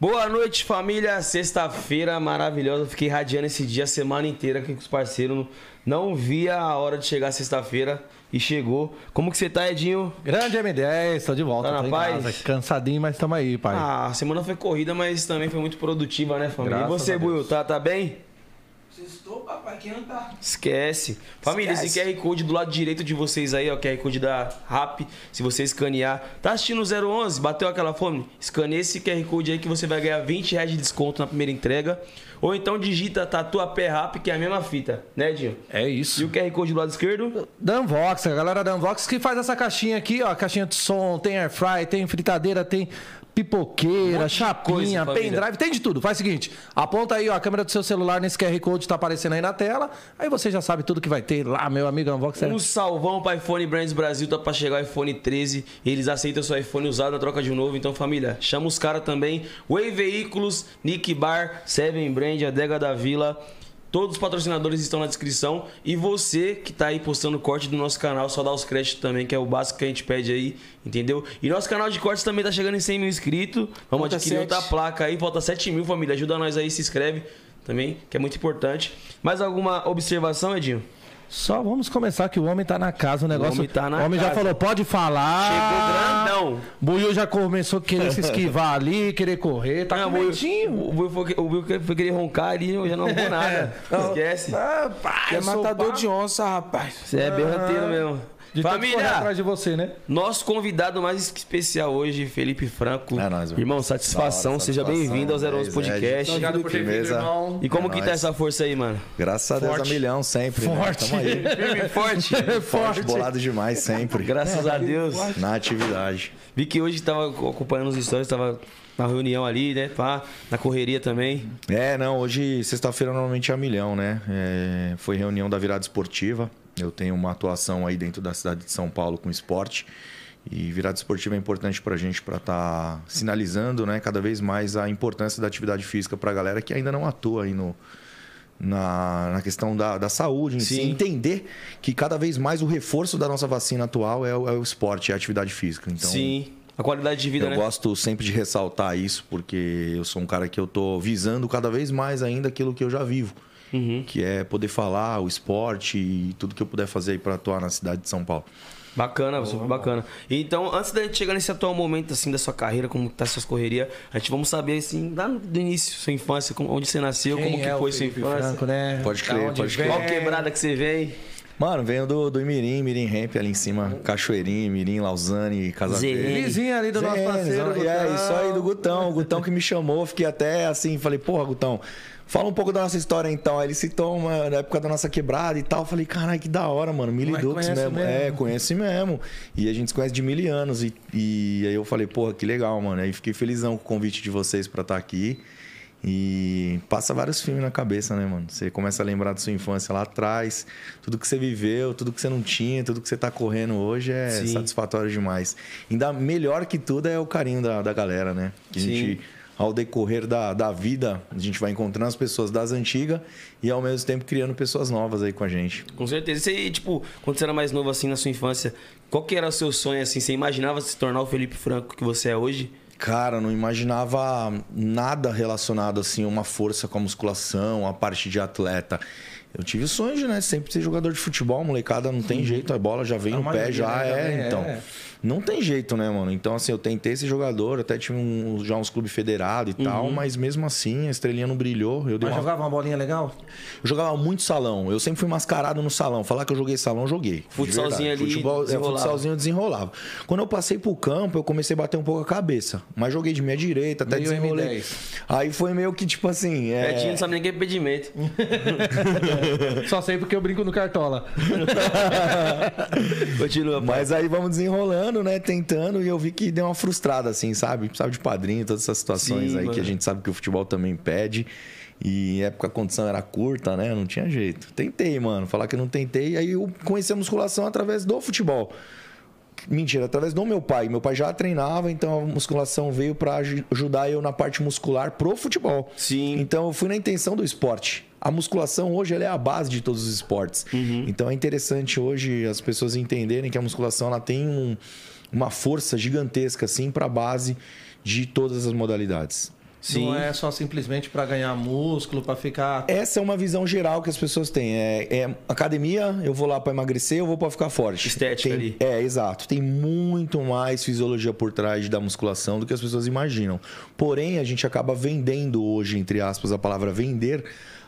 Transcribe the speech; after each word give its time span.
Boa 0.00 0.28
noite, 0.28 0.64
família. 0.64 1.22
Sexta-feira 1.22 2.18
maravilhosa. 2.18 2.84
Fiquei 2.86 3.08
radiando 3.08 3.46
esse 3.46 3.64
dia 3.64 3.84
a 3.84 3.86
semana 3.86 4.26
inteira 4.26 4.58
aqui 4.58 4.74
com 4.74 4.80
os 4.80 4.88
parceiros. 4.88 5.46
Não 5.86 6.16
via 6.16 6.56
a 6.58 6.76
hora 6.76 6.98
de 6.98 7.06
chegar 7.06 7.30
sexta-feira 7.30 8.02
e 8.32 8.40
chegou. 8.40 8.94
Como 9.12 9.30
que 9.30 9.38
você 9.38 9.48
tá, 9.48 9.70
Edinho? 9.70 10.12
Grande 10.24 10.58
M10, 10.58 11.24
tô 11.24 11.34
de 11.34 11.42
volta. 11.42 11.70
Tá 11.70 11.82
na 11.82 11.88
paz? 11.88 12.24
casa, 12.24 12.32
Cansadinho, 12.42 13.00
mas 13.00 13.16
tamo 13.16 13.34
aí, 13.34 13.56
pai. 13.56 13.74
Ah, 13.76 14.06
a 14.06 14.14
semana 14.14 14.42
foi 14.42 14.56
corrida, 14.56 14.94
mas 14.94 15.26
também 15.26 15.48
foi 15.48 15.60
muito 15.60 15.78
produtiva, 15.78 16.38
né, 16.38 16.48
família? 16.48 16.78
Graças 16.78 16.94
e 16.94 17.12
você. 17.12 17.18
Buiu, 17.18 17.44
tá, 17.44 17.62
tá 17.62 17.78
bem? 17.78 18.18
Sextou, 18.94 19.40
papai, 19.40 19.76
quem 19.78 19.90
não 19.92 20.04
tá? 20.04 20.30
Esquece. 20.40 21.18
Família, 21.42 21.72
Esquece. 21.72 21.98
esse 21.98 22.12
QR 22.14 22.22
Code 22.22 22.44
do 22.44 22.52
lado 22.52 22.70
direito 22.70 23.02
de 23.02 23.12
vocês 23.12 23.52
aí, 23.52 23.68
ó, 23.68 23.76
QR 23.76 23.96
Code 23.98 24.20
da 24.20 24.48
RAP, 24.68 25.00
se 25.32 25.42
você 25.42 25.64
escanear. 25.64 26.22
Tá 26.40 26.52
assistindo 26.52 26.80
o 26.80 26.84
011? 27.24 27.40
Bateu 27.40 27.66
aquela 27.66 27.92
fome? 27.92 28.28
Escaneia 28.38 28.80
esse 28.80 29.00
QR 29.00 29.24
Code 29.24 29.50
aí 29.50 29.58
que 29.58 29.66
você 29.66 29.88
vai 29.88 30.00
ganhar 30.00 30.20
20 30.20 30.52
reais 30.52 30.70
de 30.70 30.76
desconto 30.76 31.20
na 31.20 31.26
primeira 31.26 31.50
entrega. 31.50 32.00
Ou 32.40 32.54
então 32.54 32.78
digita 32.78 33.26
Tatuapé 33.26 33.88
RAP, 33.88 34.16
que 34.22 34.30
é 34.30 34.34
a 34.34 34.38
mesma 34.38 34.62
fita, 34.62 35.02
né, 35.16 35.30
Edinho? 35.30 35.56
É 35.70 35.88
E 35.88 35.98
isso. 36.00 36.24
o 36.26 36.30
QR 36.30 36.48
Code 36.52 36.72
do 36.72 36.78
lado 36.78 36.90
esquerdo? 36.90 37.48
Danvox, 37.58 38.26
a 38.28 38.34
galera 38.34 38.62
da 38.62 38.72
Danvox 38.72 39.08
que 39.08 39.18
faz 39.18 39.36
essa 39.38 39.56
caixinha 39.56 39.96
aqui, 39.96 40.22
ó. 40.22 40.32
Caixinha 40.36 40.66
de 40.66 40.74
som, 40.76 41.18
tem 41.18 41.36
air 41.38 41.50
fry, 41.50 41.84
tem 41.88 42.06
fritadeira, 42.06 42.64
tem 42.64 42.88
pipoqueira, 43.34 44.18
coisa, 44.18 44.28
chapinha, 44.28 45.04
pendrive, 45.04 45.56
tem 45.56 45.70
de 45.70 45.80
tudo. 45.80 46.00
Faz 46.00 46.18
o 46.18 46.22
seguinte, 46.22 46.52
aponta 46.74 47.16
aí, 47.16 47.28
ó, 47.28 47.34
a 47.34 47.40
câmera 47.40 47.64
do 47.64 47.70
seu 47.70 47.82
celular 47.82 48.20
nesse 48.20 48.38
QR 48.38 48.58
Code 48.60 48.86
tá 48.86 48.94
aparecendo 48.94 49.32
aí 49.32 49.40
na 49.40 49.52
tela. 49.52 49.90
Aí 50.18 50.28
você 50.28 50.50
já 50.50 50.60
sabe 50.60 50.82
tudo 50.82 51.00
que 51.00 51.08
vai 51.08 51.20
ter 51.20 51.46
lá, 51.46 51.68
meu 51.68 51.86
amigo. 51.86 52.10
É... 52.10 52.46
Um 52.46 52.58
salvão 52.58 53.20
para 53.20 53.36
iPhone 53.36 53.66
Brands 53.66 53.92
Brasil, 53.92 54.28
tá 54.28 54.38
pra 54.38 54.52
chegar 54.52 54.76
o 54.76 54.80
iPhone 54.80 55.12
13. 55.12 55.64
Eles 55.84 56.06
aceitam 56.06 56.42
seu 56.42 56.56
iPhone 56.56 56.88
usado 56.88 57.12
na 57.12 57.18
troca 57.18 57.42
de 57.42 57.50
um 57.50 57.54
novo. 57.54 57.76
Então, 57.76 57.94
família, 57.94 58.36
chama 58.40 58.66
os 58.66 58.78
caras 58.78 59.02
também. 59.02 59.46
Way 59.68 59.90
Veículos, 59.90 60.66
Nick 60.82 61.12
Bar, 61.14 61.62
Seven 61.66 62.12
Brand, 62.12 62.42
Adega 62.42 62.78
da 62.78 62.94
Vila. 62.94 63.40
Todos 63.94 64.16
os 64.16 64.18
patrocinadores 64.20 64.80
estão 64.80 64.98
na 64.98 65.06
descrição. 65.06 65.66
E 65.84 65.94
você 65.94 66.56
que 66.56 66.72
tá 66.72 66.88
aí 66.88 66.98
postando 66.98 67.38
corte 67.38 67.68
do 67.68 67.76
nosso 67.76 68.00
canal, 68.00 68.28
só 68.28 68.42
dá 68.42 68.52
os 68.52 68.64
créditos 68.64 69.00
também, 69.00 69.24
que 69.24 69.32
é 69.32 69.38
o 69.38 69.46
básico 69.46 69.78
que 69.78 69.84
a 69.84 69.86
gente 69.86 70.02
pede 70.02 70.32
aí, 70.32 70.56
entendeu? 70.84 71.22
E 71.40 71.48
nosso 71.48 71.68
canal 71.68 71.88
de 71.88 72.00
cortes 72.00 72.24
também 72.24 72.44
tá 72.44 72.50
chegando 72.50 72.74
em 72.74 72.80
100 72.80 72.98
mil 72.98 73.08
inscritos. 73.08 73.68
Vamos 73.88 74.08
Falta 74.08 74.16
adquirir 74.16 74.38
sete. 74.40 74.52
outra 74.52 74.62
placa 74.62 75.04
aí, 75.04 75.16
falta 75.16 75.40
7 75.40 75.70
mil, 75.70 75.84
família. 75.84 76.12
Ajuda 76.16 76.36
nós 76.36 76.56
aí, 76.56 76.72
se 76.72 76.80
inscreve 76.80 77.22
também, 77.64 77.98
que 78.10 78.16
é 78.16 78.20
muito 78.20 78.36
importante. 78.36 78.92
Mais 79.22 79.40
alguma 79.40 79.88
observação, 79.88 80.56
Edinho? 80.56 80.82
Só 81.36 81.60
vamos 81.64 81.88
começar 81.88 82.28
que 82.28 82.38
o 82.38 82.44
homem 82.44 82.64
tá 82.64 82.78
na 82.78 82.92
casa, 82.92 83.26
o 83.26 83.28
negócio. 83.28 83.54
homem 83.54 83.68
tá 83.68 83.90
na 83.90 83.98
o 83.98 84.04
homem 84.04 84.20
já 84.20 84.28
casa. 84.28 84.40
falou, 84.40 84.54
pode 84.54 84.84
falar. 84.84 85.50
Chegou 85.52 86.38
grandão. 86.46 86.60
Buiu 86.80 87.12
já 87.12 87.26
começou 87.26 87.80
a 87.80 87.82
querer 87.82 88.12
se 88.12 88.20
esquivar 88.22 88.74
ali, 88.74 89.12
querer 89.12 89.36
correr, 89.38 89.84
tá 89.84 89.96
Não, 89.96 90.12
com 90.12 90.18
o 90.20 90.22
medinho. 90.26 90.72
O 90.72 91.00
Will 91.00 91.10
foi, 91.10 91.34
o 91.36 91.80
foi 91.84 91.96
querer 91.96 92.10
roncar 92.10 92.50
ali, 92.50 92.72
eu 92.72 92.88
já 92.88 92.96
não 92.96 93.12
vou 93.12 93.14
nada. 93.28 93.74
Esquece. 93.90 94.54
Ah, 94.54 94.88
pai, 95.02 95.36
É 95.36 95.40
matador 95.40 95.88
pá. 95.88 95.94
de 95.94 96.06
onça, 96.06 96.44
rapaz. 96.48 96.94
Você 97.04 97.18
é 97.18 97.30
berranteiro 97.32 97.88
mesmo. 97.88 98.20
De 98.54 98.62
Família, 98.62 99.16
atrás 99.16 99.36
de 99.36 99.42
você, 99.42 99.76
né? 99.76 99.90
nosso 100.06 100.44
convidado 100.44 101.02
mais 101.02 101.20
especial 101.34 101.92
hoje, 101.92 102.24
Felipe 102.26 102.68
Franco. 102.68 103.18
É 103.18 103.28
nóis, 103.28 103.50
mano. 103.50 103.60
Irmão, 103.60 103.82
satisfação. 103.82 104.52
Hora, 104.52 104.60
Seja 104.60 104.84
bem-vindo 104.84 105.32
ao 105.32 105.38
011 105.40 105.70
É, 105.70 105.72
Podcast. 105.72 106.30
é, 106.30 106.34
Obrigado 106.34 106.60
por 106.60 106.70
ter 106.70 106.84
vindo, 106.84 107.12
irmão. 107.12 107.58
E 107.60 107.68
como 107.68 107.88
É 107.88 107.90
que 107.90 107.98
tá 107.98 108.06
nóis. 108.06 108.14
essa 108.24 108.32
força 108.32 108.62
aí, 108.62 108.76
mano? 108.76 109.00
Graças 109.18 109.50
a 109.50 109.58
Deus 109.58 109.74
Forte. 109.76 109.90
a 109.90 109.92
milhão 109.92 110.22
sempre. 110.22 110.64
Forte. 110.66 111.12
Né? 111.12 111.18
Tamo 111.18 111.50
aí. 111.50 111.56
Firme 111.56 111.80
e 111.84 111.88
forte. 111.88 112.34
Forte, 112.62 113.02
bolado 113.02 113.40
demais 113.40 113.80
sempre. 113.80 114.22
Graças 114.22 114.64
a 114.68 114.78
Deus. 114.78 115.16
Na 115.36 115.56
atividade. 115.56 116.32
Vi 116.54 116.64
que 116.64 116.80
hoje 116.80 117.02
tava 117.02 117.30
acompanhando 117.30 117.88
os 117.88 117.96
stories, 118.06 118.28
tava 118.28 118.60
na 118.96 119.08
reunião 119.08 119.44
ali, 119.44 119.74
né? 119.74 119.88
Pá, 119.88 120.22
na 120.48 120.56
correria 120.56 121.00
também. 121.00 121.50
É, 121.68 121.98
não, 121.98 122.18
hoje, 122.18 122.62
sexta-feira, 122.62 123.12
normalmente 123.12 123.50
é 123.50 123.54
a 123.54 123.56
milhão, 123.56 123.96
né? 123.96 124.22
É, 124.30 124.94
foi 124.96 125.16
reunião 125.16 125.50
da 125.50 125.58
virada 125.58 125.82
esportiva. 125.82 126.48
Eu 126.78 126.90
tenho 126.90 127.14
uma 127.14 127.30
atuação 127.30 127.86
aí 127.86 127.96
dentro 127.96 128.20
da 128.20 128.34
cidade 128.34 128.64
de 128.64 128.70
São 128.70 128.88
Paulo 128.90 129.18
com 129.18 129.30
esporte. 129.30 129.86
E 130.50 130.70
virada 130.70 130.96
esportiva 130.96 131.34
é 131.34 131.38
importante 131.38 131.80
pra 131.80 131.96
gente 131.96 132.20
para 132.20 132.36
estar 132.36 133.02
sinalizando, 133.08 133.86
né, 133.86 133.98
cada 133.98 134.20
vez 134.20 134.40
mais 134.42 134.76
a 134.76 134.88
importância 134.90 135.40
da 135.40 135.46
atividade 135.48 135.84
física 135.84 136.16
pra 136.18 136.34
galera 136.34 136.60
que 136.60 136.74
ainda 136.74 136.92
não 136.92 137.06
atua 137.06 137.44
aí 137.44 137.54
no, 137.54 137.74
na, 138.60 139.30
na 139.34 139.42
questão 139.42 139.76
da, 139.76 139.96
da 139.96 140.08
saúde 140.08 140.56
em 140.56 140.60
si. 140.60 140.76
Sim. 140.76 140.90
Entender 140.90 141.46
que 141.80 141.94
cada 141.94 142.18
vez 142.18 142.36
mais 142.36 142.60
o 142.60 142.66
reforço 142.66 143.16
da 143.16 143.26
nossa 143.26 143.46
vacina 143.46 143.84
atual 143.84 144.26
é 144.26 144.36
o, 144.36 144.48
é 144.48 144.52
o 144.52 144.62
esporte, 144.62 145.12
é 145.12 145.14
a 145.14 145.16
atividade 145.16 145.52
física. 145.52 145.90
Então, 145.90 146.10
Sim. 146.10 146.52
A 146.76 146.82
qualidade 146.82 147.22
de 147.22 147.30
vida, 147.30 147.46
eu 147.46 147.50
né? 147.50 147.56
gosto 147.56 147.94
sempre 147.94 148.26
de 148.26 148.32
ressaltar 148.32 148.98
isso, 148.98 149.24
porque 149.30 149.92
eu 149.94 150.04
sou 150.04 150.20
um 150.20 150.26
cara 150.26 150.48
que 150.48 150.58
eu 150.58 150.66
tô 150.66 150.98
visando 150.98 151.48
cada 151.48 151.70
vez 151.70 151.90
mais 151.90 152.20
ainda 152.20 152.48
aquilo 152.48 152.74
que 152.74 152.82
eu 152.82 152.90
já 152.90 153.04
vivo. 153.04 153.32
Uhum. 153.74 154.04
Que 154.06 154.22
é 154.22 154.44
poder 154.44 154.68
falar, 154.68 155.20
o 155.20 155.26
esporte 155.28 155.98
e 155.98 156.34
tudo 156.38 156.54
que 156.54 156.62
eu 156.62 156.66
puder 156.66 156.86
fazer 156.86 157.18
para 157.20 157.34
atuar 157.34 157.60
na 157.60 157.68
cidade 157.68 158.02
de 158.02 158.08
São 158.08 158.24
Paulo. 158.24 158.44
Bacana, 158.96 159.44
super 159.44 159.66
bacana. 159.66 160.04
Então, 160.30 160.72
antes 160.72 160.92
da 160.92 161.02
gente 161.02 161.16
chegar 161.18 161.34
nesse 161.34 161.50
atual 161.50 161.74
momento 161.74 162.12
assim 162.12 162.30
da 162.30 162.38
sua 162.38 162.54
carreira, 162.54 162.86
como 162.88 163.08
tá 163.10 163.26
suas 163.26 163.44
correrias, 163.44 163.88
a 164.12 164.18
gente 164.20 164.30
vamos 164.30 164.48
saber 164.48 164.78
assim, 164.78 165.12
lá 165.16 165.26
no 165.26 165.40
do 165.40 165.58
início, 165.58 165.92
sua 165.94 166.12
infância, 166.12 166.54
como- 166.54 166.70
onde 166.72 166.86
você 166.86 167.00
nasceu, 167.00 167.36
como 167.36 167.58
que 167.58 167.64
é 167.64 167.74
o 167.74 167.78
foi 167.80 167.90
sua 167.90 168.06
infância. 168.06 168.38
Franco, 168.38 168.66
né? 168.66 169.00
Pode 169.02 169.24
crer, 169.24 169.48
onde 169.48 169.60
pode 169.62 169.76
crer. 169.76 169.88
Qual 169.88 170.00
quebrada 170.02 170.48
que 170.48 170.58
você 170.58 170.76
vem? 170.76 171.12
Mano, 171.58 171.84
venho 171.84 172.04
do, 172.06 172.30
do 172.30 172.40
Imirim, 172.40 172.82
Mirim 172.82 173.06
Ramp 173.06 173.34
ali 173.36 173.48
em 173.50 173.54
cima, 173.54 173.96
Cachoeirinho, 174.02 174.72
Mirim, 174.72 174.98
Lausanne, 175.00 175.72
Casa 175.72 175.94
Zé. 175.96 176.12
Verde. 176.12 176.42
Vizinho 176.42 176.76
ali 176.76 176.90
do 176.92 177.00
nosso 177.02 177.14
Zé, 177.16 177.24
parceiro. 177.26 177.74
zona- 177.74 177.90
É, 177.90 178.14
isso 178.14 178.32
aí 178.32 178.52
do 178.52 178.60
Gutão. 178.62 179.08
O 179.10 179.12
Gutão 179.12 179.40
que 179.42 179.50
me 179.52 179.60
chamou, 179.60 180.04
fiquei 180.06 180.26
até 180.26 180.66
assim, 180.66 180.98
falei, 180.98 181.18
porra, 181.18 181.44
Gutão, 181.44 181.80
fala 182.26 182.48
um 182.48 182.52
pouco 182.52 182.72
da 182.72 182.82
nossa 182.82 182.96
história 182.96 183.28
então. 183.30 183.58
Aí 183.58 183.66
ele 183.66 183.74
citou 183.74 184.16
uma, 184.16 184.50
na 184.50 184.56
época 184.58 184.80
da 184.80 184.88
nossa 184.88 185.08
quebrada 185.08 185.58
e 185.58 185.62
tal. 185.62 185.84
Falei, 185.84 186.06
caralho, 186.06 186.40
que 186.40 186.48
da 186.48 186.68
hora, 186.68 186.92
mano. 186.92 187.12
Mil 187.12 187.26
conhece 187.38 187.70
mesmo. 187.70 187.90
mesmo. 187.90 188.00
É, 188.00 188.30
conhece 188.30 188.74
mesmo. 188.74 189.20
E 189.56 189.68
a 189.68 189.72
gente 189.72 189.88
se 189.88 189.94
conhece 189.94 190.14
de 190.14 190.22
mil 190.22 190.52
anos. 190.52 190.82
E, 190.82 190.94
e 191.12 191.64
aí 191.66 191.74
eu 191.74 191.84
falei, 191.84 192.06
porra, 192.06 192.32
que 192.32 192.44
legal, 192.44 192.80
mano. 192.80 193.00
Aí 193.00 193.12
fiquei 193.12 193.32
felizão 193.32 193.76
com 193.76 193.84
o 193.84 193.86
convite 193.86 194.22
de 194.22 194.30
vocês 194.30 194.66
pra 194.66 194.82
estar 194.82 194.96
aqui. 194.96 195.38
E 196.06 196.80
passa 196.86 197.14
vários 197.14 197.40
filmes 197.40 197.62
na 197.62 197.70
cabeça, 197.70 198.14
né, 198.14 198.26
mano? 198.26 198.44
Você 198.46 198.70
começa 198.70 199.02
a 199.02 199.06
lembrar 199.06 199.32
da 199.32 199.38
sua 199.38 199.52
infância 199.52 199.90
lá 199.90 200.02
atrás, 200.02 200.66
tudo 201.00 201.16
que 201.16 201.26
você 201.26 201.38
viveu, 201.38 201.94
tudo 201.94 202.12
que 202.12 202.20
você 202.20 202.28
não 202.28 202.42
tinha, 202.42 202.84
tudo 202.84 203.00
que 203.00 203.08
você 203.08 203.16
tá 203.16 203.30
correndo 203.30 203.74
hoje 203.76 204.12
é 204.12 204.28
Sim. 204.28 204.48
satisfatório 204.48 205.10
demais. 205.10 205.56
Ainda 205.90 206.12
melhor 206.12 206.66
que 206.66 206.78
tudo 206.78 207.08
é 207.08 207.18
o 207.18 207.24
carinho 207.24 207.62
da, 207.62 207.80
da 207.80 207.94
galera, 207.94 208.34
né? 208.34 208.52
Que 208.70 208.80
a 208.80 208.82
Sim. 208.82 208.94
gente, 208.94 209.20
ao 209.56 209.72
decorrer 209.72 210.26
da, 210.26 210.52
da 210.52 210.72
vida, 210.72 211.22
a 211.30 211.38
gente 211.38 211.58
vai 211.60 211.70
encontrando 211.70 212.08
as 212.08 212.16
pessoas 212.16 212.50
das 212.50 212.72
antigas 212.72 213.20
e 213.62 213.70
ao 213.70 213.80
mesmo 213.80 214.06
tempo 214.06 214.24
criando 214.24 214.54
pessoas 214.54 214.90
novas 214.90 215.22
aí 215.22 215.32
com 215.32 215.44
a 215.44 215.48
gente. 215.48 215.84
Com 215.96 216.06
certeza. 216.06 216.40
Você, 216.40 216.70
tipo, 216.70 217.02
quando 217.22 217.38
você 217.38 217.44
era 217.44 217.52
mais 217.52 217.70
novo 217.72 217.90
assim 217.90 218.08
na 218.08 218.16
sua 218.16 218.30
infância, 218.30 218.74
qual 219.10 219.22
que 219.22 219.36
era 219.36 219.48
o 219.48 219.52
seu 219.52 219.70
sonho 219.70 220.02
assim? 220.02 220.20
Você 220.20 220.32
imaginava 220.32 220.80
se 220.80 220.96
tornar 220.96 221.20
o 221.20 221.26
Felipe 221.26 221.56
Franco 221.56 221.96
que 221.96 222.02
você 222.02 222.30
é 222.30 222.36
hoje? 222.36 222.70
Cara, 222.98 223.40
não 223.40 223.50
imaginava 223.50 224.52
nada 224.74 225.32
relacionado 225.32 226.00
assim 226.00 226.24
a 226.24 226.28
uma 226.28 226.44
força 226.44 226.88
com 226.88 226.98
a 226.98 227.00
musculação, 227.00 227.86
a 227.86 227.92
parte 227.92 228.28
de 228.28 228.40
atleta. 228.40 228.98
Eu 229.56 229.62
tive 229.62 229.86
sonhos, 229.86 230.20
né? 230.22 230.40
Sempre 230.40 230.72
ser 230.72 230.80
jogador 230.80 231.12
de 231.12 231.18
futebol, 231.18 231.62
molecada, 231.62 232.10
não 232.10 232.22
tem 232.22 232.44
jeito, 232.44 232.72
a 232.74 232.78
bola 232.78 233.04
já 233.04 233.16
vem 233.16 233.34
A 233.34 233.38
no 233.38 233.50
pé, 233.52 233.70
já 233.70 233.98
né? 233.98 234.10
É, 234.10 234.28
vem, 234.28 234.46
então. 234.46 234.60
é. 234.62 234.80
Não 235.24 235.40
tem 235.40 235.62
jeito, 235.62 235.96
né, 235.96 236.08
mano? 236.10 236.30
Então, 236.30 236.54
assim, 236.54 236.70
eu 236.70 236.76
tentei 236.78 237.16
ser 237.16 237.26
jogador, 237.26 237.80
até 237.80 237.96
tive 237.96 238.18
um- 238.18 238.62
já 238.62 238.76
uns 238.76 238.90
clubes 238.90 239.10
federados 239.10 239.74
e 239.76 239.82
tal, 239.82 240.10
mas 240.10 240.36
mesmo 240.36 240.66
assim, 240.66 241.08
a 241.08 241.10
estrelinha 241.10 241.46
não 241.46 241.56
brilhou. 241.56 242.08
Eu, 242.10 242.18
Mas 242.20 242.30
uma... 242.30 242.36
jogava 242.40 242.62
uma 242.62 242.70
bolinha 242.70 242.96
legal? 242.96 243.34
eu 243.82 243.88
jogava 243.88 244.14
muito 244.16 244.42
salão. 244.42 244.92
Eu 244.92 245.00
sempre 245.00 245.18
fui 245.20 245.28
mascarado 245.28 245.82
no 245.82 245.90
salão. 245.90 246.22
Falar 246.22 246.44
que 246.44 246.52
eu 246.52 246.56
joguei 246.56 246.76
salão, 246.76 247.06
joguei. 247.08 247.38
de 247.40 247.46
Futsalzinho 247.48 248.12
ali, 248.12 248.18
Futebol, 248.24 248.62
é, 248.62 248.66
desenrolava. 248.66 248.98
futsalzinho 248.98 249.32
eu 249.32 249.36
desenrolava. 249.36 249.92
Quando 250.26 250.40
eu 250.40 250.46
passei 250.46 250.78
pro 250.78 250.94
campo, 250.94 251.38
eu 251.38 251.44
comecei 251.44 251.72
a 251.74 251.78
bater 251.78 251.96
um 251.96 252.02
pouco 252.02 252.20
a 252.20 252.24
cabeça. 252.26 252.82
Mas 252.94 253.12
joguei 253.12 253.32
de 253.32 253.40
minha 253.40 253.56
direita, 253.56 254.04
até 254.04 254.16
Meio 254.16 254.28
desenrolei. 254.28 254.80
M10. 254.80 254.94
Aí 255.28 255.52
foi 255.52 255.72
meio 255.72 255.92
que 255.94 256.04
tipo 256.04 256.28
assim. 256.28 256.70
É... 256.70 256.90
Edinho 256.92 257.10
não 257.12 257.16
sabe 257.16 257.30
nem 257.32 257.40
o 257.40 257.42
que 257.42 257.48
é 257.48 257.52
impedimento. 257.52 258.12
Só 259.88 260.02
sei 260.02 260.18
porque 260.18 260.36
eu 260.36 260.40
brinco 260.40 260.64
no 260.64 260.72
Cartola. 260.72 261.24
Continua. 263.38 263.80
Mas 263.80 264.12
aí 264.12 264.28
vamos 264.28 264.50
desenrolando, 264.50 265.13
né? 265.22 265.38
Tentando, 265.38 266.02
e 266.02 266.08
eu 266.08 266.18
vi 266.18 266.30
que 266.30 266.50
deu 266.50 266.64
uma 266.66 266.74
frustrada, 266.74 267.30
assim, 267.30 267.54
sabe? 267.54 267.88
Precisava 267.88 268.10
de 268.10 268.18
padrinho, 268.18 268.64
todas 268.64 268.82
essas 268.82 268.98
situações 268.98 269.52
Sim, 269.52 269.58
aí 269.58 269.64
mano. 269.64 269.74
que 269.74 269.80
a 269.80 269.84
gente 269.84 270.02
sabe 270.02 270.22
que 270.22 270.30
o 270.30 270.34
futebol 270.34 270.64
também 270.64 270.96
pede. 270.96 271.46
E 272.04 272.42
época 272.42 272.66
a 272.66 272.70
condição 272.70 273.06
era 273.06 273.22
curta, 273.22 273.76
né? 273.76 273.94
Não 273.94 274.04
tinha 274.04 274.28
jeito. 274.28 274.72
Tentei, 274.72 275.18
mano. 275.20 275.46
Falar 275.46 275.66
que 275.66 275.76
não 275.76 275.88
tentei. 275.88 276.36
Aí 276.36 276.50
eu 276.50 276.70
conheci 276.84 277.12
a 277.12 277.16
musculação 277.16 277.66
através 277.66 278.04
do 278.04 278.20
futebol. 278.20 278.72
Mentira, 279.68 280.04
através 280.04 280.34
do 280.34 280.44
meu 280.44 280.60
pai. 280.60 280.88
Meu 280.88 281.00
pai 281.00 281.14
já 281.14 281.32
treinava, 281.32 281.90
então 281.90 282.20
a 282.20 282.24
musculação 282.24 282.92
veio 282.92 283.14
para 283.14 283.36
ajudar 283.70 284.10
eu 284.10 284.20
na 284.20 284.32
parte 284.32 284.62
muscular 284.62 285.12
pro 285.12 285.34
futebol. 285.36 285.90
Sim. 285.96 286.36
Então 286.38 286.66
eu 286.66 286.72
fui 286.72 286.88
na 286.88 286.96
intenção 286.96 287.34
do 287.34 287.42
esporte. 287.44 288.04
A 288.20 288.30
musculação 288.30 288.94
hoje 288.94 289.14
ela 289.14 289.24
é 289.24 289.28
a 289.28 289.38
base 289.38 289.70
de 289.70 289.80
todos 289.80 290.06
os 290.06 290.14
esportes. 290.14 290.64
Então 291.06 291.30
é 291.30 291.34
interessante 291.34 291.98
hoje 292.00 292.44
as 292.46 292.60
pessoas 292.60 292.94
entenderem 292.96 293.50
que 293.50 293.58
a 293.58 293.62
musculação 293.62 294.08
ela 294.08 294.20
tem 294.20 294.46
um- 294.48 294.76
uma 295.32 295.50
força 295.50 295.96
gigantesca 295.98 296.64
assim 296.66 296.90
para 296.90 297.06
a 297.06 297.08
base 297.08 297.56
de 298.02 298.26
todas 298.26 298.66
as 298.66 298.72
modalidades. 298.72 299.50
Sim. 299.84 300.06
Não 300.06 300.14
é 300.14 300.32
só 300.32 300.50
simplesmente 300.50 301.10
pra 301.10 301.26
ganhar 301.26 301.54
músculo, 301.54 302.22
pra 302.22 302.34
ficar. 302.34 302.86
Essa 302.88 303.20
é 303.20 303.22
uma 303.22 303.36
visão 303.36 303.66
geral 303.66 304.00
que 304.00 304.08
as 304.08 304.16
pessoas 304.16 304.48
têm. 304.48 304.74
É, 304.74 305.08
é 305.10 305.34
academia, 305.46 306.18
eu 306.24 306.32
vou 306.32 306.46
lá 306.48 306.58
pra 306.58 306.72
emagrecer, 306.72 307.18
eu 307.18 307.26
vou 307.26 307.36
pra 307.36 307.50
ficar 307.50 307.68
forte. 307.68 308.08
Estética 308.08 308.48
Tem- 308.48 308.58
ali. 308.58 308.76
É, 308.80 309.02
exato. 309.02 309.46
Tem 309.46 309.60
muito 309.60 310.40
mais 310.40 310.82
fisiologia 310.82 311.34
por 311.34 311.52
trás 311.52 311.86
da 311.90 312.00
musculação 312.00 312.58
do 312.58 312.64
que 312.64 312.72
as 312.72 312.80
pessoas 312.80 313.06
imaginam. 313.06 313.60
Porém, 313.94 314.38
a 314.38 314.44
gente 314.44 314.66
acaba 314.66 314.94
vendendo 314.94 315.62
hoje, 315.62 315.98
entre 315.98 316.18
aspas, 316.18 316.50
a 316.50 316.56
palavra 316.56 316.90
vender, 316.90 317.44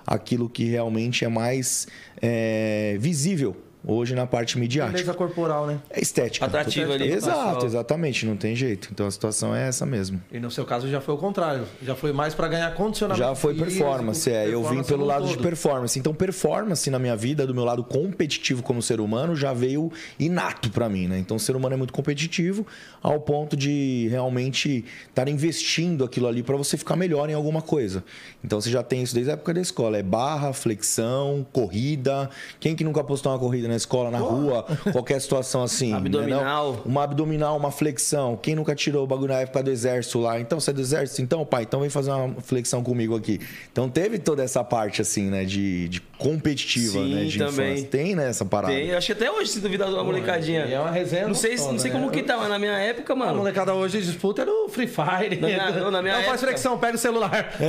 aquilo 0.06 0.50
que 0.50 0.64
realmente 0.64 1.24
é 1.24 1.28
mais 1.28 1.88
é, 2.20 2.96
visível 3.00 3.56
hoje 3.86 4.14
na 4.14 4.26
parte 4.26 4.58
midiática. 4.58 4.92
Beleza 4.98 5.14
corporal, 5.14 5.66
né? 5.66 5.78
É 5.88 6.00
estética. 6.00 6.44
Atrativa 6.44 6.92
ali 6.92 7.10
Exato, 7.12 7.38
pessoal. 7.38 7.64
exatamente. 7.64 8.26
Não 8.26 8.36
tem 8.36 8.56
jeito. 8.56 8.88
Então 8.92 9.06
a 9.06 9.10
situação 9.10 9.54
é 9.54 9.68
essa 9.68 9.86
mesmo. 9.86 10.20
E 10.32 10.40
no 10.40 10.50
seu 10.50 10.64
caso 10.64 10.88
já 10.90 11.00
foi 11.00 11.14
o 11.14 11.18
contrário. 11.18 11.64
Já 11.82 11.94
foi 11.94 12.12
mais 12.12 12.34
pra 12.34 12.48
ganhar 12.48 12.74
condicionamento. 12.74 13.26
Já 13.26 13.34
foi 13.34 13.54
físico, 13.54 13.70
performance, 13.70 14.30
é. 14.30 14.52
Eu 14.52 14.64
vim 14.64 14.82
pelo 14.82 15.04
lado 15.04 15.26
de 15.26 15.34
todo. 15.34 15.42
performance. 15.42 15.98
Então, 15.98 16.12
performance 16.12 16.90
na 16.90 16.98
minha 16.98 17.14
vida, 17.16 17.46
do 17.46 17.54
meu 17.54 17.64
lado 17.64 17.84
competitivo 17.84 18.62
como 18.62 18.82
ser 18.82 19.00
humano, 19.00 19.36
já 19.36 19.52
veio 19.52 19.92
inato 20.18 20.70
pra 20.70 20.88
mim, 20.88 21.06
né? 21.06 21.18
Então, 21.18 21.36
o 21.36 21.40
ser 21.40 21.54
humano 21.54 21.74
é 21.74 21.76
muito 21.76 21.92
competitivo 21.92 22.66
ao 23.02 23.20
ponto 23.20 23.56
de 23.56 24.08
realmente 24.10 24.84
estar 25.08 25.28
investindo 25.28 26.04
aquilo 26.04 26.26
ali 26.26 26.42
pra 26.42 26.56
você 26.56 26.76
ficar 26.76 26.96
melhor 26.96 27.30
em 27.30 27.34
alguma 27.34 27.62
coisa. 27.62 28.02
Então, 28.44 28.60
você 28.60 28.70
já 28.70 28.82
tem 28.82 29.02
isso 29.02 29.14
desde 29.14 29.30
a 29.30 29.34
época 29.34 29.54
da 29.54 29.60
escola. 29.60 29.98
É 29.98 30.02
barra, 30.02 30.52
flexão, 30.52 31.46
corrida. 31.52 32.28
Quem 32.58 32.74
que 32.74 32.82
nunca 32.82 33.02
postou 33.04 33.30
uma 33.32 33.38
corrida 33.38 33.68
na 33.76 33.78
escola, 33.78 34.10
na 34.10 34.18
rua, 34.18 34.64
qualquer 34.92 35.20
situação 35.20 35.62
assim? 35.62 35.90
né? 35.92 35.98
Abdominal. 35.98 36.72
Não? 36.72 36.80
Uma 36.84 37.04
abdominal, 37.04 37.56
uma 37.56 37.70
flexão. 37.70 38.36
Quem 38.40 38.54
nunca 38.54 38.74
tirou 38.74 39.04
o 39.04 39.06
bagulho 39.06 39.32
na 39.32 39.40
época 39.40 39.62
do 39.62 39.70
exército 39.70 40.18
lá? 40.18 40.40
Então, 40.40 40.58
você 40.58 40.70
é 40.70 40.72
do 40.72 40.80
exército? 40.80 41.20
Então, 41.22 41.44
pai, 41.44 41.62
então 41.64 41.80
vem 41.80 41.90
fazer 41.90 42.10
uma 42.10 42.34
flexão 42.40 42.82
comigo 42.82 43.14
aqui. 43.16 43.40
Então, 43.70 43.88
teve 43.88 44.18
toda 44.18 44.42
essa 44.42 44.64
parte, 44.64 45.02
assim, 45.02 45.24
né? 45.30 45.44
De, 45.44 45.88
de 45.88 46.00
competitiva, 46.18 46.92
Sim, 46.98 47.14
né? 47.14 47.24
De 47.24 47.38
também. 47.38 47.72
infância. 47.74 47.88
Tem, 47.88 48.14
né? 48.14 48.28
Essa 48.30 48.44
parada. 48.44 48.72
Tem, 48.72 48.94
acho 48.94 49.06
que 49.06 49.12
até 49.12 49.30
hoje, 49.30 49.50
se 49.50 49.60
duvidar 49.60 49.88
uma 49.90 50.02
molecadinha. 50.02 50.60
É 50.62 50.80
uma 50.80 50.90
resenha 50.90 51.26
Não 51.26 51.34
sei, 51.34 51.56
não 51.56 51.78
sei 51.78 51.92
né? 51.92 51.98
como 51.98 52.10
que 52.10 52.22
tá, 52.22 52.36
mas 52.38 52.48
na 52.48 52.58
minha 52.58 52.72
época, 52.78 53.12
A 53.12 53.16
mano. 53.16 53.36
molecada 53.36 53.74
hoje 53.74 54.00
disputa 54.00 54.42
é 54.42 54.44
no 54.44 54.68
Free 54.68 54.86
Fire. 54.86 55.36
Na 55.40 55.46
minha- 55.46 55.70
não, 55.72 55.90
na 55.90 56.00
minha 56.02 56.14
não 56.14 56.22
faz 56.22 56.34
época. 56.36 56.46
flexão, 56.48 56.78
pega 56.78 56.94
o 56.94 56.98
celular. 56.98 57.54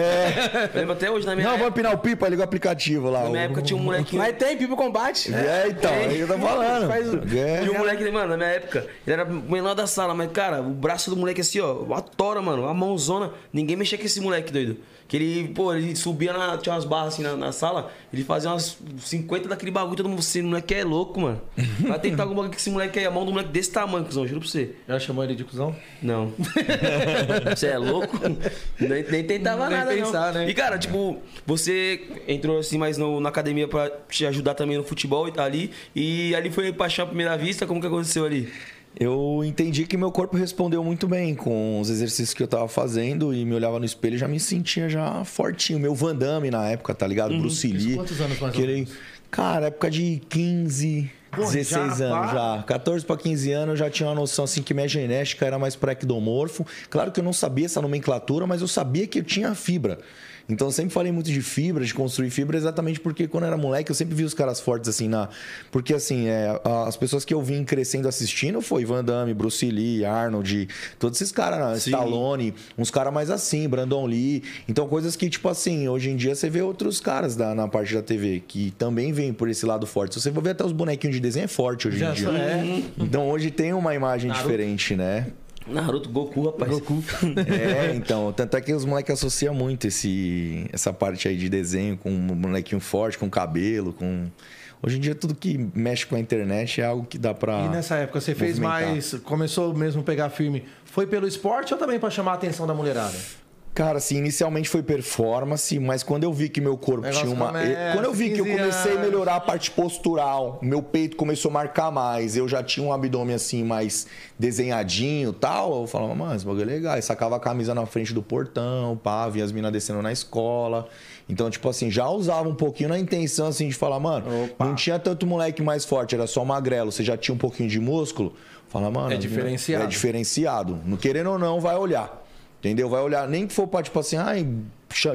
Eu 0.73 0.79
lembro 0.79 0.93
até 0.93 1.11
hoje, 1.11 1.25
na 1.25 1.35
minha 1.35 1.47
Não, 1.49 1.57
vou 1.57 1.67
época. 1.67 1.79
empinar 1.81 1.93
o 1.93 1.97
pipa, 1.99 2.27
liga 2.29 2.41
o 2.41 2.45
aplicativo 2.45 3.09
lá. 3.09 3.23
Na 3.23 3.29
minha 3.29 3.43
época 3.43 3.61
tinha 3.61 3.77
um 3.77 3.83
molequinho. 3.83 4.21
Mas 4.21 4.35
tem 4.37 4.57
Pipo 4.57 4.75
Combate. 4.75 5.33
É, 5.33 5.67
então, 5.69 5.91
é 5.97 6.07
isso 6.07 6.15
que 6.15 6.21
eu 6.21 6.27
tô 6.27 6.39
falando. 6.39 6.87
Faz 6.87 7.33
É. 7.33 7.63
E 7.63 7.69
o 7.69 7.77
moleque, 7.77 8.11
mano, 8.11 8.29
na 8.29 8.37
minha 8.37 8.49
época, 8.49 8.87
ele 9.05 9.13
era 9.13 9.25
o 9.25 9.33
menor 9.33 9.73
da 9.73 9.87
sala, 9.87 10.13
mas, 10.13 10.31
cara, 10.31 10.61
o 10.61 10.69
braço 10.69 11.09
do 11.09 11.15
moleque 11.15 11.41
assim, 11.41 11.59
ó, 11.59 11.93
a 11.93 12.01
tora, 12.01 12.41
mano, 12.41 12.67
a 12.67 12.73
mãozona. 12.73 13.31
Ninguém 13.51 13.75
mexia 13.75 13.97
com 13.97 14.05
esse 14.05 14.21
moleque, 14.21 14.51
doido. 14.51 14.77
Que 15.07 15.15
ele, 15.15 15.47
pô, 15.53 15.73
ele 15.73 15.95
subia 15.95 16.33
na. 16.33 16.57
Tinha 16.57 16.75
umas 16.75 16.83
barras 16.83 17.13
assim 17.13 17.23
na, 17.23 17.35
na 17.37 17.51
sala, 17.53 17.89
ele 18.11 18.23
fazia 18.25 18.49
umas 18.51 18.77
50 18.99 19.47
daquele 19.47 19.71
bagulho, 19.71 19.95
todo 19.95 20.09
mundo, 20.09 20.19
esse 20.19 20.41
moleque 20.41 20.73
é 20.73 20.83
louco, 20.83 21.21
mano. 21.21 21.41
Vai 21.87 21.97
tentar 21.99 22.23
algum 22.23 22.35
bagulho 22.35 22.51
com 22.51 22.57
esse 22.57 22.69
moleque 22.69 22.99
aí, 22.99 23.05
a 23.05 23.11
mão 23.11 23.25
do 23.25 23.31
moleque 23.31 23.49
desse 23.49 23.71
tamanho, 23.71 24.03
cuzão, 24.03 24.27
juro 24.27 24.41
pra 24.41 24.49
você. 24.49 24.71
Já 24.87 24.99
chamou 24.99 25.23
ele 25.23 25.33
de 25.35 25.45
cuzão? 25.45 25.73
Não. 26.01 26.33
Você 27.55 27.67
é 27.67 27.77
louco? 27.77 28.19
Nem, 28.79 29.03
nem 29.03 29.23
tentava 29.23 29.69
Nem 29.69 29.77
nada, 29.77 29.91
pensar, 29.93 30.33
não. 30.33 30.41
né? 30.41 30.49
E, 30.49 30.53
cara, 30.53 30.77
tipo, 30.77 31.17
você 31.45 32.01
entrou 32.27 32.59
assim 32.59 32.77
mais 32.77 32.97
no- 32.97 33.19
na 33.19 33.29
academia 33.29 33.67
pra 33.67 33.89
te 34.09 34.25
ajudar 34.25 34.53
também 34.55 34.77
no 34.77 34.83
futebol 34.83 35.27
e 35.27 35.31
tá 35.31 35.43
ali. 35.43 35.71
E 35.95 36.35
ali 36.35 36.49
foi 36.51 36.71
paixão 36.73 37.05
à 37.05 37.07
primeira 37.07 37.37
vista, 37.37 37.65
como 37.65 37.79
que 37.81 37.87
aconteceu 37.87 38.25
ali? 38.25 38.51
Eu 38.99 39.43
entendi 39.45 39.85
que 39.85 39.95
meu 39.95 40.11
corpo 40.11 40.35
respondeu 40.35 40.83
muito 40.83 41.07
bem 41.07 41.35
com 41.35 41.79
os 41.79 41.89
exercícios 41.89 42.33
que 42.33 42.41
eu 42.41 42.47
tava 42.47 42.67
fazendo 42.67 43.31
e 43.33 43.45
me 43.45 43.53
olhava 43.53 43.77
no 43.77 43.85
espelho 43.85 44.15
e 44.15 44.17
já 44.17 44.27
me 44.27 44.39
sentia 44.39 44.89
já 44.89 45.23
fortinho. 45.23 45.79
Meu 45.79 45.93
Van 45.93 46.15
Damme 46.15 46.49
na 46.49 46.67
época, 46.69 46.95
tá 46.95 47.05
ligado? 47.05 47.37
Bruce 47.37 47.67
Lee. 47.67 47.95
Quantos 47.95 48.19
anos 48.19 48.39
mais 48.39 48.53
aquele- 48.53 48.73
menos? 48.73 48.93
Cara, 49.29 49.67
época 49.67 49.91
de 49.91 50.21
15, 50.29 51.11
Porra, 51.29 51.51
16 51.51 51.97
já, 51.97 52.05
anos 52.05 52.31
pá. 52.31 52.55
já. 52.57 52.63
14 52.63 53.05
para 53.05 53.17
15 53.17 53.51
anos 53.51 53.69
eu 53.71 53.75
já 53.85 53.89
tinha 53.89 54.07
uma 54.09 54.15
noção 54.15 54.45
assim 54.45 54.63
que 54.63 54.73
minha 54.73 54.87
genética 54.87 55.45
era 55.45 55.59
mais 55.59 55.75
para 55.75 55.91
ectomorfo. 55.91 56.65
Claro 56.89 57.11
que 57.11 57.19
eu 57.19 57.23
não 57.23 57.33
sabia 57.33 57.65
essa 57.65 57.81
nomenclatura, 57.81 58.47
mas 58.47 58.61
eu 58.61 58.67
sabia 58.67 59.05
que 59.05 59.19
eu 59.19 59.23
tinha 59.23 59.53
fibra. 59.53 59.99
Então 60.49 60.67
eu 60.67 60.71
sempre 60.71 60.93
falei 60.93 61.11
muito 61.11 61.29
de 61.29 61.41
fibra, 61.41 61.83
de 61.83 61.93
construir 61.93 62.29
fibra, 62.29 62.55
exatamente 62.57 62.99
porque 62.99 63.27
quando 63.27 63.43
eu 63.43 63.47
era 63.47 63.57
moleque 63.57 63.91
eu 63.91 63.95
sempre 63.95 64.15
vi 64.15 64.23
os 64.23 64.33
caras 64.33 64.59
fortes 64.59 64.89
assim 64.89 65.07
na. 65.07 65.29
Porque 65.71 65.93
assim, 65.93 66.27
é, 66.27 66.59
as 66.87 66.95
pessoas 66.95 67.25
que 67.25 67.33
eu 67.33 67.41
vim 67.41 67.63
crescendo 67.63 68.07
assistindo 68.07 68.61
foi 68.61 68.85
Van 68.85 69.03
Damme, 69.03 69.33
Bruce 69.33 69.69
Lee, 69.69 70.05
Arnold, 70.05 70.69
todos 70.97 71.19
esses 71.21 71.31
caras, 71.33 71.59
né? 71.59 71.79
Sim. 71.79 71.89
Stallone, 71.91 72.53
uns 72.77 72.89
caras 72.89 73.13
mais 73.13 73.29
assim, 73.29 73.67
Brandon 73.67 74.05
Lee. 74.05 74.43
Então 74.69 74.87
coisas 74.87 75.15
que, 75.15 75.29
tipo 75.29 75.49
assim, 75.49 75.87
hoje 75.89 76.09
em 76.09 76.15
dia 76.15 76.33
você 76.33 76.49
vê 76.49 76.61
outros 76.61 76.99
caras 77.01 77.35
da, 77.35 77.53
na 77.53 77.67
parte 77.67 77.93
da 77.93 78.01
TV 78.01 78.41
que 78.47 78.71
também 78.77 79.11
vêm 79.11 79.33
por 79.33 79.49
esse 79.49 79.65
lado 79.65 79.85
forte. 79.85 80.15
Se 80.15 80.21
você 80.21 80.31
for 80.31 80.41
ver 80.41 80.51
até 80.51 80.63
os 80.65 80.71
bonequinhos 80.71 81.15
de 81.15 81.21
desenho, 81.21 81.45
é 81.45 81.47
forte 81.47 81.87
hoje 81.87 81.97
Já 81.99 82.11
em 82.11 82.13
dia. 82.13 82.29
é. 82.29 82.83
Então 82.97 83.29
hoje 83.29 83.51
tem 83.51 83.73
uma 83.73 83.93
imagem 83.93 84.29
Naruto. 84.29 84.45
diferente, 84.47 84.95
né? 84.95 85.27
Naruto, 85.69 86.09
Goku, 86.09 86.45
rapaz. 86.45 86.71
Goku. 86.71 87.03
É, 87.47 87.93
então, 87.95 88.31
tanto 88.33 88.55
é 88.57 88.61
que 88.61 88.73
os 88.73 88.85
moleques 88.85 89.13
associam 89.13 89.53
muito 89.53 89.87
esse, 89.87 90.67
essa 90.71 90.91
parte 90.93 91.27
aí 91.27 91.35
de 91.37 91.49
desenho 91.49 91.97
com 91.97 92.09
um 92.09 92.35
molequinho 92.35 92.81
forte, 92.81 93.17
com 93.17 93.29
cabelo, 93.29 93.93
com. 93.93 94.25
Hoje 94.81 94.97
em 94.97 94.99
dia 94.99 95.15
tudo 95.15 95.33
que 95.33 95.57
mexe 95.73 96.05
com 96.05 96.15
a 96.15 96.19
internet 96.19 96.81
é 96.81 96.85
algo 96.85 97.05
que 97.05 97.17
dá 97.17 97.33
pra. 97.33 97.61
E 97.65 97.69
nessa 97.69 97.95
época 97.95 98.21
você 98.21 98.35
fez 98.35 98.59
movimentar. 98.59 98.89
mais. 98.91 99.13
Começou 99.23 99.73
mesmo 99.73 100.01
a 100.01 100.03
pegar 100.03 100.29
firme. 100.29 100.65
Foi 100.85 101.07
pelo 101.07 101.27
esporte 101.27 101.73
ou 101.73 101.79
também 101.79 101.99
pra 101.99 102.09
chamar 102.09 102.31
a 102.31 102.35
atenção 102.35 102.67
da 102.67 102.73
mulherada? 102.73 103.15
Cara, 103.77 103.99
assim, 103.99 104.17
inicialmente 104.17 104.67
foi 104.67 104.81
performance, 104.81 105.77
mas 105.77 106.01
quando 106.01 106.23
eu 106.23 106.33
vi 106.33 106.49
que 106.49 106.59
meu 106.59 106.75
corpo 106.75 107.01
Negócio 107.01 107.21
tinha 107.21 107.31
uma. 107.35 107.49
começa, 107.49 107.93
quando 107.93 108.05
eu 108.05 108.11
vi 108.13 108.31
que 108.31 108.39
eu 108.41 108.45
15 108.45 108.57
comecei 108.57 108.97
a 108.97 108.99
melhorar 108.99 109.35
a 109.35 109.39
parte 109.39 109.69
postural, 109.69 110.57
meu 110.63 110.81
peito 110.81 111.15
começou 111.15 111.49
a 111.49 111.53
marcar 111.53 111.91
mais, 111.91 112.35
eu 112.35 112.47
já 112.47 112.63
tinha 112.63 112.83
um 112.83 112.91
abdômen 112.91 113.35
assim 113.35 113.63
mais 113.63 114.07
desenhadinho 114.39 115.29
e 115.29 115.33
tal, 115.33 115.81
eu 115.81 115.85
falava, 115.85 116.15
mano, 116.15 116.35
esse 116.35 116.43
bagulho 116.43 116.63
é 116.63 116.65
legal. 116.65 116.95
Aí 116.95 117.03
sacava 117.03 117.35
a 117.35 117.39
camisa 117.39 117.75
na 117.75 117.85
frente 117.85 118.15
do 118.15 118.23
portão, 118.23 118.97
pá, 118.97 119.29
via 119.29 119.43
as 119.43 119.51
minas 119.51 119.71
descendo 119.71 120.01
na 120.01 120.11
escola. 120.11 120.87
Então, 121.29 121.47
tipo 121.47 121.69
assim, 121.69 121.91
já 121.91 122.09
usava 122.09 122.49
um 122.49 122.55
pouquinho 122.55 122.89
na 122.89 122.97
intenção 122.97 123.45
assim 123.45 123.67
de 123.67 123.75
falar, 123.75 123.99
mano, 123.99 124.25
Opa. 124.45 124.65
não 124.65 124.73
tinha 124.73 124.97
tanto 124.97 125.27
moleque 125.27 125.61
mais 125.61 125.85
forte, 125.85 126.15
era 126.15 126.25
só 126.25 126.43
magrelo, 126.43 126.91
você 126.91 127.03
já 127.03 127.15
tinha 127.15 127.35
um 127.35 127.37
pouquinho 127.37 127.69
de 127.69 127.79
músculo. 127.79 128.33
Fala, 128.69 128.89
mano, 128.89 129.05
É 129.05 129.09
mina- 129.11 129.19
diferenciado. 129.21 129.83
É 129.83 129.87
diferenciado. 129.87 130.79
Não 130.83 130.97
querendo 130.97 131.29
ou 131.29 131.37
não, 131.39 131.59
vai 131.59 131.75
olhar. 131.75 132.16
Entendeu? 132.59 132.89
Vai 132.89 133.01
olhar, 133.01 133.27
nem 133.27 133.45
que 133.45 133.53
for 133.53 133.67
pra, 133.67 133.83
tipo 133.83 133.99
assim, 133.99 134.17
ai, 134.17 134.47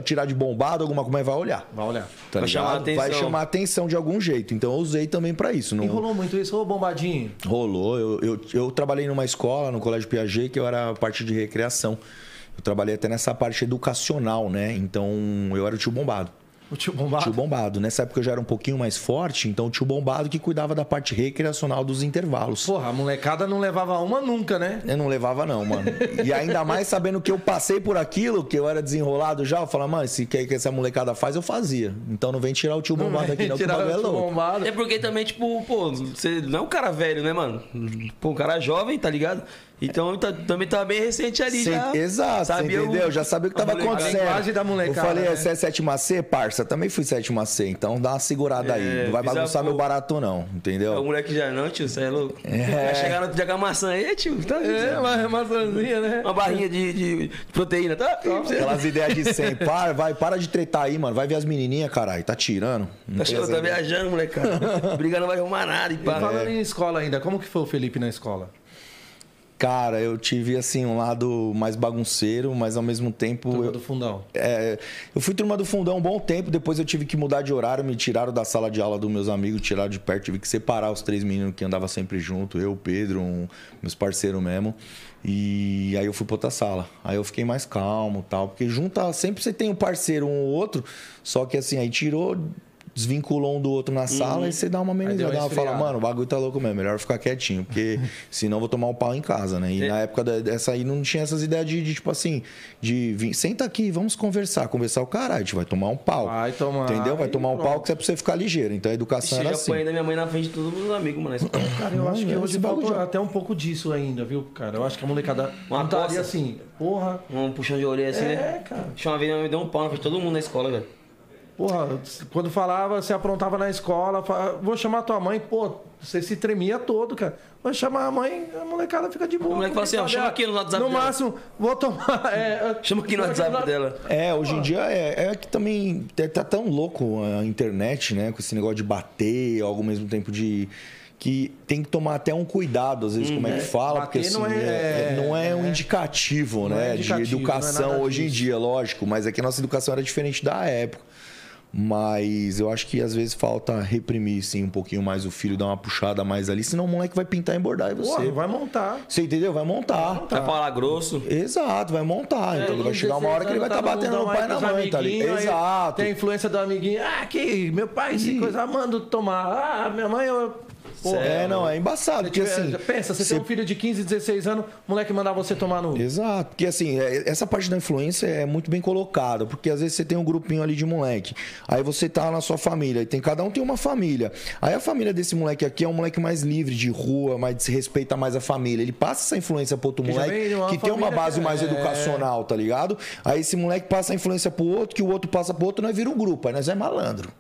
tirar 0.05 0.27
de 0.27 0.35
bombado, 0.35 0.83
alguma 0.85 1.03
coisa, 1.03 1.19
mas 1.19 1.27
vai 1.27 1.35
olhar. 1.35 1.69
Vai 1.75 1.87
olhar. 1.87 2.09
Tá 2.31 2.41
Vai 2.41 2.49
ligado? 2.49 2.49
chamar 2.49 2.73
a 2.73 2.77
atenção. 2.77 3.03
Vai 3.03 3.13
chamar 3.13 3.43
atenção 3.43 3.89
de 3.89 3.97
algum 3.97 4.21
jeito. 4.21 4.55
Então 4.55 4.73
eu 4.73 4.79
usei 4.79 5.07
também 5.07 5.35
pra 5.35 5.53
isso. 5.53 5.75
Não... 5.75 5.85
E 5.85 5.87
rolou 5.87 6.15
muito 6.15 6.37
isso, 6.37 6.57
ô 6.57 6.65
bombadinho. 6.65 7.33
Rolou. 7.45 7.99
Eu, 7.99 8.21
eu, 8.21 8.41
eu 8.55 8.71
trabalhei 8.71 9.09
numa 9.09 9.25
escola, 9.25 9.71
no 9.73 9.81
Colégio 9.81 10.09
Piaget, 10.09 10.51
que 10.51 10.59
eu 10.61 10.67
era 10.67 10.95
parte 10.95 11.25
de 11.25 11.35
recreação. 11.35 11.99
Eu 12.57 12.63
trabalhei 12.63 12.95
até 12.95 13.09
nessa 13.09 13.35
parte 13.35 13.65
educacional, 13.65 14.49
né? 14.49 14.73
Então 14.75 15.09
eu 15.55 15.67
era 15.67 15.75
o 15.75 15.79
tio 15.79 15.91
bombado. 15.91 16.31
O 16.73 16.77
tio 16.77 16.93
bombado. 16.95 17.25
Tio 17.25 17.33
bombado. 17.35 17.81
Nessa 17.81 18.05
época 18.05 18.21
eu 18.21 18.25
já 18.25 18.33
era 18.33 18.41
um 18.41 18.45
pouquinho 18.45 18.79
mais 18.79 18.97
forte, 18.97 19.47
então 19.47 19.67
o 19.67 19.71
tio 19.71 19.85
bombado 19.85 20.31
que 20.31 20.39
cuidava 20.39 20.75
da 20.75 20.87
parte 20.87 21.15
recreacional 21.15 21.85
dos 21.85 22.03
intervalos. 22.03 22.65
Porra, 22.65 22.89
a 22.89 22.93
molecada 22.95 23.47
não 23.47 23.59
levava 23.61 23.99
uma 23.99 24.23
nunca, 24.23 24.59
né? 24.59 24.81
Eu 24.87 24.97
não 24.97 25.07
levava, 25.07 25.45
não, 25.45 25.63
mano. 25.67 25.85
E 26.25 26.33
ainda 26.33 26.65
mais 26.65 26.89
sabendo 26.89 27.21
que 27.21 27.31
eu 27.31 27.39
passei 27.39 27.79
por 27.79 27.99
aquilo, 27.99 28.43
que 28.43 28.59
eu 28.59 28.67
era 28.67 28.83
desenrolado 28.83 29.45
já, 29.45 29.61
eu 29.61 29.67
falava, 29.67 29.91
mano, 29.91 30.09
se 30.09 30.25
quer 30.25 30.47
que 30.47 30.55
essa 30.55 30.73
molecada 30.73 31.15
faz, 31.15 31.37
eu 31.37 31.43
fazia. 31.43 31.95
Então 32.09 32.33
não 32.33 32.41
vem 32.41 32.55
tirar 32.55 32.75
o 32.75 32.81
tio 32.81 32.97
bombado 32.97 33.31
aqui, 33.33 33.47
não, 33.49 33.57
que 33.59 33.65
o 33.65 33.69
bagulho 33.69 33.91
é 33.91 33.97
o 33.97 34.01
tio 34.01 34.11
louco. 34.11 34.29
bombado. 34.29 34.67
É 34.67 34.73
porque 34.73 34.99
também, 34.99 35.27
tipo, 35.27 35.63
pô, 35.65 35.91
você 35.91 36.41
não 36.41 36.61
é 36.61 36.63
um 36.63 36.69
cara 36.69 36.91
velho, 36.91 37.23
né, 37.23 37.35
mano? 37.35 37.63
Pô, 38.19 38.31
um 38.31 38.35
cara 38.35 38.59
jovem, 38.59 38.99
tá 38.99 39.11
ligado? 39.11 39.43
Então 39.83 40.17
tá- 40.17 40.33
também 40.33 40.69
tá 40.69 40.85
bem 40.85 41.01
recente 41.01 41.43
ali 41.43 41.65
Sem- 41.65 41.73
já. 41.73 41.91
Exato, 41.95 42.39
você 42.47 42.53
Sabia 42.53 42.81
o- 42.83 42.85
entendeu? 42.87 43.11
Já 43.11 43.25
sabia 43.25 43.49
o 43.49 43.51
que 43.51 43.57
tava 43.57 43.73
molecada. 43.73 43.95
acontecendo. 43.97 44.21
A 44.21 44.25
linguagem 44.25 44.55
da 44.55 44.65
molecada, 44.65 44.99
Eu 45.01 45.05
falei, 45.15 45.25
né? 45.31 45.37
você 45.37 45.49
é 45.51 45.55
sétima 45.55 45.99
C, 45.99 46.23
parça? 46.23 46.65
Também 46.65 46.89
fui 46.89 47.05
sétima 47.05 47.45
C, 47.45 47.67
então 47.69 48.01
dá 48.01 48.11
uma 48.13 48.19
segurada 48.21 48.75
aí. 48.75 48.87
É, 49.01 49.05
Não 49.07 49.13
vai 49.13 49.23
bagunçar 49.23 49.65
meu 49.65 49.75
barato, 49.77 50.21
não, 50.21 50.41
É 50.41 50.45
o 50.55 50.57
entendeu? 50.57 51.05
moleque 51.05 51.35
já 51.35 51.51
não, 51.51 51.69
tio, 51.69 51.89
você 51.89 52.03
é 52.03 52.11
louco. 52.11 52.39
É. 52.45 52.85
Vai 52.87 52.95
chegar 52.95 53.17
no 53.17 53.23
outro 53.23 53.37
dia 53.37 53.47
com 53.47 53.53
a 53.53 53.59
maçã 53.59 53.91
aí, 53.91 54.15
tio. 54.15 54.37
Tá 54.45 54.57
É, 54.63 54.99
uma 54.99 55.29
maçãzinha, 55.29 56.01
né? 56.01 56.21
Uma 56.25 56.33
barrinha 56.35 56.69
de, 56.69 56.93
de 56.93 57.31
proteína, 57.53 57.97
tá? 57.97 58.13
Aquelas 58.13 58.85
ideias 58.85 59.15
de 59.15 59.35
100. 59.35 59.57
Para, 59.57 59.93
vai, 59.93 60.15
para 60.15 60.37
de 60.39 60.49
tretar 60.49 60.83
aí, 60.83 60.97
mano. 60.99 61.15
Vai 61.15 61.27
ver 61.27 61.35
as 61.35 61.45
menininhas, 61.45 61.91
caralho. 61.91 62.23
Tá 62.23 62.35
tirando. 62.35 62.87
Tá, 63.19 63.25
tá 63.55 63.61
viajando, 63.61 64.11
molecada. 64.11 64.97
Briga 64.97 65.19
não 65.19 65.27
vai 65.27 65.39
arrumar 65.39 65.67
nada 65.67 65.93
e 65.93 65.97
E 65.97 66.05
falando 66.05 66.49
em 66.49 66.61
escola 66.61 67.01
ainda, 67.01 67.19
como 67.21 67.39
que 67.39 67.47
foi 67.47 67.63
o 67.63 67.67
Felipe 67.67 67.99
na 67.99 68.09
escola? 68.09 68.51
Cara, 69.63 70.01
eu 70.01 70.19
tive 70.19 70.57
assim 70.57 70.85
um 70.85 70.97
lado 70.97 71.53
mais 71.55 71.77
bagunceiro, 71.77 72.53
mas 72.53 72.77
ao 72.77 72.83
mesmo 72.83 73.13
tempo. 73.13 73.49
Turma 73.49 73.67
eu, 73.67 73.71
do 73.71 73.79
fundão. 73.79 74.25
é, 74.35 74.77
eu 75.15 75.21
fui 75.21 75.35
turma 75.35 75.57
do 75.57 75.65
fundão 75.65 75.99
um 75.99 76.01
bom 76.01 76.19
tempo, 76.19 76.51
depois 76.51 76.81
eu 76.81 76.85
tive 76.85 77.05
que 77.05 77.17
mudar 77.17 77.43
de 77.43 77.53
horário, 77.53 77.85
me 77.85 77.95
tiraram 77.95 78.33
da 78.33 78.45
sala 78.45 78.69
de 78.69 78.81
aula 78.81 78.99
dos 78.99 79.09
meus 79.09 79.29
amigos, 79.29 79.61
tiraram 79.61 79.89
de 79.89 80.01
perto, 80.01 80.25
tive 80.25 80.41
que 80.41 80.49
separar 80.49 80.91
os 80.91 81.01
três 81.01 81.23
meninos 81.23 81.55
que 81.55 81.65
andavam 81.65 81.87
sempre 81.87 82.19
junto, 82.19 82.59
eu, 82.59 82.75
Pedro, 82.75 83.21
um- 83.21 83.47
meus 83.81 83.95
parceiros 83.95 84.43
mesmo. 84.43 84.75
E 85.25 85.97
aí 85.97 86.07
eu 86.07 86.13
fui 86.13 86.27
pra 86.27 86.35
outra 86.35 86.51
sala. 86.51 86.91
Aí 87.05 87.15
eu 87.15 87.23
fiquei 87.23 87.45
mais 87.45 87.65
calmo 87.65 88.27
tal, 88.29 88.49
porque 88.49 88.69
junta, 88.69 89.13
sempre 89.13 89.45
você 89.45 89.53
tem 89.53 89.71
um 89.71 89.77
parceiro 89.77 90.27
um 90.27 90.41
ou 90.41 90.49
outro, 90.49 90.83
só 91.23 91.47
que 91.47 91.57
assim, 91.57 91.79
aí 91.79 91.89
tirou, 91.89 92.37
desvinculou 92.95 93.57
um 93.57 93.61
do 93.61 93.71
outro 93.71 93.95
na 93.95 94.07
sala 94.07 94.49
e 94.49 94.53
você 94.53 94.69
dá 94.69 94.81
uma 94.81 94.93
amenizada. 94.93 95.39
uma 95.39 95.49
fala, 95.51 95.75
mano, 95.77 95.99
o 95.99 96.01
bagulho 96.01 96.27
tá 96.27 96.37
louco 96.37 96.61
mesmo, 96.61 96.77
melhor 96.77 96.99
ficar 96.99 97.19
quietinho, 97.19 97.65
porque 97.65 97.99
senão 98.31 98.57
eu 98.57 98.61
vou 98.61 98.69
tomar 98.69 98.89
um 98.89 98.95
pau 98.95 99.15
em 99.15 99.21
casa, 99.23 99.59
né? 99.59 99.73
E 99.73 99.83
É. 99.85 99.89
na 99.89 99.99
época 100.01 100.23
dessa 100.25 100.73
aí 100.73 100.85
não 100.85 101.01
tinha 101.03 101.23
essas 101.23 101.43
ideias 101.43 101.67
de, 101.67 101.83
de, 101.83 101.95
tipo 101.95 102.11
assim, 102.11 102.43
de 102.81 103.15
vir, 103.15 103.35
senta 103.35 103.65
aqui, 103.65 103.91
vamos 103.91 104.15
conversar. 104.15 104.69
Conversar 104.69 105.03
o 105.03 105.07
caralho, 105.07 105.35
a 105.37 105.39
gente 105.41 105.55
vai 105.55 105.65
tomar 105.65 105.89
um 105.89 105.97
pau. 105.97 106.27
Vai 106.27 106.53
tomar, 106.53 106.91
Entendeu? 106.91 107.17
Vai 107.17 107.29
tomar 107.29 107.51
um 107.51 107.59
pau 107.59 107.81
que 107.81 107.91
é 107.93 107.95
pra 107.95 108.05
você 108.05 108.17
ficar 108.17 108.35
ligeiro. 108.35 108.75
Então 108.75 108.91
a 108.91 108.95
educação 108.95 109.39
Ixi, 109.39 109.45
eu 109.45 109.49
era 109.49 109.57
assim. 109.57 109.71
apanhei 109.71 109.85
da 109.87 109.91
minha 109.93 110.05
mãe 110.05 110.17
na 110.17 110.27
frente 110.27 110.49
de 110.49 110.55
todos 110.55 110.83
os 110.83 110.91
amigos, 110.91 111.23
mano. 111.23 111.37
Cara, 111.79 111.95
eu 111.95 112.03
Não, 112.05 112.09
acho 112.11 112.27
que 112.27 112.33
é 112.33 112.39
hoje 112.39 112.59
falta 112.59 112.87
já. 112.89 113.03
até 113.03 113.19
um 113.19 113.27
pouco 113.27 113.55
disso 113.55 113.93
ainda, 113.93 114.25
viu, 114.25 114.43
cara? 114.55 114.77
Eu 114.77 114.85
acho 114.85 114.99
que 114.99 115.05
a 115.05 115.09
molecada 115.09 115.53
Uma 115.71 115.85
estaria 115.85 116.07
coça. 116.09 116.21
assim, 116.21 116.59
porra, 116.79 117.21
Um 117.33 117.51
puxão 117.53 117.79
de 117.79 117.85
orelha 117.87 118.11
assim, 118.11 118.25
É, 118.25 118.29
né? 118.37 118.63
cara. 118.69 118.83
Deixa 118.95 119.09
uma 119.09 119.19
vez 119.19 119.43
me 119.43 119.49
deu 119.49 119.61
um 119.61 119.69
pau 119.69 119.83
na 119.85 119.89
frente 119.89 120.01
de 120.03 120.09
todo 120.11 120.21
mundo 120.21 120.33
na 120.35 120.39
escola, 120.39 120.71
velho. 120.71 120.87
Porra, 121.67 121.99
quando 122.33 122.51
falava, 122.51 123.01
você 123.01 123.13
aprontava 123.13 123.57
na 123.59 123.69
escola, 123.71 124.23
fa- 124.23 124.57
vou 124.63 124.77
chamar 124.77 125.03
tua 125.03 125.19
mãe, 125.21 125.39
pô, 125.41 125.77
você 126.01 126.21
se 126.23 126.37
tremia 126.37 126.79
todo, 126.79 127.15
cara. 127.17 127.37
Vou 127.63 127.73
chamar 127.73 128.07
a 128.07 128.11
mãe, 128.11 128.49
a 128.61 128.65
molecada 128.65 129.09
fica 129.11 129.27
de 129.29 129.39
boa. 129.39 129.53
O 129.53 129.57
moleque 129.57 129.73
fala 129.75 129.85
assim, 129.85 129.97
ó, 129.97 130.09
chama 130.09 130.27
aqui 130.27 130.47
no 130.47 130.55
WhatsApp 130.55 130.83
No 130.83 130.91
dela. 130.91 131.03
máximo, 131.05 131.35
vou 131.59 131.77
tomar. 131.77 132.23
é, 132.35 132.77
Chama 132.83 133.03
aqui 133.05 133.17
no 133.17 133.23
WhatsApp 133.23 133.65
dela. 133.65 133.97
É, 134.09 134.35
hoje 134.35 134.55
em 134.55 134.61
dia 134.63 134.81
é, 134.91 135.29
é 135.31 135.35
que 135.37 135.47
também 135.47 136.07
tá- 136.17 136.29
tá 136.29 136.43
tão 136.45 136.67
louco 136.69 137.21
a 137.23 137.45
internet, 137.45 138.15
né? 138.15 138.33
Com 138.33 138.39
esse 138.41 138.53
negócio 138.55 138.75
de 138.77 138.83
bater, 138.83 139.63
ao 139.63 139.81
mesmo 139.83 140.09
tempo 140.09 140.33
de. 140.33 140.69
Que 141.21 141.55
tem 141.69 141.85
que 141.85 141.89
tomar 141.89 142.17
até 142.17 142.35
um 142.35 142.45
cuidado, 142.45 143.07
às 143.07 143.15
vezes, 143.15 143.31
como 143.31 143.47
é 143.47 143.53
que 143.53 143.61
fala, 143.61 144.01
bater 144.01 144.07
porque 144.23 144.27
assim, 144.27 144.39
não 144.41 144.45
é- 144.45 144.55
é- 144.59 145.15
não 145.25 145.37
é 145.37 145.55
um 145.55 145.65
é- 145.65 145.69
indicativo, 145.69 146.69
não 146.69 146.77
é 146.77 146.89
né? 146.89 146.95
indicativo, 146.97 147.29
de 147.29 147.35
educação 147.37 147.93
é 147.95 147.97
hoje 147.99 148.23
em 148.23 148.25
disso. 148.25 148.37
dia, 148.39 148.59
lógico, 148.59 149.07
mas 149.07 149.25
é 149.25 149.31
que 149.31 149.41
a 149.41 149.45
nossa 149.45 149.61
educação 149.61 149.93
era 149.95 150.03
diferente 150.03 150.45
da 150.45 150.65
época. 150.67 151.01
Mas 151.73 152.61
eu 152.61 152.71
acho 152.71 152.87
que 152.87 153.01
às 153.01 153.15
vezes 153.15 153.33
falta 153.33 153.81
reprimir, 153.81 154.43
sim, 154.43 154.65
um 154.65 154.69
pouquinho 154.69 155.03
mais 155.03 155.25
o 155.25 155.31
filho, 155.31 155.57
dar 155.57 155.67
uma 155.67 155.77
puxada 155.77 156.23
mais 156.23 156.51
ali, 156.51 156.63
senão 156.63 156.85
o 156.85 156.89
moleque 156.89 157.17
vai 157.17 157.25
pintar 157.25 157.55
e 157.55 157.59
embordar 157.59 157.93
em 157.93 157.95
você. 157.95 158.11
Porra, 158.11 158.31
vai 158.31 158.47
montar. 158.47 159.01
Você 159.09 159.23
entendeu? 159.23 159.53
Vai 159.53 159.65
montar. 159.65 160.27
Vai 160.29 160.45
falar 160.45 160.71
grosso. 160.71 161.23
Exato, 161.29 161.93
vai 161.93 162.03
montar. 162.03 162.61
então 162.61 162.77
vai 162.83 162.93
chegar 162.93 163.17
uma 163.17 163.29
hora 163.29 163.45
que 163.45 163.53
ele 163.53 163.59
vai 163.59 163.69
estar 163.69 163.81
batendo 163.81 164.19
no 164.19 164.25
pai 164.27 164.45
e 164.45 164.49
na 164.49 164.61
mãe, 164.61 164.91
tá 164.91 165.01
ligado? 165.01 165.39
Exato. 165.39 165.97
Tem 165.97 166.07
a 166.07 166.11
influência 166.11 166.49
do 166.49 166.59
amiguinho. 166.59 167.01
Ah, 167.03 167.25
que 167.27 167.71
meu 167.71 167.89
pai, 167.89 168.19
se 168.19 168.39
coisa, 168.39 168.67
manda 168.67 169.01
tomar. 169.01 169.87
Ah, 169.87 169.91
minha 169.91 170.09
mãe, 170.09 170.27
eu. 170.27 170.55
Pô, 171.03 171.15
É, 171.17 171.47
não, 171.47 171.69
é 171.69 171.77
embaçado, 171.77 172.25
porque 172.25 172.41
tiver- 172.41 172.53
assim. 172.53 172.73
pensa, 172.87 173.15
você 173.15 173.25
você- 173.25 173.35
tem 173.35 173.43
um 173.43 173.45
filho 173.47 173.65
de 173.65 173.75
15, 173.75 174.03
16 174.05 174.47
anos, 174.47 174.65
o 174.67 174.91
moleque 174.91 175.13
mandar 175.13 175.33
você 175.33 175.55
tomar 175.55 175.81
no. 175.83 175.97
Exato, 176.01 176.51
porque 176.51 176.67
assim, 176.67 176.99
é- 177.01 177.29
essa 177.29 177.47
parte 177.47 177.71
da 177.71 177.77
influência 177.77 178.27
é 178.27 178.45
muito 178.47 178.71
bem 178.71 178.81
colocada, 178.81 179.47
porque 179.47 179.71
às 179.71 179.81
vezes 179.81 179.95
você 179.97 180.05
tem 180.05 180.17
um 180.19 180.25
grupinho 180.25 180.63
ali 180.63 180.75
de 180.75 180.85
moleque, 180.85 181.35
aí 181.69 181.83
você 181.83 182.09
tá 182.09 182.31
na 182.31 182.41
sua 182.41 182.59
família, 182.59 183.03
e 183.03 183.07
tem 183.07 183.21
cada 183.21 183.43
um 183.43 183.51
tem 183.51 183.63
uma 183.63 183.77
família. 183.77 184.33
Aí 184.61 184.75
a 184.75 184.81
família 184.81 185.13
desse 185.13 185.35
moleque 185.35 185.65
aqui 185.65 185.85
é 185.85 185.89
um 185.89 185.93
moleque 185.93 186.21
mais 186.21 186.43
livre 186.43 186.75
de 186.75 186.91
rua, 186.91 187.39
mais 187.39 187.63
se 187.63 187.71
respeita 187.73 188.17
mais 188.17 188.35
a 188.37 188.41
família. 188.41 188.83
Ele 188.83 188.93
passa 188.93 189.23
essa 189.23 189.37
influência 189.37 189.77
pro 189.77 189.89
outro 189.89 190.05
Que 190.05 190.11
moleque 190.13 190.55
que 190.71 190.79
tem 190.79 190.93
uma 190.93 191.11
base 191.11 191.39
que- 191.39 191.45
mais 191.45 191.63
é. 191.63 191.65
educacional, 191.67 192.45
tá 192.45 192.57
ligado? 192.57 192.97
Aí 193.25 193.41
esse 193.41 193.57
moleque 193.57 193.89
passa 193.89 194.13
a 194.13 194.17
influência 194.17 194.51
pro 194.51 194.65
outro, 194.65 194.95
que 194.97 195.03
o 195.03 195.09
outro 195.09 195.31
passa 195.31 195.53
pro 195.55 195.67
outro, 195.67 195.85
nós 195.85 195.97
vira 195.97 196.09
um 196.11 196.17
grupo, 196.17 196.49
aí 196.49 196.55
nós 196.55 196.69
é 196.69 196.75
malandro. 196.75 197.31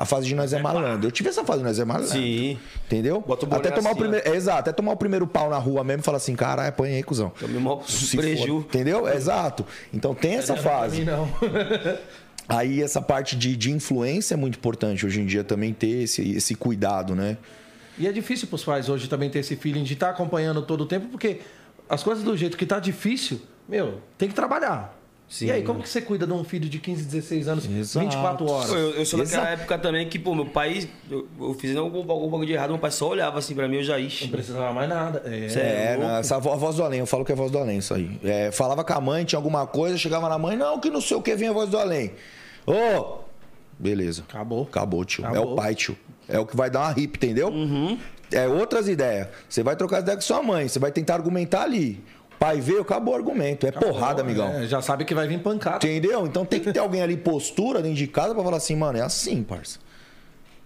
A 0.00 0.06
fase 0.06 0.26
de 0.26 0.34
nós 0.34 0.50
é 0.54 0.62
malandro. 0.62 1.06
Eu 1.06 1.12
tive 1.12 1.28
essa 1.28 1.44
fase 1.44 1.58
de 1.58 1.64
nós 1.66 1.78
é 1.78 1.84
malandro. 1.84 2.08
Sim. 2.08 2.58
Entendeu? 2.86 3.20
Bota 3.20 3.44
o 3.44 3.54
até 3.54 3.70
tomar 3.70 3.90
assim, 3.90 3.98
o 3.98 4.00
primeiro, 4.02 4.26
é, 4.26 4.34
exato, 4.34 4.60
até 4.60 4.72
tomar 4.72 4.92
o 4.92 4.96
primeiro 4.96 5.26
pau 5.26 5.50
na 5.50 5.58
rua 5.58 5.84
mesmo 5.84 6.00
e 6.00 6.02
falar 6.02 6.16
assim, 6.16 6.34
caralho, 6.34 6.70
apanhei, 6.70 7.02
cuzão. 7.02 7.30
Tomei 7.38 7.60
mó 7.60 7.82
preju. 8.16 8.60
entendeu? 8.60 9.06
Exato. 9.06 9.66
Então 9.92 10.14
tem 10.14 10.36
essa 10.36 10.54
Pra 10.54 10.62
fase. 10.62 11.04
não. 11.04 11.28
Aí 12.48 12.82
essa 12.82 13.02
parte 13.02 13.36
de, 13.36 13.54
de 13.54 13.70
influência 13.70 14.32
é 14.32 14.36
muito 14.38 14.56
importante 14.56 15.04
hoje 15.04 15.20
em 15.20 15.26
dia 15.26 15.44
também 15.44 15.74
ter 15.74 16.04
esse, 16.04 16.30
esse 16.32 16.54
cuidado, 16.54 17.14
né? 17.14 17.36
E 17.98 18.06
é 18.08 18.12
difícil 18.12 18.48
pros 18.48 18.64
pais 18.64 18.88
hoje 18.88 19.06
também 19.06 19.28
ter 19.28 19.40
esse 19.40 19.54
feeling 19.54 19.82
de 19.84 19.92
estar 19.92 20.08
acompanhando 20.08 20.62
todo 20.62 20.80
o 20.80 20.86
tempo, 20.86 21.08
porque 21.08 21.40
as 21.90 22.02
coisas 22.02 22.24
do 22.24 22.34
jeito 22.38 22.56
que 22.56 22.64
tá 22.64 22.80
difícil, 22.80 23.38
meu, 23.68 24.00
tem 24.16 24.30
que 24.30 24.34
trabalhar. 24.34 24.98
Sim. 25.30 25.46
E 25.46 25.52
aí, 25.52 25.62
como 25.62 25.80
que 25.80 25.88
você 25.88 26.00
cuida 26.00 26.26
de 26.26 26.32
um 26.32 26.42
filho 26.42 26.68
de 26.68 26.80
15, 26.80 27.04
16 27.04 27.46
anos, 27.46 27.64
Exato. 27.64 28.04
24 28.04 28.50
horas? 28.50 28.70
Eu, 28.72 28.90
eu 28.96 29.06
sou 29.06 29.16
daquela 29.22 29.48
época 29.50 29.78
também 29.78 30.08
que, 30.08 30.18
pô, 30.18 30.34
meu 30.34 30.46
pai, 30.46 30.90
eu, 31.08 31.28
eu 31.40 31.54
fiz 31.54 31.76
algum, 31.76 31.98
algum 32.10 32.28
bagulho 32.28 32.48
de 32.48 32.52
errado, 32.54 32.70
meu 32.70 32.80
pai 32.80 32.90
só 32.90 33.08
olhava 33.08 33.38
assim 33.38 33.54
pra 33.54 33.68
mim, 33.68 33.76
eu 33.76 33.84
já 33.84 33.96
ixi. 33.96 34.24
Não 34.24 34.32
precisava 34.32 34.72
mais 34.72 34.88
nada. 34.88 35.22
É, 35.24 35.46
é 35.46 35.92
É, 35.92 35.96
não, 35.96 36.16
essa 36.16 36.36
vo- 36.40 36.50
a 36.52 36.56
voz 36.56 36.74
do 36.74 36.82
além, 36.82 36.98
eu 36.98 37.06
falo 37.06 37.24
que 37.24 37.30
é 37.30 37.34
a 37.34 37.38
voz 37.38 37.52
do 37.52 37.58
além 37.58 37.78
isso 37.78 37.94
aí. 37.94 38.10
É, 38.24 38.50
falava 38.50 38.82
com 38.82 38.92
a 38.92 39.00
mãe, 39.00 39.24
tinha 39.24 39.38
alguma 39.38 39.64
coisa, 39.68 39.96
chegava 39.96 40.28
na 40.28 40.36
mãe, 40.36 40.56
não, 40.56 40.80
que 40.80 40.90
não 40.90 41.00
sei 41.00 41.16
o 41.16 41.22
que, 41.22 41.36
vem 41.36 41.48
a 41.48 41.52
voz 41.52 41.70
do 41.70 41.78
além. 41.78 42.10
Ô! 42.66 43.18
beleza. 43.78 44.24
Acabou. 44.28 44.64
Acabou, 44.64 45.04
tio. 45.04 45.24
É 45.24 45.28
Acabou. 45.28 45.52
o 45.52 45.56
pai, 45.56 45.74
tio. 45.76 45.96
É 46.28 46.38
o 46.38 46.44
que 46.46 46.56
vai 46.56 46.68
dar 46.70 46.80
uma 46.80 46.90
hip, 47.00 47.16
entendeu? 47.16 47.52
É 48.32 48.46
outras 48.46 48.88
ideias. 48.88 49.28
Você 49.48 49.62
vai 49.62 49.74
trocar 49.76 50.00
ideia 50.00 50.16
com 50.16 50.22
sua 50.22 50.42
mãe, 50.42 50.68
você 50.68 50.78
vai 50.78 50.92
tentar 50.92 51.14
argumentar 51.14 51.62
ali. 51.62 52.02
Pai 52.40 52.58
veio, 52.58 52.80
acabou 52.80 53.12
o 53.12 53.16
argumento. 53.18 53.66
É 53.66 53.70
porrada, 53.70 54.22
amigão. 54.22 54.48
É, 54.48 54.66
já 54.66 54.80
sabe 54.80 55.04
que 55.04 55.14
vai 55.14 55.28
vir 55.28 55.42
pancada. 55.42 55.76
Entendeu? 55.76 56.26
Então 56.26 56.42
tem 56.42 56.58
que 56.58 56.72
ter 56.72 56.78
alguém 56.80 57.02
ali 57.02 57.14
postura 57.14 57.82
dentro 57.82 57.98
de 57.98 58.06
casa 58.06 58.34
pra 58.34 58.42
falar 58.42 58.56
assim, 58.56 58.74
mano, 58.74 58.96
é 58.96 59.02
assim, 59.02 59.42
parça. 59.42 59.78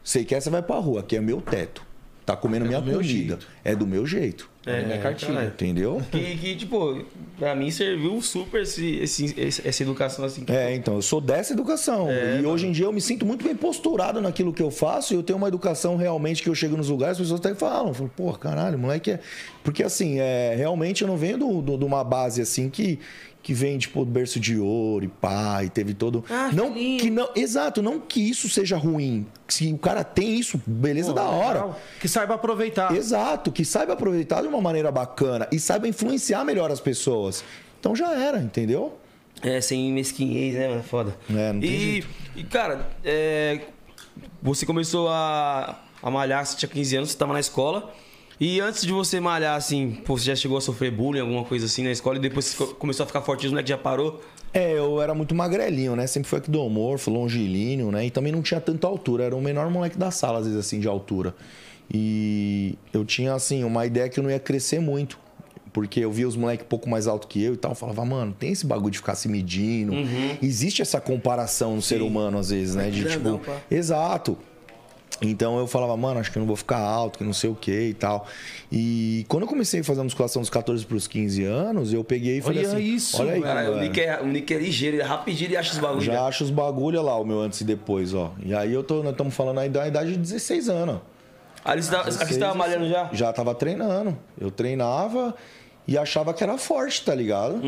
Sei 0.03 0.25
que 0.25 0.37
essa 0.37 0.49
vai 0.51 0.63
pra 0.63 0.77
rua, 0.77 1.01
aqui 1.01 1.17
é 1.17 1.21
meu 1.21 1.41
teto. 1.41 1.85
Tá 2.25 2.37
comendo 2.37 2.65
minha 2.65 2.81
do 2.81 2.87
meu 2.87 2.99
comida. 3.01 3.13
jeito. 3.13 3.49
É 3.65 3.75
do 3.75 3.89
meu 3.89 4.07
jeito. 4.07 4.49
É, 4.67 4.83
minha 4.83 4.99
cartilha. 4.99 5.33
caralho. 5.33 5.49
Entendeu? 5.49 6.03
Que, 6.11 6.37
que, 6.39 6.57
tipo, 6.57 7.05
pra 7.39 7.55
mim 7.55 7.71
serviu 7.71 8.21
super 8.23 8.63
esse, 8.63 8.97
esse- 8.97 9.35
esse- 9.39 9.67
essa 9.69 9.83
educação 9.83 10.25
assim. 10.25 10.45
que- 10.45 10.53
É, 10.53 10.75
então, 10.75 10.95
eu 10.95 11.03
sou 11.03 11.21
dessa 11.21 11.53
educação. 11.53 12.09
e 12.41 12.47
hoje 12.47 12.67
em 12.67 12.73
dia 12.73 12.87
eu 12.87 12.93
me 12.93 13.01
sinto 13.01 13.27
muito 13.27 13.45
bem 13.45 13.55
posturado 13.55 14.21
naquilo 14.21 14.53
que 14.53 14.63
eu 14.63 14.71
faço 14.71 15.13
e 15.13 15.17
eu 15.17 15.23
tenho 15.23 15.37
uma 15.37 15.49
educação 15.49 15.97
realmente 15.97 16.43
que 16.43 16.49
eu 16.49 16.55
chego 16.55 16.77
nos 16.77 16.89
lugares, 16.89 17.17
as 17.17 17.23
pessoas 17.23 17.41
até 17.41 17.55
falam, 17.55 17.93
falam, 17.93 18.11
pô, 18.17 18.33
caralho, 18.33 18.79
moleque 18.79 19.11
é. 19.11 19.21
Porque 19.63 19.83
assim, 19.83 20.19
é, 20.19 20.55
realmente 20.57 21.03
eu 21.03 21.09
não 21.09 21.17
venho 21.17 21.39
do- 21.39 21.63
do- 21.63 21.77
de 21.79 21.85
uma 21.85 22.03
base 22.05 22.41
assim 22.41 22.69
que. 22.71 22.99
Que 23.45 23.53
vem, 23.53 23.77
tipo, 23.77 24.07
do 24.07 24.11
berço 24.11 24.41
de 24.41 24.59
ouro 24.59 25.05
e 25.05 25.09
pai, 25.09 25.69
teve 25.69 25.93
todo. 25.93 26.25
Ah, 26.31 26.51
não, 26.51 26.73
filhinho. 26.73 26.99
que 26.99 27.11
não, 27.11 27.29
exato, 27.37 27.83
não 27.83 28.01
que 28.01 28.19
isso 28.19 28.49
seja 28.49 28.75
ruim. 28.79 29.27
Se 29.47 29.71
o 29.71 29.77
cara 29.77 30.03
tem 30.03 30.37
isso, 30.39 30.59
beleza, 30.67 31.09
Pô, 31.09 31.13
da 31.17 31.25
hora. 31.25 31.59
legal. 31.61 31.81
Que 32.01 32.09
saiba 32.09 32.35
aproveitar. 32.37 32.97
Exato, 32.97 33.53
que 33.53 33.63
saiba 33.63 33.93
aproveitar 33.93 34.41
de 34.41 34.49
uma 34.49 34.63
maneira 34.63 34.91
bacana 34.91 35.47
e 35.53 35.61
saiba 35.61 35.87
influenciar 35.87 36.43
melhor 36.43 36.73
as 36.73 36.81
pessoas. 36.81 37.45
Então 37.79 37.95
já 37.95 38.15
era, 38.15 38.39
entendeu? 38.41 38.99
É, 39.43 39.61
sem 39.61 39.93
mesquinhez, 39.93 40.55
né, 40.55 40.69
mano? 40.69 40.83
Foda. 40.83 41.15
É, 41.29 41.53
não 41.53 41.61
tem 41.61 41.71
e, 41.71 41.91
jeito. 41.93 42.09
e, 42.35 42.45
cara, 42.45 42.89
é, 43.05 43.61
você 44.43 44.65
começou 44.65 45.11
a, 45.11 45.79
a 46.03 46.11
malhar, 46.11 46.47
você 46.47 46.57
tinha 46.57 46.69
15 46.71 46.97
anos, 46.97 47.11
você 47.11 47.19
tava 47.19 47.35
na 47.35 47.41
escola. 47.41 47.93
E 48.41 48.61
antes 48.61 48.85
de 48.85 48.93
você 48.93 49.21
malhar, 49.21 49.57
assim, 49.57 49.93
pô, 50.05 50.19
você 50.19 50.27
já 50.27 50.37
chegou 50.37 50.59
a 50.59 50.61
sofrer 50.61 50.91
bullying, 50.91 51.21
alguma 51.21 51.45
coisa 51.45 51.67
assim 51.67 51.85
na 51.85 51.91
escola, 51.91 52.17
e 52.17 52.21
depois 52.21 52.55
começou 52.79 53.05
a 53.05 53.07
ficar 53.07 53.23
fortinho, 53.23 53.51
o 53.51 53.53
moleque 53.53 53.69
já 53.69 53.79
parou? 53.79 54.21
É, 54.53 54.73
eu 54.79 55.01
era 55.03 55.15
muito 55.15 55.35
magrelinho, 55.35 55.97
né? 55.97 56.07
Sempre 56.07 56.29
fui 56.29 56.39
ectomorfo, 56.39 57.11
longilíneo, 57.11 57.91
né? 57.91 58.07
E 58.07 58.11
também 58.11 58.33
não 58.33 58.41
tinha 58.41 58.61
tanta 58.61 58.87
altura. 58.87 59.25
Era 59.25 59.35
o 59.35 59.41
menor 59.41 59.69
moleque 59.69 59.99
da 59.99 60.13
sala, 60.13 60.39
às 60.39 60.45
vezes, 60.45 60.59
assim, 60.59 60.79
de 60.79 60.87
altura. 60.87 61.35
E 61.93 62.79
eu 62.93 63.05
tinha, 63.05 63.35
assim, 63.35 63.65
uma 63.65 63.85
ideia 63.85 64.09
que 64.09 64.19
eu 64.21 64.23
não 64.23 64.31
ia 64.31 64.39
crescer 64.39 64.81
muito. 64.81 65.19
Porque 65.73 65.99
eu 65.99 66.13
via 66.13 66.29
os 66.29 66.37
moleques 66.37 66.65
um 66.65 66.69
pouco 66.69 66.89
mais 66.89 67.09
alto 67.09 67.27
que 67.27 67.43
eu 67.43 67.55
e 67.55 67.57
tal. 67.57 67.73
Eu 67.73 67.75
falava, 67.75 68.05
mano, 68.05 68.33
tem 68.33 68.53
esse 68.53 68.65
bagulho 68.65 68.93
de 68.93 68.99
ficar 68.99 69.17
se 69.17 69.29
medindo. 69.29 69.93
Existe 70.41 70.81
essa 70.81 71.01
comparação 71.01 71.75
no 71.75 71.83
ser 71.83 72.01
humano, 72.01 72.39
às 72.39 72.51
vezes, 72.51 72.77
né? 72.77 72.91
De 72.91 73.03
grandão, 73.03 73.39
tipo. 73.39 73.51
pá. 73.51 73.61
Exato. 73.69 74.39
Então 75.31 75.59
eu 75.59 75.67
falava, 75.67 75.97
mano, 75.97 76.21
acho 76.21 76.31
que 76.31 76.39
eu 76.39 76.41
não 76.41 76.47
vou 76.47 76.57
ficar 76.57 76.79
alto, 76.79 77.19
que 77.19 77.25
não 77.25 77.33
sei 77.33 77.51
o 77.51 77.55
que 77.55 77.89
e 77.89 77.95
tal. 77.95 78.27
E 78.71 79.25
quando 79.29 79.43
eu 79.45 79.49
comecei 79.49 79.81
a 79.81 79.85
fazer 79.85 80.01
a 80.01 80.05
musculação 80.05 80.43
dos 80.43 80.51
14 80.51 80.85
para 80.85 80.97
os 80.97 81.07
15 81.07 81.45
anos, 81.45 81.93
eu 81.93 82.05
peguei 82.05 82.39
e 82.39 82.41
falei 82.43 82.65
Olha 82.67 82.77
assim: 82.77 82.83
isso, 82.83 83.21
olha 83.21 83.33
velho. 83.33 83.43
Cara, 83.43 83.71
o. 83.71 83.81
Nick, 83.81 84.01
é, 84.01 84.21
o 84.21 84.27
Nick 84.27 84.55
é 84.55 84.59
ligeiro, 84.59 84.97
ele 84.97 85.03
é 85.03 85.07
rapidinho, 85.07 85.49
ele 85.49 85.57
acha 85.57 85.73
os 85.73 85.79
bagulhos. 85.79 86.05
Já 86.05 86.27
acho 86.27 86.45
os 86.45 86.51
bagulho 86.51 87.03
lá, 87.03 87.19
o 87.19 87.25
meu 87.25 87.41
antes 87.41 87.61
e 87.61 87.65
depois, 87.65 88.15
ó. 88.15 88.33
E 88.45 88.55
aí 88.55 88.73
eu 88.73 88.83
tô, 88.83 89.03
nós 89.03 89.13
estamos 89.13 89.35
falando 89.35 89.61
aí 89.61 89.69
da 89.69 89.87
idade 89.87 90.13
de 90.13 90.19
16 90.19 90.69
anos. 90.69 91.01
Ali 91.65 91.83
você 91.83 91.91
tava, 91.91 92.03
aqui 92.03 92.13
você 92.13 92.19
16, 92.19 92.41
tava 92.41 92.55
malhando 92.55 92.89
já? 92.89 93.09
Já 93.13 93.33
tava 93.33 93.55
treinando. 93.55 94.17
Eu 94.39 94.51
treinava 94.51 95.35
e 95.87 95.99
achava 95.99 96.33
que 96.33 96.43
era 96.43 96.57
forte, 96.57 97.05
tá 97.05 97.15
ligado? 97.15 97.61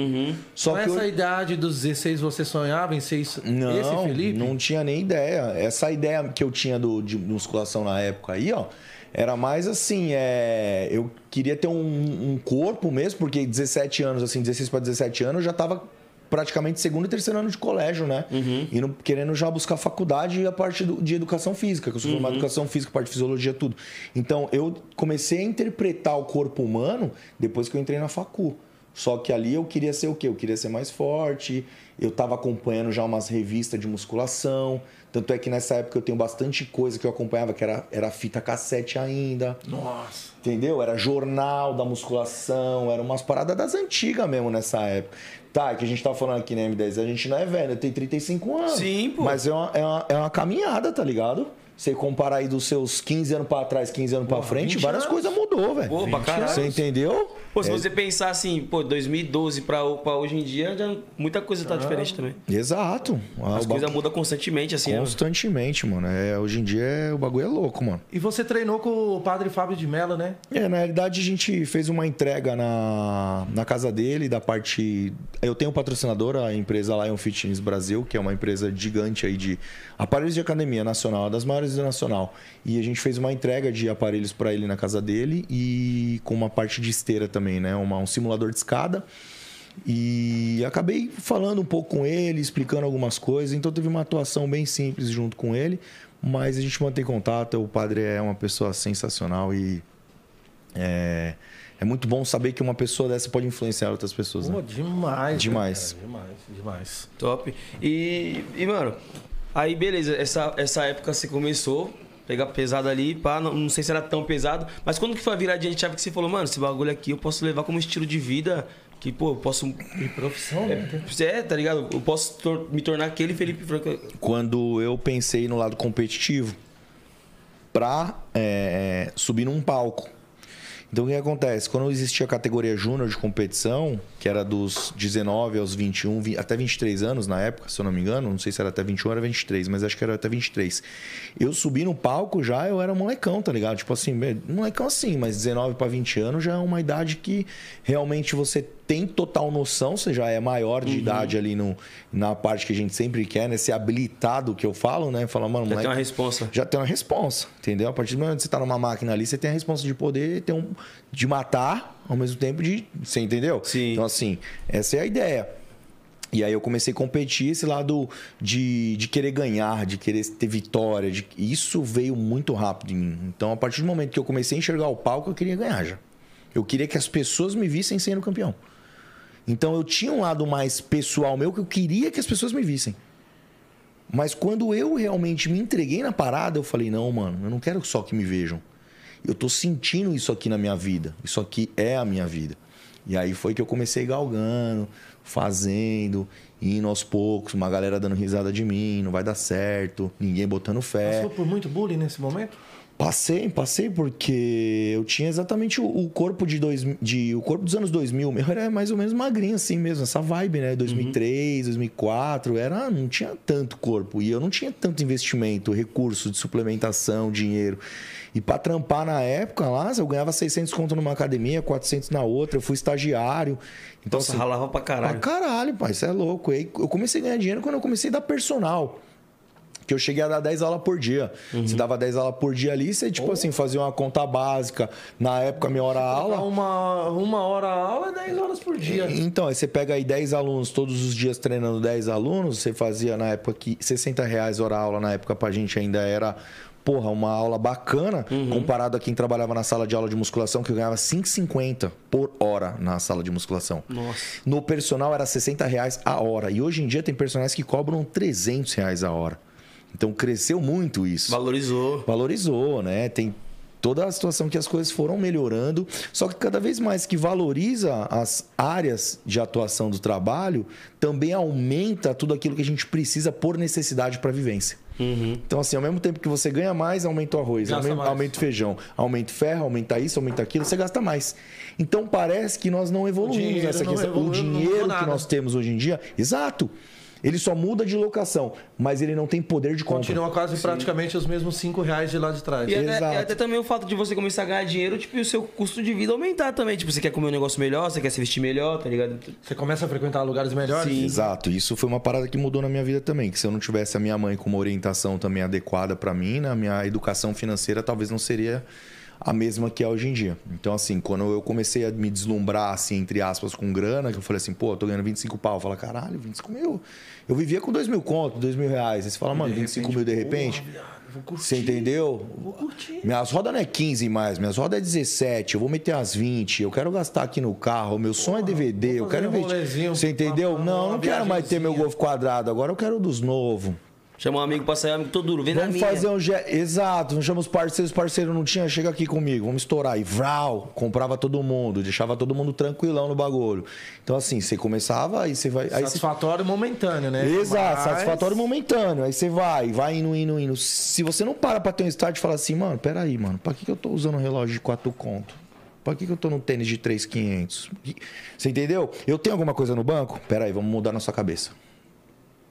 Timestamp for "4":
354.61-354.91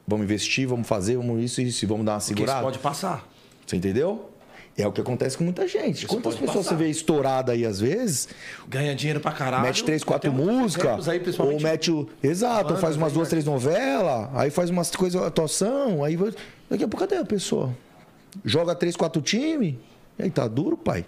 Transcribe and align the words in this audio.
Vamos 0.08 0.26
investir, 0.26 0.68
vamos 0.68 0.88
fazer, 0.88 1.18
vamos 1.18 1.44
isso, 1.44 1.62
isso, 1.62 1.84
e 1.84 1.88
vamos 1.88 2.06
dar 2.06 2.14
uma 2.14 2.18
Porque 2.20 2.34
isso 2.34 2.40
segurada. 2.40 2.64
pode 2.64 2.80
passar. 2.80 3.28
Você 3.66 3.76
entendeu? 3.76 4.30
É 4.78 4.86
o 4.86 4.92
que 4.92 5.00
acontece 5.00 5.38
com 5.38 5.44
muita 5.46 5.66
gente. 5.68 6.06
Quantas 6.06 6.36
pode 6.36 6.46
pessoas 6.46 6.66
passar. 6.66 6.78
você 6.78 6.84
vê 6.84 6.90
estourada 6.90 7.54
aí 7.54 7.66
às 7.66 7.80
vezes? 7.80 8.28
Ganha 8.68 8.94
dinheiro 8.94 9.22
pra 9.22 9.32
caralho. 9.32 9.64
mete 9.64 9.84
três, 9.86 10.04
quatro 10.04 10.32
músicas. 10.34 11.08
ou 11.40 11.60
mete 11.62 11.90
o. 11.92 12.10
Exato, 12.22 12.66
bandas 12.66 12.82
faz 12.82 12.96
umas 12.98 13.10
aí, 13.10 13.14
duas, 13.14 13.28
né? 13.28 13.30
três 13.30 13.46
novelas, 13.46 14.30
aí 14.34 14.50
faz 14.50 14.70
umas 14.70 14.92
coisas, 14.92 15.22
atuação, 15.22 16.04
aí 16.04 16.18
daqui 16.70 16.84
a 16.84 16.88
pouco 16.88 16.98
cadê 16.98 17.16
a 17.16 17.26
pessoa? 17.26 17.74
Joga 18.44 18.76
três, 18.76 18.98
quatro 18.98 19.22
times, 19.22 19.76
e 20.20 20.24
aí 20.24 20.30
tá 20.30 20.46
duro, 20.46 20.76
pai. 20.76 21.06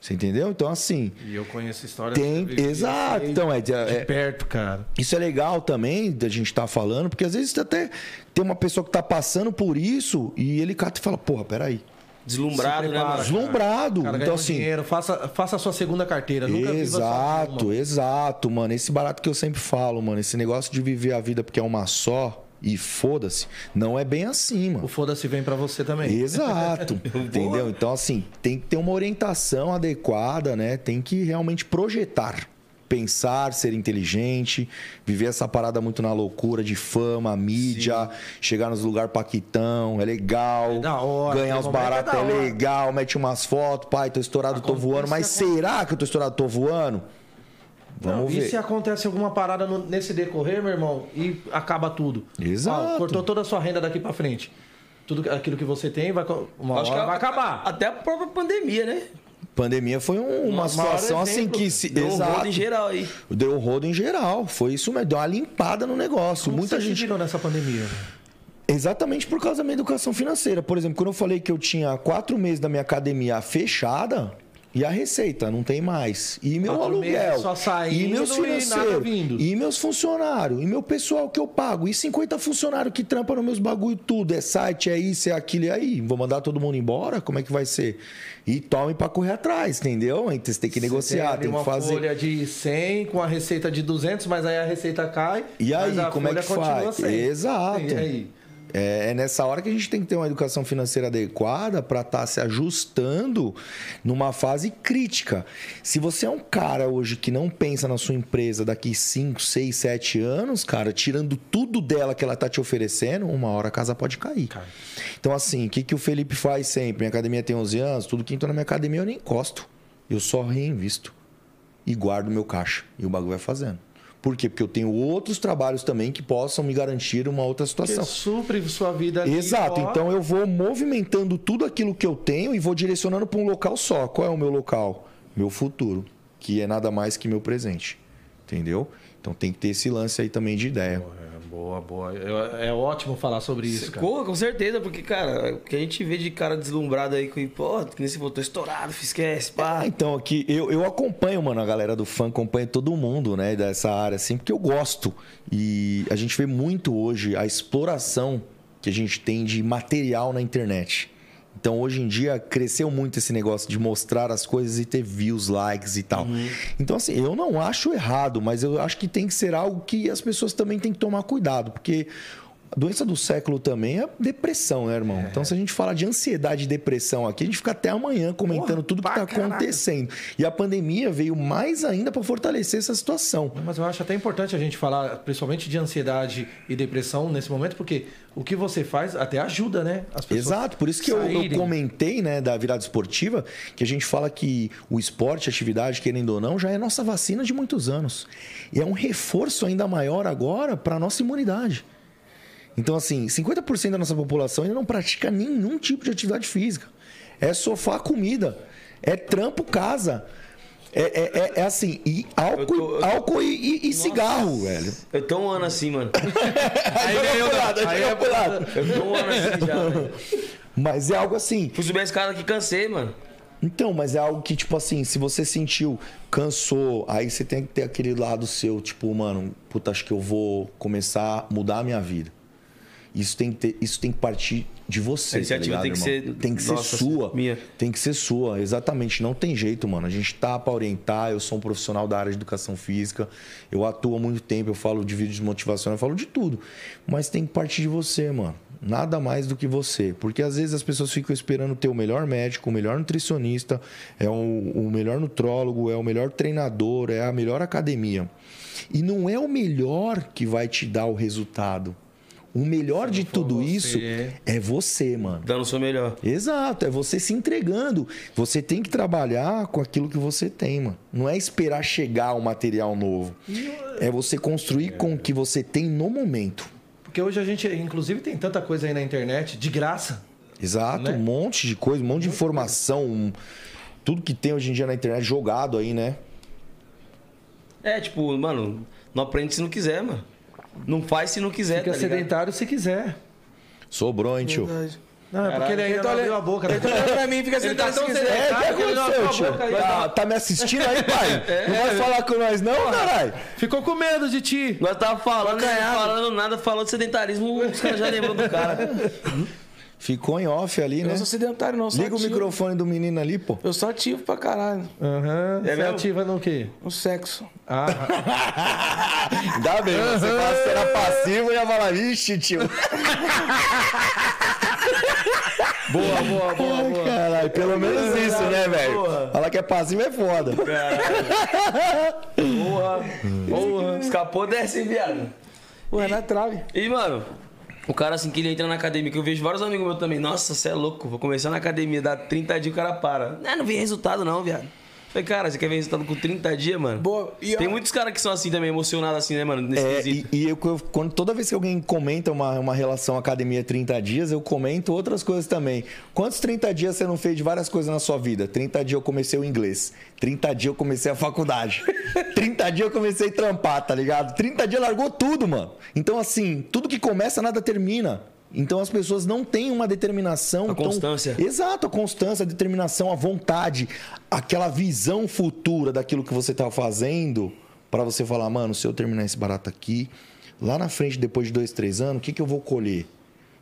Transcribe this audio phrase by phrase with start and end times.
[0.00, 0.48] Você entendeu?
[0.50, 2.18] Então, assim, E eu conheço histórias.
[2.18, 2.46] tem.
[2.56, 3.24] Exato.
[3.24, 4.86] de Então, é, é- perto, cara.
[4.96, 7.90] isso é legal também da gente estar falando, porque às vezes até
[8.32, 11.80] tem uma pessoa que tá passando por isso e ele cata e fala, porra, peraí.
[12.24, 13.22] Deslumbrado, né, prepara, mano?
[13.22, 14.02] Deslumbrado.
[14.02, 14.52] Cara, então, assim.
[14.54, 16.46] dinheiro, faça, faça a sua segunda carteira.
[16.46, 17.72] Nunca Exato, mano.
[17.72, 18.74] exato, mano.
[18.74, 20.20] Esse barato que eu sempre falo, mano.
[20.20, 24.24] Esse negócio de viver a vida porque é uma só e foda-se, não é bem
[24.24, 24.84] assim, mano.
[24.84, 26.12] O foda-se vem pra você também.
[26.12, 27.68] Exato, entendeu?
[27.70, 30.76] Então, assim, tem que ter uma orientação adequada, né?
[30.76, 32.48] Tem que realmente projetar.
[32.88, 34.66] Pensar, ser inteligente,
[35.04, 38.08] viver essa parada muito na loucura de fama, mídia,
[38.40, 40.72] chegar nos lugares paquitão, é legal.
[40.72, 42.34] É da hora, ganhar os é baratos é, hora.
[42.34, 45.08] legal, mete umas fotos, pai, tô estourado, tô Acontece, voando.
[45.08, 47.02] Mas será que eu tô estourado, tô voando?
[48.00, 48.46] Vamos Não, ver.
[48.46, 52.24] E se acontece alguma parada no- nesse decorrer, meu irmão, e acaba tudo?
[52.40, 52.94] Exato.
[52.94, 54.52] Ó, cortou toda a sua renda daqui pra frente.
[55.06, 56.24] Tudo aquilo que você tem vai,
[56.58, 57.62] uma Acho hora que vai a- acabar.
[57.64, 59.02] Até a própria pandemia, né?
[59.54, 61.88] Pandemia foi um- uma situação assim que se.
[61.88, 62.32] Deu um Exato.
[62.32, 63.08] rodo em geral aí.
[63.30, 64.46] Deu um rodo em geral.
[64.46, 65.06] Foi isso mesmo.
[65.08, 66.44] Deu uma limpada no negócio.
[66.46, 67.00] Como Muita você se gente.
[67.00, 67.84] virou nessa pandemia?
[68.66, 70.62] Exatamente por causa da minha educação financeira.
[70.62, 74.32] Por exemplo, quando eu falei que eu tinha quatro meses da minha academia fechada.
[74.74, 76.38] E a receita não tem mais.
[76.42, 77.38] E meu Quatro aluguel.
[77.38, 79.02] só saindo e meus e financeiros.
[79.02, 79.40] vindo.
[79.40, 80.60] E meus funcionários.
[80.62, 81.88] E meu pessoal que eu pago.
[81.88, 84.32] E 50 funcionários que trampam nos meus bagulho tudo.
[84.34, 85.64] É site, é isso, é aquilo.
[85.64, 86.00] E aí?
[86.02, 87.20] Vou mandar todo mundo embora?
[87.20, 87.98] Como é que vai ser?
[88.46, 90.30] E tome pra correr atrás, entendeu?
[90.30, 91.94] Então Você tem que negociar, ali tem, que uma fazer.
[91.94, 95.44] folha de 100 com a receita de 200, mas aí a receita cai.
[95.58, 96.94] E aí, como é que faz?
[96.94, 97.14] 100.
[97.14, 97.80] Exato.
[97.80, 98.30] E aí?
[98.72, 102.02] É, é nessa hora que a gente tem que ter uma educação financeira adequada para
[102.02, 103.54] estar se ajustando
[104.04, 105.44] numa fase crítica.
[105.82, 109.76] Se você é um cara hoje que não pensa na sua empresa daqui 5, 6,
[109.76, 113.94] 7 anos, cara, tirando tudo dela que ela tá te oferecendo, uma hora a casa
[113.94, 114.48] pode cair.
[114.48, 114.64] Cai.
[115.18, 116.98] Então, assim, o que, que o Felipe faz sempre?
[116.98, 119.68] Minha academia tem 11 anos, tudo que entra na minha academia eu nem encosto.
[120.08, 121.14] Eu só reinvisto
[121.86, 122.84] e guardo meu caixa.
[122.98, 123.78] E o bagulho vai fazendo.
[124.20, 124.48] Por quê?
[124.48, 128.04] Porque eu tenho outros trabalhos também que possam me garantir uma outra Que situação.
[128.04, 129.90] supre sua vida ali Exato, fora.
[129.90, 133.76] então eu vou movimentando tudo aquilo que eu tenho e vou direcionando para um local
[133.76, 134.08] só.
[134.08, 135.08] Qual é o meu local?
[135.36, 136.04] Meu futuro,
[136.40, 137.98] que é nada mais que meu presente.
[138.44, 138.88] Entendeu?
[139.20, 140.96] Então tem que ter esse lance aí também de ideia.
[141.17, 141.17] É,
[141.58, 142.14] Boa, boa.
[142.60, 144.06] É, é ótimo falar sobre isso, cara.
[144.06, 147.84] Com certeza, porque, cara, o que a gente vê de cara deslumbrado aí, com, pô,
[147.84, 149.80] que nem se voltou estourado, esquece, pá.
[149.80, 153.56] Ah, então aqui eu, eu acompanho, mano, a galera do fã, acompanho todo mundo, né,
[153.56, 155.12] dessa área, assim, porque eu gosto.
[155.50, 158.40] E a gente vê muito hoje a exploração
[158.80, 161.10] que a gente tem de material na internet.
[161.60, 165.48] Então, hoje em dia, cresceu muito esse negócio de mostrar as coisas e ter views,
[165.48, 166.24] likes e tal.
[166.78, 170.08] Então, assim, eu não acho errado, mas eu acho que tem que ser algo que
[170.08, 172.06] as pessoas também têm que tomar cuidado, porque
[172.70, 175.24] a doença do século também é depressão, né, irmão?
[175.30, 178.32] Então, se a gente fala de ansiedade e depressão aqui, a gente fica até amanhã
[178.32, 180.12] comentando Porra, tudo que está acontecendo.
[180.38, 183.52] E a pandemia veio mais ainda para fortalecer essa situação.
[183.64, 187.74] Mas eu acho até importante a gente falar, principalmente de ansiedade e depressão nesse momento,
[187.76, 190.04] porque o que você faz até ajuda, né?
[190.14, 193.86] As pessoas Exato, por isso que eu, eu comentei, né, da virada esportiva, que a
[193.86, 197.52] gente fala que o esporte, a atividade, querendo ou não, já é nossa vacina de
[197.52, 198.28] muitos anos.
[198.72, 201.84] E é um reforço ainda maior agora para a nossa imunidade.
[202.78, 206.86] Então, assim, 50% da nossa população ainda não pratica nenhum tipo de atividade física.
[207.40, 208.56] É sofá, comida.
[209.02, 210.24] É trampo, casa.
[210.92, 213.46] É, é, é- é assim, e álcool, tô- tô- álcool e,
[213.84, 214.92] e- e cigarro, velho.
[215.12, 216.10] Eu tô um ano assim, mano.
[216.14, 218.12] Aí ganhou lado, aí aí é
[218.78, 220.10] Eu tô um ano assim já, velho.
[220.76, 221.70] Mas é algo assim.
[221.74, 223.14] Fui subir a escada aqui, cansei, mano.
[223.60, 225.98] Então, mas é algo que, tipo assim, se você sentiu,
[226.30, 230.20] cansou, aí você tem que ter aquele lado seu, tipo, mano, puta, acho que eu
[230.20, 232.32] vou começar a mudar a minha vida.
[233.18, 235.36] Isso tem que, ter, isso tem que partir de você.
[235.36, 236.34] A iniciativa tá tem que ligado, irmão?
[236.34, 237.34] ser Tem que nossa, ser sua.
[237.34, 237.58] minha.
[237.76, 239.24] Tem que ser sua, exatamente.
[239.24, 240.06] Não tem jeito, mano.
[240.06, 241.32] A gente tá pra orientar.
[241.32, 243.28] Eu sou um profissional da área de educação física.
[243.72, 244.70] Eu atuo há muito tempo.
[244.70, 246.60] Eu falo de vídeos de motivação, eu falo de tudo.
[247.08, 248.54] Mas tem que partir de você, mano.
[248.80, 250.14] Nada mais do que você.
[250.18, 253.80] Porque às vezes as pessoas ficam esperando ter o melhor médico, o melhor nutricionista,
[254.16, 258.30] é o, o melhor nutrólogo, é o melhor treinador, é a melhor academia.
[258.94, 261.96] E não é o melhor que vai te dar o resultado.
[262.54, 263.64] O melhor de tudo você.
[263.68, 263.98] isso
[264.46, 265.42] é você, mano.
[265.44, 266.16] Dando o seu melhor.
[266.24, 268.08] Exato, é você se entregando.
[268.34, 270.98] Você tem que trabalhar com aquilo que você tem, mano.
[271.12, 273.36] Não é esperar chegar um material novo.
[274.00, 276.68] É você construir com o que você tem no momento.
[277.04, 280.24] Porque hoje a gente, inclusive, tem tanta coisa aí na internet, de graça.
[280.60, 281.12] Exato, Né?
[281.16, 283.32] um monte de coisa, um monte de informação, um-
[284.04, 286.16] tudo que tem hoje em dia na internet jogado aí, né?
[287.82, 290.24] É, tipo, mano, não aprende se não quiser, mano.
[290.86, 293.16] Não faz se não quiser, Fica tá sedentário se quiser.
[293.90, 294.66] Sobrou, hein, tio?
[294.66, 294.98] Verdade.
[295.30, 296.66] Não, é porque ele ainda tá não abriu a boca.
[296.70, 298.50] Ele tá olhando pra mim, fica tá sentado se tão quiser.
[298.50, 299.78] É, o que não aconteceu, abriu a tio?
[299.82, 301.42] Tá, tá me assistindo aí, pai?
[301.68, 303.34] Não vai falar com nós, não, caralho?
[303.58, 304.78] Ficou com medo de ti.
[304.80, 305.96] Nós tava falando, Acanhado.
[305.98, 308.90] falando nada, falando de sedentarismo, os caras já lembrou do cara.
[310.00, 311.10] Ficou em off ali, Eu né?
[311.10, 311.90] não sou sedentário, não.
[311.90, 312.32] Sou Liga o ativo.
[312.32, 313.58] microfone do menino ali, pô.
[313.64, 314.88] Eu sou ativo pra caralho.
[315.02, 315.60] Aham.
[315.64, 315.90] É Você mesmo?
[315.94, 316.68] ativa no quê?
[316.82, 317.44] No sexo.
[317.66, 317.86] Ah,
[319.56, 322.60] Ainda bem, você fala era passivo e ia falar, vixe, tio.
[325.92, 327.04] boa, boa, boa, boa.
[327.04, 329.04] caralho, pelo menos isso, né, velho?
[329.32, 330.52] Falar que é passivo é foda.
[332.36, 333.00] Porra,
[333.48, 333.98] porra.
[333.98, 335.32] Escapou dessa, hein, viado?
[335.92, 336.62] Ué, na trave.
[336.74, 337.24] E, mano,
[337.88, 340.18] o cara assim que ele entra na academia, que eu vejo vários amigos meus também.
[340.18, 343.38] Nossa, você é louco, vou começar na academia, dá 30 dias o cara para.
[343.42, 344.68] Não, não vem resultado não, viado.
[345.10, 347.00] Falei, cara, você quer ver resultado com 30 dias, mano?
[347.00, 347.32] Boa.
[347.40, 349.62] E, ó, Tem muitos caras que são assim também, emocionados assim, né, mano?
[349.66, 350.28] Nesse É, e, quesito.
[350.32, 354.30] e eu, eu- quando, toda vez que alguém comenta uma, uma relação academia 30 dias,
[354.30, 355.82] eu comento outras coisas também.
[356.12, 358.46] Quantos 30 dias você não fez de várias coisas na sua vida?
[358.46, 359.94] 30 dias eu comecei o inglês.
[360.20, 361.82] 30 dias eu comecei a faculdade.
[362.34, 364.34] 30 dias eu comecei a trampar, tá ligado?
[364.36, 365.72] 30 dias largou tudo, mano.
[365.96, 368.20] Então, assim, tudo que começa, nada termina.
[368.52, 370.70] Então as pessoas não têm uma determinação.
[370.70, 371.36] A tão- constância.
[371.38, 373.88] Exato, a constância, a determinação, a vontade,
[374.30, 377.52] aquela visão futura daquilo que você tá fazendo
[377.90, 380.08] para você falar, mano, se eu terminar esse barato aqui,
[380.60, 383.06] lá na frente, depois de dois, três anos, o que, que eu vou colher?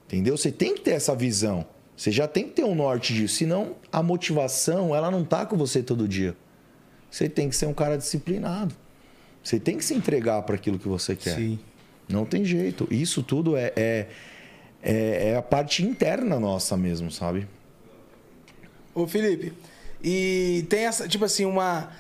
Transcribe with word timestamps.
Entendeu? 0.07 0.37
Você 0.37 0.53
tem 0.53 0.75
que 0.75 0.81
ter 0.81 0.93
essa 0.93 1.15
visão. 1.15 1.67
Você 1.97 2.11
já 2.13 2.29
tem 2.29 2.45
que 2.45 2.51
ter 2.51 2.65
um 2.65 2.75
norte 2.75 3.13
disso. 3.15 3.37
Senão, 3.37 3.75
a 3.91 4.03
motivação, 4.03 4.95
ela 4.95 5.11
não 5.11 5.25
tá 5.25 5.47
com 5.47 5.57
você 5.57 5.83
todo 5.83 6.07
dia. 6.07 6.37
Você 7.11 7.29
tem 7.29 7.49
que 7.49 7.57
ser 7.57 7.67
um 7.67 7.73
cara 7.75 7.97
disciplinado. 7.97 8.75
Você 9.43 9.59
tem 9.59 9.77
que 9.79 9.85
se 9.85 9.95
entregar 9.95 10.43
para 10.43 10.57
aquilo 10.57 10.79
que 10.79 10.89
você 10.89 11.17
quer. 11.17 11.37
Sim. 11.37 11.59
Não 12.09 12.25
tem 12.25 12.45
jeito. 12.45 12.87
Isso 12.91 13.23
tudo 13.23 13.57
é, 13.57 13.73
é, 13.77 14.09
é, 14.83 15.31
é 15.31 15.37
a 15.37 15.43
parte 15.43 15.83
interna 15.85 16.39
nossa 16.39 16.77
mesmo, 16.77 17.11
sabe? 17.11 17.47
Ô, 18.95 19.07
Felipe, 19.07 19.53
e 20.03 20.65
tem 20.71 20.87
essa, 20.87 21.07
tipo 21.07 21.25
assim, 21.25 21.45
uma, 21.45 21.91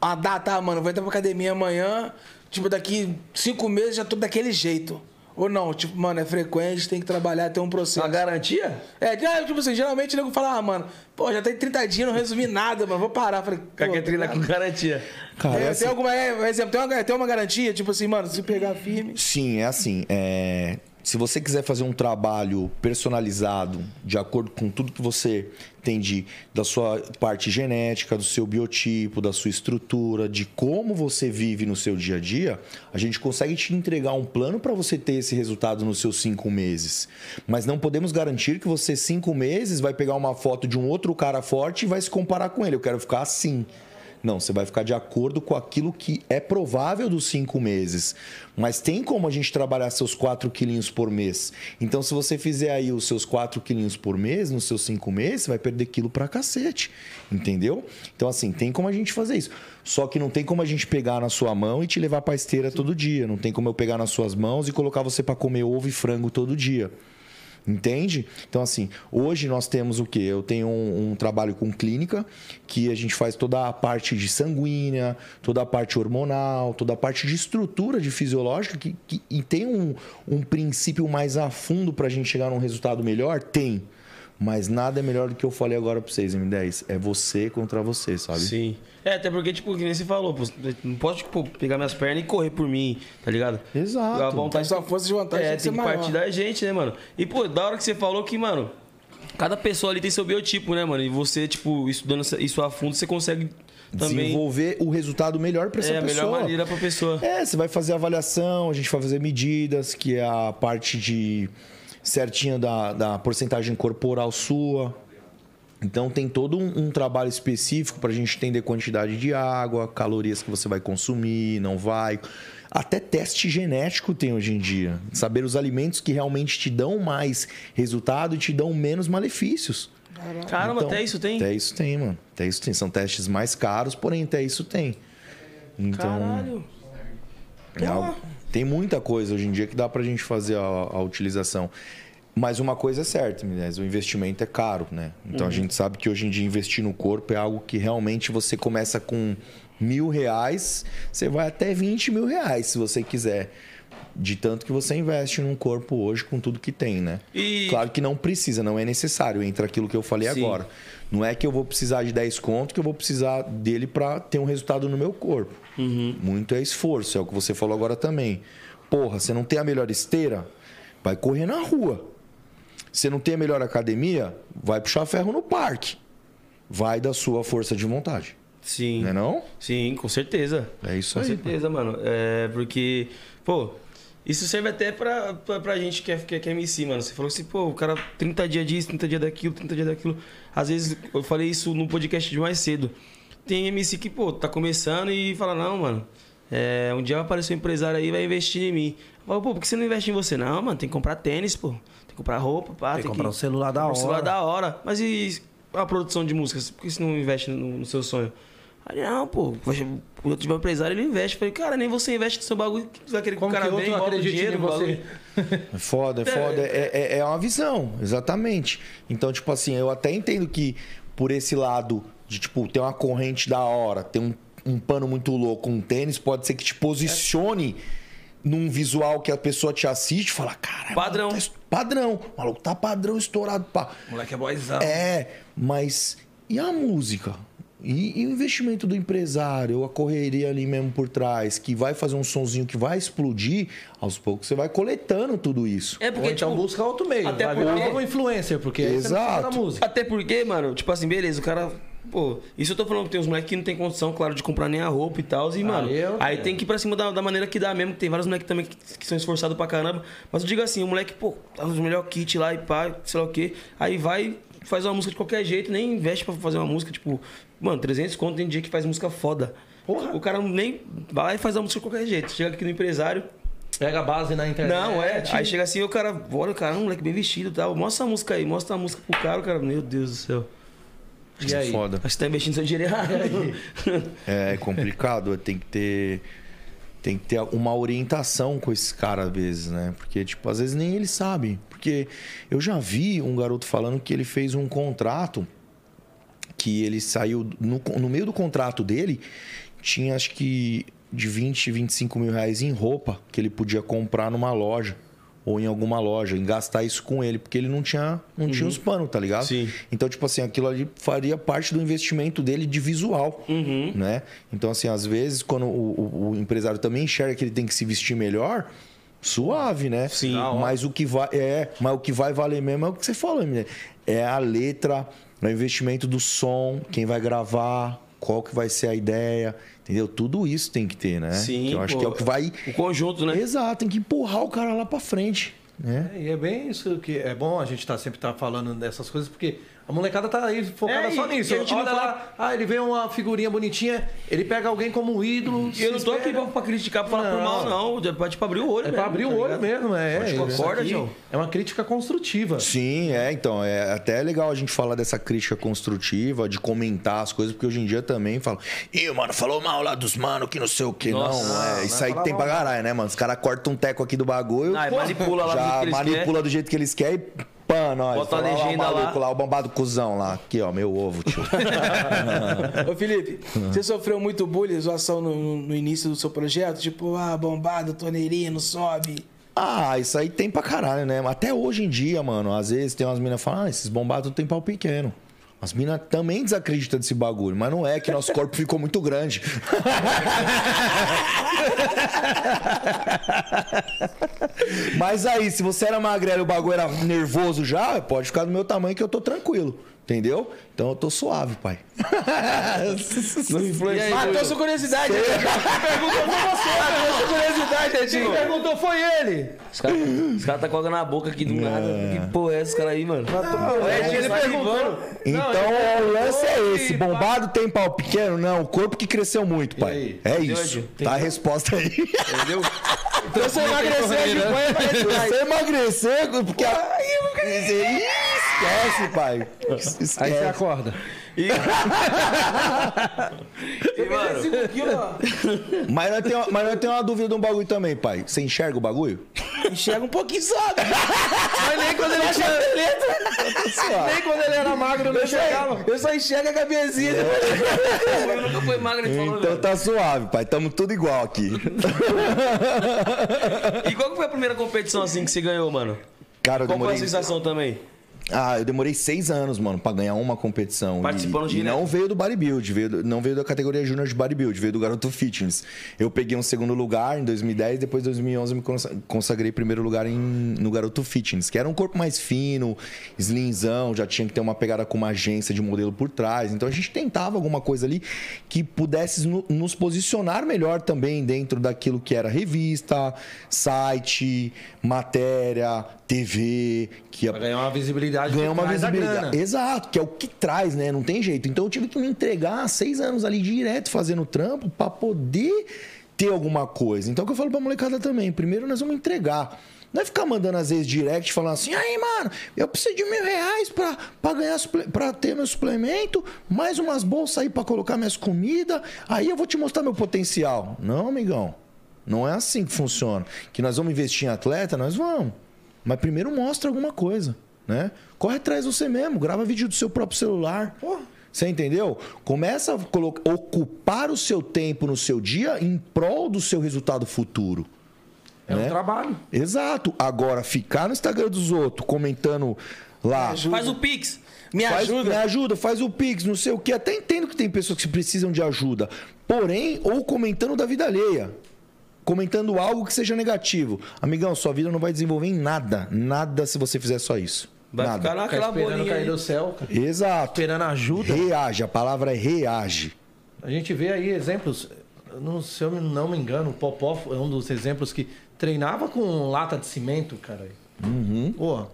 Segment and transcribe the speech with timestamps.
[0.00, 2.12] uma data, ah, mano, vou entrar pra academia amanhã,
[2.50, 5.00] tipo, daqui cinco meses já tô daquele jeito.
[5.36, 7.98] Ou não, tipo, mano, é frequente, tem que trabalhar, tem um processo.
[8.06, 8.80] Uma garantia?
[9.00, 12.06] É, já, tipo assim, geralmente o nego fala, ah, mano, pô, já tem 30 dias,
[12.06, 13.42] não resumi nada, mano, vou parar.
[13.42, 13.58] Falei,
[14.02, 15.02] treinar com garantia.
[15.36, 17.90] Cara, é, é assim- tem alguma, é, por exemplo, tem uma, tem uma garantia, tipo
[17.90, 19.18] assim, mano, se pegar firme.
[19.18, 20.04] Sim, é assim.
[20.08, 25.46] é, Se você quiser fazer um trabalho personalizado, de acordo com tudo que você
[25.82, 31.28] tem de, da sua parte genética, do seu biotipo, da sua estrutura, de como você
[31.28, 32.58] vive no seu dia a dia,
[32.90, 36.50] a gente consegue te entregar um plano para você ter esse resultado nos seus cinco
[36.50, 37.06] meses.
[37.46, 41.14] Mas não podemos garantir que você, cinco meses, vai pegar uma foto de um outro
[41.14, 42.76] cara forte e vai se comparar com ele.
[42.76, 43.66] Eu quero ficar assim.
[44.24, 48.14] Não, você vai ficar de acordo com aquilo que é provável dos cinco meses.
[48.56, 51.52] Mas tem como a gente trabalhar seus 4 quilinhos por mês.
[51.78, 55.42] Então, se você fizer aí os seus 4 quilinhos por mês, nos seus cinco meses,
[55.42, 56.90] você vai perder quilo pra cacete.
[57.30, 57.84] Entendeu?
[58.16, 59.50] Então, assim, tem como a gente fazer isso.
[59.84, 62.34] Só que não tem como a gente pegar na sua mão e te levar pra
[62.34, 63.26] esteira todo dia.
[63.26, 65.92] Não tem como eu pegar nas suas mãos e colocar você pra comer ovo e
[65.92, 66.90] frango todo dia.
[67.66, 68.26] Entende?
[68.48, 70.18] Então, assim, hoje nós temos o quê?
[70.20, 72.26] Eu tenho um, um trabalho com clínica,
[72.66, 76.96] que a gente faz toda a parte de sanguínea, toda a parte hormonal, toda a
[76.96, 79.94] parte de estrutura de fisiológica, que, que- e tem um,
[80.28, 83.42] um princípio mais a fundo para a gente chegar num resultado melhor?
[83.42, 83.82] Tem.
[84.38, 86.84] Mas nada é melhor do que eu falei agora para vocês, M10.
[86.88, 88.40] É você contra você, sabe?
[88.40, 88.76] Sim.
[89.04, 90.42] É, até porque, tipo, que nem você falou, pô,
[90.82, 93.60] não pode, tipo, pegar minhas pernas e correr por mim, tá ligado?
[93.74, 94.22] Exato.
[94.22, 96.94] A vontade sua força de vontade É, tem que que partir da gente, né, mano?
[97.16, 98.70] E, pô, da hora que você falou que, mano,
[99.38, 101.02] cada pessoa ali tem seu biotipo, né, mano?
[101.02, 103.50] E você, tipo, estudando isso a fundo, você consegue
[103.96, 104.16] também.
[104.26, 106.24] Desenvolver o resultado melhor para essa É, a pessoa.
[106.26, 107.18] melhor maneira pra pessoa.
[107.22, 111.48] É, você vai fazer avaliação, a gente vai fazer medidas, que é a parte de
[112.04, 114.96] certinha da, da porcentagem corporal sua.
[115.82, 120.42] Então tem todo um, um trabalho específico para a gente entender quantidade de água, calorias
[120.42, 122.20] que você vai consumir, não vai.
[122.70, 124.98] Até teste genético tem hoje em dia.
[125.12, 129.90] Saber os alimentos que realmente te dão mais resultado e te dão menos malefícios.
[130.48, 131.36] Caramba, Então, até isso tem?
[131.36, 132.18] Até isso tem, mano.
[132.32, 132.72] Até isso tem.
[132.72, 134.96] São testes mais caros, porém até isso tem.
[135.78, 136.64] Então, Caralho.
[137.76, 138.16] é algo-
[138.54, 141.68] tem muita coisa hoje em dia que dá pra gente fazer a, a utilização.
[142.36, 145.10] Mas uma coisa é certa, o investimento é caro, né?
[145.28, 148.30] Então a gente sabe que hoje em dia investir no corpo é algo que realmente
[148.30, 149.34] você começa com
[149.80, 153.52] mil reais, você vai até 20 mil reais se você quiser.
[154.14, 157.18] De tanto que você investe num corpo hoje com tudo que tem, né?
[157.34, 159.42] E- Claro que não precisa, não é necessário.
[159.42, 160.44] Entra aquilo que eu falei Sim.
[160.44, 160.68] agora.
[161.10, 164.20] Não é que eu vou precisar de 10 conto que eu vou precisar dele para
[164.20, 165.52] ter um resultado no meu corpo.
[165.76, 168.42] Muito é esforço, é o que você falou agora também.
[168.88, 170.46] Porra, você não tem a melhor esteira?
[171.02, 172.04] Vai correr na rua.
[172.92, 174.36] Você não tem a melhor academia?
[174.54, 175.96] Vai puxar ferro no parque.
[176.70, 178.36] Vai da sua força de vontade.
[178.62, 179.02] Sim.
[179.02, 179.42] Não é não?
[179.58, 180.70] Sim, com certeza.
[180.82, 181.26] É isso Com aí.
[181.26, 181.98] certeza, mano.
[182.02, 183.08] É porque,
[183.44, 183.74] pô,
[184.24, 187.02] isso serve até pra, pra, pra gente que é, que, é, que é MC, mano.
[187.02, 190.16] Você falou assim, pô, o cara 30 dias disso, 30 dias daquilo, 30 dias daquilo.
[190.54, 192.90] Às vezes, eu falei isso no podcast de mais cedo.
[193.46, 196.06] Tem MC que, pô, tá começando e fala, não, mano,
[196.50, 198.96] é, um dia vai aparecer um empresário aí e vai investir em mim.
[199.20, 200.36] Eu falo, pô, por que você não investe em você?
[200.36, 201.70] Não, mano, tem que comprar tênis, pô.
[201.70, 202.94] Tem que comprar roupa, pá.
[202.94, 203.92] Tem que comprar um celular da hora.
[203.92, 204.80] Um celular da hora.
[204.84, 206.70] Mas e a produção de músicas?
[206.70, 208.32] Por que você não investe no, no seu sonho?
[208.86, 209.54] Aí, não, pô,
[210.24, 211.36] o outro tiver um empresário, ele investe.
[211.36, 212.88] Eu Falei, cara, nem você investe no seu bagulho.
[213.04, 214.60] Você vai querer que Como o cara que venha e bota o acredite dinheiro em
[214.60, 215.00] no você?
[215.72, 216.60] É foda, é foda.
[216.60, 218.78] É, é, é uma visão, exatamente.
[219.08, 220.76] Então, tipo assim, eu até entendo que
[221.16, 224.32] por esse lado de, tipo, ter uma corrente da hora, ter um,
[224.64, 227.76] um pano muito louco, um tênis, pode ser que te posicione
[228.42, 231.30] num visual que a pessoa te assiste e fala, cara, Padrão.
[231.30, 231.38] Tá,
[231.70, 232.20] padrão.
[232.36, 233.90] O maluco tá padrão estourado, pá.
[234.10, 234.80] Moleque é boizão.
[234.82, 237.34] É, mas e a música?
[237.82, 242.16] E, e o investimento do empresário, a correria ali mesmo por trás, que vai fazer
[242.16, 243.68] um sonzinho que vai explodir,
[244.00, 245.98] aos poucos você vai coletando tudo isso.
[246.00, 247.28] É Ou porque, então tipo, busca outro meio.
[247.28, 249.78] até vai virar porque- um novo influencer, porque aí você não precisa Exato.
[249.84, 251.72] Até porque, mano, tipo assim, beleza, o cara.
[252.10, 254.68] Pô, isso eu tô falando tem uns moleques que não tem condição, claro, de comprar
[254.68, 255.54] nem a roupa e tal.
[255.56, 257.94] E, mano, eu aí tem que ir pra cima da, da maneira que dá mesmo.
[257.94, 260.02] que Tem vários moleques também que, que são esforçados pra caramba.
[260.30, 263.20] Mas eu digo assim, o moleque, pô, tá nos melhor kit lá e pá, sei
[263.20, 263.54] lá o quê.
[263.78, 267.20] Aí vai, faz uma música de qualquer jeito, nem investe pra fazer uma música, tipo,
[267.60, 269.54] mano, 300 conto tem dia que faz música foda.
[269.86, 270.14] Porra.
[270.14, 272.32] O cara nem vai lá e faz a música de qualquer jeito.
[272.32, 273.22] Chega aqui no empresário,
[273.78, 274.72] Pega a base na internet.
[274.72, 275.22] não, é.
[275.32, 277.74] Aí chega assim, o cara, olha, o cara, é um moleque bem vestido e tal.
[277.74, 280.46] Mostra a música aí, mostra a música pro cara, o cara, meu Deus do céu.
[281.40, 281.72] E aí?
[281.72, 282.00] Foda.
[282.02, 283.12] Você tá investindo seu dinheiro errado.
[284.26, 286.20] É complicado, tem que ter
[287.02, 289.94] tem que ter uma orientação com esse cara às vezes, né?
[289.98, 292.08] Porque tipo, às vezes nem ele sabe, porque
[292.50, 295.46] eu já vi um garoto falando que ele fez um contrato
[296.56, 299.20] que ele saiu no, no meio do contrato dele
[299.82, 304.52] tinha acho que de 20, 25 mil reais em roupa que ele podia comprar numa
[304.52, 304.96] loja
[305.46, 308.66] ou em alguma loja, em gastar isso com ele, porque ele não tinha, não tinha
[308.66, 309.44] os panos, tá ligado?
[309.44, 309.68] Sim.
[309.92, 313.44] Então, tipo assim, aquilo ali faria parte do investimento dele de visual,
[313.94, 314.22] né?
[314.52, 317.74] Então, assim, às vezes, quando o, o- o empresário também enxerga que ele tem que
[317.74, 318.66] se vestir melhor,
[319.20, 320.08] suave, né?
[320.08, 320.34] Sim.
[320.60, 323.14] Mas o que vai, é, mas o que vai valer mesmo é o que você
[323.14, 323.66] falou, menina.
[324.06, 325.06] É a letra,
[325.42, 330.08] é o investimento do som, quem vai gravar, qual que vai ser a ideia, entendeu?
[330.08, 331.30] Tudo isso tem que ter, né?
[331.32, 332.00] Sim, Que eu acho pô.
[332.00, 333.38] que é o que vai O conjunto, né?
[333.38, 336.10] Exato, tem que empurrar o cara lá pra frente, né?
[336.14, 339.08] É, e é bem isso que é bom a gente tá sempre tá falando dessas
[339.10, 341.54] coisas, porque a molecada tá aí focada É, só nisso.
[341.54, 345.70] a Olha fala- lá, ah, ele vê uma figurinha bonitinha, ele pega alguém como ídolo.
[345.74, 347.44] E eu não tô aqui pra, pra criticar, pra falar por Não.
[347.44, 347.64] mal,
[348.00, 348.08] não.
[348.08, 349.60] É pra, tipo, abrir o olho É mesmo, pra abrir tá o olho ligado?
[349.60, 350.16] mesmo, é.
[350.18, 351.10] Pode Isso concorda, João?
[351.30, 352.60] É uma crítica construtiva.
[352.60, 357.32] Sim, é, então, é até legal a gente falar dessa crítica construtiva, de comentar as
[357.32, 358.58] coisas, porque hoje em dia também falam,
[358.92, 361.10] ih, mano, falou mal lá dos mano, que não sei o que.
[361.10, 363.08] Nossa, não, é, não, isso não é aí tem pra caralho, né, mano?
[363.08, 365.84] Os caras cortam um teco aqui do bagulho, Ah, e manipula lá do jeito que
[365.84, 368.16] eles manipula do jeito que eles querem e pã, nós.
[368.16, 369.26] Bota a legenda o maluco lá.
[369.26, 370.34] lá, o bombado cuzão lá.
[370.34, 371.42] Aqui, ó, meu ovo, tio.
[372.90, 373.40] Ô Felipe,
[373.72, 376.78] você sofreu muito bullying, zoação no, no- no início do seu projeto?
[376.80, 379.24] Tipo, ah, bombado, torneirinha, não sobe.
[379.56, 381.20] ah, isso aí tem pra caralho, né?
[381.26, 384.32] Até hoje em dia, mano, às vezes tem umas minas que falam, ah, esses bombados
[384.32, 385.12] tem pau pequeno.
[385.64, 389.40] As minas também desacreditam desse bagulho, mas não é que nosso corpo ficou muito grande.
[394.98, 398.50] mas aí, se você era magrelo e o bagulho era nervoso já, pode ficar do
[398.50, 399.80] meu tamanho que eu tô tranquilo.
[400.04, 400.50] Entendeu?
[400.74, 401.78] Então eu tô suave, pai.
[403.48, 404.14] Não influencia.
[404.14, 405.14] Matou sua curiosidade.
[405.14, 406.68] Perguntou pra você.
[406.78, 408.32] Matou sua curiosidade, Quem Edinho.
[408.32, 409.50] perguntou foi ele.
[409.72, 409.98] Os caras
[410.36, 411.86] os cara tá com água na boca aqui do nada.
[412.12, 413.26] Que porra é essa, cara aí, mano?
[413.26, 414.98] O Ed, ele Tá perguntou.
[415.24, 418.36] Então ele o lance é esse: bombado tem pau pequeno?
[418.36, 420.20] Não, o corpo que cresceu muito, pai.
[420.22, 420.78] É isso.
[420.80, 420.88] Edinho?
[421.02, 421.86] Tá a resposta aí.
[421.86, 422.60] Entendeu?
[423.26, 427.24] Então você emagrecer, a jiboia vai Se você emagrecer, porque aí eu
[428.54, 429.46] Esquece, pai.
[429.68, 430.44] Aí você Esquece.
[430.44, 430.94] acorda.
[431.36, 431.48] E,
[433.96, 435.18] e mano,
[435.90, 438.22] Mas nós temos mas nós temos uma dúvida de um bagulho também, pai.
[438.26, 439.18] Você enxerga o bagulho?
[439.70, 440.72] Enxerga um pouquinho só.
[441.66, 442.46] Mas nem quando ele tinha...
[444.06, 445.84] Nem quando ele era magro, não chegava.
[445.86, 447.12] Eu só enxergo a cabecinha.
[447.12, 449.58] eu nunca fui magro, falou, Então velho.
[449.58, 450.44] tá suave, pai.
[450.44, 451.50] Tamo tudo igual aqui.
[453.88, 455.98] E qual que foi a primeira competição assim que você ganhou, mano?
[456.42, 456.98] Cara, eu Qual foi a demorei.
[457.08, 457.80] sensação também?
[458.32, 461.02] Ah, eu demorei seis anos, mano, pra ganhar uma competição.
[461.02, 461.66] Participando e, direto.
[461.66, 464.72] E não veio do bodybuild, veio do- não veio da categoria júnior de bodybuild, veio
[464.72, 465.62] do Garoto Fitness.
[465.98, 469.82] Eu peguei um segundo lugar em 2010, depois em 2011 eu me consa- consagrei primeiro
[469.82, 472.76] lugar em, no Garoto Fitness, que era um corpo mais fino,
[473.18, 476.50] slimzão, já tinha que ter uma pegada com uma agência de modelo por trás.
[476.52, 478.00] Então a gente tentava alguma coisa ali
[478.48, 483.12] que pudesse no- nos posicionar melhor também dentro daquilo que era revista,
[483.50, 484.50] site,
[484.82, 488.36] matéria, TV, que Pra ganhar uma visibilidade.
[488.36, 489.36] ganhar uma visibilidade.
[489.36, 490.92] Exato, que é o que traz, né?
[490.92, 491.48] Não tem jeito.
[491.48, 495.66] Então eu tive que me entregar seis anos ali direto fazendo trampo pra poder
[496.16, 497.10] ter alguma coisa.
[497.10, 498.30] Então é o que eu falo pra molecada também.
[498.30, 499.60] Primeiro nós vamos entregar.
[499.92, 503.22] Não é ficar mandando às vezes direct falando assim, aí, mano, eu preciso de mil
[503.22, 504.58] reais pra, pra, ganhar,
[504.92, 509.46] pra ter meu suplemento, mais umas bolsas aí pra colocar minhas comidas, aí eu vou
[509.46, 510.76] te mostrar meu potencial.
[510.80, 511.54] Não, amigão.
[512.04, 513.24] Não é assim que funciona.
[513.52, 515.32] Que nós vamos investir em atleta, nós vamos.
[515.84, 517.90] Mas primeiro mostra alguma coisa, né?
[518.18, 520.76] Corre atrás você mesmo, grava vídeo do seu próprio celular.
[521.30, 521.98] Você entendeu?
[522.24, 527.66] Começa a ocupar o seu tempo no seu dia em prol do seu resultado futuro.
[528.46, 528.66] É né?
[528.66, 529.16] um trabalho.
[529.32, 529.92] Exato.
[529.98, 532.56] Agora, ficar no Instagram dos outros comentando
[533.02, 533.34] lá.
[533.36, 534.20] Faz o Pix.
[534.52, 535.10] Me Faz, ajuda.
[535.10, 536.72] Me ajuda, faz o Pix, não sei o que.
[536.72, 538.88] Até entendo que tem pessoas que precisam de ajuda.
[539.26, 541.32] Porém, ou comentando da vida alheia.
[542.04, 543.80] Comentando algo que seja negativo.
[544.00, 545.88] Amigão, sua vida não vai desenvolver em nada.
[545.90, 547.48] Nada se você fizer só isso.
[547.72, 547.98] Vai nada.
[547.98, 549.06] ficar Ficar naquela esperando bolinha cair aí.
[549.08, 549.72] do céu, cara.
[549.72, 550.32] Exato.
[550.40, 551.14] Esperando ajuda.
[551.14, 552.92] Reage, a palavra é reage.
[553.42, 554.68] A gente vê aí exemplos.
[555.20, 559.30] Não, se eu não me engano, o Popó é um dos exemplos que treinava com
[559.30, 560.48] lata de cimento, cara.
[560.82, 561.32] Uhum.
[561.36, 561.64] Pô,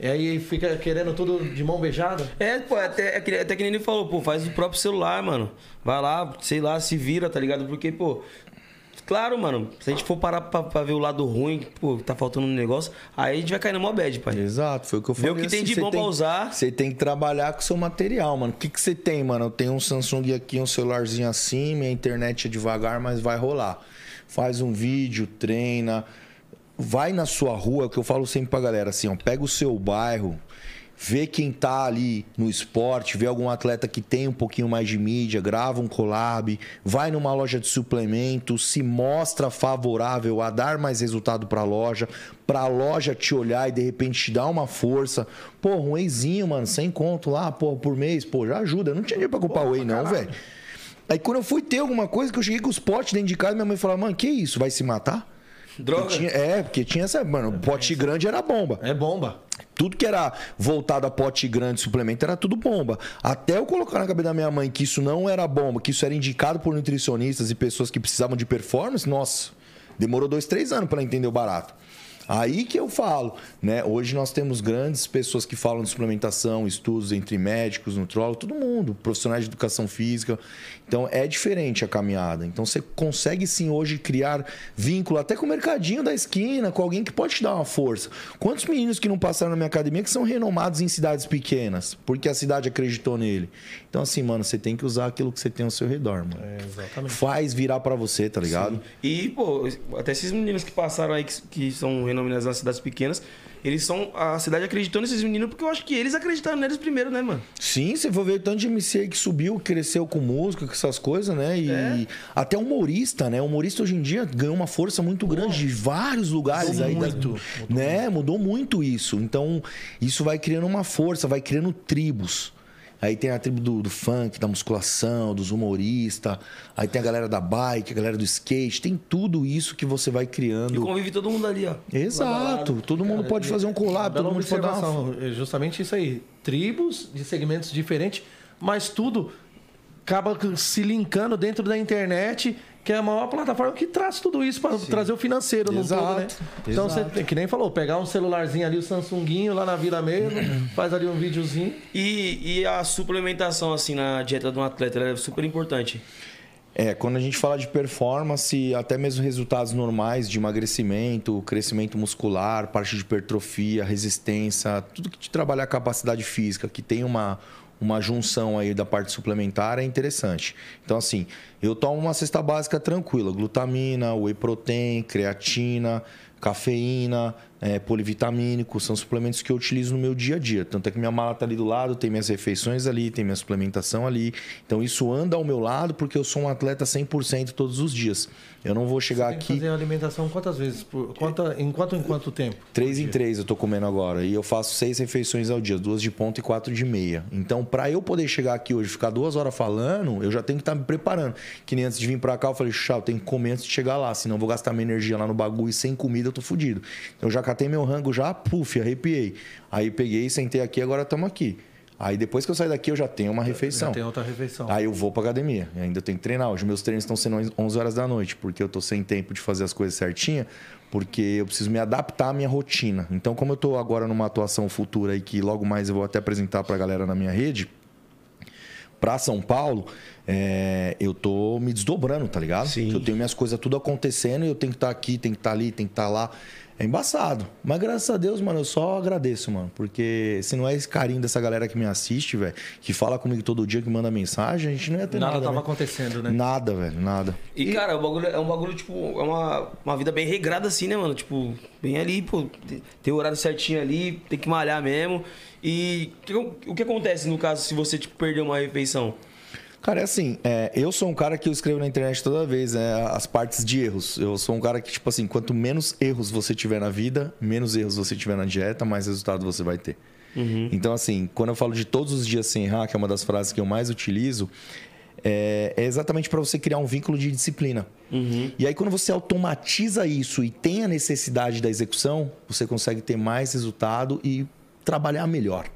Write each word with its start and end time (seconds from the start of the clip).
e 0.00 0.06
aí 0.06 0.40
fica 0.40 0.76
querendo 0.76 1.14
tudo 1.14 1.44
de 1.54 1.62
mão 1.64 1.78
beijada. 1.80 2.28
É, 2.40 2.58
pô, 2.58 2.74
até, 2.76 3.16
é 3.16 3.20
que- 3.20 3.34
até 3.36 3.54
que 3.56 3.62
nem 3.62 3.72
ele 3.74 3.82
falou, 3.82 4.08
pô, 4.08 4.20
faz 4.20 4.46
o 4.46 4.50
próprio 4.50 4.80
celular, 4.80 5.22
mano. 5.22 5.50
Vai 5.84 6.00
lá, 6.02 6.34
sei 6.40 6.60
lá, 6.60 6.78
se 6.80 6.96
vira, 6.96 7.28
tá 7.30 7.38
ligado? 7.38 7.66
Porque, 7.66 7.90
pô, 7.92 8.22
claro, 9.08 9.38
mano, 9.38 9.70
se 9.80 9.88
a 9.88 9.92
gente 9.94 10.04
for 10.04 10.18
parar 10.18 10.42
pra, 10.42 10.62
pra 10.62 10.82
ver 10.82 10.92
o 10.92 10.98
lado 10.98 11.24
ruim, 11.24 11.66
pô, 11.80 11.96
tá 11.96 12.14
faltando 12.14 12.46
um 12.46 12.50
negócio, 12.54 12.92
aí 13.16 13.38
a 13.38 13.40
gente 13.40 13.48
vai 13.48 13.58
cair 13.58 13.72
na 13.72 13.78
mó 13.78 13.90
bad, 13.90 14.20
pai. 14.20 14.38
Exato, 14.38 14.86
foi 14.86 14.98
o 14.98 15.02
que 15.02 15.08
eu 15.10 15.14
Vê 15.14 15.28
falei. 15.28 15.42
o 15.42 15.44
que 15.44 15.50
tem 15.50 15.64
de 15.64 15.74
bom 15.80 15.90
pra 15.90 16.02
usar. 16.02 16.52
Você 16.52 16.70
tem 16.70 16.90
que 16.90 16.96
trabalhar 16.96 17.54
com 17.54 17.60
o 17.60 17.62
seu 17.62 17.76
material, 17.76 18.36
mano. 18.36 18.52
O 18.52 18.56
que, 18.56 18.68
que 18.68 18.78
você 18.78 18.94
tem, 18.94 19.24
mano? 19.24 19.46
Eu 19.46 19.50
tenho 19.50 19.72
um 19.72 19.80
Samsung 19.80 20.34
aqui, 20.34 20.60
um 20.60 20.66
celularzinho 20.66 21.26
assim, 21.28 21.74
minha 21.74 21.90
internet 21.90 22.46
é 22.46 22.50
devagar, 22.50 23.00
mas 23.00 23.18
vai 23.18 23.38
rolar. 23.38 23.80
Faz 24.28 24.60
um 24.60 24.72
vídeo, 24.74 25.26
treina. 25.26 26.04
Vai 26.76 27.12
na 27.12 27.24
sua 27.26 27.56
rua, 27.56 27.88
que 27.88 27.96
eu 27.98 28.04
falo 28.04 28.26
sempre 28.26 28.50
pra 28.50 28.60
galera, 28.60 28.90
assim, 28.90 29.08
ó, 29.08 29.16
pega 29.16 29.42
o 29.42 29.48
seu 29.48 29.76
bairro, 29.78 30.38
vê 30.98 31.26
quem 31.26 31.52
tá 31.52 31.84
ali 31.84 32.26
no 32.36 32.50
esporte, 32.50 33.16
vê 33.16 33.26
algum 33.26 33.48
atleta 33.48 33.86
que 33.86 34.02
tem 34.02 34.26
um 34.26 34.32
pouquinho 34.32 34.68
mais 34.68 34.88
de 34.88 34.98
mídia, 34.98 35.40
grava 35.40 35.80
um 35.80 35.86
collab, 35.86 36.58
vai 36.84 37.10
numa 37.10 37.32
loja 37.32 37.60
de 37.60 37.68
suplemento, 37.68 38.58
se 38.58 38.82
mostra 38.82 39.48
favorável 39.48 40.42
a 40.42 40.50
dar 40.50 40.76
mais 40.76 41.00
resultado 41.00 41.46
pra 41.46 41.62
loja, 41.62 42.08
pra 42.44 42.66
loja 42.66 43.14
te 43.14 43.32
olhar 43.32 43.68
e 43.68 43.72
de 43.72 43.82
repente 43.82 44.24
te 44.24 44.32
dar 44.32 44.46
uma 44.46 44.66
força. 44.66 45.26
Pô, 45.60 45.76
um 45.76 45.92
wheyzinho, 45.92 46.48
mano, 46.48 46.66
sem 46.66 46.90
conto 46.90 47.30
lá, 47.30 47.52
pô, 47.52 47.76
por 47.76 47.96
mês, 47.96 48.24
pô, 48.24 48.44
já 48.46 48.58
ajuda. 48.58 48.90
Eu 48.90 48.96
não 48.96 49.02
tinha 49.02 49.18
dinheiro 49.18 49.30
pra 49.30 49.38
comprar 49.40 49.62
whey, 49.62 49.84
não, 49.84 50.04
velho. 50.04 50.30
Aí 51.08 51.18
quando 51.18 51.36
eu 51.36 51.42
fui 51.44 51.62
ter 51.62 51.78
alguma 51.78 52.08
coisa 52.08 52.32
que 52.32 52.38
eu 52.38 52.42
cheguei 52.42 52.60
com 52.60 52.68
os 52.68 52.78
potes 52.78 53.12
dentro 53.12 53.28
de 53.28 53.36
casa, 53.36 53.54
minha 53.54 53.64
mãe 53.64 53.76
falava, 53.76 54.00
mano, 54.00 54.16
que 54.16 54.28
isso? 54.28 54.58
Vai 54.58 54.70
se 54.70 54.82
matar? 54.82 55.37
Droga. 55.78 56.08
Tinha- 56.08 56.30
é, 56.30 56.62
porque 56.62 56.84
tinha 56.84 57.04
essa. 57.04 57.22
Mano, 57.24 57.52
pote 57.58 57.94
grande 57.94 58.26
era 58.26 58.42
bomba. 58.42 58.78
É 58.82 58.92
bomba. 58.92 59.40
Tudo 59.74 59.96
que 59.96 60.04
era 60.06 60.32
voltado 60.58 61.06
a 61.06 61.10
pote 61.10 61.46
grande, 61.46 61.80
suplemento, 61.80 62.24
era 62.24 62.36
tudo 62.36 62.56
bomba. 62.56 62.98
Até 63.22 63.58
eu 63.58 63.64
colocar 63.66 63.98
na 64.00 64.06
cabeça 64.06 64.24
da 64.28 64.34
minha 64.34 64.50
mãe 64.50 64.68
que 64.70 64.82
isso 64.84 65.00
não 65.00 65.28
era 65.28 65.46
bomba, 65.46 65.80
que 65.80 65.92
isso 65.92 66.04
era 66.04 66.12
indicado 66.14 66.58
por 66.58 66.74
nutricionistas 66.74 67.50
e 67.50 67.54
pessoas 67.54 67.90
que 67.90 68.00
precisavam 68.00 68.36
de 68.36 68.44
performance, 68.44 69.08
nossa, 69.08 69.50
demorou 69.98 70.28
dois, 70.28 70.46
três 70.46 70.72
anos 70.72 70.88
para 70.90 71.02
entender 71.02 71.28
o 71.28 71.32
barato. 71.32 71.74
Aí 72.26 72.64
que 72.64 72.78
eu 72.78 72.90
falo, 72.90 73.36
né? 73.62 73.82
Hoje 73.82 74.14
nós 74.14 74.30
temos 74.32 74.60
grandes 74.60 75.06
pessoas 75.06 75.46
que 75.46 75.56
falam 75.56 75.82
de 75.82 75.88
suplementação, 75.88 76.66
estudos 76.66 77.10
entre 77.10 77.38
médicos, 77.38 77.96
nutrólogos, 77.96 78.38
todo 78.40 78.54
mundo, 78.54 78.94
profissionais 79.02 79.44
de 79.44 79.48
educação 79.50 79.88
física. 79.88 80.38
Então 80.88 81.06
é 81.12 81.26
diferente 81.26 81.84
a 81.84 81.88
caminhada. 81.88 82.46
Então 82.46 82.64
você 82.64 82.82
consegue 82.96 83.46
sim 83.46 83.68
hoje 83.68 83.98
criar 83.98 84.44
vínculo 84.74 85.20
até 85.20 85.36
com 85.36 85.44
o 85.44 85.48
mercadinho 85.48 86.02
da 86.02 86.14
esquina, 86.14 86.72
com 86.72 86.82
alguém 86.82 87.04
que 87.04 87.12
pode 87.12 87.36
te 87.36 87.42
dar 87.42 87.54
uma 87.54 87.64
força. 87.66 88.08
Quantos 88.38 88.64
meninos 88.64 88.98
que 88.98 89.06
não 89.06 89.18
passaram 89.18 89.50
na 89.50 89.56
minha 89.56 89.66
academia 89.66 90.02
que 90.02 90.10
são 90.10 90.22
renomados 90.22 90.80
em 90.80 90.88
cidades 90.88 91.26
pequenas, 91.26 91.94
porque 92.06 92.28
a 92.28 92.34
cidade 92.34 92.68
acreditou 92.68 93.18
nele. 93.18 93.50
Então 93.90 94.00
assim, 94.00 94.22
mano, 94.22 94.42
você 94.42 94.56
tem 94.56 94.76
que 94.76 94.86
usar 94.86 95.06
aquilo 95.06 95.30
que 95.30 95.38
você 95.38 95.50
tem 95.50 95.64
ao 95.64 95.70
seu 95.70 95.86
redor, 95.86 96.24
mano. 96.24 96.40
É, 96.42 96.64
exatamente. 96.64 97.12
Faz 97.12 97.52
virar 97.52 97.80
pra 97.80 97.94
você, 97.94 98.30
tá 98.30 98.40
ligado? 98.40 98.80
E, 99.02 99.28
pô, 99.28 99.68
até 99.98 100.12
esses 100.12 100.32
meninos 100.32 100.64
que 100.64 100.72
passaram 100.72 101.12
aí, 101.12 101.24
que, 101.24 101.42
que 101.50 101.70
são 101.70 102.04
renominados 102.04 102.46
nas 102.46 102.56
cidades 102.56 102.80
pequenas, 102.80 103.22
eles 103.64 103.84
são. 103.84 104.10
A 104.14 104.38
cidade 104.38 104.64
acreditou 104.64 105.00
nesses 105.02 105.22
meninos 105.22 105.48
porque 105.48 105.64
eu 105.64 105.68
acho 105.68 105.84
que 105.84 105.94
eles 105.94 106.14
acreditaram 106.14 106.56
neles 106.56 106.76
primeiro, 106.76 107.10
né, 107.10 107.22
mano? 107.22 107.42
Sim, 107.58 107.94
você 107.96 108.10
for 108.12 108.24
ver 108.24 108.32
o 108.32 108.40
tanto 108.40 108.58
de 108.58 108.66
MC 108.66 109.00
aí 109.00 109.08
que 109.08 109.16
subiu, 109.16 109.58
cresceu 109.58 110.06
com 110.06 110.18
música, 110.18 110.66
com 110.66 110.72
essas 110.72 110.98
coisas, 110.98 111.36
né? 111.36 111.58
E 111.58 111.70
É. 111.70 112.06
até 112.34 112.56
humorista, 112.56 113.28
né? 113.30 113.40
O 113.42 113.46
humorista 113.46 113.82
hoje 113.82 113.94
em 113.94 114.02
dia 114.02 114.24
ganhou 114.24 114.54
uma 114.54 114.66
força 114.66 115.02
muito 115.02 115.26
grande 115.26 115.58
de 115.58 115.66
vários 115.68 116.30
lugares 116.30 116.70
Mudou 116.78 116.86
aí. 116.86 116.94
da- 116.94 117.00
muito, 117.00 117.28
mudou 117.28 117.76
né? 117.76 118.08
Mudou 118.08 118.38
muito 118.38 118.82
isso. 118.84 119.16
Então, 119.16 119.62
isso 120.00 120.24
vai 120.24 120.38
criando 120.38 120.66
uma 120.66 120.84
força, 120.84 121.26
vai 121.28 121.40
criando 121.40 121.72
tribos. 121.72 122.52
Aí 123.00 123.16
tem 123.16 123.30
a 123.30 123.38
tribo 123.38 123.60
do, 123.60 123.80
do 123.82 123.88
funk, 123.90 124.40
da 124.40 124.48
musculação, 124.48 125.34
dos 125.34 125.50
humoristas. 125.52 126.36
Aí 126.76 126.88
tem 126.88 127.00
a 127.00 127.04
galera 127.04 127.28
da 127.28 127.40
bike, 127.40 127.92
a 127.92 127.94
galera 127.94 128.16
do 128.16 128.24
skate. 128.24 128.82
Tem 128.82 129.00
tudo 129.08 129.46
isso 129.46 129.76
que 129.76 129.86
você 129.86 130.10
vai 130.10 130.24
E 130.24 130.26
criando. 130.26 130.80
convive 130.80 131.10
todo 131.12 131.30
mundo 131.30 131.46
ali, 131.46 131.66
ó. 131.66 131.74
Exato. 131.92 132.82
Todo 132.84 133.04
mundo 133.04 133.24
pode 133.24 133.46
fazer 133.46 133.66
um 133.66 133.72
collab, 133.72 134.16
todo 134.16 134.32
mundo 134.32 134.44
pode 134.44 134.62
dar 134.62 134.88
uma... 134.90 135.24
É 135.24 135.30
justamente 135.30 135.80
isso 135.82 135.94
aí. 135.94 136.22
Tribos 136.42 137.08
de 137.14 137.22
segmentos 137.24 137.70
diferentes, 137.70 138.22
mas 138.60 138.88
tudo 138.88 139.30
acaba 140.04 140.36
se 140.56 140.82
linkando 140.82 141.36
dentro 141.36 141.62
da 141.64 141.76
internet, 141.78 142.56
que 142.88 142.92
é 142.94 142.96
a 142.96 143.02
maior 143.02 143.26
plataforma 143.26 143.70
que 143.74 143.86
traz 143.86 144.18
tudo 144.18 144.42
isso 144.42 144.62
para 144.62 144.78
trazer 144.78 145.12
o 145.12 145.16
financeiro 145.18 145.70
no 145.70 145.86
todo, 145.86 146.20
né? 146.20 146.26
Então 146.66 146.86
exato. 146.86 147.10
você 147.10 147.16
tem 147.16 147.22
que 147.22 147.34
nem 147.34 147.46
falou, 147.46 147.70
pegar 147.70 147.98
um 147.98 148.06
celularzinho 148.06 148.66
ali, 148.66 148.78
o 148.78 148.82
Samsunguinho 148.82 149.52
lá 149.52 149.66
na 149.66 149.76
vila 149.76 150.00
mesmo, 150.00 150.40
faz 150.74 150.94
ali 150.94 151.06
um 151.06 151.12
videozinho. 151.12 151.74
E, 151.92 152.60
e 152.60 152.64
a 152.64 152.82
suplementação, 152.84 153.74
assim, 153.74 153.94
na 153.94 154.22
dieta 154.22 154.50
de 154.50 154.58
um 154.58 154.62
atleta, 154.62 154.98
ela 154.98 155.10
é 155.10 155.16
super 155.16 155.44
importante. 155.44 156.02
É, 156.74 156.94
quando 156.94 157.16
a 157.16 157.20
gente 157.20 157.36
fala 157.36 157.58
de 157.58 157.68
performance, 157.68 158.74
até 158.74 158.96
mesmo 158.96 159.22
resultados 159.22 159.74
normais 159.74 160.26
de 160.26 160.38
emagrecimento, 160.38 161.42
crescimento 161.44 161.98
muscular, 161.98 162.68
parte 162.68 162.96
de 162.96 163.02
hipertrofia, 163.02 163.84
resistência, 163.84 164.82
tudo 164.94 165.10
que 165.10 165.18
te 165.18 165.28
trabalhar 165.28 165.64
a 165.64 165.66
capacidade 165.66 166.22
física, 166.22 166.66
que 166.66 166.80
tem 166.80 167.04
uma, 167.04 167.38
uma 167.80 168.00
junção 168.00 168.58
aí 168.58 168.74
da 168.74 168.84
parte 168.84 169.12
suplementar, 169.12 169.78
é 169.78 169.84
interessante. 169.84 170.54
Então, 170.84 170.96
assim, 170.96 171.26
eu 171.62 171.74
tomo 171.74 171.98
uma 172.00 172.14
cesta 172.14 172.42
básica 172.42 172.80
tranquila: 172.80 173.32
glutamina, 173.32 174.14
whey 174.14 174.34
protein, 174.34 175.02
creatina, 175.02 176.02
cafeína, 176.40 177.34
é, 177.60 177.78
polivitamínico, 177.78 178.78
são 178.80 178.94
suplementos 178.94 179.42
que 179.42 179.50
eu 179.50 179.56
utilizo 179.56 179.94
no 179.94 180.00
meu 180.00 180.14
dia 180.14 180.36
a 180.36 180.38
dia. 180.38 180.64
Tanto 180.64 180.88
é 180.88 180.92
que 180.92 180.98
minha 180.98 181.10
mala 181.10 181.34
tá 181.34 181.44
ali 181.44 181.56
do 181.56 181.64
lado, 181.64 181.94
tem 181.94 182.10
minhas 182.10 182.28
refeições 182.28 182.86
ali, 182.86 183.10
tem 183.10 183.24
minha 183.24 183.36
suplementação 183.36 184.06
ali. 184.06 184.32
Então 184.66 184.82
isso 184.82 185.12
anda 185.12 185.36
ao 185.36 185.44
meu 185.44 185.58
lado 185.58 185.94
porque 185.94 186.16
eu 186.16 186.24
sou 186.24 186.42
um 186.42 186.48
atleta 186.48 186.84
100% 186.84 187.52
todos 187.52 187.78
os 187.78 187.92
dias. 187.92 188.28
Eu 188.64 188.74
não 188.74 188.86
vou 188.86 189.00
chegar 189.00 189.30
Tem 189.30 189.38
que 189.38 189.44
aqui 189.44 189.54
fazer 189.54 189.68
a 189.68 189.74
alimentação 189.74 190.28
quantas 190.28 190.58
vezes? 190.58 190.82
Por, 190.82 191.14
quanta, 191.14 191.54
em 191.58 191.70
quanto 191.70 191.94
em 191.94 192.02
quanto 192.02 192.30
tempo? 192.30 192.56
três 192.72 192.98
em 192.98 193.06
três 193.06 193.38
eu 193.38 193.44
tô 193.44 193.54
comendo 193.54 193.86
agora 193.86 194.24
e 194.24 194.34
eu 194.34 194.42
faço 194.42 194.74
seis 194.74 194.98
refeições 194.98 195.48
ao 195.48 195.60
dia, 195.60 195.78
duas 195.78 196.02
de 196.02 196.10
ponta 196.10 196.40
e 196.40 196.42
quatro 196.42 196.74
de 196.74 196.84
meia. 196.84 197.24
Então, 197.30 197.64
para 197.64 197.90
eu 197.90 198.02
poder 198.02 198.26
chegar 198.26 198.54
aqui 198.54 198.74
hoje, 198.74 198.88
e 198.88 198.92
ficar 198.92 199.10
duas 199.10 199.36
horas 199.36 199.54
falando, 199.54 200.22
eu 200.22 200.30
já 200.30 200.42
tenho 200.42 200.58
que 200.58 200.62
estar 200.62 200.74
me 200.74 200.84
preparando. 200.84 201.34
Que 201.64 201.76
nem 201.76 201.84
antes 201.84 201.98
de 201.98 202.06
vir 202.06 202.18
para 202.18 202.36
cá, 202.36 202.48
eu 202.48 202.54
falei, 202.54 202.72
chá, 202.72 202.96
eu 202.96 203.02
tenho 203.02 203.18
que 203.18 203.24
comer 203.24 203.52
antes 203.52 203.64
de 203.64 203.70
chegar 203.70 203.96
lá, 203.96 204.12
senão 204.14 204.36
eu 204.36 204.40
vou 204.40 204.48
gastar 204.48 204.72
minha 204.72 204.82
energia 204.82 205.16
lá 205.16 205.26
no 205.26 205.34
bagulho 205.34 205.70
e 205.70 205.72
sem 205.72 205.94
comida 205.94 206.28
eu 206.28 206.32
tô 206.32 206.40
fudido. 206.40 206.82
Então, 207.16 207.28
eu 207.28 207.30
já 207.30 207.42
catei 207.48 207.66
meu 207.66 207.82
rango 207.82 208.12
já, 208.12 208.34
puf, 208.34 208.78
arrepiei. 208.78 209.34
Aí 209.72 209.90
peguei, 209.90 210.28
sentei 210.28 210.60
aqui, 210.60 210.82
agora 210.82 211.02
estamos 211.02 211.26
aqui. 211.26 211.58
Aí 211.98 212.16
depois 212.16 212.44
que 212.44 212.50
eu 212.50 212.54
sair 212.54 212.68
daqui, 212.68 212.90
eu 212.90 212.96
já 212.96 213.08
tenho 213.08 213.32
uma 213.32 213.42
refeição. 213.42 213.88
Já 213.88 213.94
tem 213.94 214.02
outra 214.04 214.22
refeição. 214.22 214.70
Aí 214.70 214.84
eu 214.84 214.92
vou 214.92 215.10
pra 215.10 215.22
academia. 215.22 215.68
Ainda 215.74 216.00
tenho 216.00 216.16
que 216.16 216.22
treinar. 216.22 216.52
Os 216.52 216.62
meus 216.62 216.82
treinos 216.82 217.04
estão 217.04 217.16
sendo 217.16 217.52
11 217.58 217.78
horas 217.78 217.94
da 217.94 218.06
noite, 218.06 218.36
porque 218.36 218.62
eu 218.62 218.68
tô 218.68 218.80
sem 218.80 219.02
tempo 219.02 219.32
de 219.32 219.40
fazer 219.40 219.64
as 219.64 219.72
coisas 219.72 219.94
certinha, 219.94 220.46
porque 220.90 221.22
eu 221.22 221.46
preciso 221.46 221.70
me 221.70 221.78
adaptar 221.78 222.28
à 222.28 222.32
minha 222.32 222.48
rotina. 222.48 223.08
Então, 223.10 223.34
como 223.34 223.54
eu 223.54 223.56
tô 223.56 223.78
agora 223.78 224.06
numa 224.06 224.26
atuação 224.26 224.68
futura 224.68 225.14
aí 225.14 225.20
que 225.20 225.40
logo 225.40 225.64
mais 225.64 225.88
eu 225.88 225.94
vou 225.94 226.04
até 226.04 226.18
apresentar 226.18 226.62
pra 226.62 226.76
galera 226.76 227.06
na 227.06 227.14
minha 227.14 227.32
rede, 227.32 227.68
pra 229.00 229.18
São 229.18 229.40
Paulo, 229.40 229.86
é, 230.26 230.96
eu 231.00 231.14
tô 231.14 231.58
me 231.58 231.72
desdobrando, 231.72 232.28
tá 232.28 232.38
ligado? 232.38 232.68
Sim. 232.68 232.92
Eu 232.92 233.00
tenho 233.00 233.16
minhas 233.16 233.34
coisas 233.34 233.58
tudo 233.58 233.76
acontecendo 233.76 234.44
e 234.44 234.48
eu 234.48 234.54
tenho 234.54 234.72
que 234.72 234.76
estar 234.76 234.90
aqui, 234.90 235.18
tenho 235.18 235.34
que 235.34 235.40
estar 235.40 235.52
ali, 235.52 235.72
tenho 235.72 235.88
que 235.88 235.92
estar 235.92 236.08
lá. 236.08 236.30
É 236.80 236.84
embaçado. 236.84 237.44
Mas 237.64 237.78
graças 237.80 238.08
a 238.08 238.16
Deus, 238.16 238.40
mano, 238.40 238.60
eu 238.60 238.64
só 238.64 238.98
agradeço, 238.98 239.50
mano. 239.50 239.68
Porque 239.74 240.38
se 240.44 240.54
não 240.54 240.68
é 240.68 240.74
esse 240.74 240.86
carinho 240.88 241.20
dessa 241.20 241.40
galera 241.40 241.66
que 241.66 241.76
me 241.76 241.84
assiste, 241.84 242.36
velho, 242.36 242.54
que 242.80 242.92
fala 242.92 243.18
comigo 243.18 243.42
todo 243.42 243.66
dia, 243.66 243.82
que 243.82 243.90
manda 243.90 244.10
mensagem, 244.12 244.70
a 244.72 244.76
gente 244.76 244.92
não 244.92 245.00
ia 245.00 245.06
ter 245.08 245.18
Nada 245.18 245.32
nada. 245.32 245.44
tava 245.46 245.56
né? 245.56 245.60
acontecendo, 245.60 246.22
né? 246.22 246.30
Nada, 246.30 246.74
velho, 246.74 247.00
nada. 247.00 247.36
E, 247.56 247.72
cara, 247.72 247.96
o 247.96 248.00
bagulho 248.00 248.26
é 248.28 248.38
um 248.38 248.46
bagulho, 248.46 248.74
tipo, 248.74 248.92
é 248.92 249.22
uma, 249.24 249.68
uma 249.84 249.96
vida 249.96 250.12
bem 250.12 250.26
regrada 250.26 250.68
assim, 250.68 250.86
né, 250.86 250.96
mano? 250.96 251.14
Tipo, 251.14 251.52
bem 251.82 251.98
ali, 251.98 252.22
pô, 252.22 252.46
tem- 253.02 253.12
o 253.12 253.16
horário 253.16 253.36
certinho 253.36 253.80
ali, 253.80 254.22
tem 254.28 254.38
que 254.38 254.48
malhar 254.48 254.80
mesmo. 254.80 255.24
E 255.60 256.12
o 256.22 256.26
que, 256.26 256.34
o 256.70 256.74
que 256.76 256.82
acontece 256.84 257.26
no 257.28 257.36
caso 257.38 257.64
se 257.64 257.74
você, 257.74 257.98
tipo, 257.98 258.14
perder 258.16 258.42
uma 258.42 258.56
refeição? 258.58 259.14
Cara, 259.80 260.00
é 260.00 260.02
assim, 260.02 260.38
é, 260.42 260.72
eu 260.74 260.90
sou 260.90 261.08
um 261.08 261.14
cara 261.14 261.38
que 261.38 261.48
eu 261.48 261.52
escrevo 261.52 261.78
na 261.78 261.86
internet 261.86 262.22
toda 262.22 262.44
vez, 262.44 262.74
é, 262.74 263.02
as 263.04 263.26
partes 263.26 263.64
de 263.64 263.80
erros. 263.80 264.18
Eu 264.18 264.36
sou 264.36 264.56
um 264.56 264.60
cara 264.60 264.80
que, 264.80 264.92
tipo 264.92 265.08
assim, 265.08 265.26
quanto 265.26 265.54
menos 265.54 265.96
erros 266.00 266.30
você 266.30 266.54
tiver 266.54 266.80
na 266.80 266.90
vida, 266.90 267.32
menos 267.40 267.76
erros 267.76 267.96
você 267.96 268.16
tiver 268.16 268.36
na 268.36 268.44
dieta, 268.44 268.84
mais 268.84 269.06
resultado 269.06 269.44
você 269.44 269.62
vai 269.62 269.78
ter. 269.78 269.96
Então, 270.72 270.92
assim, 270.92 271.28
quando 271.32 271.50
eu 271.50 271.54
falo 271.54 271.72
de 271.72 271.84
todos 271.84 272.12
os 272.12 272.26
dias 272.26 272.46
sem 272.46 272.64
errar, 272.64 272.86
que 272.86 272.94
é 272.94 272.98
uma 272.98 273.08
das 273.08 273.24
frases 273.24 273.52
que 273.52 273.60
eu 273.60 273.64
mais 273.64 273.88
utilizo, 273.88 274.48
é, 275.24 275.74
é 275.76 275.84
exatamente 275.84 276.28
para 276.28 276.38
você 276.38 276.58
criar 276.58 276.78
um 276.78 276.86
vínculo 276.86 277.16
de 277.16 277.30
disciplina. 277.30 277.86
E 278.58 278.66
aí, 278.66 278.74
quando 278.74 278.90
você 278.90 279.10
automatiza 279.10 280.06
isso 280.06 280.44
e 280.44 280.50
tem 280.50 280.84
a 280.84 280.88
necessidade 280.88 281.62
da 281.62 281.68
execução, 281.68 282.30
você 282.48 282.66
consegue 282.66 283.00
ter 283.00 283.16
mais 283.16 283.52
resultado 283.52 284.20
e 284.22 284.46
trabalhar 284.84 285.26
melhor. 285.26 285.66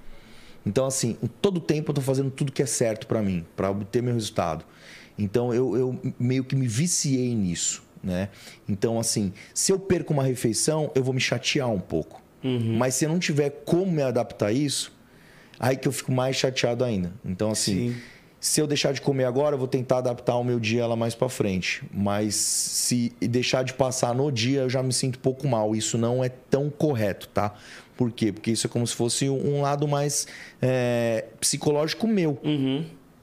Então, 0.64 0.86
assim, 0.86 1.16
todo 1.40 1.60
tempo 1.60 1.90
eu 1.90 1.94
tô 1.94 2.00
fazendo 2.00 2.30
tudo 2.30 2.52
que 2.52 2.62
é 2.62 2.66
certo 2.66 3.06
para 3.06 3.20
mim, 3.20 3.44
para 3.56 3.70
obter 3.70 4.02
meu 4.02 4.14
resultado. 4.14 4.64
Então, 5.18 5.52
eu, 5.52 5.76
eu 5.76 6.14
meio 6.18 6.44
que 6.44 6.56
me 6.56 6.66
viciei 6.66 7.34
nisso, 7.34 7.82
né? 8.02 8.28
Então, 8.68 8.98
assim, 8.98 9.32
se 9.52 9.72
eu 9.72 9.78
perco 9.78 10.12
uma 10.12 10.22
refeição, 10.22 10.90
eu 10.94 11.02
vou 11.02 11.12
me 11.12 11.20
chatear 11.20 11.70
um 11.70 11.80
pouco. 11.80 12.22
Mas 12.76 12.94
se 12.96 13.04
eu 13.04 13.08
não 13.08 13.18
tiver 13.18 13.50
como 13.64 13.90
me 13.90 14.02
adaptar 14.02 14.46
a 14.46 14.52
isso, 14.52 14.92
aí 15.58 15.76
que 15.76 15.86
eu 15.86 15.92
fico 15.92 16.10
mais 16.10 16.36
chateado 16.36 16.84
ainda. 16.84 17.12
Então, 17.24 17.50
assim, 17.50 17.92
Sim. 17.92 17.96
se 18.40 18.60
eu 18.60 18.66
deixar 18.66 18.92
de 18.92 19.00
comer 19.00 19.24
agora, 19.24 19.54
eu 19.54 19.58
vou 19.58 19.68
tentar 19.68 19.98
adaptar 19.98 20.36
o 20.36 20.42
meu 20.42 20.58
dia 20.58 20.84
lá 20.86 20.96
mais 20.96 21.14
para 21.14 21.28
frente. 21.28 21.84
Mas 21.92 22.34
se 22.34 23.12
deixar 23.20 23.62
de 23.62 23.74
passar 23.74 24.12
no 24.14 24.30
dia, 24.32 24.62
eu 24.62 24.70
já 24.70 24.82
me 24.82 24.92
sinto 24.92 25.16
um 25.18 25.22
pouco 25.22 25.46
mal. 25.46 25.76
Isso 25.76 25.96
não 25.96 26.24
é 26.24 26.28
tão 26.28 26.68
correto, 26.68 27.28
tá? 27.28 27.54
Por 27.96 28.10
quê? 28.10 28.32
Porque 28.32 28.50
isso 28.50 28.66
é 28.66 28.70
como 28.70 28.86
se 28.86 28.94
fosse 28.94 29.28
um 29.28 29.60
lado 29.62 29.86
mais 29.86 30.26
é, 30.60 31.26
psicológico 31.40 32.06
meu. 32.06 32.38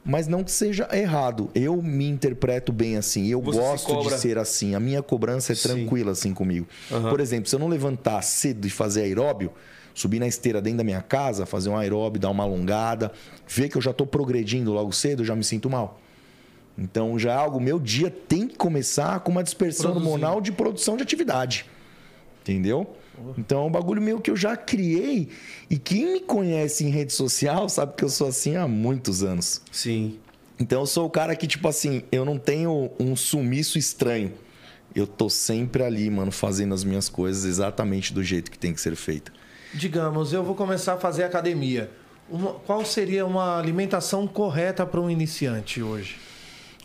Mas 0.04 0.28
não 0.28 0.44
que 0.44 0.52
seja 0.52 0.88
errado. 0.92 1.50
Eu 1.54 1.82
me 1.82 2.08
interpreto 2.08 2.72
bem 2.72 2.96
assim. 2.98 3.28
Eu 3.28 3.42
Você 3.42 3.60
se 3.60 3.64
gosto 3.64 3.88
cobra. 3.88 4.16
de 4.16 4.22
ser 4.22 4.38
assim. 4.38 4.74
A 4.74 4.80
minha 4.80 5.04
cobrança 5.04 5.52
é 5.52 5.56
Sim. 5.56 5.70
tranquila 5.70 6.12
assim 6.12 6.34
comigo. 6.34 6.68
Por 7.10 7.20
exemplo, 7.20 7.50
se 7.50 7.56
eu 7.56 7.60
não 7.60 7.68
levantar 7.68 8.22
cedo 8.22 8.66
e 8.66 8.70
fazer 8.70 9.02
aeróbio, 9.02 9.52
subir 9.94 10.20
na 10.20 10.28
esteira 10.28 10.62
dentro 10.62 10.80
da 10.80 10.84
minha 10.84 11.02
casa, 11.02 11.46
fazer 11.46 11.70
um 11.70 11.78
aeróbio, 11.78 12.20
dar 12.20 12.30
uma 12.30 12.44
alongada, 12.44 13.12
ver 13.48 13.70
que 13.70 13.78
eu 13.78 13.82
já 13.82 13.92
estou 13.92 14.08
progredindo 14.08 14.72
logo 14.72 14.92
cedo, 14.94 15.22
eu 15.22 15.26
já 15.26 15.36
me 15.36 15.44
sinto 15.44 15.70
mal. 15.70 16.00
Então 16.78 17.20
já 17.20 17.34
é 17.34 17.36
algo, 17.36 17.60
meu 17.60 17.78
dia 17.78 18.10
tem 18.10 18.48
que 18.48 18.56
começar 18.56 19.20
com 19.20 19.32
uma 19.32 19.44
dispersão 19.44 19.92
hormonal 19.92 20.40
de 20.40 20.52
produção 20.52 20.96
de 20.96 21.04
atividade. 21.04 21.66
Entendeu? 22.42 22.96
Então 23.38 23.64
é 23.64 23.66
um 23.68 23.72
bagulho 23.72 24.02
meu 24.02 24.20
que 24.20 24.30
eu 24.32 24.36
já 24.36 24.56
criei. 24.58 25.30
E 25.70 25.78
quem 25.78 26.14
me 26.14 26.20
conhece 26.22 26.86
em 26.86 26.90
rede 26.90 27.14
social 27.14 27.68
sabe 27.70 27.94
que 27.96 28.04
eu 28.04 28.10
sou 28.10 28.28
assim 28.28 28.56
há 28.56 28.68
muitos 28.68 29.24
anos. 29.24 29.62
Sim. 29.72 30.20
Então 30.60 30.82
eu 30.82 30.86
sou 30.86 31.06
o 31.06 31.10
cara 31.10 31.36
que, 31.36 31.48
tipo 31.48 31.68
assim, 31.68 32.04
eu 32.12 32.26
não 32.26 32.38
tenho 32.38 32.92
um 33.00 33.16
sumiço 33.16 33.78
estranho. 33.78 34.34
Eu 34.96 35.06
tô 35.08 35.30
sempre 35.30 35.84
ali, 35.84 36.10
mano, 36.10 36.32
fazendo 36.32 36.74
as 36.74 36.84
minhas 36.84 37.08
coisas 37.08 37.46
exatamente 37.46 38.14
do 38.14 38.24
jeito 38.24 38.50
que 38.50 38.58
tem 38.58 38.74
que 38.74 38.82
ser 38.82 38.96
feita. 38.96 39.32
Digamos, 39.74 40.34
eu 40.34 40.44
vou 40.44 40.56
começar 40.56 40.94
a 40.94 40.98
fazer 40.98 41.24
academia. 41.24 41.92
Uma- 42.30 42.54
qual 42.54 42.84
seria 42.84 43.26
uma 43.26 43.58
alimentação 43.60 44.28
correta 44.28 44.86
para 44.86 45.00
um 45.00 45.10
iniciante 45.10 45.82
hoje? 45.82 46.18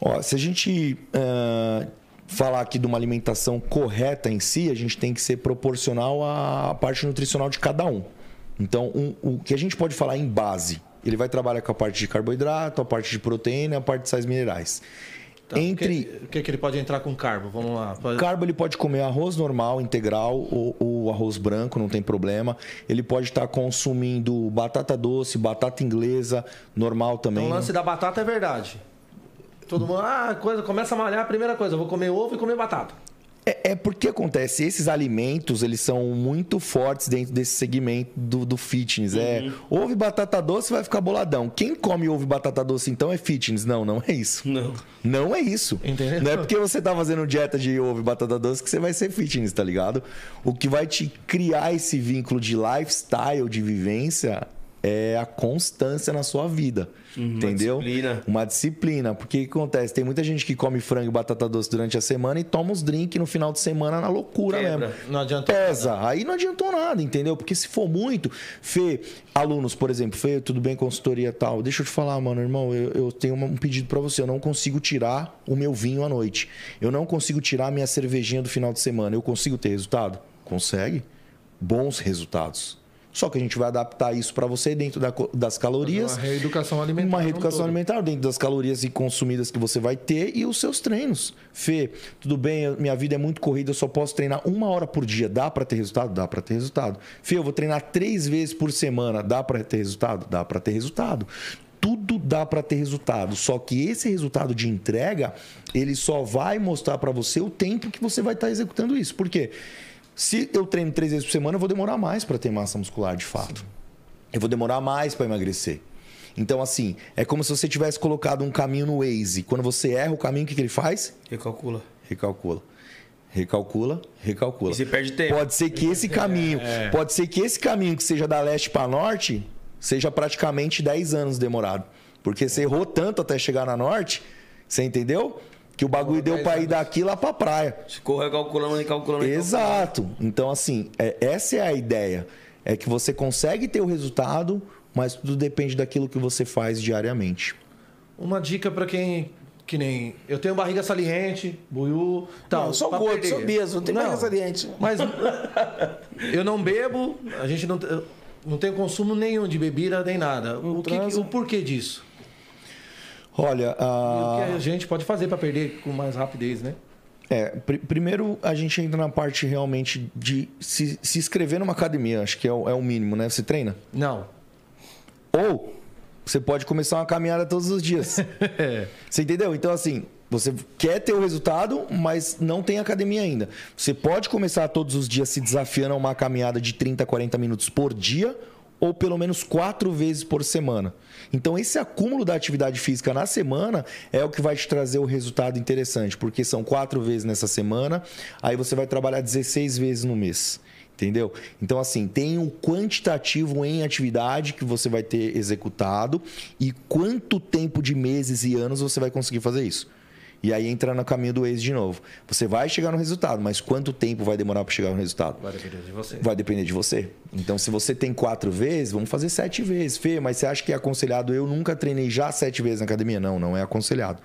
Ó, 0.00 0.20
se 0.22 0.34
a 0.34 0.38
gente 0.38 0.96
ah, 1.14 1.86
falar 2.26 2.60
aqui 2.60 2.78
de 2.78 2.86
uma 2.86 2.96
alimentação 2.98 3.60
correta 3.60 4.30
em 4.30 4.40
si, 4.40 4.70
a 4.70 4.74
gente 4.74 4.96
tem 4.96 5.12
que 5.14 5.20
ser 5.20 5.38
proporcional 5.38 6.22
à 6.24 6.74
parte 6.74 7.06
nutricional 7.06 7.48
de 7.50 7.58
cada 7.58 7.84
um. 7.84 8.02
Então, 8.58 8.86
um- 8.94 9.14
o 9.22 9.38
que 9.38 9.52
a 9.54 9.58
gente 9.58 9.76
pode 9.76 9.94
falar 9.94 10.16
em 10.16 10.26
base, 10.26 10.80
ele 11.04 11.16
vai 11.16 11.28
trabalhar 11.28 11.60
com 11.60 11.72
a 11.72 11.74
parte 11.74 11.98
de 11.98 12.08
carboidrato, 12.08 12.80
a 12.80 12.84
parte 12.84 13.10
de 13.10 13.18
proteína, 13.18 13.78
a 13.78 13.80
parte 13.80 14.02
de 14.02 14.08
sais 14.08 14.24
minerais. 14.24 14.80
Tá, 15.46 15.60
Entre 15.60 16.00
O 16.00 16.04
que, 16.20 16.26
que 16.28 16.42
que 16.42 16.50
ele 16.52 16.56
pode 16.56 16.78
entrar 16.78 17.00
com 17.00 17.14
carbo? 17.14 17.50
Vamos 17.50 17.74
lá. 17.74 17.94
Pode- 18.00 18.18
Carbo 18.18 18.46
ele 18.46 18.54
pode 18.54 18.78
comer 18.78 19.02
arroz 19.02 19.36
normal, 19.36 19.78
integral 19.78 20.34
ou, 20.50 20.74
ou 20.80 21.10
arroz 21.10 21.36
branco, 21.36 21.78
não 21.78 21.86
tem 21.86 22.00
problema. 22.00 22.56
Ele 22.88 23.02
pode 23.02 23.26
estar 23.28 23.46
consumindo 23.48 24.48
batata 24.50 24.96
doce, 24.96 25.36
batata 25.36 25.84
inglesa, 25.84 26.46
normal 26.74 27.18
também. 27.18 27.44
Então, 27.44 27.52
o 27.56 27.58
lance 27.58 27.74
da 27.74 27.82
batata 27.82 28.22
é 28.22 28.24
verdade. 28.24 28.80
Todo 29.68 29.86
mundo, 29.86 30.00
ah, 30.00 30.36
coisa, 30.40 30.62
começa 30.62 30.94
a 30.94 30.98
malhar, 30.98 31.20
a 31.20 31.24
primeira 31.24 31.54
coisa, 31.56 31.74
eu 31.74 31.78
vou 31.78 31.88
comer 31.88 32.10
ovo 32.10 32.34
e 32.34 32.38
comer 32.38 32.56
batata. 32.56 32.94
É, 33.46 33.72
é 33.72 33.74
porque 33.74 34.08
acontece, 34.08 34.64
esses 34.64 34.88
alimentos, 34.88 35.62
eles 35.62 35.80
são 35.80 36.02
muito 36.14 36.58
fortes 36.58 37.08
dentro 37.08 37.34
desse 37.34 37.52
segmento 37.52 38.10
do, 38.16 38.46
do 38.46 38.56
fitness. 38.56 39.14
É, 39.14 39.50
ovo 39.68 39.92
e 39.92 39.94
batata 39.94 40.40
doce 40.40 40.72
vai 40.72 40.82
ficar 40.82 41.00
boladão. 41.00 41.50
Quem 41.54 41.74
come 41.74 42.08
ovo 42.08 42.22
e 42.22 42.26
batata 42.26 42.64
doce 42.64 42.90
então 42.90 43.12
é 43.12 43.18
fitness? 43.18 43.64
Não, 43.66 43.84
não 43.84 44.02
é 44.06 44.12
isso. 44.12 44.48
Não. 44.48 44.72
Não 45.02 45.34
é 45.34 45.40
isso. 45.40 45.78
Entendeu? 45.84 46.22
Não 46.22 46.30
é 46.30 46.36
porque 46.36 46.56
você 46.56 46.80
tá 46.80 46.94
fazendo 46.94 47.26
dieta 47.26 47.58
de 47.58 47.78
ovo 47.78 48.00
e 48.00 48.02
batata 48.02 48.38
doce 48.38 48.62
que 48.62 48.70
você 48.70 48.78
vai 48.78 48.94
ser 48.94 49.10
fitness, 49.10 49.52
tá 49.52 49.62
ligado? 49.62 50.02
O 50.42 50.54
que 50.54 50.68
vai 50.68 50.86
te 50.86 51.12
criar 51.26 51.74
esse 51.74 51.98
vínculo 51.98 52.40
de 52.40 52.56
lifestyle, 52.56 53.48
de 53.48 53.60
vivência, 53.60 54.46
é 54.86 55.16
a 55.18 55.24
constância 55.24 56.12
na 56.12 56.22
sua 56.22 56.46
vida. 56.46 56.90
Uhum, 57.16 57.36
entendeu? 57.36 57.78
uma 57.78 57.84
disciplina. 57.84 58.22
Uma 58.26 58.44
disciplina. 58.44 59.14
Porque 59.14 59.38
o 59.38 59.40
que 59.44 59.46
acontece? 59.46 59.94
Tem 59.94 60.04
muita 60.04 60.22
gente 60.22 60.44
que 60.44 60.54
come 60.54 60.78
frango 60.78 61.08
e 61.08 61.10
batata 61.10 61.48
doce 61.48 61.70
durante 61.70 61.96
a 61.96 62.02
semana 62.02 62.38
e 62.38 62.44
toma 62.44 62.70
os 62.70 62.82
drinks 62.82 63.18
no 63.18 63.24
final 63.24 63.50
de 63.50 63.60
semana 63.60 63.98
na 63.98 64.08
loucura 64.08 64.58
Quebra. 64.58 64.88
mesmo. 64.88 65.12
Não 65.12 65.20
adianta. 65.20 65.50
Pesa. 65.50 66.06
Aí 66.06 66.22
não 66.22 66.34
adiantou 66.34 66.70
nada, 66.70 67.02
entendeu? 67.02 67.34
Porque 67.34 67.54
se 67.54 67.66
for 67.66 67.88
muito. 67.88 68.30
Fê, 68.60 69.00
alunos, 69.34 69.74
por 69.74 69.88
exemplo, 69.88 70.18
Fê, 70.18 70.38
tudo 70.38 70.60
bem, 70.60 70.76
consultoria 70.76 71.30
e 71.30 71.32
tal. 71.32 71.62
Deixa 71.62 71.80
eu 71.80 71.86
te 71.86 71.90
falar, 71.90 72.20
mano, 72.20 72.42
irmão, 72.42 72.74
eu, 72.74 72.90
eu 72.90 73.10
tenho 73.10 73.34
um 73.36 73.56
pedido 73.56 73.88
pra 73.88 74.00
você. 74.00 74.20
Eu 74.20 74.26
não 74.26 74.38
consigo 74.38 74.78
tirar 74.80 75.40
o 75.48 75.56
meu 75.56 75.72
vinho 75.72 76.04
à 76.04 76.10
noite. 76.10 76.50
Eu 76.78 76.90
não 76.90 77.06
consigo 77.06 77.40
tirar 77.40 77.68
a 77.68 77.70
minha 77.70 77.86
cervejinha 77.86 78.42
do 78.42 78.50
final 78.50 78.70
de 78.70 78.80
semana. 78.80 79.16
Eu 79.16 79.22
consigo 79.22 79.56
ter 79.56 79.70
resultado? 79.70 80.18
Consegue. 80.44 81.02
Bons 81.58 82.00
resultados. 82.00 82.83
Só 83.14 83.30
que 83.30 83.38
a 83.38 83.40
gente 83.40 83.56
vai 83.56 83.68
adaptar 83.68 84.12
isso 84.12 84.34
pra 84.34 84.44
você 84.44 84.74
dentro 84.74 84.98
da 85.00 85.14
das 85.32 85.56
calorias. 85.56 86.14
Uma 86.14 86.22
reeducação 86.22 86.82
alimentar. 86.82 87.08
Uma 87.08 87.18
um 87.18 87.20
reeducação 87.20 87.64
alimentar 87.64 88.00
dentro 88.00 88.22
das 88.22 88.36
calorias 88.36 88.82
e 88.82 88.90
consumidas 88.90 89.52
que 89.52 89.58
você 89.58 89.78
vai 89.78 89.96
ter 89.96 90.36
e 90.36 90.44
os 90.44 90.58
seus 90.58 90.80
treinos. 90.80 91.32
Fê, 91.52 91.92
tudo 92.18 92.36
bem, 92.36 92.74
minha 92.76 92.96
vida 92.96 93.14
é 93.14 93.18
muito 93.18 93.40
corrida, 93.40 93.70
eu 93.70 93.74
só 93.74 93.86
posso 93.86 94.16
treinar 94.16 94.42
uma 94.44 94.66
hora 94.66 94.84
por 94.84 95.06
dia. 95.06 95.28
Dá 95.28 95.48
pra 95.48 95.64
ter 95.64 95.76
resultado? 95.76 96.12
Dá 96.12 96.26
pra 96.26 96.42
ter 96.42 96.54
resultado. 96.54 96.98
Fê, 97.22 97.38
eu 97.38 97.44
vou 97.44 97.52
treinar 97.52 97.82
três 97.92 98.26
vezes 98.26 98.52
por 98.52 98.72
semana. 98.72 99.22
Dá 99.22 99.44
pra 99.44 99.62
ter 99.62 99.76
resultado? 99.76 100.26
Dá 100.28 100.44
pra 100.44 100.58
ter 100.58 100.72
resultado. 100.72 101.24
Tudo 101.80 102.18
dá 102.18 102.44
pra 102.44 102.62
ter 102.62 102.76
resultado, 102.76 103.36
só 103.36 103.58
que 103.58 103.84
esse 103.88 104.08
resultado 104.08 104.54
de 104.54 104.66
entrega, 104.70 105.34
ele 105.74 105.94
só 105.94 106.22
vai 106.22 106.58
mostrar 106.58 106.96
pra 106.96 107.10
você 107.10 107.42
o 107.42 107.50
tempo 107.50 107.90
que 107.90 108.00
você 108.00 108.22
vai 108.22 108.32
estar 108.32 108.50
executando 108.50 108.96
isso. 108.96 109.14
Por 109.14 109.28
quê? 109.28 109.50
Se 110.14 110.48
eu 110.52 110.66
treino 110.66 110.92
três 110.92 111.12
vezes 111.12 111.26
por 111.26 111.32
semana, 111.32 111.56
eu 111.56 111.60
vou 111.60 111.68
demorar 111.68 111.96
mais 111.96 112.24
pra 112.24 112.38
ter 112.38 112.50
massa 112.50 112.78
muscular 112.78 113.16
de 113.16 113.24
fato. 113.24 113.64
Eu 114.32 114.40
vou 114.40 114.48
demorar 114.48 114.80
mais 114.80 115.14
para 115.14 115.26
emagrecer. 115.26 115.80
Então, 116.36 116.60
assim, 116.60 116.96
é 117.16 117.24
como 117.24 117.44
se 117.44 117.50
você 117.50 117.68
tivesse 117.68 117.98
colocado 117.98 118.44
um 118.44 118.50
caminho 118.50 118.86
no 118.86 118.98
Waze. 118.98 119.42
Quando 119.42 119.62
você 119.62 119.92
erra 119.92 120.12
o 120.12 120.16
caminho, 120.18 120.44
o 120.44 120.48
que, 120.48 120.54
que 120.54 120.60
ele 120.60 120.68
faz? 120.68 121.14
Recalcula. 121.30 121.82
Recalcula. 122.08 122.62
Recalcula, 123.30 124.00
recalcula. 124.22 124.70
E 124.70 124.74
você 124.74 124.86
perde 124.86 125.10
tempo. 125.12 125.34
Pode 125.34 125.54
ser 125.54 125.68
que 125.70 125.86
esse 125.86 126.08
caminho, 126.08 126.60
pode 126.92 127.12
ser 127.12 127.26
que 127.26 127.40
esse 127.40 127.58
caminho 127.58 127.96
que 127.96 128.04
seja 128.04 128.28
da 128.28 128.40
leste 128.40 128.70
para 128.70 128.86
norte, 128.86 129.44
seja 129.80 130.08
praticamente 130.08 130.80
10 130.80 131.14
anos 131.14 131.36
demorado. 131.36 131.84
Porque 132.22 132.48
você 132.48 132.62
errou 132.62 132.86
tanto 132.86 133.22
até 133.22 133.36
chegar 133.36 133.66
na 133.66 133.76
norte, 133.76 134.22
você 134.68 134.84
entendeu? 134.84 135.40
Que 135.76 135.84
o 135.84 135.88
bagulho 135.88 136.22
deu 136.22 136.42
para 136.42 136.58
ir 136.60 136.66
daqui 136.66 137.02
lá 137.02 137.16
para 137.16 137.32
praia. 137.32 137.76
Ficou 137.88 138.18
recalculando, 138.20 138.76
recalculando. 138.76 139.24
recalculando. 139.24 139.24
Exato. 139.26 140.08
Então, 140.20 140.50
assim, 140.50 140.90
é- 140.98 141.16
essa 141.20 141.56
é 141.56 141.60
a 141.60 141.72
ideia. 141.72 142.26
É 142.64 142.76
que 142.76 142.88
você 142.88 143.12
consegue 143.12 143.66
ter 143.68 143.80
o 143.80 143.86
resultado, 143.86 144.62
mas 144.94 145.14
tudo 145.14 145.36
depende 145.36 145.74
daquilo 145.76 146.08
que 146.08 146.18
você 146.18 146.44
faz 146.44 146.80
diariamente. 146.80 147.54
Uma 148.16 148.40
dica 148.40 148.70
pra 148.70 148.86
quem. 148.86 149.30
Que 149.66 149.76
nem. 149.78 150.14
Eu 150.28 150.38
tenho 150.38 150.54
barriga 150.54 150.82
saliente, 150.82 151.58
buiú. 151.70 152.28
Tal, 152.48 152.60
Não, 152.62 152.68
eu 152.68 152.74
sou 152.74 152.88
pra 152.90 152.98
gordo, 152.98 153.12
perder. 153.14 153.28
sou 153.30 153.38
obeso, 153.42 153.76
não 153.76 153.82
tem 153.82 153.94
barriga 153.94 154.16
saliente. 154.18 154.68
Mas 154.78 155.00
eu 156.32 156.44
não 156.44 156.62
bebo, 156.62 157.18
a 157.40 157.46
gente 157.48 157.66
não, 157.66 157.78
não 158.46 158.58
tem 158.58 158.72
consumo 158.72 159.14
nenhum 159.14 159.48
de 159.48 159.58
bebida 159.58 160.04
nem 160.04 160.18
nada. 160.18 160.58
O, 160.60 160.82
que, 160.82 160.94
o 161.18 161.24
porquê 161.24 161.62
disso? 161.62 162.04
Olha, 163.36 163.76
E 163.78 163.82
a... 163.82 164.46
O 164.46 164.50
que 164.50 164.56
a 164.56 164.58
gente 164.58 164.86
pode 164.86 165.04
fazer 165.04 165.28
pra 165.28 165.36
perder 165.38 165.80
com 165.82 165.90
mais 165.90 166.14
rapidez, 166.16 166.62
né? 166.62 166.74
É, 167.30 167.46
pri- 167.46 167.78
primeiro 167.78 168.38
a 168.42 168.54
gente 168.54 168.80
entra 168.82 168.98
na 168.98 169.08
parte 169.08 169.46
realmente 169.46 170.10
de 170.14 170.48
se, 170.60 170.98
se 171.02 171.18
inscrever 171.18 171.58
numa 171.58 171.72
academia, 171.72 172.20
acho 172.22 172.38
que 172.38 172.46
é 172.46 172.52
o, 172.52 172.68
é 172.68 172.74
o 172.74 172.82
mínimo, 172.82 173.16
né? 173.16 173.28
Você 173.28 173.42
treina? 173.42 173.74
Não. 173.92 174.26
Ou 175.32 175.74
você 176.24 176.38
pode 176.40 176.64
começar 176.66 176.96
uma 176.98 177.06
caminhada 177.06 177.44
todos 177.44 177.70
os 177.70 177.82
dias. 177.82 178.18
Você 179.10 179.22
entendeu? 179.22 179.54
Então, 179.54 179.70
assim, 179.70 180.04
você 180.30 180.54
quer 180.78 180.98
ter 181.00 181.12
o 181.12 181.20
resultado, 181.20 181.86
mas 181.90 182.38
não 182.40 182.62
tem 182.62 182.78
academia 182.78 183.20
ainda. 183.20 183.48
Você 183.76 183.92
pode 183.92 184.28
começar 184.30 184.66
todos 184.68 184.94
os 184.94 185.06
dias 185.06 185.28
se 185.28 185.38
desafiando 185.40 185.92
a 185.92 185.96
uma 185.98 186.14
caminhada 186.14 186.58
de 186.60 186.72
30, 186.72 187.04
40 187.04 187.36
minutos 187.36 187.68
por 187.68 187.92
dia, 187.92 188.34
ou 188.84 188.92
pelo 188.92 189.16
menos 189.16 189.42
quatro 189.42 189.90
vezes 189.90 190.22
por 190.22 190.44
semana. 190.44 190.94
Então, 191.32 191.58
esse 191.58 191.78
acúmulo 191.78 192.24
da 192.24 192.34
atividade 192.34 192.78
física 192.78 193.14
na 193.14 193.24
semana 193.24 193.84
é 194.12 194.22
o 194.22 194.28
que 194.28 194.42
vai 194.42 194.54
te 194.54 194.68
trazer 194.68 194.98
o 194.98 195.04
resultado 195.04 195.58
interessante, 195.58 196.16
porque 196.16 196.44
são 196.44 196.62
quatro 196.62 197.00
vezes 197.00 197.24
nessa 197.24 197.46
semana, 197.46 198.02
aí 198.42 198.56
você 198.56 198.74
vai 198.74 198.86
trabalhar 198.86 199.22
16 199.22 199.78
vezes 199.78 200.04
no 200.04 200.14
mês. 200.14 200.60
Entendeu? 200.92 201.32
Então, 201.60 201.80
assim, 201.80 202.06
tem 202.06 202.38
um 202.38 202.48
quantitativo 202.48 203.64
em 203.64 203.82
atividade 203.82 204.52
que 204.52 204.64
você 204.64 204.88
vai 204.88 205.02
ter 205.02 205.36
executado 205.36 206.22
e 206.60 206.72
quanto 206.88 207.40
tempo 207.40 207.82
de 207.82 207.96
meses 207.96 208.44
e 208.44 208.54
anos 208.54 208.80
você 208.80 209.00
vai 209.00 209.10
conseguir 209.10 209.40
fazer 209.40 209.64
isso. 209.64 209.88
E 210.44 210.52
aí 210.52 210.68
entra 210.68 210.92
no 210.92 211.02
caminho 211.06 211.32
do 211.32 211.46
ex 211.46 211.62
de 211.62 211.72
novo. 211.72 212.02
Você 212.28 212.46
vai 212.46 212.68
chegar 212.68 212.92
no 212.92 212.98
resultado, 212.98 213.40
mas 213.40 213.62
quanto 213.62 213.94
tempo 213.94 214.24
vai 214.24 214.36
demorar 214.36 214.62
para 214.62 214.74
chegar 214.74 214.90
no 214.90 214.96
resultado? 214.96 215.38
Vai 215.40 215.52
depender 215.52 215.78
de 215.78 215.90
você. 215.90 216.16
Vai 216.20 216.36
depender 216.36 216.64
de 216.64 216.72
você. 216.74 217.08
Então, 217.32 217.56
se 217.56 217.70
você 217.70 217.94
tem 217.94 218.12
quatro 218.12 218.50
vezes, 218.50 218.92
vamos 218.92 219.08
fazer 219.08 219.30
sete 219.30 219.62
vezes. 219.62 219.96
Fê, 219.96 220.20
mas 220.20 220.36
você 220.36 220.44
acha 220.44 220.62
que 220.62 220.70
é 220.70 220.74
aconselhado? 220.74 221.32
Eu 221.32 221.46
nunca 221.46 221.74
treinei 221.74 222.10
já 222.10 222.30
sete 222.30 222.60
vezes 222.60 222.80
na 222.80 222.84
academia? 222.84 223.18
Não, 223.18 223.38
não 223.38 223.56
é 223.56 223.62
aconselhado. 223.62 224.20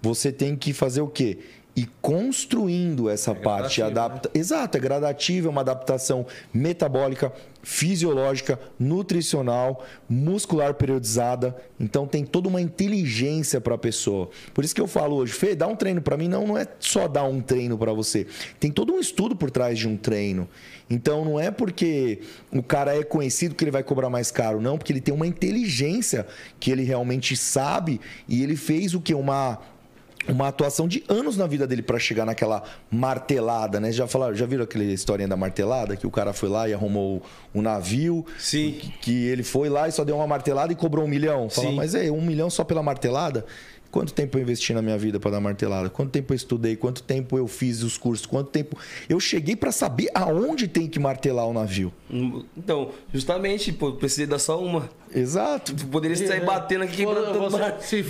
Você 0.00 0.32
tem 0.32 0.56
que 0.56 0.72
fazer 0.72 1.02
o 1.02 1.08
quê? 1.08 1.40
E 1.76 1.86
construindo 2.00 3.10
essa 3.10 3.34
parte. 3.34 3.80
gradativo, 3.80 3.86
Adapta... 3.86 4.30
Exato, 4.32 4.78
é 4.78 4.80
gradativo, 4.80 5.48
é 5.48 5.50
uma 5.50 5.60
adaptação 5.60 6.24
metabólica, 6.52 7.32
fisiológica, 7.64 8.60
nutricional, 8.78 9.84
muscular 10.08 10.74
periodizada. 10.74 11.56
Então 11.80 12.06
tem 12.06 12.24
toda 12.24 12.48
uma 12.48 12.60
inteligência 12.60 13.60
para 13.60 13.74
a 13.74 13.78
pessoa. 13.78 14.30
Por 14.52 14.64
isso 14.64 14.74
que 14.74 14.80
eu 14.80 14.86
falo 14.86 15.16
hoje, 15.16 15.32
Fê, 15.32 15.56
dá 15.56 15.66
um 15.66 15.74
treino 15.74 16.00
para 16.00 16.16
mim. 16.16 16.28
Não, 16.28 16.46
não 16.46 16.56
é 16.56 16.68
só 16.78 17.08
dar 17.08 17.24
um 17.24 17.40
treino 17.40 17.76
para 17.76 17.92
você. 17.92 18.26
Tem 18.60 18.70
todo 18.70 18.92
um 18.92 19.00
estudo 19.00 19.34
por 19.34 19.50
trás 19.50 19.76
de 19.76 19.88
um 19.88 19.96
treino. 19.96 20.48
Então 20.88 21.24
não 21.24 21.40
é 21.40 21.50
porque 21.50 22.20
o 22.52 22.62
cara 22.62 22.96
é 22.96 23.02
conhecido 23.02 23.54
que 23.54 23.64
ele 23.64 23.70
vai 23.70 23.82
cobrar 23.82 24.10
mais 24.10 24.30
caro, 24.30 24.60
não, 24.60 24.76
porque 24.76 24.92
ele 24.92 25.00
tem 25.00 25.14
uma 25.14 25.26
inteligência 25.26 26.26
que 26.60 26.70
ele 26.70 26.84
realmente 26.84 27.34
sabe 27.36 28.00
e 28.28 28.42
ele 28.42 28.54
fez 28.54 28.94
o 28.94 29.00
que 29.00 29.14
uma 29.14 29.58
uma 30.28 30.48
atuação 30.48 30.88
de 30.88 31.04
anos 31.08 31.36
na 31.36 31.46
vida 31.46 31.66
dele 31.66 31.82
para 31.82 31.98
chegar 31.98 32.24
naquela 32.24 32.62
martelada, 32.90 33.80
né? 33.80 33.92
Já 33.92 34.06
falaram, 34.06 34.34
já 34.34 34.46
viram 34.46 34.64
aquela 34.64 34.84
historinha 34.84 35.28
da 35.28 35.36
martelada 35.36 35.96
que 35.96 36.06
o 36.06 36.10
cara 36.10 36.32
foi 36.32 36.48
lá 36.48 36.68
e 36.68 36.74
arrumou 36.74 37.22
um 37.54 37.62
navio, 37.62 38.24
Sim. 38.38 38.72
que, 38.72 38.88
que 38.98 39.24
ele 39.26 39.42
foi 39.42 39.68
lá 39.68 39.88
e 39.88 39.92
só 39.92 40.04
deu 40.04 40.16
uma 40.16 40.26
martelada 40.26 40.72
e 40.72 40.76
cobrou 40.76 41.04
um 41.04 41.08
milhão. 41.08 41.48
Fala, 41.48 41.68
Sim. 41.68 41.76
mas 41.76 41.94
é 41.94 42.10
um 42.10 42.20
milhão 42.20 42.50
só 42.50 42.64
pela 42.64 42.82
martelada? 42.82 43.44
Quanto 43.94 44.12
tempo 44.12 44.36
eu 44.36 44.42
investi 44.42 44.74
na 44.74 44.82
minha 44.82 44.98
vida 44.98 45.20
para 45.20 45.30
dar 45.30 45.40
martelada? 45.40 45.88
Quanto 45.88 46.10
tempo 46.10 46.32
eu 46.32 46.34
estudei? 46.34 46.74
Quanto 46.74 47.00
tempo 47.00 47.38
eu 47.38 47.46
fiz 47.46 47.80
os 47.84 47.96
cursos? 47.96 48.26
Quanto 48.26 48.50
tempo 48.50 48.76
eu 49.08 49.20
cheguei 49.20 49.54
para 49.54 49.70
saber 49.70 50.10
aonde 50.12 50.66
tem 50.66 50.88
que 50.88 50.98
martelar 50.98 51.46
o 51.46 51.52
navio? 51.52 51.92
Então, 52.56 52.90
justamente, 53.12 53.72
pô, 53.72 53.92
precisei 53.92 54.26
dar 54.26 54.40
só 54.40 54.60
uma. 54.60 54.88
Exato. 55.14 55.76
Tu 55.76 55.86
poderia 55.86 56.16
sair 56.16 56.44
batendo 56.44 56.82
aqui, 56.82 56.96
quebrando 57.06 57.38
Você- 57.38 58.02
se, 58.02 58.04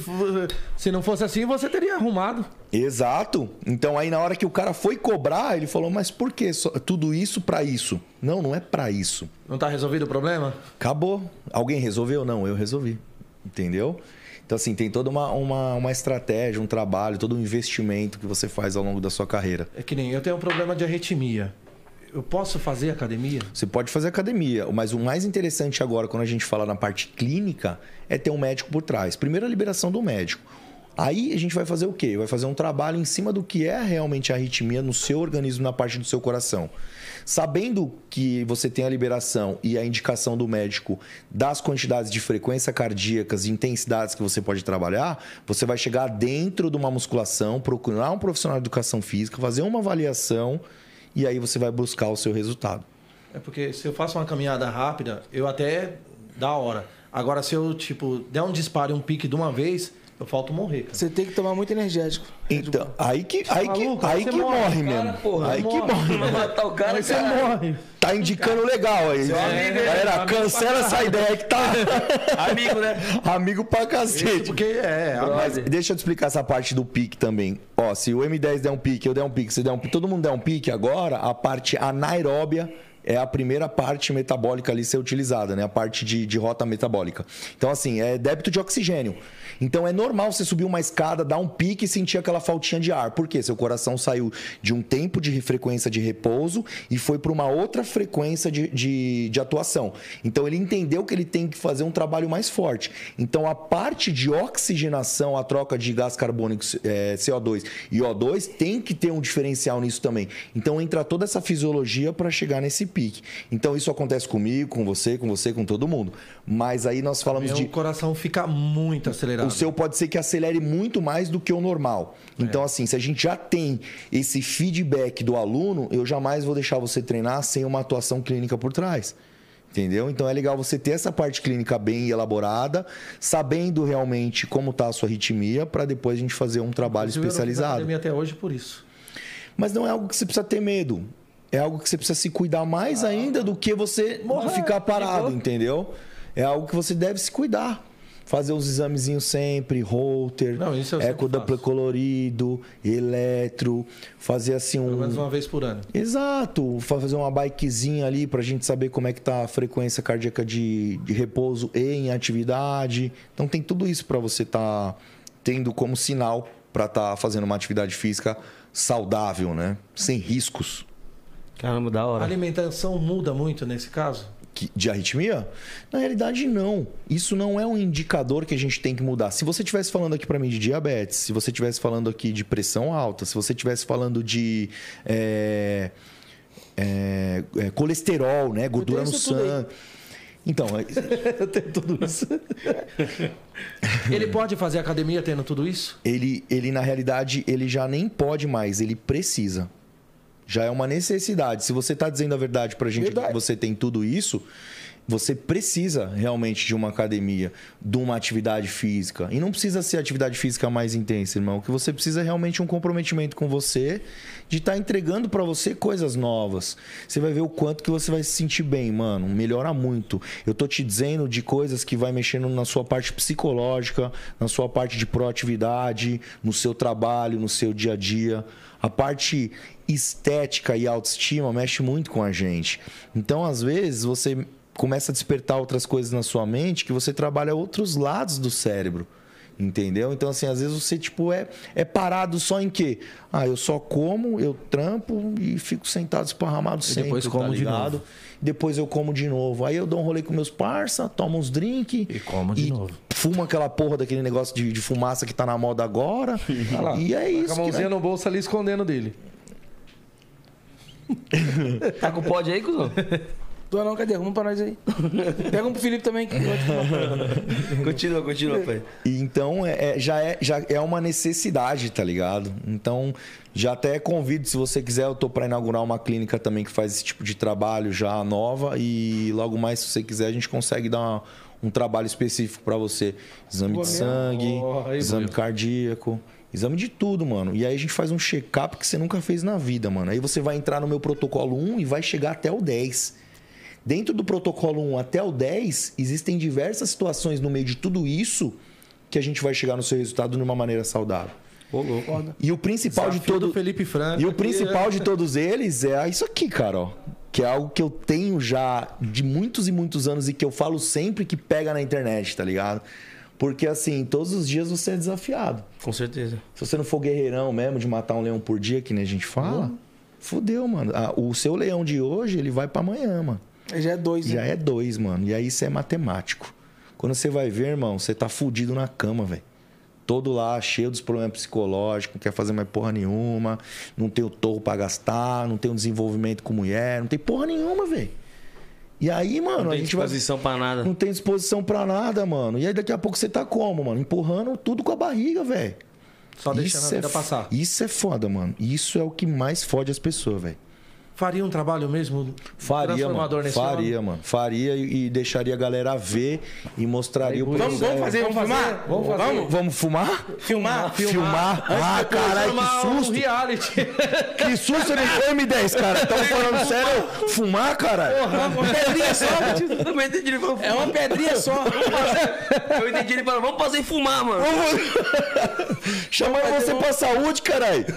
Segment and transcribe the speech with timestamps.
[0.75, 2.47] se não fosse assim, você teria arrumado.
[2.73, 3.47] Exato.
[3.67, 6.51] Então aí na hora que o cara foi cobrar, ele falou: "Mas por que
[6.87, 9.29] tudo isso para isso?" Não, não é para isso.
[9.47, 10.55] Não tá resolvido o problema?
[10.81, 11.31] Acabou.
[11.53, 12.25] Alguém resolveu?
[12.25, 12.99] Não, eu resolvi.
[13.45, 14.01] Entendeu?
[14.47, 18.49] Então, assim, tem toda uma, uma, uma estratégia, um trabalho, todo um investimento que você
[18.49, 19.67] faz ao longo da sua carreira.
[19.75, 21.55] É que nem eu tenho um problema de arritmia.
[22.13, 23.41] Eu posso fazer academia?
[23.53, 27.09] Você pode fazer academia, mas o mais interessante agora, quando a gente fala na parte
[27.09, 29.17] clínica, é ter um médico por trás.
[29.17, 30.41] Primeiro, a liberação do médico.
[30.97, 32.17] Aí a gente vai fazer o quê?
[32.17, 35.65] Vai fazer um trabalho em cima do que é realmente a arritmia no seu organismo,
[35.65, 36.71] na parte do seu coração.
[37.25, 41.01] Sabendo que você tem a liberação e a indicação do médico
[41.31, 46.71] das quantidades de frequência cardíacas e intensidades que você pode trabalhar, você vai chegar dentro
[46.71, 50.61] de uma musculação, procurar um profissional de educação física, fazer uma avaliação
[51.15, 52.85] e aí você vai buscar o seu resultado.
[53.33, 55.97] É porque se eu faço uma caminhada rápida, eu até
[56.37, 56.87] da hora.
[57.13, 60.53] Agora, se eu, tipo, der um disparo e um pique de uma vez, Eu falto
[60.53, 60.95] morrer, cara.
[60.95, 62.25] Você tem que tomar muito energético.
[62.49, 65.19] Então, aí que, aí que, maluco, aí que morre, morre, cara, mesmo.
[65.19, 65.93] porra, aí que morre.
[65.93, 66.17] morre.
[66.19, 67.47] Vai matar o cara, Aí você cara.
[67.49, 67.75] morre.
[67.99, 69.23] Tá indicando legal aí.
[69.23, 69.85] amigo, hein?
[69.85, 71.59] Galera, Amigo cancela essa ideia que tá.
[72.49, 72.97] Amigo, né?
[73.25, 74.45] Amigo pra cacete.
[74.47, 77.59] Porque é, a- Mas deixa eu te explicar essa parte do pique também.
[77.77, 79.91] Ó, se o M10 der um pique, eu der um pique, você der um pique,
[79.93, 82.73] todo mundo der um pique agora, a parte anaeróbia
[83.07, 85.63] é a primeira parte metabólica ali ser utilizada, né?
[85.65, 87.27] A parte de, de rota metabólica.
[87.57, 89.17] Então, assim, é débito de oxigênio.
[89.61, 92.93] Então, é normal você subir uma escada, dar um pique e sentir aquela faltinha de
[92.93, 93.13] ar.
[93.13, 93.43] Por quê?
[93.43, 94.33] Seu coração saiu
[94.63, 99.29] de um tempo de frequência de repouso e foi para uma outra frequência de, de,
[99.29, 99.93] de atuação.
[100.25, 102.91] Então, ele entendeu que ele tem que fazer um trabalho mais forte.
[103.19, 108.81] Então, a parte de oxigenação, a troca de gás carbônico, é, CO2 e O2, tem
[108.81, 110.29] que ter um diferencial nisso também.
[110.55, 113.23] Então, entra toda essa fisiologia para chegar nesse pique.
[113.51, 116.13] Então, isso acontece comigo, com você, com você, com todo mundo.
[116.47, 117.67] Mas aí nós falamos meu de.
[117.67, 119.44] coração fica muito acelerado.
[119.47, 122.17] O seu pode ser que acelere muito mais do que o normal.
[122.39, 122.65] Então, É.
[122.65, 123.81] assim, se a gente já tem
[124.11, 128.73] esse feedback do aluno, eu jamais vou deixar você treinar sem uma atuação clínica por
[128.73, 129.15] trás.
[129.71, 130.09] Entendeu?
[130.09, 132.87] Então é legal você ter essa parte clínica bem elaborada,
[133.19, 137.19] sabendo realmente como está a sua arritmia, para depois a gente fazer um trabalho Inclusive,
[137.19, 137.95] eu não especializado.
[137.97, 138.87] até hoje por isso.
[139.57, 141.03] Mas não é algo que você precisa ter medo.
[141.51, 143.09] É algo que você precisa se cuidar mais Ah.
[143.09, 145.93] ainda do que você Morrer, ficar parado, entendeu?
[146.37, 147.85] É algo que você deve se cuidar.
[148.27, 151.59] Fazer os examezinhos sempre, holter, Não, isso eu eco faço.
[151.59, 153.87] colorido, eletro,
[154.19, 155.21] fazer assim Pelo menos um.
[155.21, 155.83] uma vez por ano.
[155.93, 160.45] Exato, fazer uma bikezinha ali pra gente saber como é que tá a frequência cardíaca
[160.45, 163.13] de, de repouso e em atividade.
[163.35, 164.95] Então tem tudo isso pra você tá
[165.43, 168.37] tendo como sinal pra estar fazendo uma atividade física
[168.73, 169.77] saudável, né?
[169.95, 170.87] Sem riscos.
[171.59, 172.25] Caramba, da A hora.
[172.25, 174.27] alimentação muda muito nesse caso?
[174.75, 175.49] De arritmia?
[175.93, 176.87] Na realidade, não.
[177.09, 179.31] Isso não é um indicador que a gente tem que mudar.
[179.31, 182.45] Se você estivesse falando aqui para mim de diabetes, se você estivesse falando aqui de
[182.45, 184.71] pressão alta, se você estivesse falando de
[185.05, 185.91] é,
[186.77, 188.69] é, é, colesterol, né?
[188.69, 189.67] Gordura no sangue.
[190.47, 190.85] Então, é-
[191.41, 192.27] Eu tenho tudo isso.
[194.11, 195.99] Ele pode fazer academia tendo tudo isso?
[196.05, 199.71] ele, ele na realidade, ele já nem pode mais, ele precisa.
[200.47, 201.65] Já é uma necessidade.
[201.65, 203.29] Se você está dizendo a verdade pra gente Verdade.
[203.29, 204.43] que você tem tudo isso,
[205.07, 209.29] você precisa realmente de uma academia, de uma atividade física.
[209.31, 211.59] E não precisa ser a atividade física mais intensa, irmão.
[211.59, 214.01] O que você precisa é realmente um comprometimento com você,
[214.49, 216.77] de estar entregando pra você coisas novas.
[217.07, 219.29] Você vai ver o quanto que você vai se sentir bem, mano.
[219.29, 220.21] Melhora muito.
[220.47, 224.69] Eu tô te dizendo de coisas que vai mexendo na sua parte psicológica, na sua
[224.71, 228.45] parte de proatividade, no seu trabalho, no seu dia a dia.
[228.81, 229.51] A parte
[229.87, 232.81] estética e autoestima mexe muito com a gente.
[233.15, 237.55] Então, às vezes, você começa a despertar outras coisas na sua mente que você trabalha
[237.55, 239.07] outros lados do cérebro.
[239.57, 240.13] Entendeu?
[240.13, 242.99] Então, assim, às vezes você, tipo, é, é parado só em quê?
[243.33, 247.59] Ah, eu só como, eu trampo e fico sentado esparramado sempre, depois tá como de
[247.59, 247.93] ligado?
[247.93, 248.05] novo.
[248.43, 249.65] Depois eu como de novo.
[249.65, 252.05] Aí eu dou um rolê com meus parça, tomo uns drink.
[252.11, 252.91] E como de novo.
[253.15, 256.39] Fumo aquela porra daquele negócio de, de fumaça que tá na moda agora.
[256.73, 257.47] Olha lá, e é tá isso.
[257.47, 259.15] Com a que mãozinha vai- no bolso ali escondendo dele.
[262.01, 262.91] Tá com pod aí, cuzão?
[263.71, 264.15] Tô não, cadê?
[264.15, 264.77] Arruma pra nós aí.
[265.51, 266.29] Pega um pro Felipe também.
[266.29, 266.37] Que
[267.85, 268.83] continua, continua, pai.
[269.05, 272.53] E então é, é- já, é, já é uma necessidade, tá ligado?
[272.67, 273.13] Então
[273.53, 276.93] já até convido, se você quiser, eu tô para inaugurar uma clínica também que faz
[276.95, 280.89] esse tipo de trabalho já nova e logo mais, se você quiser, a gente consegue
[280.89, 281.23] dar uma-
[281.63, 283.15] um trabalho específico para você,
[283.51, 286.21] exame Boa de sangue, Oh, aí, exame cardíaco.
[286.55, 287.53] Exame de tudo, mano.
[287.57, 290.13] E aí a gente faz um check-up que você nunca fez na vida, mano.
[290.13, 293.17] Aí você vai entrar no meu protocolo 1 e vai chegar até o 10.
[293.85, 298.55] Dentro do protocolo 1 até o 10, existem diversas situações no meio de tudo isso
[299.11, 301.35] que a gente vai chegar no seu resultado de uma maneira saudável.
[301.73, 302.35] Ô, louco.
[302.39, 304.23] E o principal de Desafio todo do Felipe Franco.
[304.23, 306.93] E o principal é- de todos eles é isso aqui, cara, ó.
[307.33, 310.53] Que é algo que eu tenho já de muitos e muitos anos e que eu
[310.53, 312.81] falo sempre que pega na internet, tá ligado?
[313.39, 315.63] Porque assim, todos os dias você é desafiado.
[315.83, 316.41] Com certeza.
[316.55, 319.07] Se você não for guerreirão mesmo de matar um leão por dia, que nem a
[319.07, 319.71] gente fala,
[320.19, 320.93] fudeu, mano.
[320.95, 323.41] Ah, o seu leão de hoje, ele vai pra amanhã, mano.
[323.75, 324.51] Já é dois, Já né?
[324.51, 325.27] é dois, mano.
[325.27, 326.55] E aí isso é matemático.
[326.97, 329.43] Quando você vai ver, irmão, você tá fudido na cama, velho.
[330.07, 333.59] Todo lá, cheio dos problemas psicológicos, não quer fazer mais porra nenhuma,
[333.97, 337.47] não tem o torro pra gastar, não tem um desenvolvimento com mulher, não tem porra
[337.47, 338.11] nenhuma, velho.
[339.01, 340.07] E aí, mano, Não a tem gente vai.
[340.07, 340.85] disposição pra nada.
[340.85, 342.59] Não tem disposição pra nada, mano.
[342.59, 344.01] E aí daqui a pouco você tá como, mano?
[344.01, 345.75] Empurrando tudo com a barriga, velho.
[346.39, 347.49] Só deixando a vida é, passar.
[347.51, 348.55] Isso é foda, mano.
[348.59, 350.57] Isso é o que mais fode as pessoas, velho.
[351.17, 353.43] Faria um trabalho mesmo Faria, transformador mano.
[353.45, 354.11] nesse Faria, homem?
[354.11, 354.19] mano.
[354.23, 356.41] Faria e e deixaria a galera ver
[356.77, 358.85] e mostraria o Vamos- Vamos, vamos fazer, vamos, filmar?
[358.89, 359.23] Vamos fazer.
[359.35, 359.53] Vamos?
[359.53, 360.25] Vamos fumar?
[360.39, 360.93] Filmar?
[360.95, 361.65] Filmar?
[361.71, 363.13] Ah, caralho, que Transformar um susto!
[363.13, 363.73] reality.
[364.45, 366.03] Que susto, nem foi M10, cara.
[366.03, 367.29] Estão falando sério?
[367.29, 368.17] Fumar, caralho?
[368.27, 369.25] Uma pedrinha só.
[369.87, 371.65] Eu entendi ele falando É uma pedrinha só.
[372.81, 374.45] Eu entendi ele falando, vamos fazer fumar, mano.
[376.11, 377.85] Chamaram você pra saúde, caralho.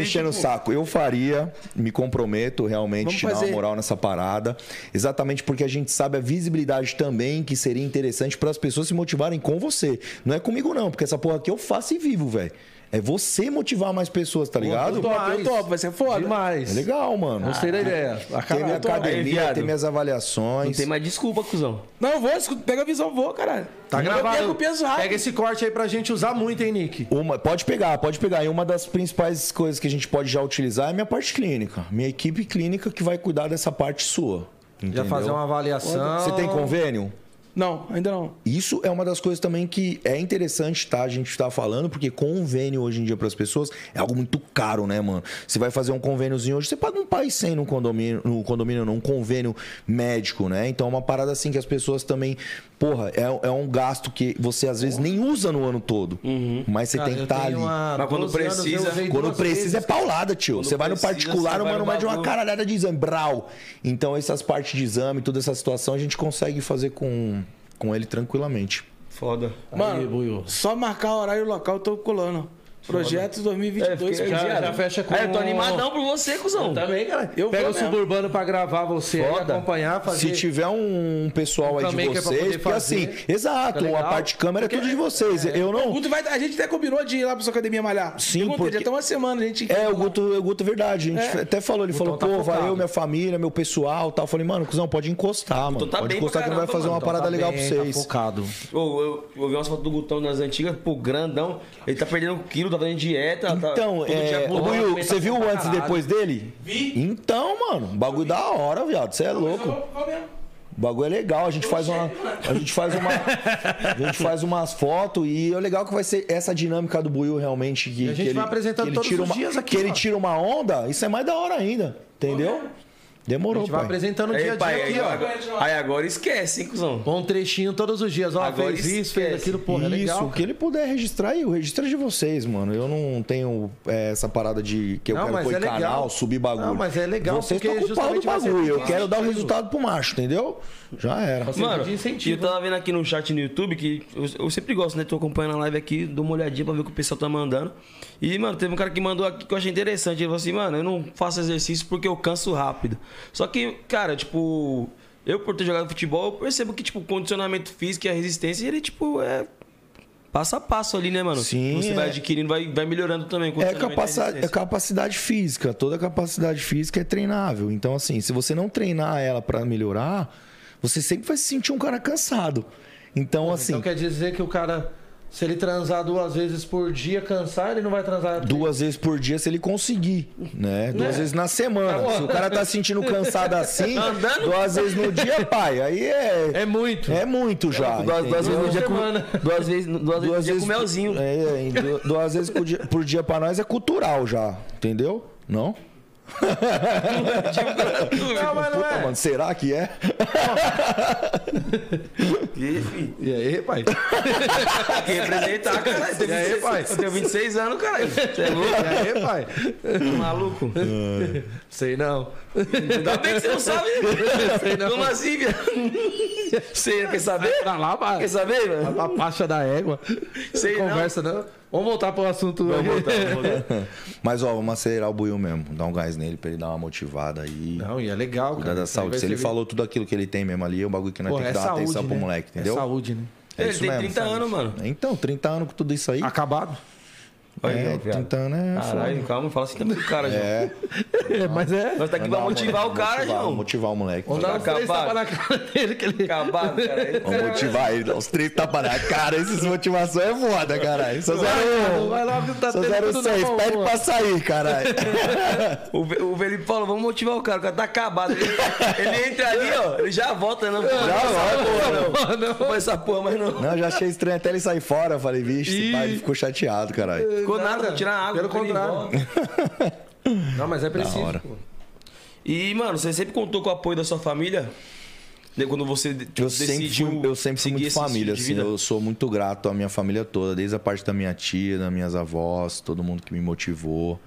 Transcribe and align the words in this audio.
Enchendo 0.00 0.30
o 0.30 0.32
saco. 0.32 0.72
Eu 0.76 0.84
faria, 0.84 1.52
me 1.74 1.90
comprometo 1.90 2.66
realmente 2.66 3.06
Vamos 3.06 3.20
te 3.20 3.26
dar 3.26 3.32
fazer. 3.32 3.46
uma 3.46 3.52
moral 3.52 3.76
nessa 3.76 3.96
parada. 3.96 4.56
Exatamente 4.92 5.42
porque 5.42 5.64
a 5.64 5.68
gente 5.68 5.90
sabe 5.90 6.18
a 6.18 6.20
visibilidade 6.20 6.94
também 6.96 7.42
que 7.42 7.56
seria 7.56 7.84
interessante 7.84 8.36
para 8.36 8.50
as 8.50 8.58
pessoas 8.58 8.88
se 8.88 8.94
motivarem 8.94 9.40
com 9.40 9.58
você. 9.58 9.98
Não 10.24 10.34
é 10.34 10.40
comigo, 10.40 10.72
não, 10.74 10.90
porque 10.90 11.04
essa 11.04 11.18
porra 11.18 11.36
aqui 11.36 11.50
eu 11.50 11.56
faço 11.56 11.94
e 11.94 11.98
vivo, 11.98 12.28
velho. 12.28 12.52
É 12.96 13.00
você 13.00 13.50
motivar 13.50 13.92
mais 13.92 14.08
pessoas, 14.08 14.48
tá 14.48 14.58
ligado? 14.58 15.02
Top, 15.02 15.30
eu 15.32 15.44
topo, 15.44 15.64
vai 15.64 15.76
ser 15.76 15.92
foda. 15.92 16.20
Demais. 16.20 16.70
É 16.70 16.74
legal, 16.74 17.14
mano. 17.18 17.46
Gostei 17.46 17.70
da 17.70 17.80
ideia. 17.82 18.18
A 18.32 18.40
Tem 18.40 18.56
minha. 18.56 18.68
Aí, 18.68 18.76
academia, 18.76 19.52
tem 19.52 19.62
minhas 19.62 19.82
Não 19.82 19.90
avaliações. 19.90 20.76
tem 20.78 20.86
mais 20.86 21.02
desculpa, 21.02 21.44
cuzão. 21.44 21.82
Não, 22.00 22.10
eu 22.12 22.20
vou, 22.20 22.30
escuta, 22.30 22.62
pega 22.64 22.80
a 22.80 22.84
visão, 22.86 23.14
vou, 23.14 23.34
caralho. 23.34 23.66
Tá 23.90 23.98
Eu 23.98 24.04
gravado. 24.04 24.36
pego 24.38 24.52
o 24.52 24.54
peso 24.54 24.84
rápido. 24.84 25.02
Pega 25.02 25.14
esse 25.14 25.32
corte 25.32 25.64
aí 25.64 25.70
pra 25.70 25.86
gente 25.86 26.10
usar 26.10 26.32
muito, 26.32 26.62
hein, 26.62 26.72
Nick? 26.72 27.06
Uma, 27.10 27.38
pode 27.38 27.66
pegar, 27.66 27.98
pode 27.98 28.18
pegar. 28.18 28.42
E 28.44 28.48
uma 28.48 28.64
das 28.64 28.86
principais 28.86 29.52
coisas 29.52 29.78
que 29.78 29.86
a 29.86 29.90
gente 29.90 30.08
pode 30.08 30.30
já 30.30 30.40
utilizar 30.40 30.86
é 30.86 30.90
a 30.90 30.94
minha 30.94 31.06
parte 31.06 31.34
clínica. 31.34 31.84
Minha 31.90 32.08
equipe 32.08 32.46
clínica 32.46 32.90
que 32.90 33.02
vai 33.02 33.18
cuidar 33.18 33.48
dessa 33.48 33.70
parte 33.70 34.04
sua. 34.04 34.48
Já 34.80 34.86
Entendeu? 34.88 35.04
fazer 35.06 35.30
uma 35.30 35.42
avaliação. 35.42 36.20
Você 36.20 36.32
tem 36.32 36.46
convênio? 36.48 37.12
Não, 37.56 37.86
ainda 37.88 38.10
não. 38.10 38.32
Isso 38.44 38.80
é 38.84 38.90
uma 38.90 39.02
das 39.02 39.18
coisas 39.18 39.40
também 39.40 39.66
que 39.66 39.98
é 40.04 40.18
interessante, 40.20 40.86
tá? 40.86 41.02
A 41.02 41.08
gente 41.08 41.34
tá 41.38 41.50
falando, 41.50 41.88
porque 41.88 42.10
convênio 42.10 42.82
hoje 42.82 43.00
em 43.00 43.04
dia 43.04 43.16
para 43.16 43.26
as 43.26 43.34
pessoas 43.34 43.70
é 43.94 43.98
algo 43.98 44.14
muito 44.14 44.38
caro, 44.52 44.86
né, 44.86 45.00
mano? 45.00 45.24
Você 45.48 45.58
vai 45.58 45.70
fazer 45.70 45.90
um 45.92 45.98
convêniozinho 45.98 46.58
hoje, 46.58 46.68
você 46.68 46.76
paga 46.76 46.98
um 47.00 47.06
país 47.06 47.32
sem 47.34 47.56
no 47.56 47.64
condomínio, 47.64 48.20
no 48.22 48.44
condomínio, 48.44 48.84
não, 48.84 48.96
um 48.96 49.00
convênio 49.00 49.56
médico, 49.88 50.50
né? 50.50 50.68
Então 50.68 50.86
é 50.86 50.90
uma 50.90 51.00
parada 51.00 51.32
assim 51.32 51.50
que 51.50 51.56
as 51.56 51.64
pessoas 51.64 52.02
também, 52.02 52.36
porra, 52.78 53.10
é, 53.14 53.22
é 53.46 53.50
um 53.50 53.66
gasto 53.66 54.10
que 54.10 54.36
você 54.38 54.68
às 54.68 54.82
vezes 54.82 54.98
nem 54.98 55.18
usa 55.18 55.50
no 55.50 55.64
ano 55.64 55.80
todo, 55.80 56.18
mas 56.68 56.90
você 56.90 56.98
Cara, 56.98 57.08
tem 57.08 57.16
que 57.18 57.22
estar 57.24 57.36
tenho 57.36 57.46
ali. 57.46 57.54
uma 57.56 57.96
Mas 57.98 58.08
quando 58.08 58.20
12 58.26 58.42
anos, 58.42 58.60
precisa- 58.60 59.08
Quando 59.08 59.32
precisa 59.32 59.60
vezes. 59.62 59.74
é 59.74 59.80
paulada, 59.80 60.34
tio. 60.34 60.56
Quando 60.56 60.64
Você 60.66 60.76
vai 60.76 60.88
no 60.90 60.98
particular, 60.98 61.60
o 61.60 61.64
vai 61.64 61.72
mano 61.72 61.86
no 61.86 61.90
mede 61.90 62.04
uma 62.04 62.20
caralhada 62.20 62.66
de 62.66 62.74
exame, 62.74 62.98
brau. 62.98 63.50
Então 63.82 64.14
essas 64.14 64.42
partes 64.42 64.76
de 64.76 64.84
exame, 64.84 65.22
toda 65.22 65.38
essa 65.38 65.54
situação, 65.54 65.94
a 65.94 65.98
gente 65.98 66.16
consegue 66.18 66.60
fazer 66.60 66.90
com, 66.90 67.42
com 67.78 67.94
ele 67.94 68.06
tranquilamente. 68.06 68.84
Foda. 69.08 69.52
Mano, 69.74 70.08
Buiu. 70.08 70.44
só 70.46 70.76
marcar 70.76 71.14
horário 71.14 71.42
e 71.44 71.46
local, 71.46 71.76
eu 71.76 71.80
tô 71.80 71.96
colando. 71.96 72.48
Projetos 72.86 73.42
2022. 73.42 74.18
fiquei- 74.18 74.30
Já, 74.32 74.72
fecha 74.72 75.02
com... 75.02 75.14
É, 75.14 75.24
eu 75.24 75.32
tô 75.32 75.38
animadão 75.38 75.90
por 75.90 76.02
você, 76.04 76.38
cuzão. 76.38 76.72
Também, 76.74 77.06
cara. 77.06 77.30
Eu 77.36 77.48
Pega 77.50 77.64
vou 77.64 77.72
o 77.72 77.74
mesmo. 77.74 77.90
suburbano 77.90 78.30
pra 78.30 78.44
gravar 78.44 78.84
você, 78.84 79.20
aí, 79.22 79.32
Foda. 79.32 79.54
acompanhar, 79.56 80.00
fazer... 80.02 80.28
Se 80.28 80.32
tiver 80.32 80.66
um 80.68 81.30
pessoal 81.34 81.78
aí 81.78 81.86
de 81.86 81.92
vocês, 81.96 82.08
poder 82.24 82.44
porque 82.44 82.58
fazer, 82.58 82.76
assim, 82.76 83.08
exato, 83.28 83.84
tá 83.84 83.98
a 84.00 84.04
parte 84.04 84.28
de 84.34 84.38
câmera 84.38 84.66
é 84.66 84.68
tudo 84.68 84.88
de 84.88 84.94
vocês. 84.94 85.44
Eu 85.46 85.68
O 85.70 85.72
não. 85.72 85.92
Guto 85.92 86.08
vai, 86.08 86.26
a 86.26 86.38
gente 86.38 86.54
até 86.54 86.66
combinou 86.68 87.04
de 87.04 87.18
ir 87.18 87.24
lá 87.24 87.34
pra 87.34 87.42
sua 87.42 87.50
academia 87.50 87.82
malhar. 87.82 88.18
Sim, 88.18 88.40
Perguntei, 88.40 88.56
porque- 88.58 88.78
Já 88.78 88.84
tem 88.84 88.92
uma 88.92 89.02
semana, 89.02 89.42
a 89.42 89.46
gente. 89.46 89.72
É, 89.72 89.88
o 89.88 89.96
Guto, 89.96 90.20
o 90.22 90.42
Guto 90.42 90.62
é 90.62 90.66
verdade. 90.66 91.10
A 91.16 91.20
gente 91.22 91.38
até 91.40 91.60
falou, 91.60 91.84
ele 91.84 91.92
falou, 91.92 92.16
tá 92.16 92.26
pô, 92.26 92.34
vai 92.34 92.44
focado. 92.44 92.66
eu, 92.66 92.76
minha 92.76 92.88
família, 92.88 93.38
meu 93.38 93.50
pessoal 93.50 94.12
tal. 94.12 94.24
Eu 94.24 94.26
falei, 94.28 94.46
mano, 94.46 94.64
cuzão, 94.66 94.86
pode 94.88 95.10
encostar, 95.10 95.70
mano. 95.70 95.86
tá 95.86 95.98
pode 95.98 96.16
encostar 96.16 96.44
que 96.44 96.50
não 96.50 96.56
vai 96.56 96.66
fazer 96.66 96.88
uma 96.88 97.00
parada 97.00 97.24
Tá 97.24 97.30
legal 97.30 97.52
pra 97.52 97.60
tá 97.60 97.68
vocês. 97.68 97.96
focado. 97.96 98.44
Ô, 98.72 99.00
eu, 99.02 99.28
eu 99.36 99.48
vi 99.48 99.54
umas 99.54 99.66
fotos 99.68 99.82
do 99.84 99.90
Gutão 99.90 100.20
nas 100.20 100.38
antigas, 100.40 100.76
pô, 100.84 100.94
grandão. 100.94 101.60
Ele 101.86 101.96
tá 101.96 102.06
perdendo 102.06 102.38
quilo, 102.48 102.70
tá 102.78 102.84
fazendo 102.84 102.98
dieta. 102.98 103.56
tá, 103.56 103.72
Então, 103.72 104.04
dia 104.04 104.16
é, 104.16 104.48
você 104.48 105.20
viu 105.20 105.38
o 105.38 105.48
antes 105.48 105.66
e 105.66 105.70
depois 105.70 106.06
dele? 106.06 106.54
Vi. 106.62 106.92
Então, 106.98 107.58
mano, 107.58 107.86
bagulho 107.88 108.26
da 108.26 108.50
hora, 108.50 108.84
viado. 108.84 109.12
Você 109.12 109.24
é 109.24 109.32
louco. 109.32 109.68
O 109.68 110.80
bagulho 110.80 111.06
é 111.06 111.08
legal, 111.08 111.46
a 111.46 111.50
gente 111.50 111.66
faz 111.66 111.88
uma. 111.88 112.10
A 112.46 112.52
gente 112.52 112.72
faz 112.72 112.94
uma. 112.94 113.08
A 113.10 114.04
gente 114.06 114.18
faz 114.18 114.42
umas 114.42 114.74
fotos 114.74 115.26
e 115.26 115.54
é 115.54 115.58
legal 115.58 115.86
que 115.86 115.94
vai 115.94 116.04
ser 116.04 116.26
essa 116.28 116.54
dinâmica 116.54 117.02
do 117.02 117.08
Buiu 117.08 117.36
realmente. 117.38 117.90
Que, 117.90 118.04
E 118.04 118.04
a 118.04 118.08
gente 118.08 118.16
que 118.16 118.22
ele, 118.28 118.34
vai 118.34 118.44
apresentando 118.44 118.88
ele 118.88 118.94
todos 118.94 119.08
tira 119.08 119.22
os 119.22 119.28
uma, 119.30 119.34
dias 119.34 119.56
aqui, 119.56 119.74
Que 119.74 119.82
ele 119.82 119.92
tira 119.92 120.16
uma 120.16 120.38
onda, 120.38 120.86
isso 120.88 121.02
é 121.04 121.08
mais 121.08 121.24
da 121.24 121.34
hora 121.34 121.54
ainda. 121.54 121.96
Entendeu? 122.16 122.62
A 123.26 123.28
Demorou, 123.30 123.62
gente 123.64 123.72
vai 123.72 123.80
pai. 123.80 123.86
apresentando 123.86 124.30
o 124.32 124.36
dia 124.36 124.42
a 124.42 124.52
Aí, 124.52 124.56
dia 124.56 124.56
pai, 124.56 124.74
aqui, 124.82 124.92
aí, 124.92 125.00
ó. 125.00 125.08
agora, 125.08 125.38
aí 125.58 125.72
agora 125.74 126.06
esquece, 126.06 126.62
hein, 126.62 126.68
cuzão. 126.68 127.02
Um 127.04 127.22
trechinho 127.24 127.72
todos 127.72 128.00
os 128.00 128.12
dias. 128.12 128.36
Ó, 128.36 128.42
Agora 128.42 128.68
fez 128.68 128.86
isso, 128.86 128.96
esquece. 129.00 129.28
fez 129.30 129.40
aquilo, 129.42 129.58
porra, 129.58 129.84
é 129.84 129.88
Isso, 129.88 129.96
legal. 129.96 130.26
o 130.26 130.30
que 130.30 130.42
ele 130.42 130.54
puder 130.54 130.86
registrar 130.86 131.30
aí, 131.30 131.44
o 131.44 131.50
registro 131.50 131.84
é 131.84 131.88
de 131.88 131.96
vocês, 131.96 132.46
mano. 132.46 132.72
Eu 132.72 132.86
não 132.86 133.20
tenho 133.24 133.68
é, 133.84 134.12
essa 134.12 134.28
parada 134.28 134.62
de 134.62 135.00
que 135.02 135.10
eu 135.10 135.16
Não, 135.16 135.26
quero 135.32 135.42
pôr 135.42 135.54
é 135.54 135.58
canal, 135.60 136.08
subir 136.08 136.38
bagulho. 136.38 136.66
Não, 136.68 136.74
mas 136.76 136.96
é 136.96 137.04
legal 137.04 137.42
Vocês 137.42 137.60
porque 137.60 137.76
estão 137.76 137.88
com 137.88 137.92
o 137.94 137.96
pau 137.96 138.14
do 138.14 138.22
bagulho. 138.22 138.66
Eu 138.68 138.80
quero 138.84 139.08
dar 139.08 139.16
o 139.16 139.20
incentivo. 139.22 139.32
resultado 139.32 139.70
pro 139.70 139.80
macho, 139.80 140.12
entendeu? 140.12 140.60
Já 140.96 141.20
era. 141.20 141.44
Você 141.46 141.60
Mano, 141.60 141.88
e 141.88 141.94
incentivo. 141.94 142.36
eu 142.36 142.48
tava 142.48 142.60
vendo 142.60 142.74
aqui 142.74 142.92
no 142.92 143.04
chat 143.04 143.32
no 143.32 143.40
YouTube 143.40 143.74
que 143.74 144.06
eu, 144.14 144.44
eu 144.44 144.50
sempre 144.50 144.72
gosto, 144.72 144.96
né? 144.96 145.02
Tô 145.02 145.16
acompanhando 145.16 145.56
a 145.56 145.58
live 145.62 145.76
aqui, 145.76 146.06
dou 146.06 146.24
uma 146.24 146.34
olhadinha 146.34 146.64
pra 146.64 146.74
ver 146.74 146.80
o 146.80 146.84
que 146.84 146.92
o 146.92 146.94
pessoal 146.94 147.18
tá 147.18 147.28
mandando. 147.28 147.72
E, 148.22 148.38
mano, 148.38 148.56
teve 148.56 148.72
um 148.72 148.76
cara 148.76 148.90
que 148.90 149.00
mandou 149.00 149.26
aqui 149.26 149.44
que 149.46 149.52
eu 149.52 149.58
achei 149.58 149.70
interessante. 149.72 150.18
Ele 150.18 150.26
falou 150.26 150.36
assim, 150.36 150.52
mano, 150.52 150.76
eu 150.76 150.84
não 150.84 151.04
faço 151.16 151.40
exercício 151.40 151.84
porque 151.88 152.06
eu 152.06 152.16
canso 152.16 152.52
rápido. 152.52 152.96
Só 153.32 153.46
que, 153.46 153.72
cara, 153.88 154.16
tipo, 154.16 154.88
eu 155.24 155.40
por 155.40 155.54
ter 155.56 155.64
jogado 155.64 155.88
futebol, 155.88 156.26
eu 156.26 156.32
percebo 156.32 156.72
que, 156.72 156.82
tipo, 156.82 157.00
o 157.00 157.04
condicionamento 157.04 157.72
físico 157.72 158.06
e 158.06 158.08
a 158.08 158.12
resistência, 158.12 158.66
ele, 158.66 158.80
tipo, 158.80 159.20
é. 159.22 159.46
Passo 160.32 160.56
a 160.56 160.60
passo 160.60 160.98
ali, 160.98 161.10
né, 161.10 161.22
mano? 161.22 161.40
Sim, 161.40 161.76
Você 161.80 161.90
é. 161.90 161.94
vai 161.94 162.08
adquirindo, 162.08 162.48
vai, 162.48 162.70
vai 162.70 162.84
melhorando 162.84 163.24
também. 163.24 163.50
o 163.56 163.62
É 163.62 163.70
a 163.70 163.74
capacidade, 163.74 164.44
é 164.44 164.48
capacidade 164.48 165.16
física. 165.16 165.72
Toda 165.72 165.96
capacidade 165.96 166.60
física 166.60 167.00
é 167.00 167.04
treinável. 167.04 167.70
Então, 167.70 167.94
assim, 167.94 168.20
se 168.20 168.32
você 168.32 168.54
não 168.54 168.68
treinar 168.68 169.18
ela 169.18 169.40
pra 169.40 169.64
melhorar, 169.64 170.30
você 170.82 171.00
sempre 171.00 171.26
vai 171.26 171.38
se 171.38 171.44
sentir 171.44 171.72
um 171.72 171.78
cara 171.78 171.98
cansado. 171.98 172.66
Então, 173.14 173.50
assim, 173.50 173.72
Então 173.72 173.80
quer 173.80 173.94
dizer 173.94 174.34
que 174.34 174.42
o 174.42 174.46
cara, 174.46 174.92
se 175.30 175.44
ele 175.44 175.56
transar 175.56 176.02
duas 176.04 176.34
vezes 176.34 176.64
por 176.64 176.92
dia, 176.92 177.20
cansar, 177.20 177.72
ele 177.72 177.82
não 177.82 177.90
vai 177.90 178.02
transar. 178.02 178.40
duas 178.46 178.80
vezes 178.80 178.96
por 178.96 179.18
dia 179.18 179.38
se 179.38 179.48
ele 179.48 179.58
conseguir, 179.58 180.30
né? 180.54 180.92
Duas 180.92 181.16
vezes 181.18 181.32
na 181.34 181.46
semana. 181.46 182.08
Se 182.16 182.22
o 182.22 182.28
cara 182.28 182.48
tá 182.48 182.64
se 182.64 182.72
sentindo 182.72 183.02
cansado 183.02 183.54
assim, 183.54 183.98
Andando? 183.98 184.44
duas 184.44 184.76
vezes 184.76 184.94
no 184.94 185.12
dia, 185.12 185.44
pai, 185.44 185.80
aí 185.82 186.04
é 186.06 186.50
É 186.54 186.64
muito. 186.64 187.12
é 187.12 187.24
muito 187.26 187.70
já. 187.70 188.00
Duas, 188.00 188.24
duas 188.24 188.46
vezes 188.46 188.62
no 188.62 188.68
dia 188.70 188.82
com, 188.82 188.94
duas 189.42 189.68
vezes, 189.68 189.86
duas 189.86 190.20
vezes, 190.24 190.36
no 190.36 190.42
dia 190.42 190.60
com 190.60 190.66
melzinho. 190.66 191.18
É, 191.18 191.68
é, 191.68 191.70
du- 191.82 192.00
duas 192.08 192.32
vezes 192.34 192.48
por 192.50 192.64
dia, 192.64 192.78
por 192.78 193.04
dia 193.04 193.22
pra 193.22 193.38
nós 193.38 193.58
é 193.58 193.64
cultural 193.64 194.26
já, 194.26 194.56
entendeu? 194.76 195.26
Não? 195.48 195.74
Não, 198.34 198.54
mas 198.54 198.74
não 198.74 198.82
Puta, 198.82 198.94
é. 198.94 199.02
mano, 199.02 199.16
será 199.16 199.54
que 199.54 199.72
é? 199.72 199.90
E, 202.56 202.80
fi, 202.80 203.14
E 203.20 203.34
aí, 203.34 203.62
pai? 203.62 203.84
tem 203.84 203.94
que 205.04 205.12
representar, 205.12 205.82
tenho 205.82 206.30
E 206.30 206.34
aí, 206.34 206.44
26 206.44 206.60
pai? 206.62 206.84
Eu 206.90 206.96
tenho 206.96 207.10
26 207.10 207.56
anos, 207.56 207.80
caralho. 207.82 208.08
Você 208.08 208.42
é 208.42 208.50
louco? 208.50 208.70
E 208.70 209.08
aí, 209.08 209.22
pai? 209.22 209.46
Tá 209.46 210.04
maluco? 210.18 210.72
Sei 211.70 211.96
não. 211.96 212.32
Ainda 212.56 213.16
bem 213.18 213.34
que 213.34 213.40
você 213.40 213.48
não 213.48 213.60
sabe. 213.60 213.90
Como 214.90 215.04
assim, 215.04 215.38
viado? 215.38 215.56
Você 216.72 217.06
quer 217.06 217.20
saber? 217.20 217.52
Pra 217.62 217.76
lá, 217.76 217.96
pai. 217.96 218.18
Quer 218.18 218.28
saber, 218.28 218.68
mano? 218.68 219.00
A 219.00 219.08
paixa 219.08 219.46
da 219.46 219.62
égua. 219.62 220.00
Sei 220.54 220.76
não. 220.78 220.88
Conversa, 220.88 221.22
não. 221.22 221.44
Vamos 221.70 221.86
voltar 221.88 222.12
pro 222.12 222.24
assunto. 222.26 222.64
Vamos 222.64 222.86
voltar, 222.86 223.12
vamos 223.34 223.50
voltar. 223.50 223.88
Mas 224.22 224.42
ó, 224.42 224.54
vamos 224.54 224.72
acelerar 224.72 225.10
o 225.10 225.12
Buiu 225.12 225.36
mesmo, 225.38 225.64
dar 225.70 225.84
um 225.86 225.92
gás 225.92 226.16
nele 226.16 226.36
pra 226.36 226.50
ele 226.50 226.58
dar 226.58 226.68
uma 226.68 226.78
motivada 226.78 227.42
aí. 227.42 227.76
Não, 227.78 228.00
e 228.00 228.08
é 228.08 228.14
legal, 228.14 228.54
Cuidar 228.54 228.68
cara. 228.70 228.80
da 228.80 228.86
saúde. 228.86 229.18
Se 229.18 229.26
ele 229.26 229.36
falou 229.36 229.66
tudo 229.66 229.82
aquilo 229.82 230.06
que 230.06 230.14
ele 230.14 230.26
tem 230.26 230.44
mesmo 230.44 230.64
ali, 230.64 230.82
é 230.82 230.86
um 230.86 230.90
bagulho 230.90 231.12
que 231.12 231.22
nós 231.22 231.30
Porra, 231.32 231.44
temos 231.44 231.56
é 231.56 231.58
que 231.58 231.64
dar 231.64 231.68
saúde, 231.74 231.84
atenção 231.84 232.04
pro 232.06 232.14
né? 232.14 232.20
moleque, 232.20 232.48
entendeu? 232.50 232.72
É 232.72 232.76
saúde, 232.76 233.14
né? 233.14 233.22
É 233.58 233.62
Ele 233.62 233.70
isso 233.70 233.80
tem 233.80 233.88
mesmo, 233.88 234.02
30 234.04 234.22
anos, 234.22 234.50
mano. 234.50 234.74
Então, 234.84 235.16
30 235.16 235.48
anos 235.48 235.68
com 235.68 235.74
tudo 235.74 235.92
isso 235.94 236.12
aí. 236.12 236.22
Acabado. 236.22 236.76
Aí, 237.68 237.78
é, 237.86 237.94
ó, 237.94 237.98
viado. 237.98 238.16
30 238.16 238.36
anos 238.36 238.58
é. 238.58 238.90
Caralho, 238.92 239.22
calma, 239.24 239.50
fala 239.50 239.66
assim 239.66 239.78
também 239.78 239.96
pro 239.96 240.06
cara, 240.06 240.30
João. 240.30 240.42
É, 240.42 240.70
É, 241.28 241.48
mas 241.48 241.72
é. 241.72 241.94
Nós 241.96 242.08
tá 242.08 242.16
aqui 242.18 242.28
pra 242.28 242.40
motivar 242.40 242.86
o 242.86 242.90
cara, 242.92 243.18
motivar, 243.20 243.26
João. 243.40 243.54
Motivar 243.54 243.92
o 243.92 243.96
moleque. 243.96 244.28
Vamos 244.28 244.42
dar 244.44 244.56
uns 244.56 244.62
três 244.62 244.86
tapas 244.86 245.14
na 245.14 245.24
cara 245.26 245.58
dele 245.74 245.94
que 245.96 246.04
ele. 246.04 246.24
Acabado, 246.24 246.76
cara. 246.86 247.20
Vamos 247.24 247.42
motivar 247.42 247.92
ele, 247.92 248.04
dar 248.04 248.14
uns 248.14 248.26
três 248.28 248.52
tapas 248.54 248.82
na 248.82 248.98
cara. 248.98 249.36
Essas 249.36 249.62
motivações 249.62 250.26
é 250.26 250.34
foda, 250.34 250.78
caralho. 250.78 251.22
Só 251.22 251.34
Vai, 251.36 251.46
zero 251.46 252.08
vai 252.08 252.24
logo, 252.24 252.54
tá 252.54 252.72
Só 252.72 252.80
tendo 252.80 252.90
zero 252.90 253.06
tudo 253.12 253.22
na 253.22 253.30
seis. 253.34 253.42
mão, 253.44 253.56
Pede 253.56 253.72
pô. 253.72 253.82
pra 253.82 253.96
sair, 253.98 254.40
caralho. 254.42 254.86
O, 255.92 256.00
o 256.32 256.36
Felipe 256.36 256.64
falou, 256.64 256.86
vamos 256.86 257.02
motivar 257.02 257.36
o 257.36 257.42
cara, 257.42 257.58
o 257.58 257.62
cara 257.62 257.74
tá 257.74 257.84
acabado. 257.84 258.32
Ele, 258.32 258.44
ele 258.98 259.28
entra 259.28 259.48
ali, 259.50 259.70
ó, 259.72 259.98
ele 259.98 260.10
já 260.10 260.32
volta, 260.32 260.70
não. 260.70 260.82
Já 260.82 260.88
volta, 260.90 262.36
não. 262.36 262.66
Não 262.66 262.74
essa 262.74 262.96
porra, 262.98 263.22
mas 263.22 263.38
não. 263.38 263.50
Não, 263.60 263.78
já 263.78 263.88
achei 263.88 264.08
estranho 264.08 264.36
até 264.36 264.50
ele 264.50 264.60
sair 264.60 264.80
fora. 264.80 265.14
Eu 265.14 265.20
falei, 265.20 265.42
vixe, 265.42 265.70
esse 265.76 265.92
pai 265.92 266.04
ele 266.08 266.16
ficou 266.18 266.34
chateado, 266.34 266.92
caralho. 266.92 267.44
Ficou 267.58 267.70
nada, 267.70 267.88
vou 267.88 267.94
tirar 267.94 268.14
água. 268.14 268.42
Pelo 268.42 268.48
contrário. 268.48 269.10
Não, 270.56 270.66
mas 270.66 270.82
é 270.82 270.90
preciso. 270.90 271.40
E, 272.44 272.74
mano, 272.74 272.96
você 272.98 273.12
sempre 273.12 273.32
contou 273.32 273.62
com 273.62 273.68
o 273.68 273.72
apoio 273.72 273.96
da 273.96 274.04
sua 274.04 274.18
família? 274.18 274.70
Quando 275.68 275.86
você 275.86 276.14
tipo, 276.14 276.42
Eu 276.42 276.50
sempre, 276.50 276.90
fui, 276.90 277.20
eu 277.22 277.34
sempre 277.34 277.62
fui 277.62 277.72
muito 277.72 277.90
família, 277.90 278.34
assim. 278.34 278.54
Eu 278.54 278.76
sou 278.76 279.00
muito 279.00 279.28
grato 279.30 279.68
à 279.68 279.74
minha 279.74 279.88
família 279.88 280.24
toda, 280.24 280.54
desde 280.54 280.76
a 280.76 280.78
parte 280.78 281.02
da 281.04 281.14
minha 281.14 281.32
tia, 281.32 281.78
das 281.78 281.90
minhas 281.90 282.14
avós, 282.14 282.80
todo 282.80 283.02
mundo 283.02 283.22
que 283.22 283.32
me 283.32 283.40
motivou. 283.40 284.20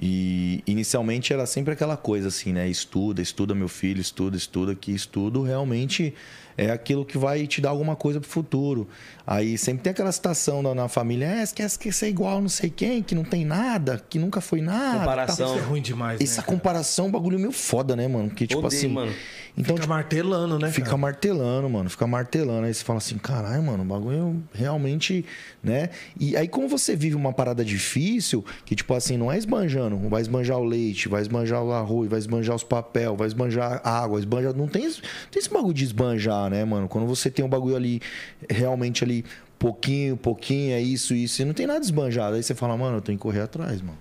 E 0.00 0.62
inicialmente 0.66 1.34
era 1.34 1.44
sempre 1.44 1.74
aquela 1.74 1.98
coisa 1.98 2.28
assim, 2.28 2.52
né? 2.52 2.66
Estuda, 2.68 3.20
estuda 3.20 3.54
meu 3.54 3.68
filho, 3.68 4.00
estuda, 4.00 4.36
estuda, 4.36 4.74
que 4.74 4.90
estudo 4.92 5.42
realmente 5.42 6.14
é 6.56 6.70
aquilo 6.70 7.04
que 7.04 7.16
vai 7.18 7.46
te 7.46 7.60
dar 7.60 7.70
alguma 7.70 7.96
coisa 7.96 8.20
pro 8.20 8.28
futuro. 8.28 8.88
Aí 9.26 9.56
sempre 9.56 9.82
tem 9.84 9.90
aquela 9.92 10.10
citação 10.10 10.62
na, 10.62 10.74
na 10.74 10.88
família, 10.88 11.26
é, 11.26 11.46
você 11.46 11.54
quer, 11.54 11.70
quer 11.78 11.92
ser 11.92 12.08
igual 12.08 12.40
não 12.40 12.48
sei 12.48 12.68
quem, 12.70 13.02
que 13.02 13.14
não 13.14 13.22
tem 13.24 13.44
nada, 13.44 14.02
que 14.10 14.18
nunca 14.18 14.40
foi 14.40 14.60
nada. 14.60 14.98
Comparação. 15.00 15.54
Isso 15.56 15.64
é 15.64 15.66
ruim 15.66 15.80
demais, 15.82 16.20
Essa 16.20 16.40
né? 16.40 16.44
cara? 16.46 16.56
comparação 16.56 17.04
é 17.04 17.08
um 17.08 17.12
bagulho 17.12 17.38
meio 17.38 17.52
foda, 17.52 17.94
né, 17.94 18.08
mano? 18.08 18.30
Que 18.30 18.46
tipo 18.46 18.64
Odeio, 18.66 18.78
assim. 18.80 18.88
mano. 18.88 19.12
Então, 19.56 19.76
Fica 19.76 19.86
martelando, 19.86 20.58
né? 20.58 20.70
Fica 20.70 20.86
cara? 20.86 20.96
martelando, 20.96 21.68
mano. 21.68 21.90
Fica 21.90 22.06
martelando. 22.06 22.66
Aí 22.66 22.72
você 22.72 22.82
fala 22.82 22.96
assim, 22.98 23.18
caralho, 23.18 23.62
mano, 23.62 23.82
o 23.82 23.86
bagulho 23.86 24.42
realmente, 24.54 25.26
né? 25.62 25.90
E 26.18 26.34
aí, 26.36 26.48
como 26.48 26.66
você 26.68 26.96
vive 26.96 27.14
uma 27.14 27.34
parada 27.34 27.62
difícil, 27.62 28.42
que, 28.64 28.74
tipo 28.74 28.94
assim, 28.94 29.18
não 29.18 29.30
é 29.30 29.36
esbanjando, 29.36 29.98
vai 30.08 30.22
esbanjar 30.22 30.58
o 30.58 30.64
leite, 30.64 31.06
vai 31.06 31.20
esbanjar 31.20 31.62
o 31.62 31.70
arroz, 31.70 32.08
vai 32.08 32.18
esbanjar 32.18 32.56
os 32.56 32.64
papel, 32.64 33.14
vai 33.14 33.26
esbanjar 33.26 33.80
a 33.84 34.02
água, 34.02 34.18
esbanja. 34.18 34.54
Não 34.54 34.66
tem, 34.66 34.86
esse- 34.86 35.02
tem 35.30 35.38
esse 35.38 35.50
bagulho 35.50 35.74
de 35.74 35.84
esbanjar, 35.84 36.41
né, 36.50 36.64
mano? 36.64 36.88
Quando 36.88 37.06
você 37.06 37.30
tem 37.30 37.44
um 37.44 37.48
bagulho 37.48 37.76
ali, 37.76 38.00
realmente 38.48 39.02
ali, 39.04 39.24
pouquinho, 39.58 40.16
pouquinho, 40.16 40.72
é 40.74 40.80
isso, 40.80 41.14
isso, 41.14 41.42
e 41.42 41.44
não 41.44 41.52
tem 41.54 41.66
nada 41.66 41.84
esbanjado. 41.84 42.36
Aí 42.36 42.42
você 42.42 42.54
fala, 42.54 42.76
mano, 42.76 42.98
eu 42.98 43.00
tenho 43.00 43.18
que 43.18 43.22
correr 43.22 43.40
atrás, 43.40 43.80
mano. 43.80 43.98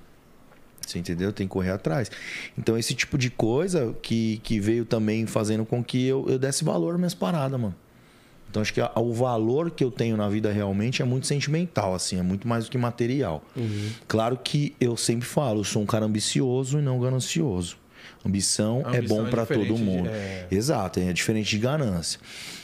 Você 0.86 1.00
entendeu? 1.00 1.32
Tem 1.32 1.48
que 1.48 1.52
correr 1.54 1.70
atrás. 1.72 2.12
Então, 2.58 2.78
esse 2.78 2.94
tipo 2.94 3.18
de 3.18 3.30
coisa 3.30 3.96
que, 4.02 4.42
que 4.44 4.60
veio 4.60 4.84
também 4.84 5.26
fazendo 5.26 5.64
com 5.66 5.84
que 5.84 6.06
eu, 6.06 6.26
eu 6.28 6.38
desse 6.40 6.64
valor 6.64 6.94
às 6.94 6.98
minhas 7.00 7.14
paradas, 7.14 7.60
mano. 7.60 7.76
Então, 8.50 8.62
acho 8.62 8.74
que 8.74 8.82
a- 8.82 8.92
o 8.98 9.14
valor 9.14 9.72
que 9.72 9.82
eu 9.82 9.90
tenho 9.90 10.18
na 10.18 10.28
vida 10.28 10.52
realmente 10.52 11.02
é 11.02 11.06
muito 11.06 11.26
sentimental, 11.28 11.94
assim, 11.96 12.18
é 12.20 12.22
muito 12.22 12.46
mais 12.46 12.66
do 12.66 12.72
que 12.72 12.78
material. 12.78 13.42
Claro 14.10 14.38
que 14.44 14.76
eu 14.82 14.98
sempre 14.98 15.26
falo, 15.26 15.62
eu 15.62 15.64
sou 15.64 15.82
um 15.82 15.86
cara 15.86 16.04
ambicioso 16.06 16.80
e 16.80 16.82
não 16.82 17.00
ganancioso. 17.00 17.78
Ambição, 18.26 18.84
é 18.86 18.98
ambição 18.98 19.18
bom 19.18 19.28
é 19.28 19.30
pra 19.30 19.42
diferente 19.44 19.68
todo 19.68 19.78
de- 19.78 19.84
mundo. 19.84 20.10
é. 20.10 20.48
Exato, 20.52 21.00
é 21.00 21.12
diferente 21.14 21.50
de 21.50 21.58
ganância. 21.58 22.20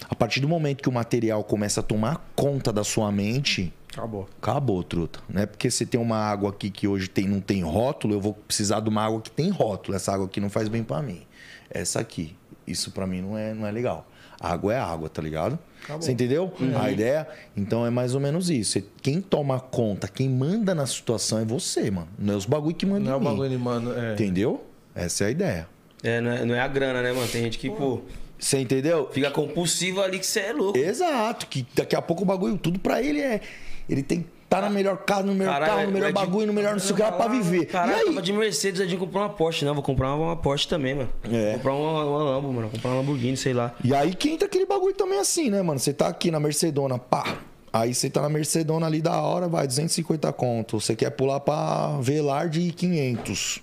A 0.09 0.15
partir 0.15 0.39
do 0.39 0.47
momento 0.47 0.81
que 0.83 0.89
o 0.89 0.91
material 0.91 1.43
começa 1.43 1.79
a 1.79 1.83
tomar 1.83 2.29
conta 2.35 2.71
da 2.71 2.83
sua 2.83 3.11
mente, 3.11 3.73
Acabou. 3.93 4.29
Acabou, 4.39 4.83
truta. 4.83 5.19
Não 5.27 5.41
é 5.41 5.45
porque 5.47 5.71
você 5.71 5.83
tem 5.83 5.99
uma 5.99 6.17
água 6.17 6.51
aqui 6.51 6.69
que 6.69 6.87
hoje 6.87 7.07
tem, 7.07 7.27
não 7.27 7.39
tem 7.41 7.63
rótulo, 7.63 8.13
eu 8.13 8.21
vou 8.21 8.33
precisar 8.33 8.79
de 8.79 8.89
uma 8.89 9.01
água 9.03 9.19
que 9.21 9.31
tem 9.31 9.49
rótulo. 9.49 9.95
Essa 9.95 10.13
água 10.13 10.27
aqui 10.27 10.39
não 10.39 10.51
faz 10.51 10.67
bem 10.69 10.83
pra 10.83 11.01
mim. 11.01 11.21
Essa 11.67 11.99
aqui. 11.99 12.35
Isso 12.67 12.91
pra 12.91 13.07
mim 13.07 13.21
não 13.21 13.35
é, 13.35 13.55
não 13.55 13.65
é 13.65 13.71
legal. 13.71 14.07
Água 14.39 14.71
é 14.75 14.79
água, 14.79 15.09
tá 15.09 15.19
ligado? 15.19 15.57
Você 15.99 16.11
entendeu 16.11 16.53
a 16.79 16.91
ideia? 16.91 17.27
Então 17.55 17.87
é 17.87 17.89
mais 17.89 18.13
ou 18.13 18.19
menos 18.21 18.51
isso. 18.51 18.79
Quem 19.01 19.19
toma 19.19 19.59
conta, 19.59 20.07
quem 20.07 20.29
manda 20.29 20.75
na 20.75 20.85
situação 20.85 21.39
é 21.39 21.45
você, 21.45 21.89
mano. 21.89 22.07
Não 22.19 22.35
é 22.35 22.37
os 22.37 22.45
bagulho 22.45 22.75
que 22.75 22.85
mandam 22.85 23.03
Não 23.05 23.13
é 23.13 23.15
o 23.15 23.19
bagulho, 23.19 23.59
mano. 23.59 23.97
É. 23.97 24.13
Entendeu? 24.13 24.63
Essa 24.97 25.25
é 25.25 25.27
a 25.27 25.29
ideia. 25.31 25.67
É, 26.03 26.21
não 26.21 26.31
é, 26.31 26.45
não 26.45 26.55
é 26.55 26.59
a 26.59 26.67
grana, 26.67 27.01
né, 27.01 27.11
mano? 27.11 27.27
Tem 27.27 27.41
gente 27.43 27.57
que, 27.57 27.69
pô, 27.69 28.01
Você 28.37 28.59
entendeu? 28.59 29.09
fica 29.11 29.31
compulsivo 29.31 30.01
ali 30.01 30.19
que 30.19 30.25
você 30.25 30.39
é 30.41 30.53
louco. 30.53 30.77
Exato, 30.77 31.47
que 31.47 31.65
daqui 31.75 31.95
a 31.95 32.01
pouco 32.01 32.23
o 32.23 32.25
bagulho, 32.25 32.57
tudo 32.57 32.79
pra 32.79 33.01
ele 33.01 33.19
é. 33.21 33.41
Ele 33.89 34.03
tem 34.03 34.21
que 34.21 34.27
estar 34.43 34.61
na 34.61 34.69
melhor 34.69 34.97
casa, 34.99 35.23
no 35.23 35.33
melhor 35.33 35.53
Caralho, 35.53 35.71
carro, 35.73 35.85
no 35.87 35.91
melhor 35.93 36.09
Edinho- 36.09 36.25
bagulho, 36.25 36.47
no 36.47 36.53
melhor 36.53 36.71
não 36.73 36.79
sei 36.79 36.91
o 36.91 36.95
que 36.95 37.01
lá 37.01 37.11
pra 37.11 37.27
viver. 37.27 37.65
Caralho, 37.65 37.97
e 37.97 37.99
aí? 38.01 38.05
tava 38.07 38.21
de 38.21 38.33
Mercedes, 38.33 38.79
a 38.81 38.85
gente 38.85 38.97
comprou 38.99 39.23
uma 39.23 39.29
Porsche. 39.29 39.65
Não, 39.65 39.73
vou 39.73 39.83
comprar 39.83 40.13
uma, 40.13 40.25
uma 40.27 40.35
Porsche 40.35 40.67
também, 40.67 40.93
mano. 40.95 41.09
É. 41.23 41.45
Vou 41.45 41.53
comprar 41.55 41.73
uma, 41.73 42.05
uma 42.05 42.23
Lambo, 42.23 42.47
mano. 42.49 42.61
Vou 42.61 42.71
comprar 42.71 42.91
uma 42.91 42.97
Lamborghini, 42.99 43.35
sei 43.37 43.53
lá. 43.53 43.73
E 43.83 43.93
aí 43.93 44.13
que 44.13 44.29
entra 44.29 44.45
aquele 44.47 44.65
bagulho 44.65 44.93
também 44.93 45.19
assim, 45.19 45.49
né, 45.49 45.61
mano? 45.61 45.79
Você 45.79 45.91
tá 45.93 46.07
aqui 46.07 46.29
na 46.31 46.39
Mercedona, 46.39 46.97
pá. 46.99 47.37
Aí 47.73 47.93
você 47.93 48.09
tá 48.09 48.21
na 48.21 48.29
Mercedona 48.29 48.85
ali 48.85 49.01
da 49.01 49.19
hora, 49.21 49.47
vai 49.47 49.67
250 49.67 50.31
conto. 50.33 50.79
Você 50.79 50.95
quer 50.95 51.09
pular 51.11 51.39
pra 51.41 51.97
Velar 52.01 52.47
de 52.49 52.71
500. 52.71 53.61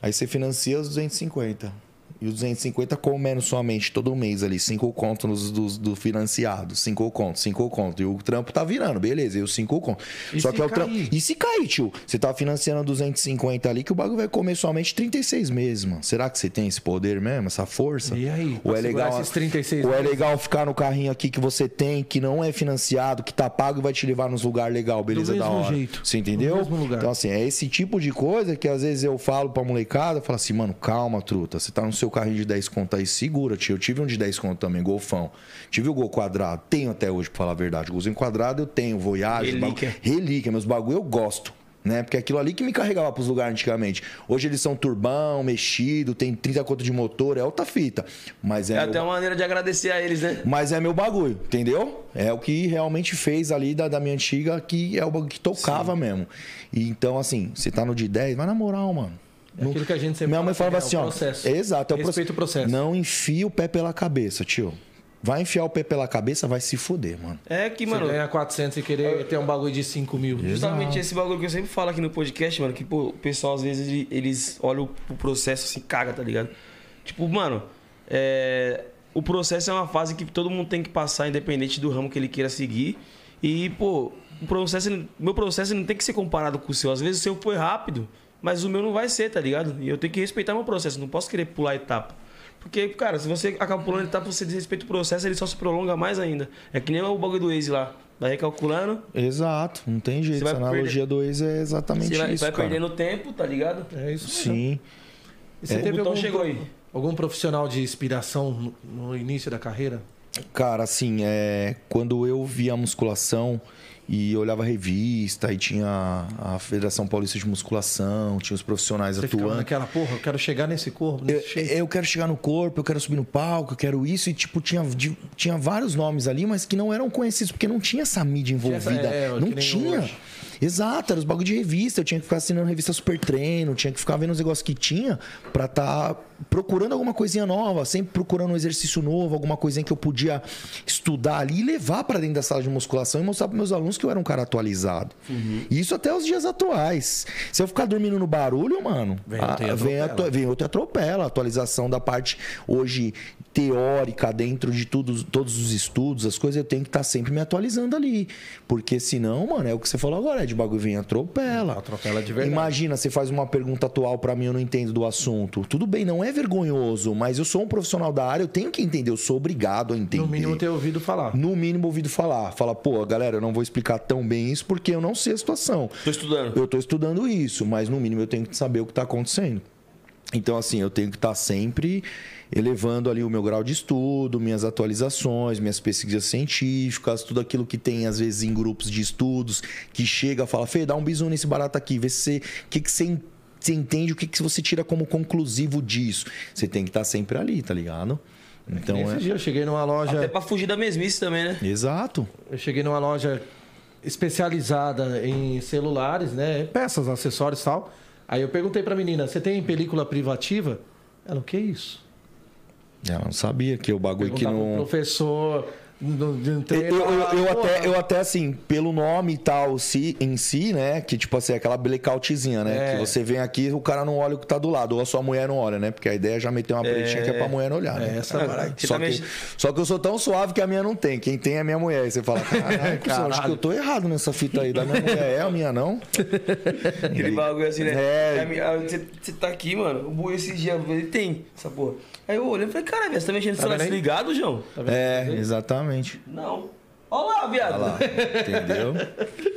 Aí 0.00 0.12
você 0.12 0.26
financia 0.26 0.78
os 0.78 0.88
250. 0.88 1.72
E 2.20 2.26
os 2.26 2.34
250 2.34 2.96
comendo 2.96 3.40
somente 3.40 3.92
todo 3.92 4.14
mês 4.16 4.42
ali, 4.42 4.58
5 4.58 4.92
conto 4.92 5.28
nos, 5.28 5.50
dos, 5.52 5.78
do 5.78 5.94
financiado, 5.94 6.74
5 6.74 7.10
conto, 7.12 7.38
5 7.38 7.70
conto. 7.70 8.02
E 8.02 8.04
o 8.04 8.14
trampo 8.16 8.52
tá 8.52 8.64
virando, 8.64 8.98
beleza, 8.98 9.38
e 9.38 9.42
os 9.42 9.54
5 9.54 9.80
conto. 9.80 10.02
E 10.34 10.40
Só 10.40 10.50
se 10.50 10.56
que 10.56 10.62
é 10.62 10.64
o 10.64 10.68
trampo. 10.68 10.90
cair? 10.92 11.08
E 11.12 11.20
se 11.20 11.34
cair, 11.34 11.66
tio? 11.68 11.92
Você 12.06 12.18
tá 12.18 12.34
financiando 12.34 12.82
250 12.84 13.68
ali, 13.70 13.84
que 13.84 13.92
o 13.92 13.94
bagulho 13.94 14.16
vai 14.18 14.28
comer 14.28 14.56
somente 14.56 14.94
36 14.94 15.50
meses, 15.50 15.84
mano. 15.84 16.02
Será 16.02 16.28
que 16.28 16.38
você 16.38 16.50
tem 16.50 16.66
esse 16.66 16.80
poder 16.80 17.20
mesmo, 17.20 17.46
essa 17.46 17.64
força? 17.66 18.16
E 18.16 18.28
aí, 18.28 18.60
Ou 18.64 18.76
é 18.76 18.80
legal, 18.80 19.10
esses 19.20 19.30
36 19.30 19.84
ou 19.84 19.94
é 19.94 20.00
legal 20.00 20.36
ficar 20.38 20.66
no 20.66 20.74
carrinho 20.74 21.12
aqui 21.12 21.30
que 21.30 21.38
você 21.40 21.68
tem, 21.68 22.02
que 22.02 22.20
não 22.20 22.42
é 22.42 22.50
financiado, 22.52 23.22
que 23.22 23.32
tá 23.32 23.48
pago 23.48 23.78
e 23.78 23.82
vai 23.82 23.92
te 23.92 24.06
levar 24.06 24.28
nos 24.28 24.42
lugares 24.42 24.74
legal, 24.74 25.02
beleza 25.04 25.32
Do 25.32 25.38
da 25.38 25.44
mesmo 25.46 25.60
hora. 25.60 25.74
jeito. 25.76 26.00
Você 26.04 26.18
entendeu? 26.18 26.56
Do 26.56 26.62
mesmo 26.62 26.76
lugar. 26.76 26.98
Então, 26.98 27.10
assim, 27.10 27.28
é 27.28 27.46
esse 27.46 27.68
tipo 27.68 28.00
de 28.00 28.10
coisa 28.10 28.56
que 28.56 28.66
às 28.66 28.82
vezes 28.82 29.04
eu 29.04 29.16
falo 29.18 29.50
pra 29.50 29.62
molecada, 29.62 30.18
eu 30.18 30.22
falo 30.22 30.36
assim, 30.36 30.52
mano, 30.52 30.74
calma, 30.74 31.22
truta. 31.22 31.58
Você 31.60 31.70
tá 31.70 31.82
no 31.82 31.92
seu 31.92 32.07
carrinho 32.10 32.36
de 32.36 32.44
10 32.44 32.68
conto 32.68 32.96
aí, 32.96 33.06
segura, 33.06 33.56
tio. 33.56 33.74
Eu 33.74 33.78
tive 33.78 34.00
um 34.00 34.06
de 34.06 34.16
10 34.16 34.38
conto 34.38 34.58
também, 34.58 34.82
golfão. 34.82 35.30
Tive 35.70 35.88
o 35.88 35.94
gol 35.94 36.08
quadrado, 36.08 36.62
tenho 36.68 36.90
até 36.90 37.10
hoje, 37.10 37.28
pra 37.30 37.38
falar 37.38 37.52
a 37.52 37.54
verdade. 37.54 37.90
Golzinho 37.90 38.14
quadrado 38.14 38.62
eu 38.62 38.66
tenho, 38.66 38.98
Voyage, 38.98 39.50
Relíquia. 39.52 39.88
bagulho- 39.90 39.94
relíquia, 40.02 40.52
meus 40.52 40.64
bagulho 40.64 40.98
eu 40.98 41.02
gosto. 41.02 41.52
Né? 41.84 42.02
Porque 42.02 42.16
aquilo 42.18 42.38
ali 42.38 42.52
que 42.52 42.62
me 42.62 42.72
carregava 42.72 43.10
pros 43.12 43.28
lugares 43.28 43.52
antigamente. 43.52 44.02
Hoje 44.28 44.46
eles 44.46 44.60
são 44.60 44.76
turbão, 44.76 45.42
mexido, 45.42 46.14
tem 46.14 46.34
30 46.34 46.62
conto 46.64 46.84
de 46.84 46.92
motor, 46.92 47.38
é 47.38 47.42
outra 47.42 47.64
fita. 47.64 48.04
Mas 48.42 48.68
é, 48.68 48.74
É 48.74 48.76
meu 48.80 48.88
até 48.90 49.00
uma 49.00 49.12
maneira 49.12 49.34
de 49.34 49.42
agradecer 49.42 49.90
a 49.92 50.02
eles, 50.02 50.20
né? 50.20 50.42
mas 50.44 50.70
é 50.72 50.80
meu 50.80 50.92
bagulho, 50.92 51.40
entendeu? 51.44 52.04
É 52.14 52.30
o 52.32 52.38
que 52.38 52.66
realmente 52.66 53.14
fez 53.14 53.50
ali 53.50 53.74
da, 53.74 53.88
da 53.88 54.00
minha 54.00 54.12
antiga, 54.12 54.60
que 54.60 54.98
é 54.98 55.04
o 55.06 55.10
bagulho 55.10 55.30
que 55.30 55.40
tocava 55.40 55.96
mesmo. 55.96 56.26
E 56.72 56.86
então, 56.88 57.16
assim, 57.16 57.52
você 57.54 57.70
tá 57.70 57.86
no 57.86 57.94
de 57.94 58.06
10, 58.06 58.36
vai 58.36 58.44
na 58.46 58.54
moral, 58.54 58.92
mano. 58.92 59.18
É 59.60 59.64
aquilo 59.70 59.84
que 59.86 59.92
a 59.92 59.98
gente 59.98 60.16
sempre 60.18 60.28
Minha 60.28 60.42
mãe 60.42 60.54
fala 60.54 60.70
falava 60.70 60.86
assim, 60.86 60.96
assim, 60.96 60.96
é 60.96 60.98
o 60.98 61.02
ó. 61.02 61.06
processo. 61.06 61.48
Exato, 61.48 61.94
é 61.94 61.96
o 61.96 62.06
Respeita 62.06 62.32
o 62.32 62.34
processo. 62.34 62.70
Não 62.70 62.94
enfia 62.94 63.46
o 63.46 63.50
pé 63.50 63.66
pela 63.68 63.92
cabeça, 63.92 64.44
tio. 64.44 64.72
Vai 65.20 65.42
enfiar 65.42 65.64
o 65.64 65.68
pé 65.68 65.82
pela 65.82 66.06
cabeça, 66.06 66.46
vai 66.46 66.60
se 66.60 66.76
fuder, 66.76 67.18
mano. 67.20 67.40
É 67.48 67.68
que, 67.68 67.84
Você 67.84 67.90
mano, 67.92 68.06
ganha 68.06 68.28
400 68.28 68.76
e 68.78 68.82
querer 68.82 69.24
ter 69.26 69.36
um 69.36 69.44
bagulho 69.44 69.72
de 69.72 69.82
5 69.82 70.16
mil. 70.16 70.38
Justamente 70.38 70.96
esse 70.96 71.12
bagulho 71.12 71.40
que 71.40 71.46
eu 71.46 71.50
sempre 71.50 71.68
falo 71.68 71.90
aqui 71.90 72.00
no 72.00 72.08
podcast, 72.08 72.62
mano, 72.62 72.72
que 72.72 72.84
pô, 72.84 73.08
o 73.08 73.12
pessoal 73.14 73.54
às 73.54 73.62
vezes 73.62 73.88
ele- 73.88 74.06
eles 74.12 74.58
olham 74.62 74.88
o 75.10 75.14
processo 75.14 75.64
assim, 75.64 75.80
caga, 75.80 76.12
tá 76.12 76.22
ligado? 76.22 76.50
Tipo, 77.04 77.28
mano, 77.28 77.64
é, 78.08 78.84
o 79.12 79.20
processo 79.20 79.70
é 79.70 79.74
uma 79.74 79.88
fase 79.88 80.14
que 80.14 80.24
todo 80.24 80.48
mundo 80.48 80.68
tem 80.68 80.84
que 80.84 80.88
passar, 80.90 81.26
independente 81.28 81.80
do 81.80 81.90
ramo 81.90 82.08
que 82.08 82.16
ele 82.18 82.28
queira 82.28 82.48
seguir. 82.48 82.96
E, 83.42 83.70
pô, 83.70 84.12
o 84.40 84.46
processo, 84.46 85.04
meu 85.18 85.34
processo 85.34 85.74
não 85.74 85.82
tem 85.84 85.96
que 85.96 86.04
ser 86.04 86.12
comparado 86.12 86.60
com 86.60 86.70
o 86.70 86.74
seu. 86.74 86.92
Às 86.92 87.00
vezes 87.00 87.20
o 87.20 87.22
seu 87.24 87.36
foi 87.42 87.56
rápido, 87.56 88.08
mas 88.40 88.64
o 88.64 88.68
meu 88.68 88.82
não 88.82 88.92
vai 88.92 89.08
ser, 89.08 89.30
tá 89.30 89.40
ligado? 89.40 89.76
E 89.80 89.88
eu 89.88 89.98
tenho 89.98 90.12
que 90.12 90.20
respeitar 90.20 90.54
meu 90.54 90.64
processo, 90.64 90.98
não 90.98 91.08
posso 91.08 91.28
querer 91.28 91.46
pular 91.46 91.74
etapa. 91.74 92.14
Porque, 92.60 92.88
cara, 92.88 93.18
se 93.18 93.28
você 93.28 93.56
acaba 93.60 93.82
pulando 93.82 94.04
etapa, 94.04 94.26
você 94.26 94.44
desrespeita 94.44 94.84
o 94.84 94.88
processo, 94.88 95.26
ele 95.26 95.34
só 95.34 95.46
se 95.46 95.56
prolonga 95.56 95.96
mais 95.96 96.18
ainda. 96.18 96.48
É 96.72 96.80
que 96.80 96.92
nem 96.92 97.00
o 97.00 97.16
bagulho 97.16 97.40
do 97.40 97.48
Waze 97.48 97.70
lá. 97.70 97.94
Vai 98.20 98.30
recalculando, 98.30 99.00
Exato, 99.14 99.82
não 99.86 100.00
tem 100.00 100.24
jeito. 100.24 100.40
Você 100.40 100.46
Essa 100.46 100.56
analogia 100.56 101.06
do 101.06 101.22
ex 101.22 101.40
é 101.40 101.60
exatamente 101.60 102.08
você 102.08 102.18
vai, 102.18 102.34
isso. 102.34 102.44
vai 102.44 102.50
cara. 102.50 102.68
perdendo 102.68 102.90
tempo, 102.90 103.32
tá 103.32 103.46
ligado? 103.46 103.86
É 103.96 104.12
isso. 104.12 104.28
Sim. 104.28 104.80
E 105.62 105.66
você 105.66 105.76
teve 105.76 105.98
botão 105.98 106.12
algum, 106.12 106.20
chegou 106.20 106.42
aí. 106.42 106.60
algum 106.92 107.14
profissional 107.14 107.68
de 107.68 107.80
inspiração 107.80 108.50
no, 108.50 108.74
no 108.82 109.16
início 109.16 109.48
da 109.48 109.58
carreira? 109.58 110.02
Cara, 110.52 110.82
assim, 110.82 111.18
é, 111.22 111.76
quando 111.88 112.26
eu 112.26 112.44
via 112.44 112.72
a 112.72 112.76
musculação 112.76 113.60
e 114.08 114.34
olhava 114.36 114.62
a 114.62 114.66
revista 114.66 115.52
e 115.52 115.58
tinha 115.58 116.26
a 116.38 116.58
Federação 116.58 117.06
Paulista 117.06 117.38
de 117.38 117.46
Musculação, 117.46 118.38
tinha 118.38 118.54
os 118.54 118.62
profissionais 118.62 119.16
Você 119.18 119.26
atuando. 119.26 119.56
naquela, 119.56 119.86
porra, 119.86 120.12
eu 120.12 120.18
quero 120.18 120.38
chegar 120.38 120.66
nesse 120.66 120.90
corpo, 120.90 121.24
Eu, 121.30 121.36
nesse 121.36 121.48
shape. 121.48 121.72
eu 121.72 121.86
quero 121.86 122.06
chegar 122.06 122.26
no 122.26 122.36
corpo, 122.36 122.80
eu 122.80 122.84
quero 122.84 122.98
subir 122.98 123.16
no 123.16 123.24
palco, 123.24 123.72
eu 123.72 123.76
quero 123.76 124.06
isso. 124.06 124.30
E, 124.30 124.34
tipo, 124.34 124.60
tinha, 124.60 124.82
tinha 125.36 125.58
vários 125.58 125.94
nomes 125.94 126.26
ali, 126.26 126.46
mas 126.46 126.64
que 126.64 126.74
não 126.74 126.92
eram 126.92 127.10
conhecidos, 127.10 127.52
porque 127.52 127.68
não 127.68 127.78
tinha 127.78 128.02
essa 128.02 128.24
mídia 128.24 128.54
envolvida. 128.54 128.90
essa- 128.92 129.14
é, 129.14 129.38
não 129.40 129.52
tinha. 129.52 130.00
hoje. 130.00 130.16
Exato, 130.60 131.12
era 131.12 131.18
os 131.18 131.24
bagulho 131.24 131.46
de 131.46 131.56
revista. 131.56 132.00
Eu 132.00 132.04
tinha 132.04 132.18
que 132.18 132.24
ficar 132.24 132.36
assinando 132.36 132.66
revista 132.66 132.92
Super 132.92 133.18
Treino, 133.18 133.74
tinha 133.74 133.92
que 133.92 134.00
ficar 134.00 134.16
vendo 134.16 134.30
os 134.30 134.38
negócios 134.38 134.62
que 134.62 134.74
tinha 134.74 135.18
pra 135.52 135.68
tá 135.68 136.16
procurando 136.50 136.92
alguma 136.92 137.12
coisinha 137.12 137.44
nova, 137.44 137.84
sempre 137.84 138.12
procurando 138.12 138.52
um 138.52 138.56
exercício 138.56 139.02
novo, 139.02 139.34
alguma 139.34 139.56
coisinha 139.56 139.82
que 139.82 139.92
eu 139.92 139.96
podia 139.96 140.42
estudar 140.86 141.38
ali 141.38 141.60
e 141.60 141.64
levar 141.64 142.04
para 142.04 142.20
dentro 142.20 142.36
da 142.36 142.42
sala 142.42 142.62
de 142.62 142.68
musculação 142.68 143.20
e 143.20 143.24
mostrar 143.24 143.48
para 143.48 143.56
meus 143.56 143.72
alunos 143.72 143.98
que 143.98 144.06
eu 144.06 144.10
era 144.10 144.18
um 144.18 144.22
cara 144.22 144.42
atualizado. 144.42 145.14
Uhum. 145.28 145.64
E 145.70 145.80
isso 145.80 145.94
até 145.94 146.14
os 146.14 146.24
dias 146.24 146.44
atuais. 146.44 147.26
Se 147.52 147.62
eu 147.62 147.66
ficar 147.66 147.86
dormindo 147.86 148.18
no 148.18 148.26
barulho, 148.26 148.82
mano, 148.82 149.16
vem, 149.26 149.40
a, 149.40 149.74
vem, 149.74 150.00
a, 150.00 150.30
vem 150.30 150.46
outro 150.46 150.64
atropela. 150.64 151.24
A 151.24 151.26
atualização 151.26 151.90
da 151.90 151.98
parte 151.98 152.38
hoje 152.66 153.12
teórica 153.52 154.32
dentro 154.32 154.70
de 154.70 154.84
tudo, 154.84 155.24
todos 155.24 155.58
os 155.58 155.72
estudos, 155.72 156.26
as 156.26 156.38
coisas, 156.38 156.58
eu 156.58 156.64
tenho 156.64 156.82
que 156.82 156.88
estar 156.88 157.00
tá 157.00 157.04
sempre 157.04 157.32
me 157.32 157.40
atualizando 157.40 157.96
ali. 157.96 158.28
Porque 158.66 159.00
senão, 159.00 159.46
mano, 159.46 159.68
é 159.68 159.74
o 159.74 159.78
que 159.78 159.88
você 159.88 159.98
falou 159.98 160.18
agora, 160.18 160.42
é 160.42 160.46
de 160.46 160.54
bagulho 160.54 160.80
vem 160.80 160.96
atropela. 160.96 161.72
Atropela 161.74 162.22
de 162.22 162.32
verdade. 162.32 162.52
Imagina, 162.52 162.96
você 162.96 163.10
faz 163.10 163.30
uma 163.30 163.46
pergunta 163.46 163.86
atual 163.86 164.18
para 164.18 164.36
mim, 164.36 164.46
eu 164.46 164.52
não 164.52 164.60
entendo 164.60 164.92
do 164.92 165.04
assunto. 165.04 165.64
Tudo 165.68 165.86
bem, 165.86 166.04
não 166.04 166.22
é 166.22 166.30
vergonhoso, 166.30 167.14
mas 167.14 167.38
eu 167.38 167.44
sou 167.44 167.62
um 167.62 167.68
profissional 167.68 168.12
da 168.12 168.26
área, 168.26 168.44
eu 168.44 168.48
tenho 168.48 168.70
que 168.70 168.82
entender, 168.82 169.10
eu 169.10 169.16
sou 169.16 169.36
obrigado 169.36 169.94
a 169.94 169.96
entender. 169.96 170.22
No 170.22 170.28
mínimo 170.28 170.56
ter 170.56 170.68
ouvido 170.68 171.00
falar. 171.00 171.36
No 171.36 171.56
mínimo 171.56 171.86
ouvido 171.86 172.08
falar. 172.08 172.52
Fala, 172.52 172.74
pô, 172.74 173.04
galera, 173.04 173.36
eu 173.36 173.40
não 173.40 173.52
vou 173.52 173.62
explicar 173.62 173.98
tão 173.98 174.26
bem 174.26 174.52
isso 174.52 174.64
porque 174.66 174.94
eu 174.94 175.00
não 175.00 175.14
sei 175.14 175.32
a 175.32 175.36
situação. 175.36 175.90
Tô 176.04 176.10
estudando. 176.10 176.56
Eu 176.56 176.66
tô 176.66 176.78
estudando 176.78 177.26
isso, 177.26 177.64
mas 177.66 177.88
no 177.88 177.98
mínimo 177.98 178.22
eu 178.22 178.26
tenho 178.26 178.46
que 178.46 178.56
saber 178.56 178.80
o 178.80 178.86
que 178.86 178.92
tá 178.92 179.02
acontecendo. 179.02 179.62
Então, 180.34 180.58
assim, 180.58 180.80
eu 180.80 180.90
tenho 180.90 181.10
que 181.10 181.16
estar 181.16 181.28
tá 181.28 181.34
sempre 181.34 182.04
elevando 182.50 183.10
ali 183.10 183.22
o 183.22 183.30
meu 183.30 183.42
grau 183.42 183.62
de 183.62 183.72
estudo, 183.72 184.40
minhas 184.40 184.64
atualizações, 184.64 185.58
minhas 185.58 185.80
pesquisas 185.80 186.24
científicas, 186.24 187.22
tudo 187.22 187.40
aquilo 187.40 187.66
que 187.66 187.78
tem, 187.78 188.06
às 188.06 188.18
vezes, 188.18 188.42
em 188.42 188.52
grupos 188.52 188.90
de 188.90 189.00
estudos, 189.00 189.62
que 189.92 190.06
chega 190.06 190.44
e 190.44 190.46
fala, 190.46 190.66
Fê, 190.66 190.86
dá 190.86 190.94
um 190.94 191.02
bisu 191.02 191.28
nesse 191.28 191.46
barato 191.46 191.76
aqui, 191.76 191.98
vê 191.98 192.08
se 192.08 192.16
você, 192.16 192.36
o 192.38 192.68
que, 192.68 192.80
que 192.80 192.90
você 192.90 193.18
você 193.60 193.72
entende 193.72 194.12
o 194.12 194.16
que, 194.16 194.26
que 194.26 194.42
você 194.42 194.62
tira 194.62 194.84
como 194.84 195.04
conclusivo 195.04 195.82
disso. 195.82 196.26
Você 196.54 196.68
tem 196.68 196.84
que 196.84 196.90
estar 196.90 197.00
tá 197.00 197.04
sempre 197.04 197.38
ali, 197.38 197.60
tá 197.60 197.74
ligado? 197.74 198.18
Então, 198.70 198.96
Esse 199.00 199.14
é... 199.14 199.16
dia 199.16 199.32
eu 199.32 199.38
cheguei 199.38 199.64
numa 199.64 199.84
loja. 199.84 200.16
Até 200.16 200.28
pra 200.28 200.40
fugir 200.40 200.66
da 200.66 200.76
mesmice 200.76 201.18
também, 201.18 201.44
né? 201.44 201.58
Exato. 201.62 202.28
Eu 202.50 202.58
cheguei 202.58 202.82
numa 202.82 202.98
loja 202.98 203.42
especializada 204.04 205.26
em 205.26 205.60
celulares, 205.60 206.32
né? 206.32 206.64
Peças, 206.64 207.08
acessórios 207.08 207.60
e 207.60 207.64
tal. 207.64 207.92
Aí 208.26 208.42
eu 208.42 208.48
perguntei 208.48 208.82
pra 208.82 208.94
menina: 208.94 209.26
você 209.26 209.40
tem 209.40 209.62
película 209.62 210.04
privativa? 210.04 210.80
Ela, 211.26 211.40
o 211.40 211.42
que 211.42 211.56
é 211.56 211.60
isso? 211.60 212.06
Ela 213.08 213.24
não 213.24 213.32
sabia 213.32 213.76
que 213.76 213.92
o 213.92 213.98
bagulho 213.98 214.32
que 214.34 214.44
não. 214.44 214.76
professor 214.76 215.66
eu, 216.00 216.96
eu, 216.96 217.38
eu 217.38 217.50
até, 217.50 217.86
eu 217.86 217.98
até, 217.98 218.20
assim, 218.20 218.52
pelo 218.52 218.92
nome 218.92 219.34
e 219.34 219.38
tal 219.38 219.76
si, 219.78 220.16
em 220.20 220.36
si, 220.36 220.72
né? 220.72 221.00
Que 221.00 221.18
tipo 221.18 221.36
assim, 221.36 221.54
aquela 221.54 221.76
blackoutzinha, 221.76 222.62
né? 222.62 222.76
É. 222.76 222.92
Que 222.92 223.00
você 223.00 223.24
vem 223.24 223.38
aqui 223.38 223.72
o 223.72 223.80
cara 223.80 224.04
não 224.04 224.16
olha 224.16 224.36
o 224.36 224.38
que 224.38 224.46
tá 224.46 224.58
do 224.58 224.70
lado, 224.70 224.94
ou 224.94 225.00
a 225.00 225.06
sua 225.06 225.22
mulher 225.22 225.48
não 225.48 225.56
olha, 225.56 225.78
né? 225.78 225.90
Porque 225.90 226.08
a 226.08 226.14
ideia 226.14 226.36
é 226.36 226.40
já 226.40 226.52
meter 226.52 226.74
uma 226.74 226.82
pretinha 226.82 227.22
é. 227.22 227.24
que 227.24 227.30
é 227.30 227.32
pra 227.32 227.48
mulher 227.48 227.70
não 227.70 227.78
olhar, 227.78 227.98
né? 227.98 228.14
É 228.14 228.18
essa 228.18 228.38
é, 228.38 228.46
só, 228.86 228.98
que, 228.98 229.22
só 229.56 229.72
que 229.72 229.80
eu 229.80 229.84
sou 229.84 229.98
tão 229.98 230.16
suave 230.18 230.52
que 230.52 230.60
a 230.60 230.66
minha 230.66 230.82
não 230.82 230.94
tem. 230.94 231.18
Quem 231.18 231.36
tem 231.36 231.54
é 231.54 231.60
a 231.60 231.64
minha 231.64 231.78
mulher. 231.78 232.02
Aí 232.02 232.10
você 232.10 232.22
fala, 232.22 232.40
caralho, 232.40 233.00
acho 233.32 233.42
que 233.42 233.50
eu 233.50 233.56
tô 233.56 233.72
errado 233.72 234.08
nessa 234.08 234.32
fita 234.32 234.62
aí 234.62 234.72
da 234.72 234.84
minha 234.84 235.00
mulher. 235.00 235.32
É 235.38 235.40
a 235.40 235.50
minha, 235.50 235.72
não? 235.72 236.00
Aquele 237.02 237.32
bagulho 237.32 237.66
assim, 237.66 237.82
né? 237.82 237.92
É. 237.94 238.78
Você, 238.82 239.04
você 239.20 239.32
tá 239.32 239.48
aqui, 239.48 239.74
mano. 239.74 240.08
O 240.08 240.12
boi 240.12 240.34
esses 240.34 240.58
dias, 240.58 240.80
ele 240.88 241.06
tem 241.06 241.44
essa 241.56 241.68
porra. 241.68 241.94
Aí 242.28 242.36
eu 242.36 242.46
olhei 242.46 242.68
e 242.68 242.70
falei, 242.70 242.86
cara, 242.86 243.08
você 243.08 243.26
tá 243.26 243.32
mexendo 243.32 243.52
no 243.52 243.56
tá 243.56 243.62
celular 243.62 243.78
desligado, 243.78 244.34
João? 244.34 244.62
Tá 244.74 244.82
é, 244.86 245.30
exatamente. 245.32 245.87
Não. 246.26 246.70
Olha 247.10 247.42
lá, 247.42 247.46
viado. 247.46 247.74
Olha 247.74 247.84
lá, 247.84 247.98
entendeu? 248.40 248.94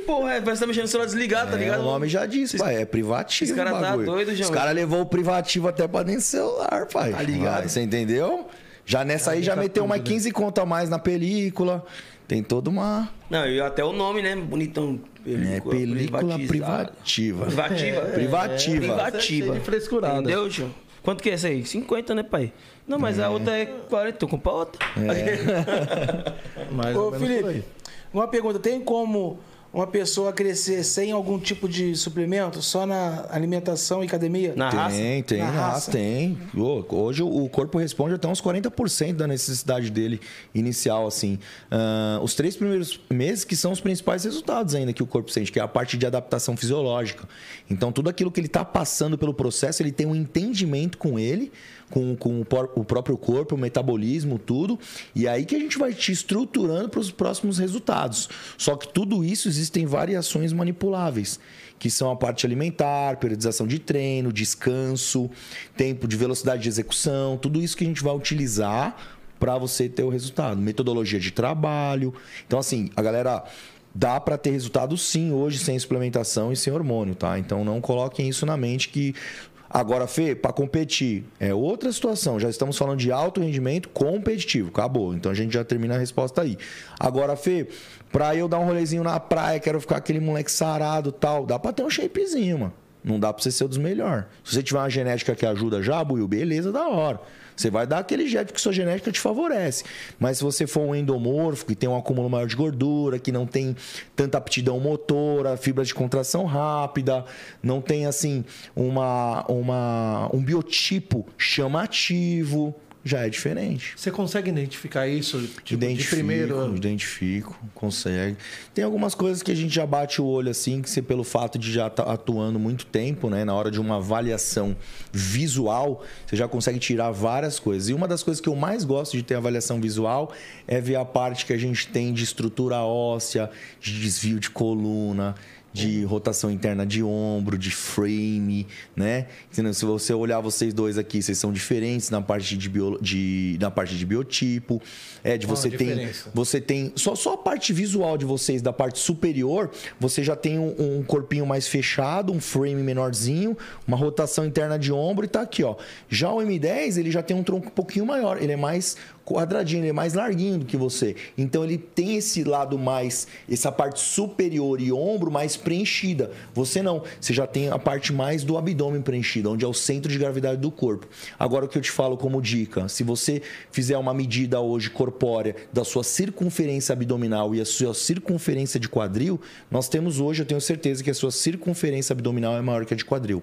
Porra, 0.06 0.34
é, 0.34 0.40
parece 0.40 0.52
que 0.52 0.60
tá 0.60 0.66
mexendo 0.66 0.82
no 0.82 0.88
celular 0.88 1.06
desligado, 1.06 1.50
tá 1.50 1.56
é, 1.56 1.60
ligado? 1.60 1.80
O 1.80 1.84
nome 1.84 2.08
já 2.08 2.24
disse, 2.24 2.56
pai. 2.56 2.76
É 2.76 2.84
privativo. 2.86 3.50
Esse 3.50 3.54
cara 3.54 3.78
tá 3.78 3.96
doido, 3.96 4.34
João. 4.34 4.50
Os 4.50 4.56
caras 4.56 4.74
levou 4.74 5.02
o 5.02 5.06
privativo 5.06 5.68
até 5.68 5.86
pra 5.86 6.02
dentro 6.02 6.20
do 6.20 6.24
celular, 6.24 6.86
pai. 6.86 7.12
Tá 7.12 7.22
ligado? 7.22 7.60
Vai, 7.60 7.68
você 7.68 7.82
entendeu? 7.82 8.48
Já 8.86 9.04
nessa 9.04 9.32
aí 9.32 9.42
já 9.42 9.54
meteu 9.54 9.84
uma 9.84 9.98
15 9.98 10.28
né? 10.28 10.32
conto 10.32 10.60
a 10.60 10.66
mais 10.66 10.88
na 10.88 10.98
película. 10.98 11.84
Tem 12.26 12.42
toda 12.42 12.70
uma. 12.70 13.10
Não, 13.28 13.46
e 13.46 13.60
até 13.60 13.84
o 13.84 13.92
nome, 13.92 14.22
né? 14.22 14.34
Bonitão. 14.34 14.98
Película, 15.22 15.74
é, 15.74 15.78
película 15.78 16.38
privativa. 16.38 17.44
Privativa? 17.46 18.00
É, 18.00 18.12
privativa. 18.12 18.76
privativa. 18.78 19.56
É, 19.56 19.60
frescurada. 19.60 20.20
Entendeu, 20.20 20.50
João? 20.50 20.70
Quanto 21.02 21.22
que 21.22 21.30
é 21.30 21.32
essa 21.32 21.48
aí? 21.48 21.64
50, 21.64 22.14
né, 22.14 22.22
pai? 22.22 22.52
Não, 22.86 22.98
mas 22.98 23.18
é. 23.18 23.24
a 23.24 23.30
outra 23.30 23.58
é 23.58 23.66
40, 23.66 24.18
tô 24.18 24.28
com 24.28 24.38
pra 24.38 24.52
outra. 24.52 24.86
É. 24.96 26.94
Ô, 26.96 27.12
Felipe, 27.12 27.64
uma 28.12 28.28
pergunta: 28.28 28.58
tem 28.58 28.80
como 28.80 29.38
uma 29.72 29.86
pessoa 29.86 30.32
crescer 30.32 30.84
sem 30.84 31.12
algum 31.12 31.38
tipo 31.38 31.66
de 31.66 31.96
suplemento, 31.96 32.60
só 32.60 32.84
na 32.84 33.26
alimentação 33.30 34.02
e 34.02 34.06
academia? 34.06 34.52
Na 34.54 34.68
tem, 34.68 34.78
raça? 34.78 34.96
Tem, 35.26 35.38
na 35.38 35.50
raça. 35.50 35.90
tem. 35.90 36.38
Hoje 36.54 37.22
o 37.22 37.48
corpo 37.48 37.78
responde 37.78 38.14
até 38.14 38.28
uns 38.28 38.42
40% 38.42 39.14
da 39.14 39.26
necessidade 39.26 39.90
dele 39.90 40.20
inicial, 40.54 41.06
assim. 41.06 41.38
Uh, 41.70 42.22
os 42.22 42.34
três 42.34 42.54
primeiros 42.54 43.00
meses 43.10 43.44
que 43.44 43.56
são 43.56 43.72
os 43.72 43.80
principais 43.80 44.24
resultados 44.24 44.74
ainda 44.74 44.92
que 44.92 45.02
o 45.02 45.06
corpo 45.06 45.30
sente, 45.30 45.50
que 45.50 45.58
é 45.58 45.62
a 45.62 45.68
parte 45.68 45.96
de 45.96 46.06
adaptação 46.06 46.56
fisiológica. 46.56 47.26
Então, 47.70 47.90
tudo 47.90 48.10
aquilo 48.10 48.30
que 48.30 48.40
ele 48.40 48.48
está 48.48 48.64
passando 48.64 49.16
pelo 49.16 49.32
processo, 49.32 49.82
ele 49.82 49.92
tem 49.92 50.06
um 50.06 50.14
entendimento 50.14 50.98
com 50.98 51.18
ele, 51.18 51.50
com, 51.92 52.16
com 52.16 52.40
o 52.40 52.84
próprio 52.84 53.18
corpo, 53.18 53.54
o 53.54 53.58
metabolismo, 53.58 54.38
tudo. 54.38 54.78
E 55.14 55.28
aí 55.28 55.44
que 55.44 55.54
a 55.54 55.58
gente 55.58 55.78
vai 55.78 55.92
te 55.92 56.10
estruturando 56.10 56.88
para 56.88 57.00
os 57.00 57.10
próximos 57.10 57.58
resultados. 57.58 58.30
Só 58.56 58.76
que 58.76 58.88
tudo 58.88 59.22
isso 59.22 59.46
existem 59.46 59.84
variações 59.84 60.54
manipuláveis, 60.54 61.38
que 61.78 61.90
são 61.90 62.10
a 62.10 62.16
parte 62.16 62.46
alimentar, 62.46 63.18
periodização 63.18 63.66
de 63.66 63.78
treino, 63.78 64.32
descanso, 64.32 65.30
tempo 65.76 66.08
de 66.08 66.16
velocidade 66.16 66.62
de 66.62 66.68
execução, 66.70 67.36
tudo 67.36 67.60
isso 67.60 67.76
que 67.76 67.84
a 67.84 67.86
gente 67.86 68.02
vai 68.02 68.16
utilizar 68.16 68.96
para 69.38 69.58
você 69.58 69.86
ter 69.86 70.02
o 70.02 70.08
resultado. 70.08 70.58
Metodologia 70.58 71.20
de 71.20 71.30
trabalho. 71.30 72.14
Então, 72.46 72.58
assim, 72.58 72.88
a 72.96 73.02
galera 73.02 73.44
dá 73.94 74.18
para 74.18 74.38
ter 74.38 74.50
resultado 74.50 74.96
sim 74.96 75.32
hoje 75.32 75.58
sem 75.58 75.78
suplementação 75.78 76.52
e 76.52 76.56
sem 76.56 76.72
hormônio, 76.72 77.14
tá? 77.14 77.38
Então 77.38 77.64
não 77.64 77.80
coloquem 77.80 78.28
isso 78.28 78.46
na 78.46 78.56
mente 78.56 78.88
que 78.88 79.14
Agora, 79.72 80.06
Fê, 80.06 80.34
para 80.34 80.52
competir, 80.52 81.24
é 81.40 81.54
outra 81.54 81.90
situação. 81.90 82.38
Já 82.38 82.50
estamos 82.50 82.76
falando 82.76 82.98
de 82.98 83.10
alto 83.10 83.40
rendimento 83.40 83.88
competitivo. 83.88 84.68
Acabou. 84.68 85.14
Então 85.14 85.32
a 85.32 85.34
gente 85.34 85.54
já 85.54 85.64
termina 85.64 85.94
a 85.94 85.98
resposta 85.98 86.42
aí. 86.42 86.58
Agora, 87.00 87.34
Fê, 87.36 87.66
pra 88.10 88.36
eu 88.36 88.46
dar 88.46 88.58
um 88.58 88.66
rolezinho 88.66 89.02
na 89.02 89.18
praia, 89.18 89.58
quero 89.58 89.80
ficar 89.80 89.96
aquele 89.96 90.20
moleque 90.20 90.52
sarado 90.52 91.10
tal, 91.10 91.46
dá 91.46 91.58
pra 91.58 91.72
ter 91.72 91.82
um 91.82 91.88
shapezinho, 91.88 92.58
mano. 92.58 92.72
Não 93.02 93.18
dá 93.18 93.32
pra 93.32 93.42
você 93.42 93.50
ser 93.50 93.64
o 93.64 93.68
dos 93.68 93.78
melhores. 93.78 94.26
Se 94.44 94.54
você 94.54 94.62
tiver 94.62 94.78
uma 94.78 94.90
genética 94.90 95.34
que 95.34 95.46
ajuda 95.46 95.82
já, 95.82 96.04
Buiu, 96.04 96.28
beleza, 96.28 96.70
da 96.70 96.86
hora. 96.86 97.20
Você 97.62 97.70
vai 97.70 97.86
dar 97.86 97.98
aquele 97.98 98.26
jeito 98.26 98.52
que 98.52 98.60
sua 98.60 98.72
genética 98.72 99.12
te 99.12 99.20
favorece. 99.20 99.84
Mas 100.18 100.38
se 100.38 100.44
você 100.44 100.66
for 100.66 100.80
um 100.80 100.94
endomorfo, 100.94 101.64
que 101.64 101.76
tem 101.76 101.88
um 101.88 101.96
acúmulo 101.96 102.28
maior 102.28 102.46
de 102.46 102.56
gordura, 102.56 103.20
que 103.20 103.30
não 103.30 103.46
tem 103.46 103.76
tanta 104.16 104.36
aptidão 104.36 104.80
motora, 104.80 105.56
fibra 105.56 105.84
de 105.84 105.94
contração 105.94 106.44
rápida, 106.44 107.24
não 107.62 107.80
tem 107.80 108.04
assim 108.04 108.44
uma, 108.74 109.44
uma 109.48 110.28
um 110.34 110.42
biotipo 110.42 111.24
chamativo, 111.38 112.74
já 113.04 113.26
é 113.26 113.28
diferente. 113.28 113.94
Você 113.96 114.10
consegue 114.10 114.50
identificar 114.50 115.08
isso 115.08 115.40
tipo, 115.64 115.74
identifico, 115.74 116.10
de 116.10 116.16
primeiro? 116.16 116.76
Identifico, 116.76 117.58
consegue. 117.74 118.36
Tem 118.72 118.84
algumas 118.84 119.14
coisas 119.14 119.42
que 119.42 119.50
a 119.50 119.54
gente 119.54 119.74
já 119.74 119.84
bate 119.84 120.20
o 120.20 120.24
olho 120.24 120.50
assim, 120.50 120.80
que 120.80 120.88
você, 120.88 121.02
pelo 121.02 121.24
fato 121.24 121.58
de 121.58 121.72
já 121.72 121.88
estar 121.88 122.04
tá 122.04 122.12
atuando 122.12 122.58
muito 122.58 122.86
tempo, 122.86 123.28
né, 123.28 123.44
na 123.44 123.54
hora 123.54 123.70
de 123.70 123.80
uma 123.80 123.96
avaliação 123.96 124.76
visual, 125.12 126.04
você 126.26 126.36
já 126.36 126.46
consegue 126.46 126.78
tirar 126.78 127.10
várias 127.10 127.58
coisas. 127.58 127.88
E 127.88 127.94
uma 127.94 128.06
das 128.06 128.22
coisas 128.22 128.40
que 128.40 128.48
eu 128.48 128.54
mais 128.54 128.84
gosto 128.84 129.16
de 129.16 129.22
ter 129.22 129.34
avaliação 129.34 129.80
visual 129.80 130.32
é 130.66 130.80
ver 130.80 130.96
a 130.96 131.04
parte 131.04 131.44
que 131.44 131.52
a 131.52 131.58
gente 131.58 131.88
tem 131.88 132.12
de 132.12 132.22
estrutura 132.22 132.76
óssea, 132.82 133.50
de 133.80 134.00
desvio 134.00 134.38
de 134.38 134.50
coluna, 134.50 135.34
de 135.72 136.04
rotação 136.04 136.50
interna 136.50 136.84
de 136.84 137.02
ombro, 137.02 137.56
de 137.56 137.70
frame, 137.70 138.66
né? 138.94 139.26
Se 139.50 139.84
você 139.84 140.12
olhar 140.12 140.40
vocês 140.40 140.74
dois 140.74 140.98
aqui, 140.98 141.22
vocês 141.22 141.38
são 141.38 141.52
diferentes 141.52 142.10
na 142.10 142.20
parte 142.20 142.56
de, 142.56 142.68
bio, 142.68 142.98
de 143.00 143.56
na 143.60 143.70
parte 143.70 143.96
de 143.96 144.04
biotipo, 144.04 144.80
é 145.24 145.38
de 145.38 145.46
você 145.46 145.70
tem 145.70 146.10
você 146.34 146.60
tem 146.60 146.92
só 146.96 147.14
só 147.14 147.34
a 147.34 147.38
parte 147.38 147.72
visual 147.72 148.18
de 148.18 148.24
vocês 148.24 148.60
da 148.60 148.72
parte 148.72 148.98
superior, 148.98 149.70
você 149.98 150.22
já 150.22 150.36
tem 150.36 150.58
um, 150.58 150.74
um, 150.78 151.02
corpinho 151.02 151.46
mais 151.46 151.66
fechado, 151.66 152.32
um 152.32 152.40
frame 152.40 152.82
menorzinho, 152.82 153.56
uma 153.86 153.96
rotação 153.96 154.44
interna 154.44 154.78
de 154.78 154.92
ombro 154.92 155.24
e 155.24 155.28
tá 155.28 155.40
aqui, 155.40 155.64
ó. 155.64 155.76
Já 156.08 156.30
o 156.30 156.38
M10, 156.38 156.98
ele 156.98 157.10
já 157.10 157.22
tem 157.22 157.36
um 157.36 157.42
tronco 157.42 157.68
um 157.68 157.70
pouquinho 157.70 158.04
maior, 158.04 158.40
ele 158.42 158.52
é 158.52 158.56
mais 158.56 158.96
quadradinho, 159.24 159.80
ele 159.80 159.88
é 159.88 159.92
mais 159.92 160.14
larguinho 160.14 160.58
do 160.58 160.66
que 160.66 160.76
você. 160.76 161.16
Então 161.36 161.64
ele 161.64 161.78
tem 161.78 162.16
esse 162.16 162.44
lado 162.44 162.78
mais, 162.78 163.26
essa 163.50 163.70
parte 163.70 164.00
superior 164.00 164.80
e 164.80 164.92
ombro 164.92 165.30
mais 165.30 165.56
preenchida. 165.56 166.30
Você 166.54 166.82
não, 166.82 167.02
você 167.20 167.32
já 167.32 167.46
tem 167.46 167.68
a 167.68 167.78
parte 167.78 168.12
mais 168.12 168.44
do 168.44 168.56
abdômen 168.56 169.02
preenchida, 169.02 169.50
onde 169.50 169.64
é 169.64 169.68
o 169.68 169.74
centro 169.74 170.10
de 170.10 170.18
gravidade 170.18 170.60
do 170.60 170.70
corpo. 170.70 171.06
Agora 171.38 171.64
o 171.64 171.68
que 171.68 171.78
eu 171.78 171.82
te 171.82 171.90
falo 171.90 172.16
como 172.16 172.40
dica, 172.40 172.88
se 172.88 173.02
você 173.02 173.42
fizer 173.70 173.96
uma 173.96 174.14
medida 174.14 174.60
hoje 174.60 174.90
corpórea 174.90 175.56
da 175.72 175.84
sua 175.84 176.04
circunferência 176.04 176.92
abdominal 176.92 177.54
e 177.54 177.60
a 177.60 177.64
sua 177.64 177.94
circunferência 177.94 178.78
de 178.78 178.88
quadril, 178.88 179.40
nós 179.70 179.88
temos 179.88 180.20
hoje, 180.20 180.42
eu 180.42 180.46
tenho 180.46 180.60
certeza 180.60 181.02
que 181.02 181.10
a 181.10 181.14
sua 181.14 181.30
circunferência 181.30 182.12
abdominal 182.12 182.56
é 182.56 182.60
maior 182.60 182.84
que 182.84 182.94
a 182.94 182.96
de 182.96 183.04
quadril. 183.04 183.42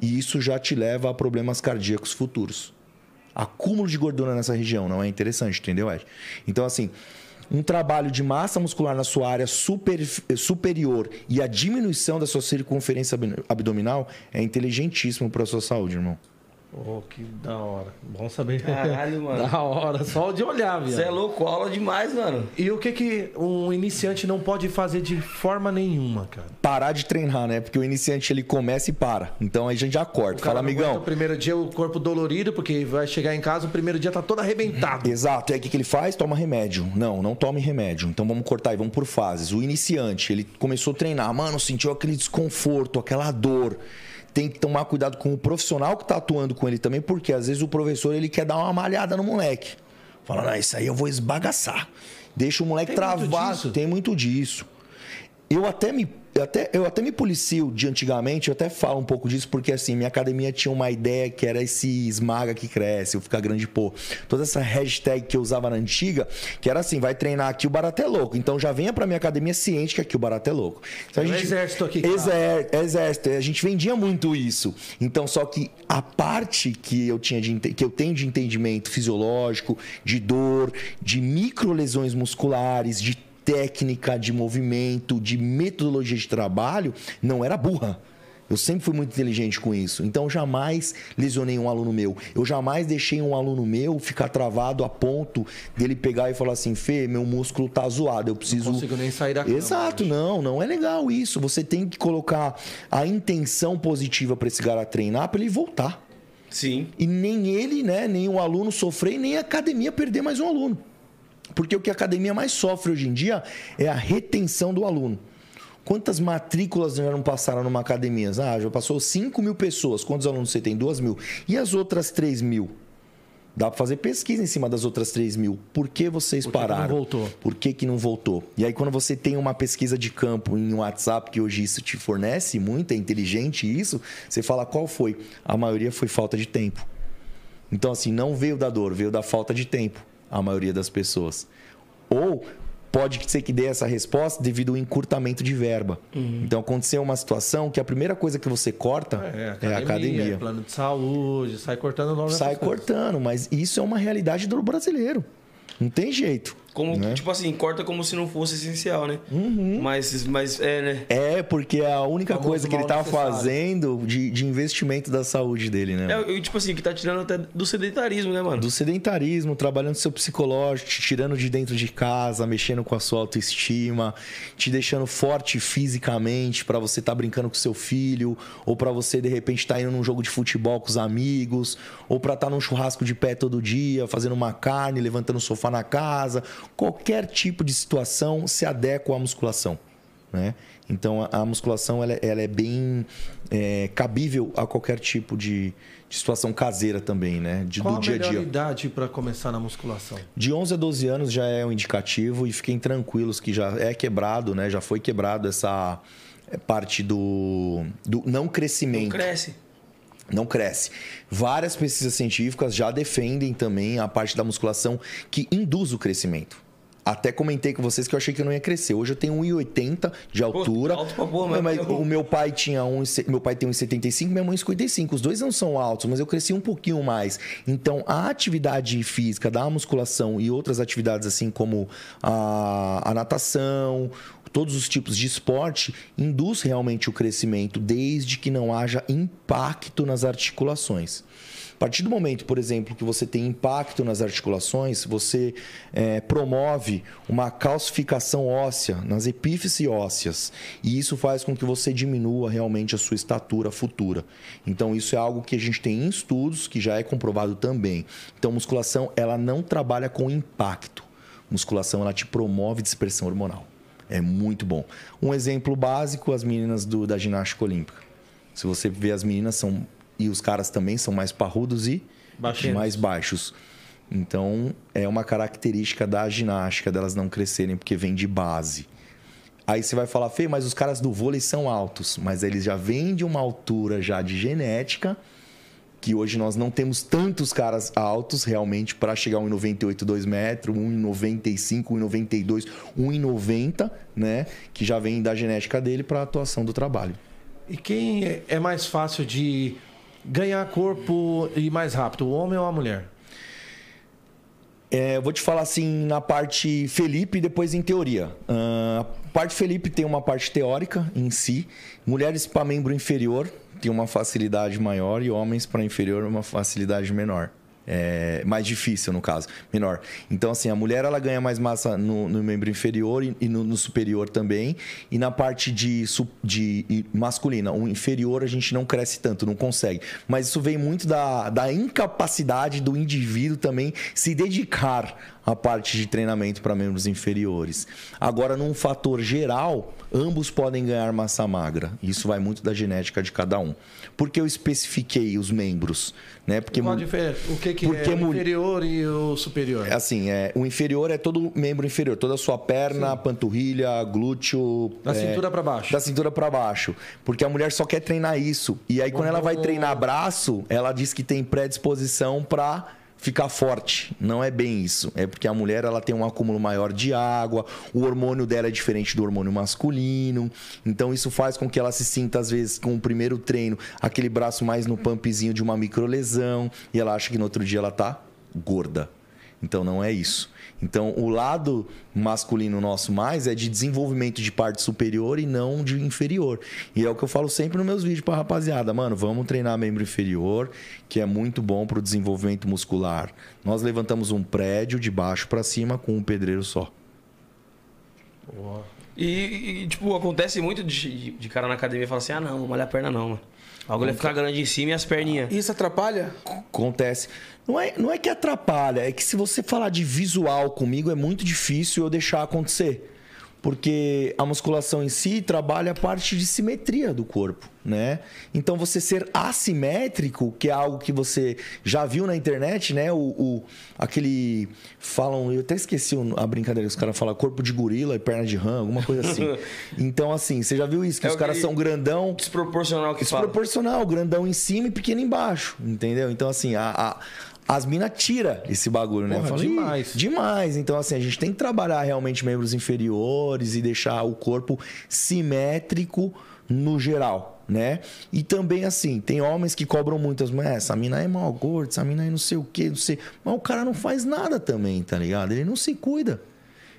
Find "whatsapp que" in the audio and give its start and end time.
130.72-131.40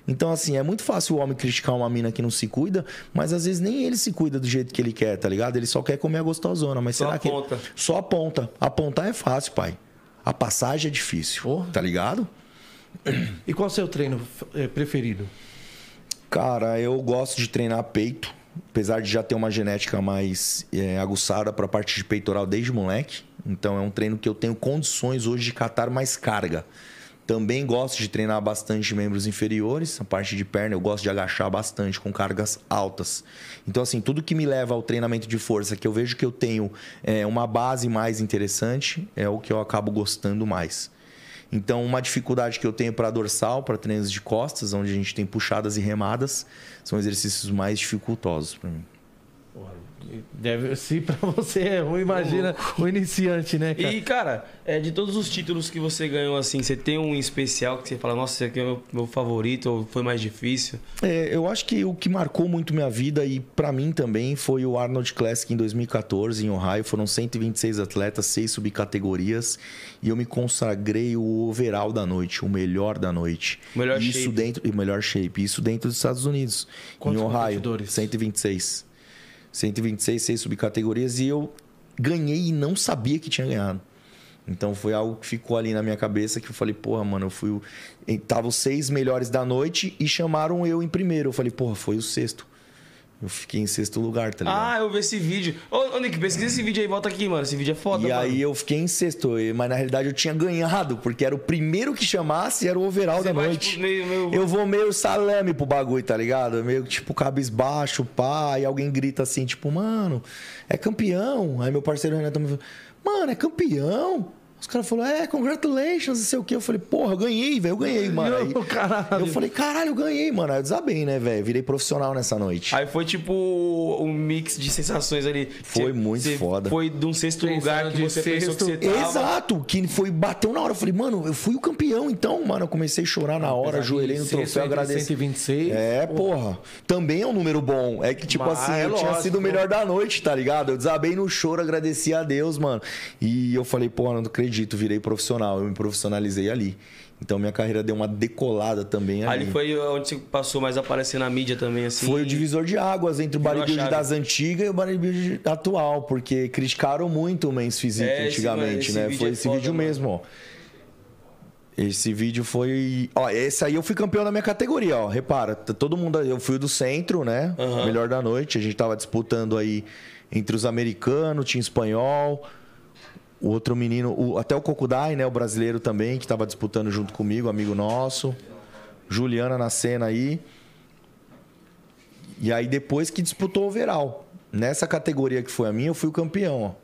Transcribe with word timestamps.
Então, 0.06 0.30
assim, 0.30 0.56
é 0.56 0.62
muito 0.62 0.82
fácil 0.82 1.16
o 1.16 1.18
homem 1.18 1.34
criticar 1.34 1.74
uma 1.74 1.88
mina 1.88 2.12
que 2.12 2.20
não 2.20 2.30
se 2.30 2.46
cuida, 2.46 2.84
mas 3.12 3.32
às 3.32 3.46
vezes 3.46 3.60
nem 3.60 3.84
ele 3.84 3.96
se 3.96 4.12
cuida 4.12 4.38
do 4.38 4.46
jeito 4.46 4.72
que 4.72 4.80
ele 4.80 4.92
quer, 4.92 5.16
tá 5.16 5.28
ligado? 5.28 5.56
Ele 5.56 5.66
só 5.66 5.82
quer 5.82 5.96
comer 5.96 6.18
a 6.18 6.22
gostosona. 6.22 6.80
Mas 6.80 6.96
só 6.96 7.06
será 7.06 7.16
aponta. 7.16 7.56
que. 7.56 7.62
Só 7.74 7.96
aponta. 7.96 8.50
Apontar 8.60 9.08
é 9.08 9.12
fácil, 9.14 9.52
pai. 9.52 9.78
A 10.24 10.32
passagem 10.32 10.88
é 10.88 10.92
difícil, 10.92 11.42
oh. 11.48 11.64
tá 11.72 11.80
ligado? 11.80 12.26
E 13.46 13.52
qual 13.52 13.68
é 13.68 13.70
o 13.70 13.74
seu 13.74 13.86
treino 13.86 14.20
eh, 14.54 14.68
preferido? 14.68 15.28
Cara, 16.30 16.80
eu 16.80 17.00
gosto 17.02 17.36
de 17.36 17.48
treinar 17.48 17.82
peito, 17.84 18.32
apesar 18.70 19.00
de 19.00 19.10
já 19.10 19.22
ter 19.22 19.34
uma 19.34 19.50
genética 19.50 20.00
mais 20.00 20.66
é, 20.72 20.98
aguçada 20.98 21.52
para 21.52 21.66
a 21.66 21.68
parte 21.68 21.96
de 21.96 22.04
peitoral 22.04 22.46
desde 22.46 22.72
moleque. 22.72 23.22
Então 23.46 23.76
é 23.76 23.80
um 23.80 23.90
treino 23.90 24.16
que 24.16 24.28
eu 24.28 24.34
tenho 24.34 24.54
condições 24.54 25.26
hoje 25.26 25.44
de 25.44 25.52
catar 25.52 25.90
mais 25.90 26.16
carga. 26.16 26.64
Também 27.26 27.64
gosto 27.64 27.98
de 27.98 28.08
treinar 28.08 28.40
bastante 28.42 28.94
membros 28.94 29.26
inferiores, 29.26 29.98
a 29.98 30.04
parte 30.04 30.36
de 30.36 30.44
perna 30.44 30.74
eu 30.74 30.80
gosto 30.80 31.04
de 31.04 31.08
agachar 31.08 31.50
bastante 31.50 31.98
com 31.98 32.12
cargas 32.12 32.60
altas. 32.68 33.24
Então, 33.66 33.82
assim, 33.82 33.98
tudo 33.98 34.22
que 34.22 34.34
me 34.34 34.44
leva 34.44 34.74
ao 34.74 34.82
treinamento 34.82 35.26
de 35.26 35.38
força, 35.38 35.74
que 35.74 35.86
eu 35.86 35.92
vejo 35.92 36.16
que 36.16 36.24
eu 36.24 36.30
tenho 36.30 36.70
é, 37.02 37.24
uma 37.26 37.46
base 37.46 37.88
mais 37.88 38.20
interessante, 38.20 39.08
é 39.16 39.26
o 39.26 39.38
que 39.38 39.50
eu 39.50 39.58
acabo 39.58 39.90
gostando 39.90 40.46
mais. 40.46 40.90
Então, 41.50 41.82
uma 41.82 42.02
dificuldade 42.02 42.60
que 42.60 42.66
eu 42.66 42.72
tenho 42.72 42.92
para 42.92 43.10
dorsal, 43.10 43.62
para 43.62 43.78
treinos 43.78 44.12
de 44.12 44.20
costas, 44.20 44.74
onde 44.74 44.90
a 44.90 44.94
gente 44.94 45.14
tem 45.14 45.24
puxadas 45.24 45.78
e 45.78 45.80
remadas, 45.80 46.44
são 46.84 46.98
exercícios 46.98 47.50
mais 47.50 47.78
dificultosos 47.78 48.54
para 48.54 48.68
mim. 48.68 48.84
Deve 50.32 50.74
ser 50.76 51.02
para 51.02 51.16
você 51.16 51.60
é 51.60 51.80
ruim, 51.80 52.02
imagina 52.02 52.54
o 52.78 52.86
iniciante, 52.86 53.58
né, 53.58 53.74
cara? 53.74 53.92
E, 53.92 54.02
cara, 54.02 54.44
é, 54.64 54.78
de 54.78 54.92
todos 54.92 55.16
os 55.16 55.28
títulos 55.28 55.70
que 55.70 55.78
você 55.78 56.08
ganhou, 56.08 56.36
assim, 56.36 56.62
você 56.62 56.76
tem 56.76 56.98
um 56.98 57.14
especial 57.14 57.78
que 57.78 57.88
você 57.88 57.96
fala, 57.96 58.14
nossa, 58.14 58.34
esse 58.34 58.44
aqui 58.44 58.60
é 58.60 58.62
o 58.62 58.66
meu, 58.66 58.82
meu 58.92 59.06
favorito, 59.06 59.70
ou 59.70 59.86
foi 59.86 60.02
mais 60.02 60.20
difícil? 60.20 60.78
É, 61.02 61.34
eu 61.34 61.48
acho 61.48 61.64
que 61.64 61.84
o 61.84 61.94
que 61.94 62.08
marcou 62.08 62.48
muito 62.48 62.74
minha 62.74 62.90
vida 62.90 63.24
e 63.24 63.40
para 63.40 63.72
mim 63.72 63.92
também 63.92 64.36
foi 64.36 64.64
o 64.64 64.78
Arnold 64.78 65.12
Classic 65.14 65.52
em 65.52 65.56
2014, 65.56 66.44
em 66.44 66.50
Ohio. 66.50 66.84
Foram 66.84 67.06
126 67.06 67.78
atletas, 67.78 68.26
seis 68.26 68.50
subcategorias, 68.50 69.58
e 70.02 70.08
eu 70.08 70.16
me 70.16 70.24
consagrei 70.24 71.16
o 71.16 71.48
overall 71.48 71.92
da 71.92 72.06
noite, 72.06 72.44
o 72.44 72.48
melhor 72.48 72.98
da 72.98 73.12
noite. 73.12 73.60
O 73.74 73.78
melhor 73.78 74.00
isso 74.00 74.20
shape. 74.20 74.32
dentro, 74.32 74.70
o 74.70 74.76
melhor 74.76 75.02
shape. 75.02 75.42
Isso 75.42 75.60
dentro 75.60 75.88
dos 75.88 75.96
Estados 75.96 76.26
Unidos, 76.26 76.66
Quantos 76.98 77.20
em 77.20 77.24
Ohio. 77.24 77.62
126. 77.86 78.93
126, 79.54 80.20
seis 80.20 80.40
subcategorias 80.40 81.20
e 81.20 81.28
eu 81.28 81.52
ganhei 81.98 82.48
e 82.48 82.52
não 82.52 82.74
sabia 82.74 83.20
que 83.20 83.30
tinha 83.30 83.46
ganhado. 83.46 83.80
Então 84.46 84.74
foi 84.74 84.92
algo 84.92 85.14
que 85.16 85.26
ficou 85.26 85.56
ali 85.56 85.72
na 85.72 85.80
minha 85.80 85.96
cabeça 85.96 86.40
que 86.40 86.48
eu 86.48 86.52
falei, 86.52 86.74
porra, 86.74 87.04
mano, 87.04 87.26
eu 87.26 87.30
fui. 87.30 87.60
Tava 88.26 88.48
os 88.48 88.56
seis 88.56 88.90
melhores 88.90 89.30
da 89.30 89.44
noite 89.44 89.94
e 89.98 90.08
chamaram 90.08 90.66
eu 90.66 90.82
em 90.82 90.88
primeiro. 90.88 91.28
Eu 91.28 91.32
falei, 91.32 91.52
porra, 91.52 91.76
foi 91.76 91.96
o 91.96 92.02
sexto. 92.02 92.46
Eu 93.24 93.28
fiquei 93.30 93.58
em 93.60 93.66
sexto 93.66 94.00
lugar, 94.00 94.34
tá 94.34 94.44
ligado? 94.44 94.60
Ah, 94.62 94.78
eu 94.80 94.90
vi 94.90 94.98
esse 94.98 95.18
vídeo. 95.18 95.54
Ô, 95.70 95.96
ô 95.96 95.98
Nick, 95.98 96.18
pesquisa 96.18 96.46
esse 96.46 96.62
vídeo 96.62 96.82
aí, 96.82 96.86
volta 96.86 97.08
aqui, 97.08 97.26
mano. 97.26 97.42
Esse 97.42 97.56
vídeo 97.56 97.72
é 97.72 97.74
foda, 97.74 98.06
E 98.06 98.10
mano. 98.10 98.20
aí 98.20 98.38
eu 98.38 98.54
fiquei 98.54 98.76
em 98.78 98.86
sexto, 98.86 99.30
mas 99.54 99.68
na 99.70 99.74
realidade 99.74 100.06
eu 100.08 100.12
tinha 100.12 100.34
ganhado, 100.34 100.98
porque 100.98 101.24
era 101.24 101.34
o 101.34 101.38
primeiro 101.38 101.94
que 101.94 102.04
chamasse, 102.04 102.68
era 102.68 102.78
o 102.78 102.82
overall 102.86 103.18
Você 103.22 103.24
da 103.28 103.32
vai, 103.32 103.46
noite. 103.46 103.70
tipo, 103.70 103.82
meio- 103.82 104.06
meio- 104.06 104.34
Eu 104.34 104.46
vou 104.46 104.66
meio 104.66 104.92
salame 104.92 105.54
pro 105.54 105.64
bagulho, 105.64 106.04
tá 106.04 106.16
ligado? 106.16 106.62
Meio 106.62 106.82
tipo 106.84 107.14
cabisbaixo, 107.14 108.04
pá, 108.04 108.58
e 108.60 108.64
alguém 108.66 108.90
grita 108.90 109.22
assim, 109.22 109.46
tipo, 109.46 109.70
mano, 109.72 110.22
é 110.68 110.76
campeão. 110.76 111.62
Aí 111.62 111.70
meu 111.70 111.80
parceiro 111.80 112.16
Renato 112.16 112.38
me 112.38 112.46
falou, 112.46 112.60
mano, 113.04 113.32
é 113.32 113.34
campeão? 113.34 114.28
Os 114.64 114.66
caras 114.66 114.88
falaram, 114.88 115.16
é, 115.16 115.26
congratulations, 115.26 116.06
não 116.18 116.24
sei 116.24 116.38
o 116.38 116.42
quê. 116.42 116.54
Eu 116.56 116.60
falei, 116.60 116.80
porra, 116.80 117.12
eu 117.12 117.18
ganhei, 117.18 117.60
velho, 117.60 117.72
eu 117.72 117.76
ganhei, 117.76 118.08
mano. 118.08 118.34
Aí, 118.34 119.20
eu 119.20 119.26
falei, 119.26 119.50
caralho, 119.50 119.90
eu 119.90 119.94
ganhei, 119.94 120.32
mano. 120.32 120.54
Aí 120.54 120.58
eu 120.58 120.62
desabei, 120.62 121.04
né, 121.04 121.18
velho? 121.18 121.44
Virei 121.44 121.62
profissional 121.62 122.14
nessa 122.14 122.38
noite. 122.38 122.74
Aí 122.74 122.86
foi 122.86 123.04
tipo 123.04 123.30
um 124.00 124.10
mix 124.10 124.56
de 124.56 124.70
sensações 124.70 125.26
ali. 125.26 125.50
Foi 125.62 125.84
Você- 125.84 125.92
muito 125.92 126.22
você 126.22 126.38
foda. 126.38 126.70
Foi 126.70 126.88
de 126.88 127.04
um 127.04 127.12
sexto 127.12 127.46
Pensando 127.46 127.58
lugar 127.60 127.92
que 127.92 128.00
você 128.00 128.22
pensou 128.22 128.54
que 128.54 128.64
sexto. 128.64 128.80
você 128.82 128.88
tava. 128.88 129.08
Exato, 129.10 129.64
que 129.68 129.86
foi, 129.86 130.10
bateu 130.10 130.50
na 130.50 130.62
hora. 130.62 130.70
Eu 130.70 130.74
falei, 130.76 130.94
mano, 130.94 131.24
eu 131.26 131.34
fui 131.34 131.54
o 131.54 131.60
campeão, 131.60 132.08
então, 132.10 132.42
mano. 132.46 132.64
Eu 132.64 132.68
comecei 132.68 133.04
a 133.04 133.06
chorar 133.06 133.38
na 133.38 133.52
hora, 133.52 133.80
ajoelhei 133.80 134.16
no 134.18 134.24
Sexto 134.24 134.36
troféu, 134.54 134.64
agradeci. 134.64 135.04
126. 135.04 135.72
É, 135.74 136.06
porra. 136.06 136.58
Também 136.86 137.20
é 137.20 137.26
um 137.26 137.34
número 137.34 137.60
bom. 137.60 138.02
É 138.02 138.14
que, 138.14 138.26
tipo 138.26 138.46
Mas 138.46 138.60
assim, 138.60 138.72
é 138.72 138.84
eu 138.86 138.92
tinha 138.94 139.02
lógico. 139.08 139.22
sido 139.24 139.36
o 139.36 139.42
melhor 139.42 139.68
da 139.68 139.84
noite, 139.84 140.22
tá 140.22 140.34
ligado? 140.34 140.72
Eu 140.72 140.78
desabei 140.78 141.14
no 141.14 141.28
choro, 141.28 141.60
agradeci 141.60 142.14
a 142.14 142.22
Deus, 142.22 142.56
mano. 142.56 142.80
E 143.20 143.54
eu 143.54 143.62
falei, 143.62 143.90
pô, 143.90 144.10
não 144.14 144.20
acredito, 144.20 144.53
virei 144.76 145.00
profissional. 145.00 145.58
Eu 145.58 145.64
me 145.64 145.74
profissionalizei 145.74 146.50
ali. 146.50 146.76
Então 147.22 147.38
minha 147.38 147.52
carreira 147.52 147.82
deu 147.82 147.94
uma 147.94 148.08
decolada 148.08 148.84
também 148.84 149.24
ali. 149.24 149.44
Ali 149.44 149.52
foi 149.52 149.78
onde 149.78 150.08
você 150.08 150.16
passou 150.16 150.60
mais 150.60 150.76
a 150.76 150.80
aparecer 150.80 151.18
na 151.18 151.30
mídia 151.30 151.56
também, 151.56 151.86
assim. 151.86 152.04
Foi 152.06 152.22
o 152.22 152.26
divisor 152.26 152.64
de 152.64 152.76
águas 152.76 153.20
entre 153.20 153.36
o 153.36 153.40
bodybuilding 153.40 153.88
das 153.88 154.10
antigas 154.10 154.66
e 154.66 154.70
o 154.70 154.72
bodybuilding 154.74 155.40
atual, 155.44 156.02
porque 156.02 156.48
criticaram 156.48 157.08
muito 157.08 157.48
o 157.48 157.52
Men's 157.52 157.78
Physique 157.78 158.08
É, 158.10 158.26
esse- 158.26 158.36
antigamente, 158.38 158.88
esse 158.90 158.98
né? 158.98 159.04
vídeo 159.06 159.18
Foi 159.18 159.28
é 159.28 159.32
esse 159.32 159.42
foda, 159.44 159.56
vídeo 159.56 159.72
mano. 159.72 159.88
mesmo, 159.88 160.08
ó. 160.08 160.20
Esse 161.76 162.12
vídeo 162.12 162.44
foi. 162.44 163.10
Ó, 163.16 163.28
esse 163.30 163.64
aí 163.64 163.74
eu 163.74 163.82
fui 163.82 163.96
campeão 163.96 164.22
da 164.24 164.30
minha 164.30 164.42
categoria, 164.42 164.96
ó. 164.96 165.08
Repara, 165.08 165.56
todo 165.56 165.96
mundo. 165.96 166.20
Eu 166.20 166.38
fui 166.38 166.56
do 166.56 166.68
centro, 166.68 167.24
né? 167.24 167.54
Aham. 167.58 167.84
Melhor 167.86 168.08
da 168.08 168.22
noite. 168.22 168.58
A 168.58 168.60
gente 168.60 168.76
tava 168.76 168.94
disputando 168.96 169.56
aí 169.58 169.84
entre 170.30 170.54
os 170.54 170.64
americanos, 170.64 171.44
tinha 171.46 171.60
espanhol. 171.60 172.46
O 173.44 173.48
outro 173.50 173.76
menino, 173.76 174.14
o- 174.18 174.38
até 174.38 174.56
o 174.56 174.60
Kokudai, 174.62 175.14
né? 175.16 175.26
O 175.26 175.30
brasileiro 175.30 175.78
também, 175.78 176.18
que 176.18 176.26
tava 176.26 176.46
disputando 176.46 176.90
junto 176.90 177.12
comigo, 177.12 177.46
amigo 177.46 177.74
nosso. 177.74 178.34
Juliana 179.06 179.58
na 179.58 179.68
cena 179.68 180.06
aí. 180.06 180.40
E 182.40 182.50
aí 182.50 182.66
depois 182.66 183.10
que 183.10 183.20
disputou 183.20 183.64
o 183.64 183.66
overall. 183.66 184.26
Nessa 184.50 184.86
categoria 184.86 185.42
que 185.42 185.50
foi 185.50 185.68
a 185.68 185.72
minha, 185.74 185.88
eu 185.88 185.94
fui 185.94 186.08
o 186.08 186.12
campeão, 186.12 186.62
ó. 186.62 186.83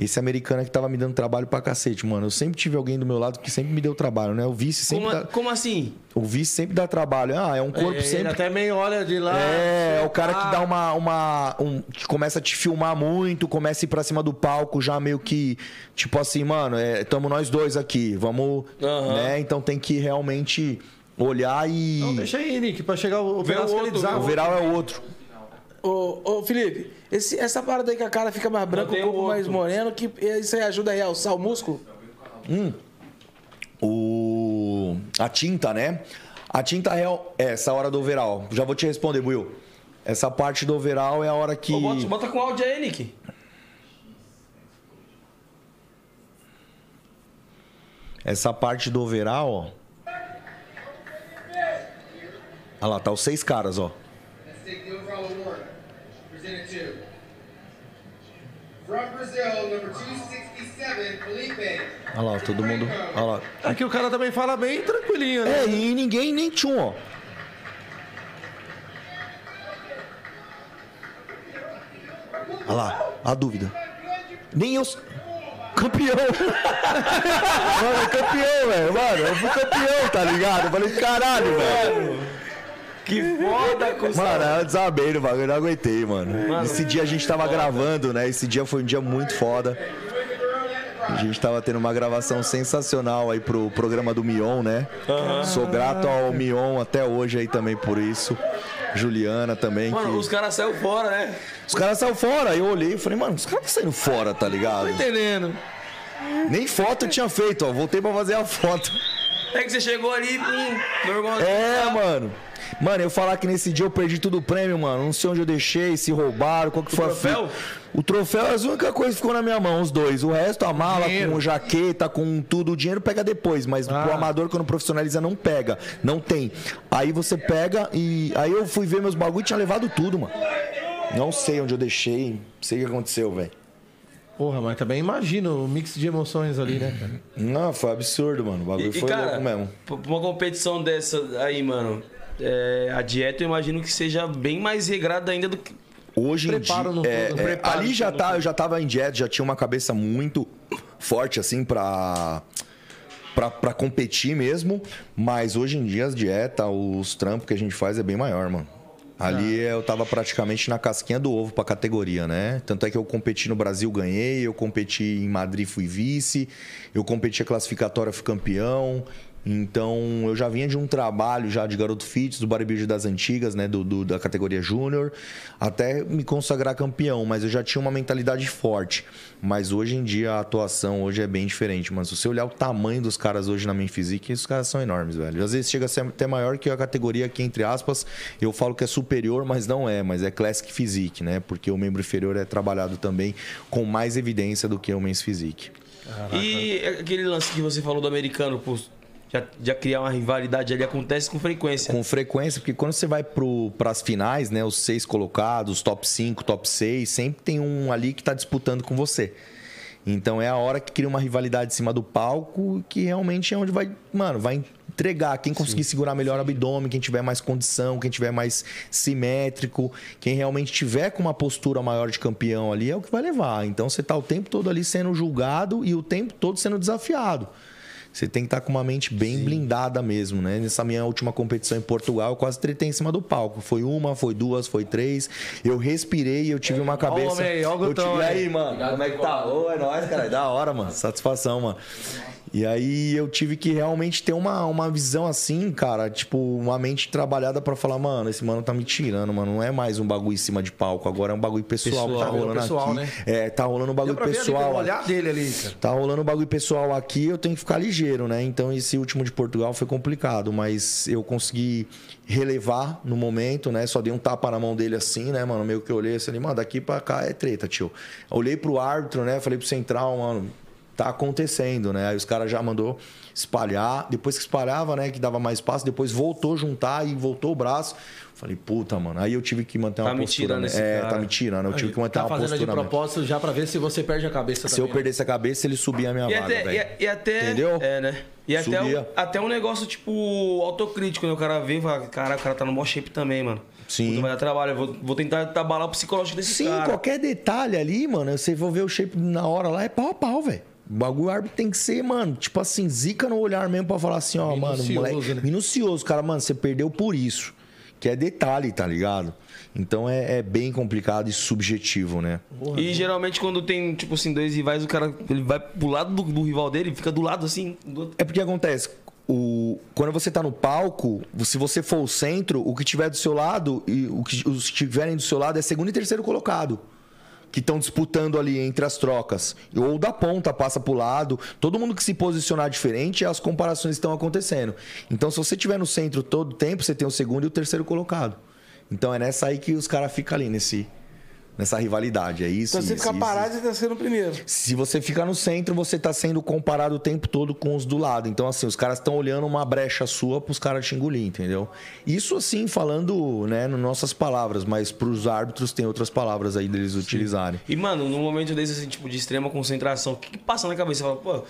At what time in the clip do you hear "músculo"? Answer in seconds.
31.38-31.80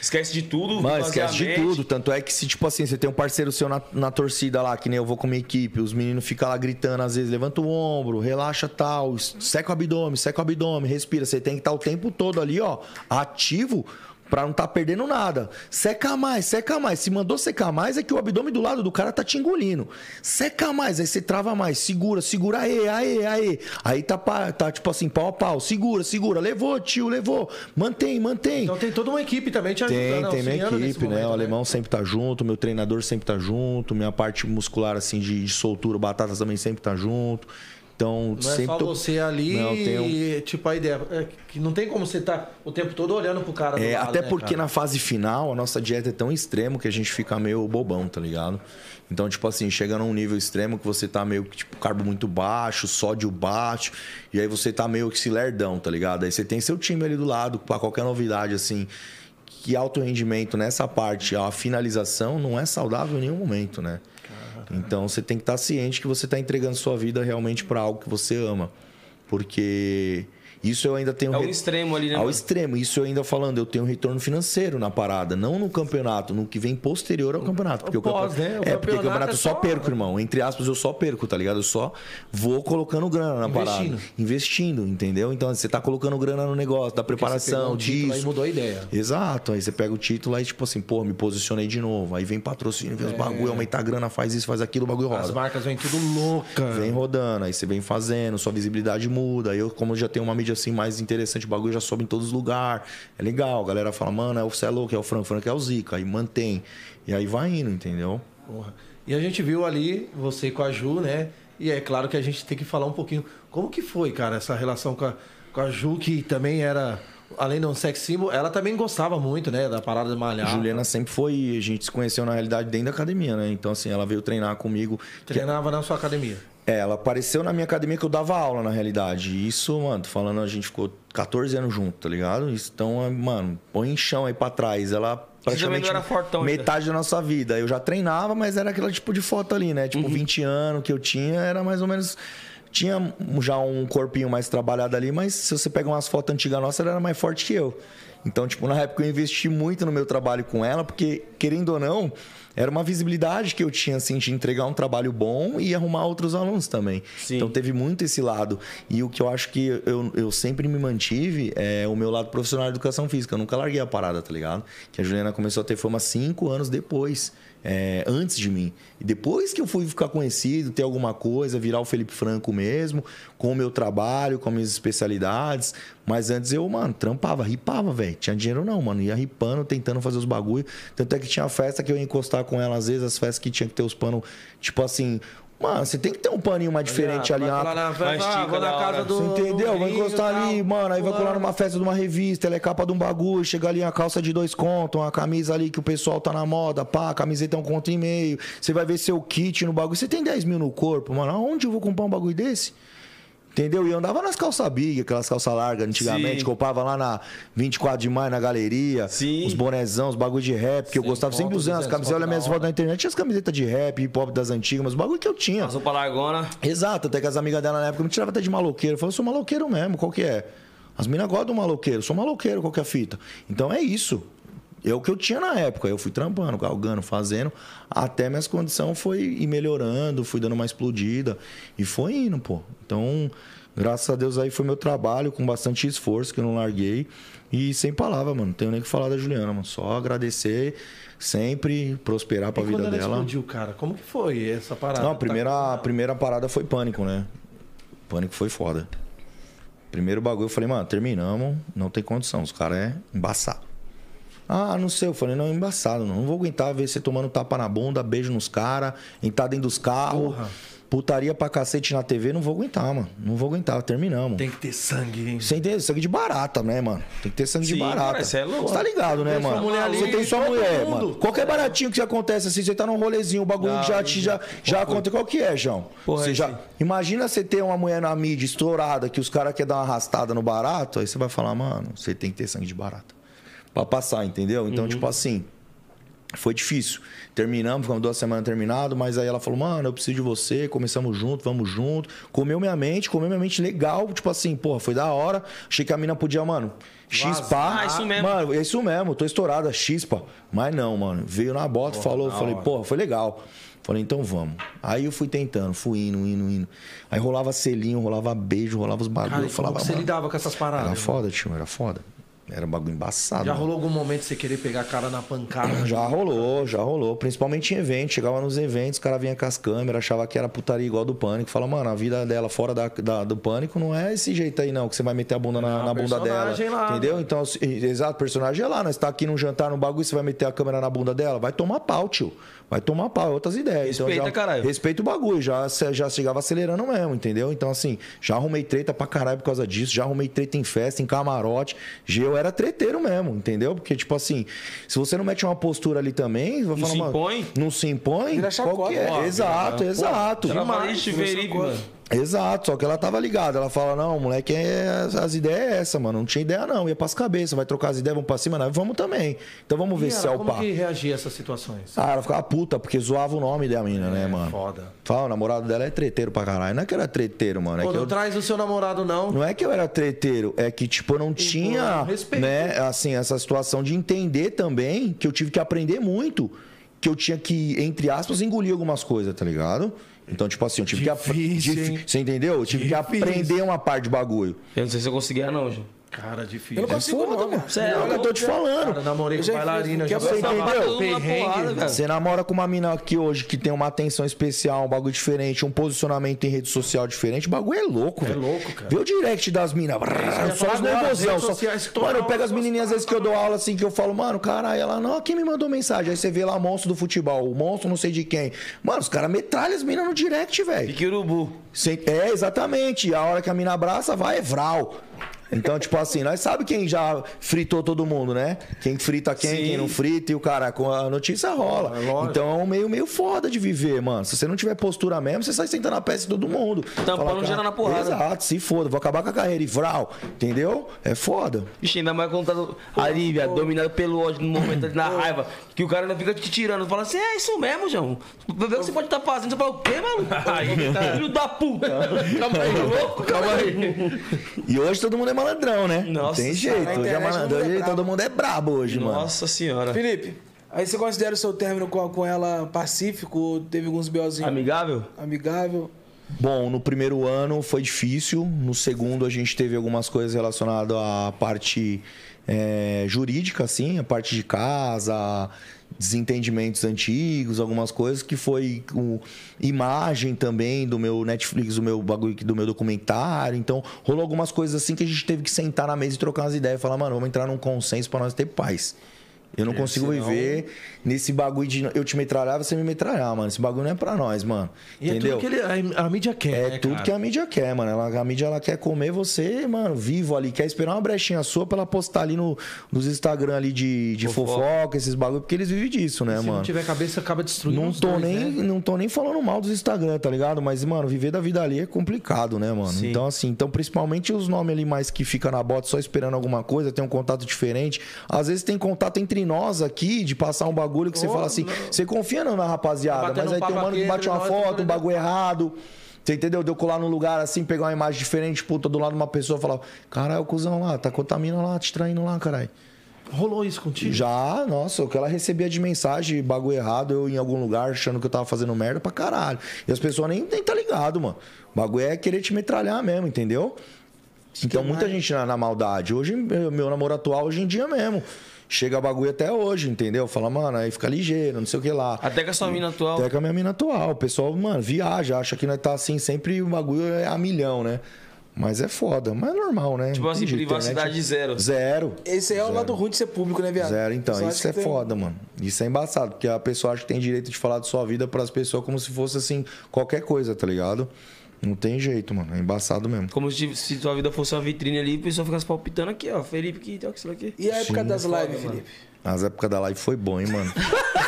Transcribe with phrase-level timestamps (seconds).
[0.00, 0.80] esquece de tudo.
[0.80, 1.84] Mano, esquece de tudo.
[1.84, 4.76] Tanto é que se, tipo assim, você tem um parceiro seu na, na torcida lá,
[4.76, 7.30] que nem eu vou com a minha equipe, os meninos ficam lá gritando, às vezes,
[7.30, 11.24] levanta o ombro, relaxa tal, seca o abdômen, seca o abdômen, respira.
[11.24, 13.84] Você tem que estar o tempo todo ali, ó, ativo.
[14.28, 15.48] Pra não tá perdendo nada.
[15.70, 16.98] Seca mais, seca mais.
[17.00, 19.88] Se mandou secar mais, é que o abdômen do lado do cara tá te engolindo.
[20.22, 21.78] Seca mais, aí você trava mais.
[21.78, 23.58] Segura, segura, aê, aê, aê.
[23.84, 24.18] Aí tá,
[24.52, 25.60] tá tipo assim, pau a pau.
[25.60, 26.40] Segura, segura.
[26.40, 27.50] Levou, tio, levou.
[27.74, 28.64] Mantém, mantém.
[28.64, 31.16] Então tem toda uma equipe também te ajudando, Tem, tem minha equipe, né?
[31.16, 35.18] momento, O alemão sempre tá junto, meu treinador sempre tá junto, minha parte muscular, assim,
[35.18, 37.48] de, de soltura, batatas também sempre tá junto.
[37.98, 41.26] Então, Não é sempre só tô- você ali Não, um- e, tipo, a ideia é
[41.48, 44.22] que não tem como você estar o tempo todo olhando pro cara É, lado, até
[44.22, 44.56] né, porque cara?
[44.58, 48.06] na fase final a nossa dieta é tão extremo que a gente fica meio bobão,
[48.06, 48.60] tá ligado?
[49.10, 52.28] Então, tipo assim, chega num nível extremo que você tá meio que, tipo, carbo muito
[52.28, 53.90] baixo, sódio baixo,
[54.32, 56.22] e aí você tá meio que se lerdão, tá ligado?
[56.24, 58.86] Aí você tem seu time ali do lado, pra qualquer novidade, assim,
[59.44, 63.98] que alto rendimento nessa parte, a finalização não é saudável em nenhum momento, né?
[64.70, 68.00] Então você tem que estar ciente que você está entregando sua vida realmente para algo
[68.00, 68.70] que você ama.
[69.26, 70.26] Porque
[70.70, 71.34] isso eu ainda tenho.
[71.34, 72.30] É o re- extremo ali, né, Ao mano?
[72.30, 72.76] extremo.
[72.76, 75.36] Isso eu ainda falando, eu tenho um retorno financeiro na parada.
[75.36, 77.84] Não no campeonato, no que vem posterior ao campeonato.
[77.84, 78.48] Porque o, pós, campe- né?
[78.48, 80.18] O É, porque o campeonato campeonato é eu só só- perco, irmão.
[80.20, 81.58] Entre aspas, eu só perco, tá ligado?
[81.58, 81.92] Eu só
[82.32, 83.82] vou colocando grana na parada.
[83.84, 84.00] Investindo.
[84.18, 85.32] Investindo, entendeu?
[85.32, 88.12] Então você tá colocando grana no negócio, da Porque você pegou preparação, disso.
[88.12, 88.82] Aí mudou a ideia.
[88.92, 92.14] Exato, aí você pega o título aí, tipo assim, pô, me posicionei de novo.
[92.14, 95.08] Aí vem patrocínio, vem os bagulho, aumenta a grana, faz isso, faz aquilo, o bagulho
[95.12, 95.16] É.
[95.16, 95.34] As roda.
[95.34, 96.66] marcas vêm tudo louca.
[96.72, 99.52] Vem rodando, aí você vem fazendo, sua visibilidade muda.
[99.52, 102.04] Aí eu, como eu já tenho uma mídia assim mais interessante, o bagulho já sobe
[102.04, 102.82] em todos os lugares.
[103.18, 105.52] É legal, a galera fala, mano, é o Celo, que é o Franco, Franco é
[105.52, 105.96] o Zica.
[105.96, 106.62] Aí mantém.
[107.06, 108.20] E aí vai indo, entendeu?
[108.46, 108.74] Porra.
[109.06, 111.28] E a gente viu ali você com a Ju, né?
[111.58, 114.36] E é claro que a gente tem que falar um pouquinho como que foi, cara,
[114.36, 115.14] essa relação com a,
[115.52, 117.00] com a Ju, que também era,
[117.38, 119.68] além de um sex symbol, ela também gostava muito, né?
[119.68, 120.46] Da parada de malhar.
[120.50, 123.50] Juliana sempre foi, a gente se conheceu na realidade dentro da academia, né?
[123.50, 125.00] Então, assim, ela veio treinar comigo.
[125.26, 126.36] que- Treinava na sua academia.
[126.68, 129.30] É, ela apareceu na minha academia que eu dava aula, na realidade.
[129.30, 132.50] E Isso, mano, tô falando, a gente ficou 14 anos junto, tá ligado?
[132.50, 134.92] Então, é, mano, põe em chão aí pra trás.
[134.92, 137.58] Ela praticamente fortão metade da nossa vida.
[137.58, 139.84] Eu já treinava, mas era aquele tipo de foto ali, né?
[139.84, 139.88] Uhum.
[139.88, 142.18] Tipo, 20 anos que eu tinha, era mais ou menos
[142.70, 146.80] tinha já um corpinho mais trabalhado ali, mas se você pega umas fotos antigas nossas,
[146.80, 147.74] ela era mais forte que eu.
[148.26, 151.80] Então, tipo, na época eu investi muito no meu trabalho com ela, porque, querendo ou
[151.80, 152.12] não,
[152.58, 156.34] era uma visibilidade que eu tinha, assim, de entregar um trabalho bom e arrumar outros
[156.34, 157.04] alunos também.
[157.16, 157.36] Sim.
[157.36, 158.58] Então, teve muito esse lado.
[158.90, 162.30] E o que eu acho que eu, eu sempre me mantive é o meu lado
[162.30, 163.32] profissional de educação física.
[163.34, 164.64] Eu nunca larguei a parada, tá ligado?
[164.90, 167.32] Que a Juliana começou a ter fama cinco anos depois.
[167.64, 168.72] É, antes de mim.
[169.00, 173.04] E depois que eu fui ficar conhecido, ter alguma coisa, virar o Felipe Franco mesmo,
[173.36, 175.74] com o meu trabalho, com as minhas especialidades.
[176.06, 178.16] Mas antes eu, mano, trampava, ripava, velho.
[178.16, 179.02] Tinha dinheiro não, mano.
[179.02, 180.64] Ia ripando, tentando fazer os bagulho.
[180.96, 183.38] Tanto é que tinha festa que eu ia encostar com ela, às vezes, as festas
[183.38, 184.22] que tinha que ter os panos,
[184.60, 185.20] tipo assim.
[185.60, 187.44] Mano, você tem que ter um paninho mais diferente ali.
[187.46, 189.14] Vai uma- na ah, tica vou da na casa do.
[189.16, 189.72] você entendeu?
[189.72, 190.48] do Vai encostar e tal.
[190.48, 190.94] ali, mano.
[190.94, 193.44] Aí vai colar numa festa de uma revista, ela é capa de um bagulho.
[193.44, 196.46] Chega ali a calça de dois contos, uma camisa ali que o pessoal tá na
[196.46, 198.38] moda, pá, a camiseta é um conto e meio.
[198.60, 199.96] Você vai ver seu kit no bagulho.
[199.96, 201.32] Você tem 10 mil no corpo, mano.
[201.32, 202.72] Aonde eu vou comprar um bagulho desse?
[203.58, 203.88] Entendeu?
[203.88, 206.44] E eu andava nas calças big, aquelas calças largas antigamente, Sim.
[206.44, 207.20] comprava lá na
[207.56, 209.44] 24 de maio na galeria, Sim.
[209.44, 212.26] os bonezão, os bagulho de rap, que eu gostava sempre usando as as camisetas, olha
[212.26, 214.98] minhas fotos na internet, tinha as camisetas de rap, hip hop das antigas, mas os
[214.98, 215.64] bagulho que eu tinha.
[215.64, 216.48] Passou pra largona.
[216.62, 218.94] Exato, até que as amigas dela na época me tiravam até de maloqueiro.
[218.94, 220.46] Eu falei, eu sou maloqueiro mesmo, qual que é?
[220.96, 223.18] As minas gostam do maloqueiro, eu sou maloqueiro, qual que é a fita?
[223.50, 224.22] Então é isso.
[224.84, 225.88] É o que eu tinha na época.
[225.88, 227.52] Eu fui trampando, galgando, fazendo,
[227.90, 231.36] até minhas condições foi ir melhorando, fui dando uma explodida.
[231.76, 232.60] E foi indo, pô.
[232.86, 233.30] Então,
[233.76, 237.06] graças a Deus aí foi meu trabalho, com bastante esforço, que eu não larguei.
[237.52, 238.46] E sem palavra, mano.
[238.46, 239.64] Não tenho nem o que falar da Juliana, mano.
[239.64, 240.74] Só agradecer,
[241.18, 243.02] sempre prosperar pra E vida ela dela.
[243.14, 245.02] explodiu, cara, como que foi essa parada?
[245.02, 247.24] Não, a primeira, Tá- a primeira parada foi pânico, né?
[248.08, 248.88] Pânico foi foda.
[249.90, 253.60] Primeiro bagulho, eu falei, mano, terminamos, não tem condição, os caras é embaçado.
[254.48, 257.28] Ah, não sei, eu falei, não, é embaçado, não, não vou aguentar ver você tomando
[257.28, 260.34] tapa na bunda, beijo nos caras, entrar dentro dos carros,
[260.88, 263.06] putaria pra cacete na TV, não vou aguentar, mano.
[263.18, 264.38] Não vou aguentar, terminamos.
[264.38, 265.38] Tem que ter sangue, hein?
[265.38, 265.82] Você entende?
[265.82, 267.02] Sangue de barata, né, mano?
[267.22, 268.22] Tem que ter sangue de Sim, barata.
[268.24, 268.68] cara, é louco.
[268.68, 269.62] Você tá ligado, né, Tem sua mano?
[269.64, 270.90] mulher ali, você tem sua todo mulher, mundo.
[270.90, 271.14] mano.
[271.16, 274.80] Qualquer baratinho que acontece assim, você tá num rolezinho, o bagulho já te já, já
[274.80, 275.10] acontece.
[275.10, 275.88] Qual que é, João?
[276.06, 279.52] Porra, você é já, imagina você ter uma mulher na mídia estourada que os caras
[279.52, 282.46] querem dar uma arrastada no barato, aí você vai falar, mano, você tem que ter
[282.46, 283.17] sangue de barata.
[283.74, 284.68] Pra passar, entendeu?
[284.68, 284.90] Então, Uhum.
[284.90, 285.44] tipo assim,
[286.34, 287.00] foi difícil.
[287.34, 291.16] Terminamos, ficamos duas semanas terminado, mas aí ela falou, mano, eu preciso de você, começamos
[291.16, 292.08] junto, vamos junto.
[292.32, 295.42] Comeu minha mente, comeu minha mente legal, tipo assim, porra, foi da hora.
[295.68, 296.72] Achei que a mina podia, mano,
[297.08, 297.78] chispar.
[297.80, 298.28] Ah, isso mesmo.
[298.28, 300.22] Mano, é isso mesmo, tô estourada, chispa.
[300.52, 303.42] Mas não, mano, veio na bota, falou, falei, porra, foi legal.
[303.84, 304.54] Falei, então vamos.
[304.82, 306.68] Aí eu fui tentando, fui indo, indo, indo.
[307.10, 309.30] Aí rolava selinho, rolava beijo, rolava os bagulhos.
[309.32, 310.86] Cara, eu como falava, que você mano, lidava com essas paradas?
[310.88, 312.02] era foda, tio, era foda.
[312.50, 313.44] Era um bagulho embaçado.
[313.44, 313.64] Já mano.
[313.66, 315.68] rolou algum momento você querer pegar a cara na pancada?
[315.86, 317.14] Já rolou, já rolou.
[317.16, 318.14] Principalmente em eventos.
[318.14, 321.14] Chegava nos eventos, os caras vinham com as câmeras, achava que era putaria igual do
[321.14, 321.50] pânico.
[321.50, 324.72] Fala, mano, a vida dela fora da, da- do pânico não é esse jeito aí,
[324.72, 326.54] não, que você vai meter a bunda na, É na bunda dela.
[326.70, 327.20] lá, entendeu?
[327.20, 328.82] Então, se- exato, o personagem é lá.
[328.82, 331.38] Nós tá aqui num jantar, num bagulho, você vai meter a câmera na bunda dela?
[331.38, 332.32] Vai tomar pau, tio.
[332.70, 333.96] Vai tomar pau, é outras ideias.
[333.96, 334.62] Respeita, então, já, caralho.
[334.62, 337.50] Respeita o bagulho, já, já chegava acelerando mesmo, entendeu?
[337.50, 341.02] Então, assim, já arrumei treta pra caralho por causa disso, já arrumei treta em festa,
[341.02, 341.74] em camarote.
[342.08, 343.74] Eu era treteiro mesmo, entendeu?
[343.74, 344.44] Porque, tipo assim,
[344.86, 347.46] se você não mete uma postura ali também, vai Não falar, se mano, impõe?
[347.58, 348.34] Não se impõe?
[348.34, 349.10] Vira qual chacota, que é?
[349.10, 350.48] ó, exato, exato.
[350.48, 351.78] Trabalhista Felipe, mano.
[352.10, 353.58] Exato, só que ela tava ligada.
[353.58, 356.18] Ela fala: não, moleque, é, as ideias é essa, mano.
[356.20, 356.88] Não tinha ideia, não.
[356.88, 358.70] Ia pras cabeças, vai trocar as ideias, vamos pra cima, não.
[358.72, 359.36] Vamos também.
[359.66, 360.58] Então vamos ver E se ela, é o como pá.
[360.58, 361.92] que reagia a essas situações?
[361.96, 364.50] Ah, ela ficava puta, porque zoava o nome da mina, né, mano?
[364.50, 364.92] foda.
[365.04, 366.74] Fala, o namorado dela é treteiro pra caralho.
[366.74, 367.82] Não é que era treteiro, mano.
[367.82, 368.06] É Pô, não eu...
[368.06, 369.30] traz o seu namorado, não.
[369.30, 372.42] Não é que eu era treteiro, é que, tipo, eu não tinha, respeito.
[372.42, 376.50] né, assim, essa situação de entender também que eu tive que aprender muito.
[377.00, 379.92] Que eu tinha que, entre aspas, engolir algumas coisas, tá ligado?
[380.30, 381.10] Então, tipo assim, eu tive que...
[381.10, 382.00] Difícil, Dif- hein?
[382.06, 382.54] Você entendeu?
[382.54, 382.88] Eu tive Difícil.
[382.88, 384.56] que aprender uma parte de bagulho.
[384.76, 385.86] Eu não sei se eu conseguia, não, João.
[386.10, 386.82] Cara, difícil.
[386.82, 387.64] Eu não consigo, não, mano.
[387.68, 388.86] Sério, é o que eu tô te falando.
[388.86, 390.98] Cara, namorei Eu com já bailarina, já você entendeu?
[390.98, 391.80] Perrengue.
[391.80, 395.64] Você namora com uma mina aqui hoje que tem uma atenção especial, um bagulho diferente,
[395.66, 398.40] um posicionamento em rede social diferente, o bagulho é louco, velho.
[398.40, 398.88] louco, cara.
[398.88, 399.98] Vê o direct das minas.
[400.56, 401.38] Só os nervosão.
[401.38, 402.00] redes Só...
[402.00, 404.14] Mano, eu pego as menininhas às vezes que eu dou aula assim, que eu falo,
[404.14, 406.10] mano, caralho, ela, não, quem me mandou mensagem?
[406.10, 408.52] Aí você vê lá monstro do futebol, o monstro não sei de quem.
[408.82, 410.88] Mano, os caras metralham as minas no direct, velho.
[410.88, 411.52] Pique urubu.
[412.06, 413.14] É, exatamente.
[413.14, 414.96] A hora que a mina abraça, vai, é vral.
[415.50, 418.58] Então, tipo assim, nós sabe quem já fritou todo mundo, né?
[418.80, 419.56] Quem frita quem, Sim.
[419.56, 421.98] quem não frita, e o cara, com a notícia rola.
[421.98, 424.24] É então é um meio, meio foda de viver, mano.
[424.24, 426.84] Se você não tiver postura mesmo, você sai sentando a peça de todo mundo.
[427.04, 428.00] Tampando geral na porrada.
[428.00, 430.88] Exato, se foda, vou acabar com a carreira e vral, entendeu?
[431.02, 431.64] É foda.
[431.80, 435.82] Vixe, ainda mais contado ali, viado, dominado pelo ódio no momento ali, na raiva, que
[435.82, 438.18] o cara ainda fica te tirando, fala assim, é isso mesmo, João.
[438.54, 439.50] Vê o que você pode estar fazendo.
[439.50, 440.28] Você fala, o quê, maluco?
[441.14, 441.88] Filho da puta.
[442.38, 444.22] Calma aí, louco, calma aí.
[444.66, 446.04] E hoje todo mundo é malandrão, né?
[446.06, 447.00] não Nossa tem senhora, jeito.
[447.00, 447.90] Hoje é malandrão, todo mundo é hoje brabo.
[447.96, 449.12] todo mundo é brabo hoje, mano.
[449.12, 449.94] Nossa senhora.
[449.94, 450.34] Felipe,
[450.70, 453.38] aí você considera o seu término com, com ela pacífico?
[453.38, 455.04] ou Teve alguns BOzinhos Amigável?
[455.16, 455.90] amigável?
[456.40, 458.44] Bom, no primeiro ano foi difícil.
[458.44, 462.02] No segundo a gente teve algumas coisas relacionadas à parte
[462.46, 465.48] é, jurídica, assim, a parte de casa,
[465.96, 469.20] desentendimentos antigos, algumas coisas que foi com
[469.60, 473.58] imagem também do meu Netflix, do meu bagulho, do meu documentário.
[473.58, 476.42] Então, rolou algumas coisas assim que a gente teve que sentar na mesa e trocar
[476.42, 478.94] umas ideias falar, mano, vamos entrar num consenso para nós ter paz.
[479.58, 480.66] Eu não consigo senão- viver
[481.04, 483.48] nesse bagulho de eu te metralhar, você me metralhar, mano.
[483.48, 484.68] Esse bagulho não é pra nós, mano.
[485.00, 485.38] E Entendeu?
[485.38, 486.66] é tudo que ele, a, a mídia quer.
[486.66, 487.04] É né, tudo cara?
[487.04, 487.90] que a mídia quer, mano.
[487.90, 490.52] Ela- a mídia ela quer comer você, mano, vivo ali.
[490.52, 492.56] Quer esperar uma brechinha sua pra ela postar ali no,
[492.92, 494.62] nos Instagram ali de, de Fofoca.
[494.62, 496.56] fofoca, esses bagulho, porque eles vivem disso, né, Se mano?
[496.58, 498.62] não tiver cabeça, acaba destruindo Não tô, dois, nem, né?
[498.62, 500.60] não tô nem falando mal dos Instagram, tá ligado?
[500.62, 502.88] Mas, mano, viver da vida ali é complicado, né, mano?
[502.92, 503.10] Sim.
[503.10, 506.62] Então, assim, então, principalmente os nomes ali mais que fica na bota só esperando alguma
[506.62, 508.00] coisa, tem um contato diferente.
[508.28, 511.46] Às vezes tem contato entre nós aqui, de passar um bagulho que você Oh, fala
[511.46, 511.72] assim, não.
[511.90, 514.40] você confia não na rapaziada, Tá mas aí um tem um mano que bate uma
[514.40, 515.72] foto, um bagulho errado.
[516.22, 516.62] Você entendeu?
[516.62, 519.58] Deu colar num lugar assim, pegar uma imagem diferente, puta, do lado de uma pessoa
[519.58, 519.80] e falar,
[520.10, 522.68] caralho, o cuzão lá, tá contaminando lá, te traindo lá, caralho.
[523.32, 524.12] Rolou isso contigo?
[524.12, 528.18] Já, nossa, o que ela recebia de mensagem, bagulho errado, eu em algum lugar achando
[528.20, 529.58] que eu tava fazendo merda pra caralho.
[529.86, 531.36] E as pessoas nem, nem tá ligado, mano.
[531.74, 533.76] O bagulho é querer te metralhar mesmo, entendeu?
[534.64, 536.12] Então muita gente na, na maldade.
[536.14, 538.22] Hoje, meu namoro atual, hoje em dia mesmo.
[538.68, 540.28] Chega bagulho até hoje, entendeu?
[540.28, 542.18] Fala, mano, aí fica ligeiro, não sei o que lá.
[542.22, 543.18] Até com a sua mina atual.
[543.18, 544.10] Até com a minha mina atual.
[544.10, 547.82] O pessoal, mano, viaja, acha que nós tá assim, sempre o bagulho é a milhão,
[547.82, 547.98] né?
[548.54, 550.10] Mas é foda, mas é normal, né?
[550.12, 551.58] Tipo assim, jeito, privacidade internet- zero.
[551.58, 552.14] Zero.
[552.24, 553.88] Esse aí é o lado ruim de ser público, né, viado?
[553.90, 554.34] Zero, então.
[554.34, 555.36] Só Isso é tem- foda, mano.
[555.62, 558.26] Isso é embaçado, porque a pessoa acha que tem direito de falar de sua vida
[558.26, 561.08] pras pessoas como se fosse, assim, qualquer coisa, tá ligado?
[561.60, 562.54] Não tem jeito, mano.
[562.54, 563.30] É embaçado mesmo.
[563.30, 566.42] Como se, se tua vida fosse uma vitrine ali, o pessoal ficasse palpitando aqui, ó.
[566.42, 567.54] Felipe, que tem isso aqui.
[567.58, 568.62] E a época das foda, lives.
[568.62, 568.84] Felipe?
[569.24, 570.72] As épocas da live foi bom, hein, mano?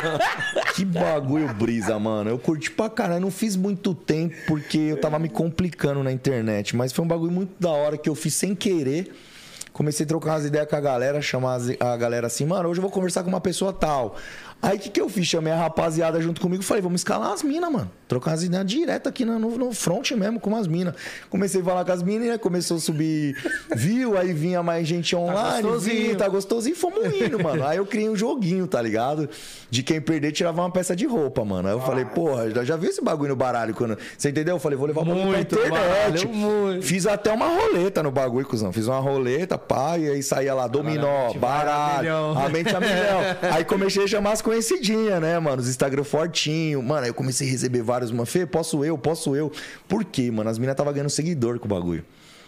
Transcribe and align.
que 0.75 0.85
bagulho 0.85 1.53
brisa, 1.53 1.99
mano. 1.99 2.29
Eu 2.29 2.39
curti 2.39 2.71
pra 2.71 2.89
caralho. 2.89 3.21
Não 3.21 3.31
fiz 3.31 3.55
muito 3.55 3.93
tempo 3.93 4.35
porque 4.47 4.77
eu 4.77 4.97
tava 4.97 5.19
me 5.19 5.29
complicando 5.29 6.01
na 6.01 6.11
internet. 6.11 6.75
Mas 6.75 6.91
foi 6.91 7.03
um 7.03 7.07
bagulho 7.07 7.31
muito 7.31 7.51
da 7.59 7.69
hora 7.69 7.97
que 7.97 8.09
eu 8.09 8.15
fiz 8.15 8.33
sem 8.33 8.55
querer. 8.55 9.13
Comecei 9.73 10.05
a 10.05 10.07
trocar 10.07 10.31
umas 10.31 10.45
ideias 10.45 10.67
com 10.67 10.75
a 10.75 10.81
galera, 10.81 11.21
chamar 11.21 11.59
a 11.79 11.95
galera 11.95 12.27
assim, 12.27 12.45
mano, 12.45 12.67
hoje 12.67 12.79
eu 12.79 12.81
vou 12.81 12.91
conversar 12.91 13.23
com 13.23 13.29
uma 13.29 13.39
pessoa 13.39 13.71
tal. 13.71 14.17
Aí 14.61 14.77
o 14.77 14.79
que, 14.79 14.89
que 14.89 14.99
eu 14.99 15.07
fiz? 15.07 15.25
Chamei 15.25 15.51
a 15.51 15.55
rapaziada 15.55 16.19
junto 16.21 16.41
comigo 16.41 16.61
falei, 16.61 16.81
vamos 16.81 17.01
escalar 17.01 17.31
as 17.31 17.41
minas, 17.41 17.71
mano. 17.71 17.89
Trocar 18.11 18.33
as 18.33 18.43
ideias 18.43 18.65
direto 18.65 19.07
aqui 19.07 19.23
no, 19.23 19.39
no, 19.39 19.71
front 19.71 20.11
mesmo, 20.11 20.37
com 20.37 20.53
as 20.53 20.67
minas. 20.67 20.93
Comecei 21.29 21.61
a 21.61 21.63
falar 21.63 21.85
com 21.85 21.93
as 21.93 22.03
minas, 22.03 22.27
né? 22.27 22.37
Começou 22.37 22.75
a 22.75 22.79
subir 22.81 23.37
view, 23.73 24.17
aí 24.17 24.33
vinha 24.33 24.61
mais 24.61 24.85
gente 24.85 25.15
online, 25.15 25.61
gostosinho. 25.61 26.07
viu, 26.09 26.17
tá 26.17 26.27
gostosinho, 26.27 26.75
fomos 26.75 27.05
indo, 27.05 27.39
mano. 27.41 27.65
Aí 27.65 27.77
eu 27.77 27.85
criei 27.85 28.09
um 28.09 28.15
joguinho, 28.17 28.67
tá 28.67 28.81
ligado? 28.81 29.29
De 29.69 29.81
quem 29.81 30.01
perder 30.01 30.33
tirava 30.33 30.61
uma 30.61 30.69
peça 30.69 30.93
de 30.93 31.05
roupa, 31.05 31.45
mano. 31.45 31.69
Aí 31.69 31.73
eu 31.73 31.79
falei, 31.79 32.03
porra, 32.03 32.51
já, 32.51 32.65
já 32.65 32.75
viu 32.75 32.89
esse 32.89 33.01
bagulho 33.01 33.29
no 33.29 33.35
baralho 33.37 33.73
quando. 33.73 33.97
Você 34.17 34.29
entendeu? 34.29 34.55
Eu 34.55 34.59
falei, 34.59 34.77
vou 34.77 34.87
levar 34.87 35.03
o 35.03 35.05
bagulho 35.05 35.21
pra 35.27 35.31
Muito 35.37 35.55
internet. 35.55 35.71
baralho, 35.71 36.29
muito. 36.33 36.85
Fiz 36.85 37.07
até 37.07 37.31
uma 37.31 37.47
roleta 37.47 38.03
no 38.03 38.11
bagulho, 38.11 38.45
cuzão. 38.45 38.73
Fiz 38.73 38.87
uma 38.87 38.99
roleta, 38.99 39.57
pá, 39.57 39.97
e 39.97 40.09
aí 40.09 40.21
saía 40.21 40.53
lá, 40.53 40.67
dominó, 40.67 41.31
baralho, 41.35 42.37
a 42.37 42.49
mente 42.49 42.75
a 42.75 42.79
milhão. 42.81 43.21
Aí 43.55 43.63
comecei 43.63 44.03
a 44.03 44.07
chamar 44.07 44.33
as 44.33 44.41
conhecidinhas, 44.41 45.21
né, 45.21 45.39
mano? 45.39 45.61
Os 45.61 45.69
Instagram 45.69 46.03
fortinho. 46.03 46.81
Mano, 46.83 47.03
aí 47.03 47.09
eu 47.09 47.13
comecei 47.13 47.47
a 47.47 47.51
receber 47.51 47.81
vários, 47.81 48.00
mano. 48.09 48.25
Fê, 48.25 48.45
posso 48.45 48.83
eu, 48.83 48.97
posso 48.97 49.35
eu. 49.35 49.51
Por 49.87 50.03
quê, 50.03 50.31
mano? 50.31 50.49
As 50.49 50.57
minas 50.57 50.75
tava 50.75 50.91
ganhando 50.91 51.09
seguidor 51.09 51.59
com 51.59 51.65
o 51.65 51.69
bagulho. 51.69 52.03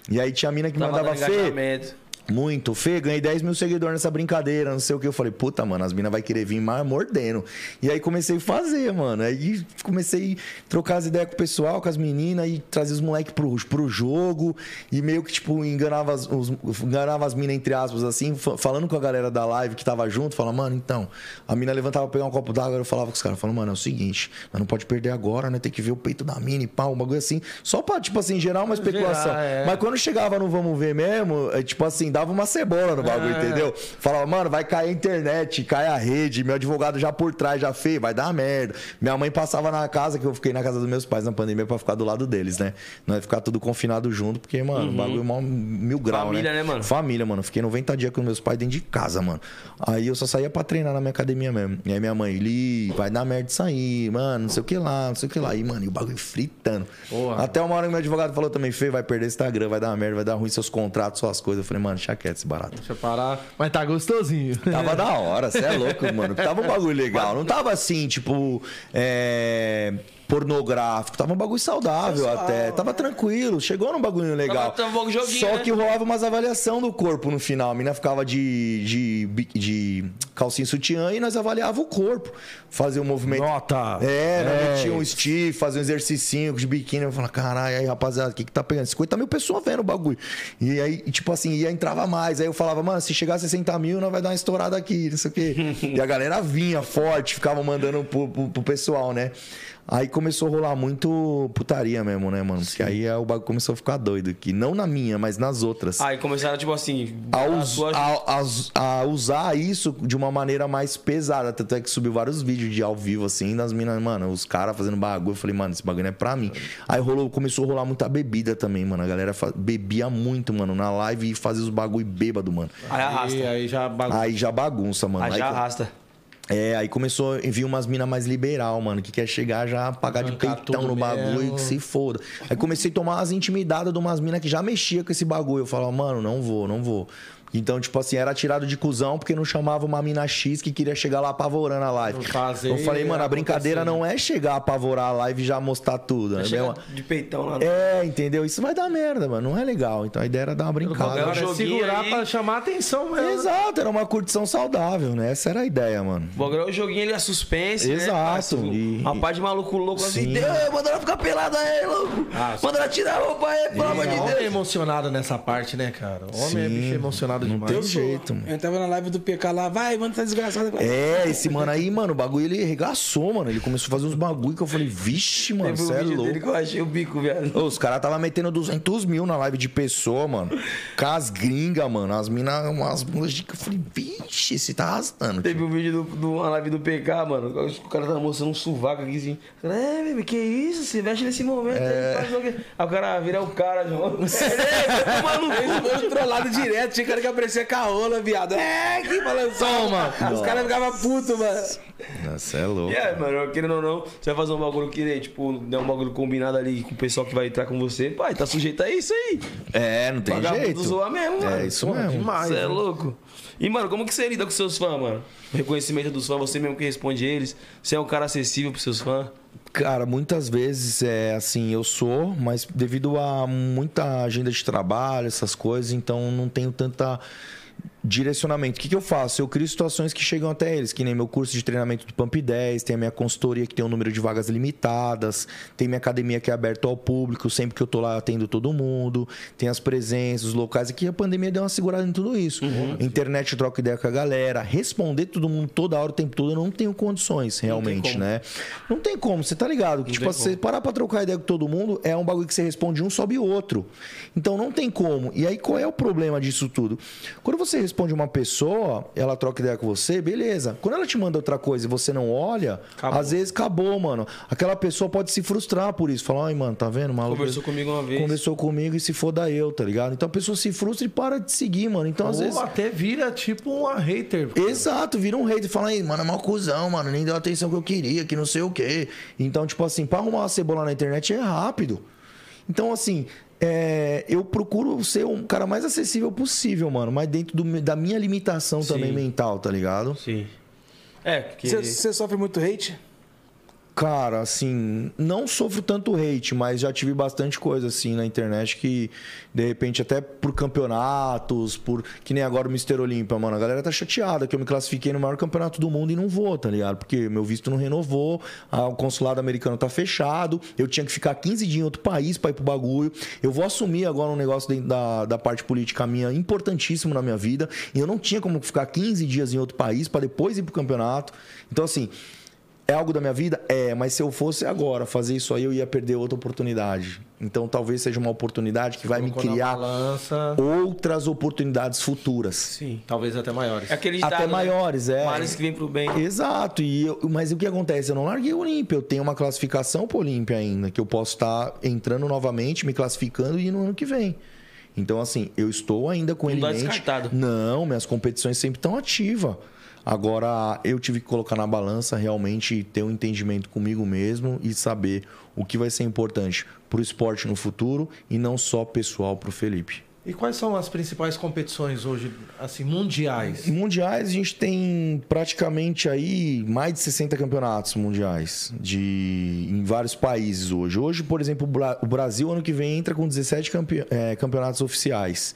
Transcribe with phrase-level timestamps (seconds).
[0.10, 1.94] E aí tinha mina que Tava mandava, Fê.
[2.32, 2.74] Muito.
[2.74, 5.08] Fê, ganhei 10 mil seguidores nessa brincadeira, não sei o que.
[5.08, 7.44] Eu falei, puta, mano, as minas vai querer vir mais mordendo.
[7.82, 9.24] E aí comecei a fazer, mano.
[9.24, 13.02] Aí comecei a trocar as ideias com o pessoal, com as meninas, e trazer os
[13.02, 14.56] moleques pro, pro jogo.
[14.92, 16.52] E meio que, tipo, enganava as, os-
[16.84, 20.10] enganava as minas, entre aspas, assim, fa- falando com a galera da live que tava
[20.10, 20.36] junto.
[20.36, 21.08] Falava, mano, então.
[21.48, 23.72] A mina levantava pra pegar um copo d'água, eu falava com os caras, falando, mano,
[23.72, 25.60] é o seguinte, nós não pode perder agora, né?
[25.60, 27.42] Tem que ver o peito da mina e pau, um bagulho assim.
[27.64, 29.32] Só pra, tipo assim, gerar uma especulação.
[29.32, 29.66] Gerar, é.
[29.66, 33.36] Mas quando chegava no Vamos Ver mesmo, é, tipo assim, dava uma cebola no bagulho,
[33.36, 33.46] É.
[33.46, 33.74] entendeu?
[34.00, 37.74] Falava, mano, vai cair a internet, cai a rede, meu advogado já por trás, já
[37.74, 38.76] fez, vai dar merda.
[39.02, 41.66] Minha mãe passava na casa, que eu fiquei na casa dos meus pais na pandemia
[41.66, 42.74] pra ficar do lado deles, né?
[43.08, 46.54] Não ia ficar tudo confinado junto, porque, mano, o bagulho é mó mil graus, Família,
[46.54, 46.84] né, mano?
[46.84, 47.42] Família, mano.
[47.44, 49.42] Fiquei 90 dias com meus pais dentro de casa, mano.
[49.80, 51.80] Aí eu só saía pra treinar na minha academia mesmo.
[51.84, 54.78] E aí minha mãe, Li, vai dar merda isso aí, mano, não sei o que
[54.78, 55.56] lá, não sei o que lá.
[55.56, 56.86] E, mano, e o bagulho fritando.
[57.10, 57.44] Porra.
[57.44, 60.16] Até uma hora que meu advogado falou também, Fê, vai perder Instagram, vai dar merda,
[60.16, 61.64] vai dar ruim seus contratos, suas coisas.
[61.64, 62.76] Eu falei, mano, deixa quieto esse barato.
[62.76, 63.40] Deixa eu parar.
[63.58, 64.58] Mas tá gostosinho.
[64.58, 66.36] Tava da hora, você é louco, mano.
[66.36, 67.36] Tava um bagulho legal.
[67.36, 68.62] Não tava assim, tipo.
[68.94, 69.94] É...
[70.28, 71.18] pornográfico.
[71.18, 72.72] Tava um bagulho saudável Sensual, até.
[72.72, 72.98] Tava né?
[72.98, 73.60] tranquilo.
[73.62, 74.72] Chegou num bagulho legal.
[74.72, 75.60] Tava- tava um joguinho, Só né?
[75.60, 77.72] que rolava umas avaliação do corpo no final.
[77.72, 80.06] A mina ficava de, de, de
[80.36, 82.32] calcinha sutiã e nós avaliava o corpo.
[82.70, 83.42] Fazia um movimento.
[83.44, 84.00] Nota.
[84.02, 84.76] É, nós É.
[84.76, 87.04] metia um stiff, fazia um exercício de biquíni.
[87.04, 88.86] Eu falava, caralho, aí rapaziada, o que que tá pegando?
[88.88, 90.18] 50 mil pessoas vendo o bagulho.
[90.60, 92.40] E aí, tipo assim, ia entrava mais.
[92.40, 95.10] Aí eu falava, mano, se chegar a 60 mil, nós vai dar uma estourada aqui,
[95.10, 95.56] não sei o quê.
[95.96, 99.32] e a galera vinha forte, ficava mandando pro, pro, pro pessoal, né?
[99.86, 102.62] Aí começou a rolar muito putaria mesmo, né, mano?
[102.64, 104.54] Porque aí é, o bagulho começou a ficar doido aqui.
[104.54, 107.14] Não na minha, mas nas outras Aí começaram, tipo assim.
[107.32, 108.40] a, us- a-
[108.76, 111.52] a- a usar isso de uma maneira mais pesada.
[111.52, 114.76] Tanto é que subiu vários vídeos de ao vivo, assim, das minas, mano, os caras
[114.78, 115.32] fazendo bagulho.
[115.34, 116.52] Eu falei, mano, esse bagulho não é pra mim.
[116.88, 119.04] Aí rolou, começou a rolar muita bebida também, mano.
[119.04, 122.70] A galera bebia muito, mano, na live e fazia os bagulho bêbado, mano.
[122.90, 123.38] Aí arrasta.
[123.38, 124.20] E aí já bagunça.
[124.22, 125.26] Aí já bagunça, mano.
[125.26, 125.90] Aí já co- arrasta.
[126.50, 130.24] É, aí começou a vir umas minas mais liberal, mano, que quer chegar já pagar
[130.24, 132.20] de peitão no bagulho e que se foda.
[132.50, 135.62] Aí comecei a tomar as intimidadas de umas minas que já mexia com esse bagulho.
[135.62, 137.08] Eu falava, mano, não vou, não vou.
[137.54, 140.96] Então, tipo assim, era tirado de cuzão porque não chamava uma mina X que queria
[140.96, 142.24] chegar lá apavorando a live.
[142.26, 144.00] Fazer eu falei, mano, a brincadeira acontecer.
[144.00, 146.38] não é chegar a apavorar a live e já mostrar tudo.
[146.38, 146.46] né?
[146.46, 147.60] Chega de peitão lá.
[147.60, 148.44] no- É, entendeu?
[148.44, 149.52] Isso vai dar merda, mano.
[149.52, 150.06] Não é legal.
[150.06, 151.20] Então a ideia era dar uma brincada.
[151.20, 152.10] É joguinho segurar aí.
[152.10, 153.28] pra chamar a atenção mesmo.
[153.28, 153.34] né?
[153.34, 155.32] Exato, era uma curtição saudável, né?
[155.32, 156.28] Essa era a ideia, mano.
[156.36, 157.88] O bagulho é o joguinho ali, a suspense.
[157.88, 158.74] né, Exato, parceiro?
[158.74, 160.24] e- Uma parte de maluco louco assim.
[160.24, 160.38] Sim.
[160.38, 162.26] "Ei, Manda ela ficar pelada aí, louco.
[162.34, 164.46] Ah, Manda ela tirar a roupa aí, pelo amor de Homem é Deus.
[164.46, 166.22] emocionado nessa parte, né, cara?
[166.34, 167.72] Homem é Sim, bicho emocionado não demais.
[167.72, 168.46] tem jeito, mano.
[168.48, 170.72] Eu entrava na live do PK lá, vai, manda essa desgraçada.
[170.84, 173.50] É, esse mano aí, mano, o bagulho ele regaçou, mano.
[173.50, 176.02] Ele começou a fazer uns bagulho que eu falei, vixe, mano, Teve um você é
[176.02, 176.24] louco.
[176.24, 177.56] dele que eu achei o bico, viado.
[177.64, 180.52] Os caras tava metendo 200 mil na live de pessoa, mano.
[180.98, 182.14] Com as gringas, mano.
[182.14, 183.46] As minas, umas bundas de...
[183.48, 185.42] Eu falei, vixe, esse tá arrastando.
[185.42, 185.68] Teve tio.
[185.68, 187.50] um vídeo do- de uma live do PK, mano.
[187.50, 189.38] O cara tava mostrando um sovaco aqui assim.
[189.64, 190.84] É, bebê, que isso?
[190.84, 192.56] Você mexe nesse momento aí, faz o quê?
[192.78, 194.18] Aí o cara vira o cara, João.
[194.20, 194.24] É.
[194.24, 198.54] Eles foram trollados direto, tinha cara que aparecia com a rola, viado.
[198.54, 200.14] É, que balançou, mano.
[200.34, 201.68] Os caras ficavam putos, mano.
[202.24, 202.94] Nossa, é louco.
[202.94, 206.12] É, mano, querendo ou não, você vai fazer um bagulho que, tipo, der um bagulho
[206.12, 209.14] combinado ali com o pessoal que vai entrar com você, pai, tá sujeito a isso
[209.14, 209.40] aí.
[209.74, 210.84] É, não tem Vagabundo jeito.
[210.84, 211.56] zoa mesmo, mano.
[211.58, 212.12] É isso Pô, mesmo.
[212.12, 212.48] demais.
[212.48, 212.66] Você é né?
[212.68, 213.18] louco.
[213.60, 215.24] E, mano, como que você lida com seus fãs, mano?
[215.54, 217.56] O reconhecimento dos fãs, você mesmo que responde eles.
[217.82, 219.28] Você é um cara acessível pros seus fãs?
[219.74, 225.56] Cara, muitas vezes é assim, eu sou, mas devido a muita agenda de trabalho, essas
[225.56, 227.20] coisas, então não tenho tanta
[228.04, 228.78] direcionamento.
[228.78, 229.42] O que, que eu faço?
[229.42, 232.42] Eu crio situações que chegam até eles, que nem meu curso de treinamento do Pump
[232.42, 235.48] 10, tem a minha consultoria que tem um número de vagas limitadas,
[235.78, 238.48] tem minha academia que é aberta ao público, sempre que eu tô lá eu atendo
[238.48, 239.28] todo mundo,
[239.58, 242.66] tem as presenças, os locais, aqui a pandemia deu uma segurada em tudo isso.
[243.00, 246.52] Internet eu troco ideia com a galera, responder todo mundo toda hora, o tempo todo,
[246.52, 248.24] eu não tenho condições, realmente, como.
[248.24, 248.42] né?
[248.90, 250.04] Não tem como, você tá ligado?
[250.04, 252.64] Que, tipo, você parar pra trocar ideia com todo mundo é um bagulho que você
[252.64, 253.86] responde um, sobe o outro.
[254.36, 255.32] Então não tem como.
[255.34, 257.00] E aí qual é o problema disso tudo?
[257.42, 260.78] Quando você responde uma pessoa, ela troca ideia com você, beleza.
[260.82, 263.20] Quando ela te manda outra coisa e você não olha, Acabou.
[263.20, 264.26] às vezes acabou, mano.
[264.50, 266.24] Aquela pessoa pode se frustrar por isso.
[266.24, 267.14] Falar, ai, mano, tá vendo?
[267.14, 268.22] Maluco, Conversou comigo uma vez.
[268.22, 270.14] Conversou comigo e se foda eu, tá ligado?
[270.14, 272.08] Então a pessoa se frustra e para de seguir, mano.
[272.08, 272.58] Então às Ou vezes.
[272.58, 274.50] até vira tipo uma hater.
[274.56, 277.38] Exato, vira um hater e fala aí, mano, é mal cuzão, mano, nem deu a
[277.38, 279.08] atenção que eu queria, que não sei o quê.
[279.40, 282.02] Então, tipo assim, pra arrumar uma cebola na internet é rápido.
[282.70, 283.26] Então, assim,
[283.66, 288.18] é, eu procuro ser um cara mais acessível possível, mano, mas dentro do- da minha
[288.18, 289.16] limitação também Sim.
[289.16, 290.16] mental, tá ligado?
[290.16, 290.46] Sim.
[291.24, 291.68] É, porque...
[291.70, 293.00] Você você sofre muito hate?
[293.96, 299.12] Cara, assim, não sofro tanto hate, mas já tive bastante coisa assim na internet que,
[299.54, 302.04] de repente, até por campeonatos, por.
[302.24, 303.00] Que nem agora o Mr.
[303.00, 303.56] Olímpia, mano.
[303.56, 306.28] A galera tá chateada que eu me classifiquei no maior campeonato do mundo e não
[306.28, 306.98] vou, tá ligado?
[306.98, 308.42] Porque meu visto não renovou,
[308.72, 312.36] ah, o consulado americano tá fechado, eu tinha que ficar 15 dias em outro país
[312.36, 313.12] pra ir pro bagulho.
[313.44, 317.38] Eu vou assumir agora um negócio dentro da, da parte política minha importantíssimo na minha
[317.38, 317.70] vida.
[317.94, 320.74] E eu não tinha como ficar 15 dias em outro país pra depois ir pro
[320.74, 321.32] campeonato.
[321.72, 322.10] Então, assim.
[322.94, 323.60] É algo da minha vida?
[323.68, 327.20] É, mas se eu fosse agora fazer isso aí, eu ia perder outra oportunidade.
[327.42, 332.56] Então talvez seja uma oportunidade que vai me criar balança, outras oportunidades futuras.
[332.56, 333.02] Sim.
[333.08, 333.90] talvez até maiores.
[333.90, 334.48] É aquele Até né?
[334.48, 335.26] maiores, é.
[335.26, 336.08] Males que vem pro bem.
[336.22, 338.12] Exato, e eu- mas o que acontece?
[338.12, 341.34] Eu não larguei o Olímpia, eu tenho uma classificação pro Olímpia ainda, que eu posso
[341.34, 344.36] estar entrando novamente, me classificando e ir no ano que vem.
[344.96, 346.76] Então, assim, eu estou ainda com Não ele mente.
[346.88, 347.30] descartado.
[347.34, 349.56] Não, minhas competições sempre estão ativas.
[350.06, 355.24] Agora, eu tive que colocar na balança realmente ter um entendimento comigo mesmo e saber
[355.56, 360.04] o que vai ser importante pro esporte no futuro e não só pessoal pro Felipe.
[360.26, 363.68] E quais são as principais competições hoje, assim, mundiais?
[363.68, 370.72] Mundiais, a gente tem praticamente aí mais de 60 campeonatos mundiais de, em vários países
[370.72, 370.98] hoje.
[370.98, 374.36] Hoje, por exemplo, o Bra- o Brasil, ano que vem, entra com 17 campe- eh,
[374.38, 375.54] campeonatos oficiais.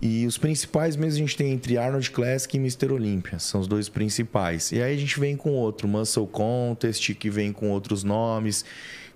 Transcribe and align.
E 0.00 0.26
os 0.26 0.38
principais 0.38 0.96
mesmo 0.96 1.16
a 1.16 1.26
gente 1.26 1.36
tem 1.36 1.52
entre 1.52 1.76
Arnold 1.76 2.10
Classic 2.10 2.56
e 2.56 2.60
Mr. 2.60 2.92
Olympia. 2.92 3.38
São 3.38 3.60
os 3.60 3.66
dois 3.66 3.88
principais. 3.88 4.72
E 4.72 4.82
aí 4.82 4.94
a 4.94 4.98
gente 4.98 5.18
vem 5.18 5.36
com 5.36 5.50
outro, 5.50 5.88
Muscle 5.88 6.26
Contest, 6.26 7.14
que 7.14 7.30
vem 7.30 7.52
com 7.52 7.70
outros 7.70 8.02
nomes. 8.02 8.64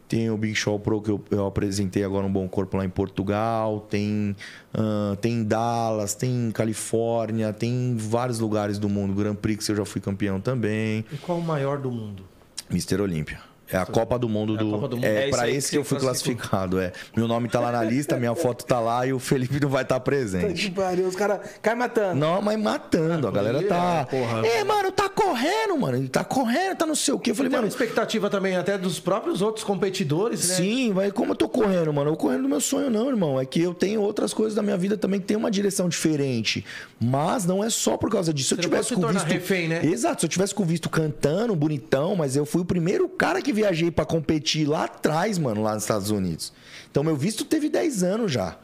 Tem 0.06 0.30
o 0.30 0.36
Big 0.36 0.55
Show 0.55 0.78
Pro 0.78 1.01
que 1.01 1.10
eu, 1.10 1.20
eu 1.30 1.46
apresentei 1.46 2.05
agora 2.05 2.26
um 2.26 2.32
bom 2.32 2.46
corpo 2.46 2.76
lá 2.76 2.84
em 2.84 2.90
Portugal. 2.90 3.80
Tem, 3.88 4.36
ah, 4.74 5.16
tem 5.20 5.32
em 5.32 5.44
Dallas, 5.44 6.14
tem 6.14 6.48
em 6.48 6.51
Califórnia, 6.51 7.52
tem 7.52 7.70
em 7.70 7.96
vários 7.96 8.38
lugares 8.38 8.78
do 8.78 8.88
mundo. 8.88 9.14
Grand 9.14 9.34
Prix 9.34 9.68
eu 9.68 9.76
já 9.76 9.84
fui 9.84 10.01
campeão 10.01 10.40
também. 10.40 11.05
E 11.10 11.16
qual 11.16 11.38
o 11.38 11.42
maior 11.42 11.78
do 11.78 11.90
mundo? 11.90 12.24
Mr. 12.70 13.01
Olímpia. 13.01 13.53
É 13.70 13.77
a 13.77 13.86
Copa 13.86 14.19
do 14.19 14.28
Mundo 14.28 14.55
É 14.55 14.59
do. 14.59 14.70
Copa 14.70 14.89
do 14.89 14.97
Mundo. 14.97 15.05
É, 15.05 15.31
É 15.31 15.41
aí 15.41 15.57
esse 15.57 15.69
que 15.69 15.73
que 15.73 15.78
eu 15.78 15.85
fui 15.85 15.99
classificado. 15.99 16.78
É. 16.78 16.93
Meu 17.16 17.27
nome 17.27 17.49
tá 17.49 17.61
lá 17.61 17.73
na 17.73 17.82
lista, 17.82 18.16
minha 18.16 18.35
foto 18.35 18.65
tá 18.65 18.78
lá 18.81 19.07
e 19.07 19.12
o 19.12 19.19
Felipe 19.19 19.59
não 19.61 19.69
vai 19.69 19.82
estar 19.82 19.95
Puta 20.01 20.05
presente. 20.11 20.69
que 20.69 20.70
pariu, 20.70 21.07
os 21.07 21.16
caras 21.16 21.41
caem 21.62 21.78
matando. 21.78 22.15
Não, 22.20 22.41
mas 22.43 22.59
matando. 22.61 23.27
A 23.27 23.31
galera 23.31 23.62
tá. 23.62 24.07
porra. 24.11 24.47
É, 24.47 24.62
mano, 24.65 24.91
tá 24.93 25.09
correndo, 25.09 25.78
mano. 25.78 25.97
Ele 25.97 26.09
tá 26.09 26.23
correndo, 26.24 26.77
tá 26.77 26.86
não 26.86 26.95
sei 26.95 27.15
o 27.15 27.19
quê. 27.19 27.31
Eu 27.31 27.35
falei, 27.35 27.51
Tem 27.51 27.57
uma 27.59 27.62
mano. 27.62 27.73
expectativa 27.73 28.28
também 28.28 28.57
até 28.57 28.77
dos 28.77 29.01
próprios 29.01 29.41
outros 29.41 29.65
competidores, 29.65 30.49
né? 30.49 30.55
Sim, 30.57 30.93
mas 30.93 31.12
como 31.12 31.32
eu 31.32 31.36
tô 31.36 31.49
correndo, 31.49 31.93
mano? 31.93 32.11
Eu 32.11 32.16
correndo 32.16 32.43
do 32.43 32.49
meu 32.49 32.61
sonho, 32.61 32.91
não, 32.91 33.09
irmão. 33.09 33.41
É 33.41 33.47
que 33.47 33.61
eu 33.62 33.73
tenho 33.73 34.01
outras 34.03 34.35
coisas 34.35 34.55
da 34.55 34.62
minha 34.62 34.77
vida 34.77 34.97
também 34.97 35.20
que 35.20 35.27
tem 35.27 35.36
uma 35.36 35.51
direção 35.51 35.89
diferente. 35.89 36.65
Mas 37.01 37.45
não 37.47 37.62
é 37.65 37.70
só 37.70 37.97
por 37.97 38.11
causa 38.11 38.32
disso. 38.32 38.49
Se 38.51 38.55
eu 38.55 38.59
tivesse 38.59 38.95
com 38.95 39.07
visto. 39.07 39.24
refém, 39.24 39.69
né? 39.69 39.85
Exato, 39.85 40.20
se 40.20 40.27
eu 40.27 40.31
tivesse 40.31 40.55
com 40.55 40.62
o 40.62 40.66
visto 40.66 40.89
cantando, 40.91 41.55
bonitão, 41.57 42.15
mas 42.15 42.36
eu 42.36 42.45
fui 42.45 42.61
o 42.61 42.65
primeiro 42.65 43.09
cara 43.09 43.41
que 43.41 43.53
viajei 43.55 43.90
pra 43.90 44.05
competir 44.05 44.68
lá 44.68 44.85
atrás, 44.85 45.39
mano, 45.39 45.62
lá 45.62 45.74
nos 45.74 45.85
Estados 45.85 46.10
Unidos. 46.10 46.52
Então 46.90 47.02
meu 47.02 47.16
visto 47.16 47.44
teve 47.44 47.68
10 47.68 48.02
anos 48.02 48.32
já. 48.32 48.56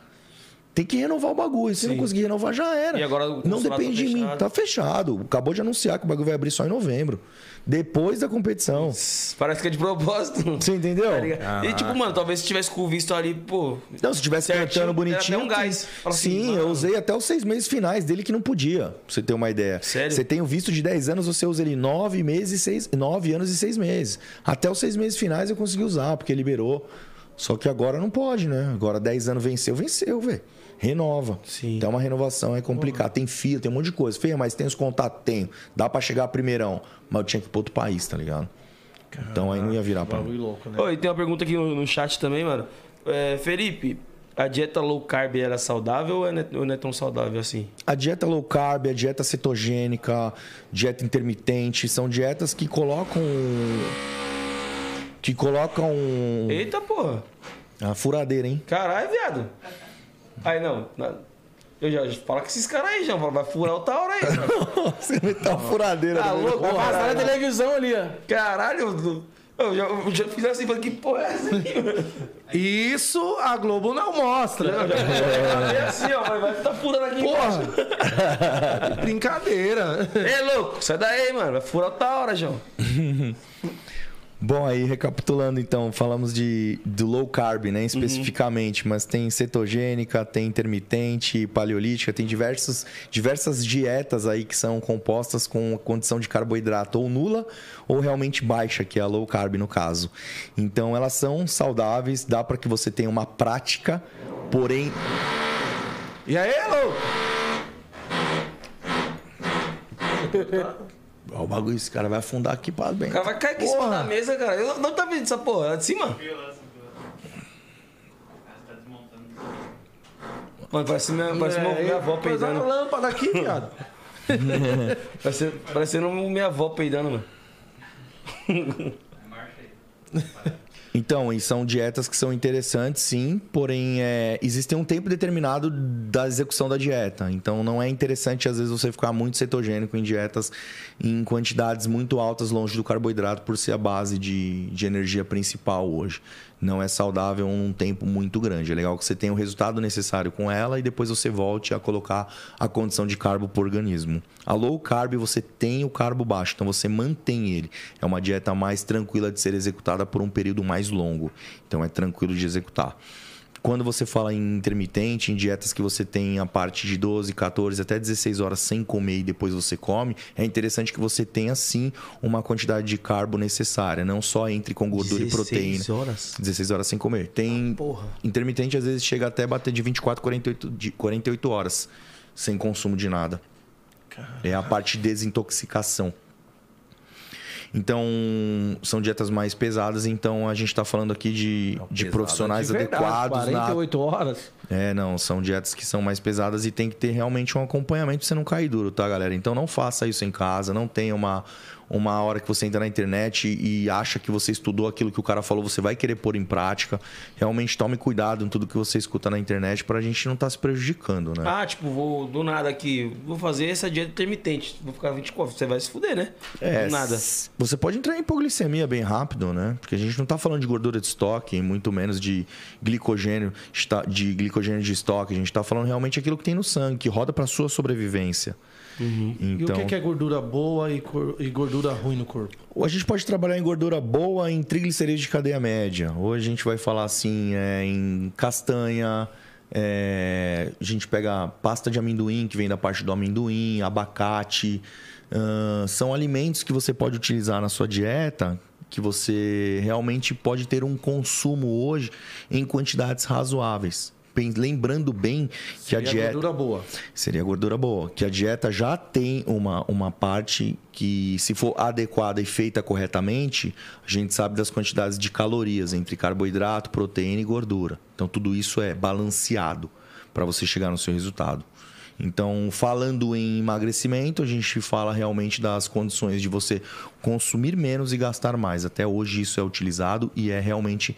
Tem 0.80 0.86
que 0.86 0.96
renovar 0.96 1.30
o 1.30 1.34
bagulho. 1.34 1.74
Se 1.74 1.86
não 1.86 1.98
conseguir 1.98 2.22
renovar, 2.22 2.54
já 2.54 2.74
era. 2.74 2.98
E 2.98 3.02
agora 3.02 3.28
o 3.28 3.34
não 3.44 3.58
consulado 3.58 3.82
depende 3.82 4.02
tá 4.02 4.08
de 4.08 4.14
mim. 4.14 4.26
Tá 4.38 4.48
fechado. 4.48 5.20
Acabou 5.26 5.52
de 5.52 5.60
anunciar 5.60 5.98
que 5.98 6.06
o 6.06 6.08
bagulho 6.08 6.24
vai 6.24 6.34
abrir 6.34 6.50
só 6.50 6.64
em 6.64 6.70
novembro. 6.70 7.20
Depois 7.66 8.20
da 8.20 8.28
competição. 8.30 8.90
Parece 9.38 9.60
que 9.60 9.68
é 9.68 9.70
de 9.70 9.76
propósito. 9.76 10.42
Você 10.58 10.76
entendeu? 10.76 11.10
Tá 11.10 11.20
ligado? 11.20 11.66
E 11.66 11.74
tipo, 11.74 11.94
mano, 11.94 12.14
talvez 12.14 12.40
se 12.40 12.46
tivesse 12.46 12.70
com 12.70 12.80
o 12.80 12.88
visto 12.88 13.12
ali, 13.12 13.34
pô. 13.34 13.76
Não, 14.02 14.14
se 14.14 14.22
tivesse 14.22 14.46
Certinho, 14.46 14.68
cantando 14.68 14.94
bonitinho. 14.94 15.36
até 15.36 15.44
um 15.44 15.48
gás. 15.48 15.84
Fala 15.84 16.14
assim, 16.14 16.30
Sim, 16.30 16.46
mano. 16.46 16.58
eu 16.60 16.68
usei 16.70 16.96
até 16.96 17.14
os 17.14 17.26
seis 17.26 17.44
meses 17.44 17.68
finais 17.68 18.02
dele 18.06 18.22
que 18.22 18.32
não 18.32 18.40
podia, 18.40 18.84
pra 18.84 18.94
você 19.06 19.20
ter 19.20 19.34
uma 19.34 19.50
ideia. 19.50 19.80
Sério? 19.82 20.10
Você 20.10 20.24
tem 20.24 20.40
o 20.40 20.46
visto 20.46 20.72
de 20.72 20.80
10 20.80 21.10
anos, 21.10 21.26
você 21.26 21.44
usa 21.44 21.60
ele 21.60 21.76
9 21.76 22.22
meses 22.22 22.52
e 22.52 22.58
seis, 22.58 22.88
9 22.96 23.34
anos 23.34 23.50
e 23.50 23.56
6 23.58 23.76
meses. 23.76 24.18
Até 24.42 24.70
os 24.70 24.78
seis 24.78 24.96
meses 24.96 25.18
finais 25.18 25.50
eu 25.50 25.56
consegui 25.56 25.84
usar, 25.84 26.16
porque 26.16 26.34
liberou. 26.34 26.88
Só 27.36 27.58
que 27.58 27.68
agora 27.68 27.98
não 28.00 28.08
pode, 28.08 28.48
né? 28.48 28.70
Agora 28.72 28.98
10 28.98 29.28
anos 29.28 29.44
venceu, 29.44 29.74
venceu, 29.74 30.18
velho. 30.22 30.40
Renova. 30.82 31.38
Sim. 31.44 31.76
Então 31.76 31.90
uma 31.90 32.00
renovação 32.00 32.56
é 32.56 32.62
complicado. 32.62 33.12
Tem 33.12 33.26
fila, 33.26 33.60
tem 33.60 33.70
um 33.70 33.74
monte 33.74 33.84
de 33.84 33.92
coisa. 33.92 34.18
Feia, 34.18 34.36
mas 34.36 34.54
tem 34.54 34.66
os 34.66 34.74
contatos? 34.74 35.20
Tenho. 35.24 35.48
Dá 35.76 35.88
pra 35.90 36.00
chegar 36.00 36.26
primeirão. 36.28 36.80
Mas 37.10 37.20
eu 37.20 37.24
tinha 37.24 37.40
que 37.40 37.46
ir 37.48 37.50
pra 37.50 37.58
outro 37.58 37.72
país, 37.74 38.06
tá 38.08 38.16
ligado? 38.16 38.48
então 39.30 39.52
aí 39.52 39.60
não 39.60 39.74
ia 39.74 39.82
virar 39.82 40.06
pra 40.06 40.20
mim. 40.20 40.38
Louco, 40.38 40.70
né? 40.70 40.80
Oi, 40.80 40.96
tem 40.96 41.10
uma 41.10 41.16
pergunta 41.16 41.44
aqui 41.44 41.54
no, 41.54 41.74
no 41.74 41.86
chat 41.86 42.18
também, 42.18 42.44
mano. 42.44 42.66
É, 43.04 43.36
Felipe, 43.38 43.98
a 44.36 44.46
dieta 44.48 44.80
low 44.80 45.00
carb 45.02 45.34
era 45.36 45.58
saudável 45.58 46.18
ou 46.20 46.32
não 46.32 46.40
é- 46.40 46.46
ou 46.54 46.64
não 46.64 46.74
é 46.74 46.78
tão 46.78 46.92
saudável 46.92 47.38
assim? 47.40 47.68
A 47.86 47.94
dieta 47.94 48.24
low 48.24 48.42
carb, 48.42 48.86
a 48.86 48.92
dieta 48.92 49.22
cetogênica, 49.24 50.32
dieta 50.72 51.04
intermitente, 51.04 51.88
são 51.88 52.08
dietas 52.08 52.54
que 52.54 52.66
colocam. 52.68 53.20
que 55.20 55.34
colocam. 55.34 55.90
Eita 56.48 56.80
porra! 56.80 57.22
A 57.80 57.94
furadeira, 57.94 58.46
hein? 58.48 58.62
Caralho, 58.66 59.10
viado. 59.10 59.46
Aí 60.44 60.60
não. 60.60 60.88
na- 60.96 61.12
Eu 61.80 61.90
já 61.90 62.06
fala 62.26 62.40
com 62.40 62.46
esses 62.46 62.66
caras 62.66 62.90
aí, 62.90 63.04
já. 63.04 63.14
Vai 63.30 63.44
furar 63.44 63.74
outra 63.74 63.98
hora 63.98 64.14
aí. 64.14 64.20
Você 65.00 65.18
meteu 65.22 65.52
uma 65.52 65.60
furadeira 65.60 66.22
Tá 66.22 66.34
meio 66.34 66.48
louco? 66.48 66.60
Vai 66.60 66.74
passar 66.74 67.14
na 67.14 67.20
televisão 67.20 67.74
ali, 67.74 67.94
ó. 67.94 68.06
Caralho, 68.28 69.24
eu, 69.58 69.74
já, 69.76 69.82
eu 69.84 70.10
já 70.14 70.24
fiz 70.28 70.44
assim, 70.46 70.66
falei, 70.66 70.80
que 70.80 70.90
porra 70.90 71.20
é 71.22 71.32
essa 71.34 71.54
aqui, 71.56 71.82
mano? 71.82 72.04
Isso 72.54 73.36
a 73.42 73.56
Globo 73.58 73.92
não 73.94 74.12
mostra. 74.14 74.68
Eu 74.70 74.88
já 74.88 74.96
falei 75.60 75.78
assim, 75.82 76.12
ó, 76.12 76.22
vai, 76.22 76.40
vai 76.40 76.54
tá 76.54 76.74
furando 76.74 77.04
aqui 77.04 77.20
embaixo. 77.20 77.58
Porra! 77.60 78.96
Brincadeira. 79.02 80.08
Ei, 80.14 80.54
louco, 80.56 80.82
sai 80.82 80.96
daí, 80.98 81.32
mano. 81.34 81.52
Vai 81.52 81.60
furar 81.60 81.90
outra 81.90 82.08
hora, 82.18 82.34
João. 82.34 82.58
Bom, 84.42 84.66
aí 84.66 84.84
recapitulando 84.84 85.60
então, 85.60 85.92
falamos 85.92 86.32
de 86.32 86.80
do 86.82 87.06
low 87.06 87.28
carb, 87.28 87.66
né, 87.66 87.84
especificamente, 87.84 88.88
mas 88.88 89.04
tem 89.04 89.28
cetogênica, 89.28 90.24
tem 90.24 90.46
intermitente, 90.46 91.46
paleolítica, 91.46 92.10
tem 92.10 92.24
diversos, 92.24 92.86
diversas 93.10 93.62
dietas 93.64 94.26
aí 94.26 94.46
que 94.46 94.56
são 94.56 94.80
compostas 94.80 95.46
com 95.46 95.76
condição 95.84 96.18
de 96.18 96.26
carboidrato 96.26 96.98
ou 96.98 97.10
nula 97.10 97.46
ou 97.86 98.00
realmente 98.00 98.42
baixa, 98.42 98.82
que 98.82 98.98
é 98.98 99.02
a 99.02 99.06
low 99.06 99.26
carb 99.26 99.56
no 99.56 99.68
caso. 99.68 100.10
Então 100.56 100.96
elas 100.96 101.12
são 101.12 101.46
saudáveis, 101.46 102.24
dá 102.24 102.42
para 102.42 102.56
que 102.56 102.66
você 102.66 102.90
tenha 102.90 103.10
uma 103.10 103.26
prática, 103.26 104.02
porém 104.50 104.90
E 106.26 106.38
aí, 106.38 106.54
louco? 106.70 106.96
Ó, 111.32 111.44
o 111.44 111.46
bagulho, 111.46 111.76
esse 111.76 111.90
cara 111.90 112.08
vai 112.08 112.18
afundar 112.18 112.52
aqui 112.52 112.72
para 112.72 112.92
bem. 112.92 113.10
O 113.10 113.12
cara 113.12 113.24
vai 113.24 113.38
cair 113.38 113.52
aqui 113.52 113.64
em 113.64 113.68
cima 113.68 113.88
da 113.88 114.04
mesa, 114.04 114.36
cara. 114.36 114.56
Eu 114.56 114.78
não 114.78 114.94
tá 114.94 115.04
vendo 115.04 115.22
essa 115.22 115.38
porra? 115.38 115.68
Lá 115.68 115.76
de 115.76 115.84
cima? 115.84 116.16
Mano, 120.72 120.86
parece 120.86 121.12
minha, 121.12 121.36
parece 121.36 121.60
minha, 121.60 121.74
minha 121.74 121.96
avó 121.96 122.16
peidando. 122.18 122.64
lâmpada 122.64 123.08
aqui, 123.08 123.32
viado. 123.32 123.72
Parece, 125.20 125.50
parecendo 125.72 126.08
minha 126.08 126.46
avó 126.46 126.68
peidando, 126.68 127.10
mano. 127.10 127.24
Então, 130.92 131.32
e 131.32 131.40
são 131.40 131.64
dietas 131.64 132.08
que 132.08 132.16
são 132.16 132.32
interessantes, 132.32 133.02
sim, 133.02 133.40
porém 133.52 134.02
é, 134.02 134.38
existe 134.42 134.74
um 134.74 134.84
tempo 134.84 135.08
determinado 135.08 135.70
da 135.70 136.26
execução 136.26 136.68
da 136.68 136.76
dieta. 136.76 137.30
Então, 137.30 137.62
não 137.62 137.80
é 137.80 137.88
interessante, 137.88 138.48
às 138.48 138.58
vezes, 138.58 138.72
você 138.72 138.90
ficar 138.90 139.12
muito 139.12 139.36
cetogênico 139.36 139.96
em 139.96 140.02
dietas 140.02 140.50
em 141.02 141.22
quantidades 141.22 141.86
muito 141.86 142.18
altas, 142.18 142.50
longe 142.50 142.76
do 142.76 142.82
carboidrato, 142.82 143.42
por 143.42 143.56
ser 143.56 143.72
a 143.72 143.78
base 143.78 144.18
de, 144.18 144.66
de 144.66 144.86
energia 144.86 145.24
principal 145.24 145.88
hoje. 145.88 146.20
Não 146.60 146.82
é 146.82 146.88
saudável 146.88 147.48
um 147.48 147.72
tempo 147.72 148.04
muito 148.04 148.38
grande. 148.38 148.70
É 148.70 148.74
legal 148.74 148.98
que 148.98 149.04
você 149.04 149.14
tenha 149.14 149.32
o 149.32 149.36
resultado 149.36 149.80
necessário 149.80 150.30
com 150.30 150.50
ela 150.50 150.78
e 150.78 150.82
depois 150.82 151.08
você 151.08 151.30
volte 151.30 151.72
a 151.72 151.78
colocar 151.78 152.32
a 152.58 152.68
condição 152.68 153.06
de 153.06 153.16
carbo 153.16 153.48
para 153.48 153.60
o 153.60 153.64
organismo. 153.64 154.22
A 154.44 154.52
low 154.52 154.78
carb, 154.78 155.14
você 155.14 155.40
tem 155.40 155.84
o 155.84 155.90
carbo 155.90 156.24
baixo, 156.24 156.52
então 156.54 156.66
você 156.66 156.86
mantém 156.86 157.50
ele. 157.50 157.70
É 158.00 158.04
uma 158.04 158.20
dieta 158.20 158.54
mais 158.54 158.82
tranquila 158.82 159.32
de 159.32 159.40
ser 159.40 159.54
executada 159.54 160.04
por 160.04 160.20
um 160.20 160.28
período 160.28 160.62
mais 160.62 160.90
longo. 160.90 161.30
Então 161.66 161.82
é 161.82 161.88
tranquilo 161.88 162.34
de 162.34 162.44
executar. 162.44 162.96
Quando 163.62 163.84
você 163.84 164.06
fala 164.06 164.32
em 164.32 164.56
intermitente, 164.56 165.32
em 165.32 165.36
dietas 165.36 165.72
que 165.72 165.82
você 165.82 166.04
tem 166.04 166.38
a 166.38 166.46
parte 166.46 166.86
de 166.86 166.96
12, 166.96 167.32
14 167.34 167.82
até 167.82 167.98
16 167.98 168.40
horas 168.40 168.60
sem 168.60 168.82
comer 168.82 169.18
e 169.18 169.22
depois 169.22 169.52
você 169.52 169.76
come, 169.76 170.16
é 170.34 170.44
interessante 170.44 170.92
que 170.92 171.00
você 171.00 171.24
tenha 171.24 171.54
sim 171.54 171.92
uma 172.22 172.42
quantidade 172.42 172.86
de 172.86 172.96
carbo 172.96 173.36
necessária, 173.36 174.04
não 174.04 174.22
só 174.22 174.48
entre 174.48 174.72
com 174.72 174.88
gordura 174.88 175.22
e 175.22 175.26
16 175.26 175.34
proteína. 175.34 176.00
horas? 176.00 176.34
16 176.38 176.70
horas 176.70 176.86
sem 176.86 176.98
comer. 176.98 177.28
Tem 177.28 177.74
porra. 177.74 178.08
intermitente 178.24 178.76
às 178.76 178.84
vezes 178.84 179.04
chega 179.04 179.26
até 179.26 179.46
bater 179.46 179.72
de 179.72 179.82
24 179.82 180.20
a 180.20 180.22
48, 180.22 180.70
de 180.70 180.90
48 180.90 181.50
horas 181.50 181.88
sem 182.34 182.56
consumo 182.56 182.96
de 182.96 183.08
nada. 183.08 183.40
É 184.42 184.54
a 184.54 184.62
parte 184.62 184.96
de 184.96 185.04
desintoxicação. 185.04 186.12
Então, 187.72 188.04
são 188.82 189.00
dietas 189.00 189.30
mais 189.30 189.54
pesadas, 189.54 190.04
então 190.04 190.48
a 190.48 190.54
gente 190.54 190.68
está 190.68 190.84
falando 190.84 191.12
aqui 191.12 191.32
de, 191.32 191.80
de 191.90 192.04
Pesada 192.04 192.10
profissionais 192.10 192.66
de 192.66 192.72
verdade, 192.72 193.04
adequados 193.04 193.46
na 193.46 193.60
48 193.60 194.00
horas. 194.00 194.52
é, 194.68 194.92
não, 194.92 195.16
são 195.16 195.40
dietas 195.40 195.72
que 195.72 195.86
são 195.86 196.02
mais 196.02 196.18
pesadas 196.18 196.66
e 196.66 196.72
tem 196.72 196.90
que 196.90 196.96
ter 196.96 197.12
realmente 197.12 197.56
um 197.56 197.62
acompanhamento 197.62 198.18
pra 198.18 198.26
você 198.26 198.34
não 198.34 198.42
cair 198.42 198.68
duro, 198.68 198.90
tá, 198.90 199.08
galera? 199.08 199.34
Então 199.34 199.54
não 199.54 199.68
faça 199.68 200.08
isso 200.08 200.24
em 200.24 200.32
casa, 200.32 200.74
não 200.74 200.88
tenha 200.88 201.14
uma, 201.14 201.44
uma 201.90 202.22
hora 202.22 202.38
que 202.38 202.46
você 202.46 202.66
entra 202.66 202.78
na 202.78 202.86
internet 202.86 203.48
e 203.60 203.90
acha 203.90 204.20
que 204.20 204.30
você 204.30 204.52
estudou 204.52 204.86
aquilo 204.86 205.10
que 205.10 205.18
o 205.18 205.22
cara 205.22 205.42
falou, 205.42 205.68
você 205.68 205.80
vai 205.80 205.96
querer 205.96 206.14
pôr 206.14 206.36
em 206.36 206.44
prática. 206.44 207.00
Realmente 207.36 207.76
tome 207.76 207.96
cuidado 207.96 208.44
em 208.44 208.48
tudo 208.48 208.66
que 208.66 208.76
você 208.76 208.96
escuta 208.96 209.28
na 209.28 209.38
internet 209.38 209.82
pra 209.82 210.00
gente 210.00 210.26
não 210.26 210.34
estar 210.34 210.48
se 210.48 210.56
prejudicando, 210.56 211.32
né? 211.36 211.44
Ah, 211.44 211.66
tipo, 211.66 211.90
vou 211.90 212.28
do 212.28 212.44
nada 212.44 212.68
aqui, 212.68 213.16
vou 213.26 213.36
fazer 213.36 213.66
essa 213.66 213.90
dieta 213.90 214.10
intermitente. 214.10 214.78
Vou 214.82 214.94
ficar 214.94 215.10
24. 215.10 215.56
Você 215.56 215.66
vai 215.66 215.80
se 215.80 215.90
fuder, 215.90 216.14
né? 216.14 216.32
É, 216.60 216.86
Do 216.86 216.92
nada. 216.92 217.18
Você 217.58 217.76
pode 217.76 217.98
entrar 217.98 218.16
em 218.16 218.20
hipoglicemia 218.20 218.86
bem 218.86 219.02
rápido, 219.02 219.52
né? 219.52 219.76
Porque 219.80 219.96
a 219.96 219.98
gente 219.98 220.16
não 220.16 220.26
tá 220.26 220.38
falando 220.38 220.60
de 220.60 220.66
gordura 220.68 221.00
de 221.00 221.06
estoque, 221.06 221.60
muito 221.60 221.90
menos 221.90 222.20
de 222.20 222.46
glicogênio, 222.80 223.52
de 224.06 224.34
glicogênio 224.34 224.80
de 224.80 224.92
estoque, 224.92 225.32
a 225.32 225.36
gente 225.36 225.46
está 225.46 225.64
falando 225.64 225.86
realmente 225.86 226.18
aquilo 226.20 226.38
que 226.38 226.44
tem 226.44 226.54
no 226.54 226.62
sangue, 226.62 226.98
que 226.98 227.08
roda 227.08 227.32
para 227.32 227.46
sua 227.46 227.68
sobrevivência. 227.68 228.54
E 229.04 229.44
o 229.44 229.62
Então, 229.62 229.76
que 229.76 229.84
que 229.86 229.94
é 229.94 230.00
gordura 230.00 230.40
boa 230.40 230.90
e 230.92 231.00
cor- 231.00 231.36
e 231.38 231.48
gordura 231.50 231.92
ruim 231.92 232.16
no 232.16 232.24
corpo? 232.24 232.56
a 232.84 232.88
gente 232.88 233.04
pode 233.04 233.24
trabalhar 233.26 233.58
em 233.58 233.62
gordura 233.62 234.00
boa, 234.00 234.50
em 234.50 234.62
triglicerídeos 234.62 235.22
de 235.22 235.28
cadeia 235.28 235.58
média. 235.60 236.12
Ou 236.16 236.32
a 236.34 236.38
gente 236.38 236.64
vai 236.64 236.76
falar 236.78 237.04
assim, 237.04 237.52
é, 237.54 237.84
em 237.84 238.32
castanha. 238.36 239.28
é, 239.72 240.72
a 240.80 240.84
gente 240.84 241.06
pega 241.06 241.46
pasta 241.62 241.90
de 241.90 241.98
amendoim, 241.98 242.48
que 242.48 242.56
vem 242.56 242.68
da 242.68 242.76
parte 242.76 243.04
do 243.04 243.12
amendoim, 243.12 243.80
abacate. 243.82 244.82
ahn, 245.32 245.86
são 245.86 246.12
alimentos 246.12 246.62
que 246.64 246.72
você 246.72 246.92
pode 246.92 247.16
utilizar 247.16 247.60
na 247.60 247.68
sua 247.68 247.86
dieta, 247.86 248.58
que 248.88 249.00
você 249.00 249.80
realmente 249.84 250.34
pode 250.34 250.66
ter 250.66 250.82
um 250.82 250.96
consumo 250.96 251.68
hoje 251.86 252.10
em 252.50 252.64
quantidades 252.64 253.24
razoáveis. 253.24 254.12
Lembrando 254.48 255.12
bem 255.12 255.50
que 255.86 255.96
a 255.96 255.98
a 255.98 256.02
dieta. 256.02 256.32
gordura 256.32 256.52
boa. 256.52 256.84
Seria 257.14 257.42
gordura 257.42 257.76
boa. 257.76 258.08
Que 258.08 258.24
a 258.24 258.30
dieta 258.30 258.70
já 258.70 258.96
tem 258.96 259.44
uma, 259.46 259.84
uma 259.90 260.10
parte 260.10 260.78
que, 260.92 261.36
se 261.38 261.54
for 261.54 261.74
adequada 261.76 262.40
e 262.40 262.44
feita 262.44 262.82
corretamente, 262.82 263.74
a 264.06 264.10
gente 264.10 264.32
sabe 264.32 264.56
das 264.56 264.70
quantidades 264.70 265.18
de 265.18 265.30
calorias 265.30 265.92
entre 265.92 266.16
carboidrato, 266.16 266.90
proteína 266.90 267.40
e 267.40 267.44
gordura. 267.44 267.98
Então, 268.14 268.26
tudo 268.28 268.54
isso 268.54 268.80
é 268.80 268.94
balanceado 268.94 269.90
para 270.32 270.44
você 270.44 270.66
chegar 270.66 270.90
no 270.90 270.98
seu 270.98 271.12
resultado. 271.12 271.64
Então, 272.22 272.68
falando 272.70 273.34
em 273.34 273.58
emagrecimento, 273.60 274.42
a 274.42 274.46
gente 274.46 274.78
fala 274.82 275.12
realmente 275.12 275.60
das 275.60 275.88
condições 275.88 276.42
de 276.42 276.48
você 276.48 276.82
consumir 277.22 277.74
menos 277.74 278.12
e 278.12 278.18
gastar 278.18 278.58
mais. 278.58 278.84
Até 278.84 279.06
hoje 279.06 279.40
isso 279.40 279.58
é 279.58 279.62
utilizado 279.62 280.30
e 280.36 280.50
é 280.50 280.60
realmente 280.60 281.16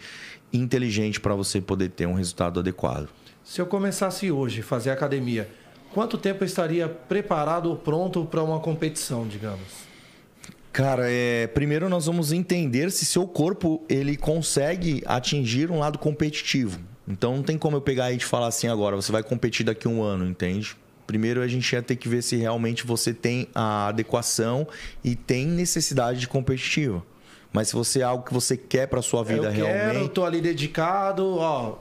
inteligente 0.53 1.19
para 1.19 1.35
você 1.35 1.59
poder 1.59 1.89
ter 1.89 2.05
um 2.05 2.13
resultado 2.13 2.59
adequado. 2.59 3.09
Se 3.43 3.59
eu 3.59 3.65
começasse 3.65 4.31
hoje 4.31 4.61
a 4.61 4.63
fazer 4.63 4.91
academia, 4.91 5.49
quanto 5.93 6.17
tempo 6.17 6.43
eu 6.43 6.45
estaria 6.45 6.87
preparado 6.87 7.69
ou 7.69 7.75
pronto 7.75 8.23
para 8.25 8.41
uma 8.41 8.59
competição, 8.59 9.27
digamos? 9.27 9.93
Cara, 10.71 11.03
é, 11.07 11.45
primeiro 11.47 11.87
nós 11.87 12.07
vamos 12.07 12.31
entender 12.31 12.91
se 12.91 13.05
seu 13.05 13.27
corpo 13.27 13.83
ele 13.87 14.17
consegue 14.17 15.03
atingir 15.05 15.69
um 15.69 15.77
lado 15.77 15.99
competitivo. 15.99 16.79
Então 17.07 17.35
não 17.35 17.43
tem 17.43 17.57
como 17.57 17.77
eu 17.77 17.81
pegar 17.81 18.11
e 18.11 18.17
te 18.17 18.25
falar 18.25 18.47
assim 18.47 18.67
agora, 18.67 18.95
você 18.95 19.11
vai 19.11 19.21
competir 19.21 19.65
daqui 19.65 19.87
a 19.87 19.89
um 19.89 20.01
ano, 20.01 20.25
entende? 20.25 20.75
Primeiro 21.05 21.41
a 21.41 21.47
gente 21.47 21.71
ia 21.71 21.81
ter 21.81 21.95
que 21.95 22.07
ver 22.07 22.21
se 22.21 22.37
realmente 22.37 22.87
você 22.87 23.13
tem 23.13 23.47
a 23.53 23.87
adequação 23.87 24.67
e 25.03 25.15
tem 25.15 25.45
necessidade 25.45 26.21
de 26.21 26.27
competitiva. 26.27 27.03
Mas 27.53 27.67
se 27.67 27.75
você 27.75 27.99
é 27.99 28.03
algo 28.03 28.25
que 28.25 28.33
você 28.33 28.57
quer 28.57 28.87
para 28.87 29.01
sua 29.01 29.23
vida 29.23 29.47
eu 29.47 29.53
quero, 29.53 29.65
realmente, 29.65 30.09
tô 30.09 30.25
ali 30.25 30.41
dedicado, 30.41 31.37
ó, 31.37 31.77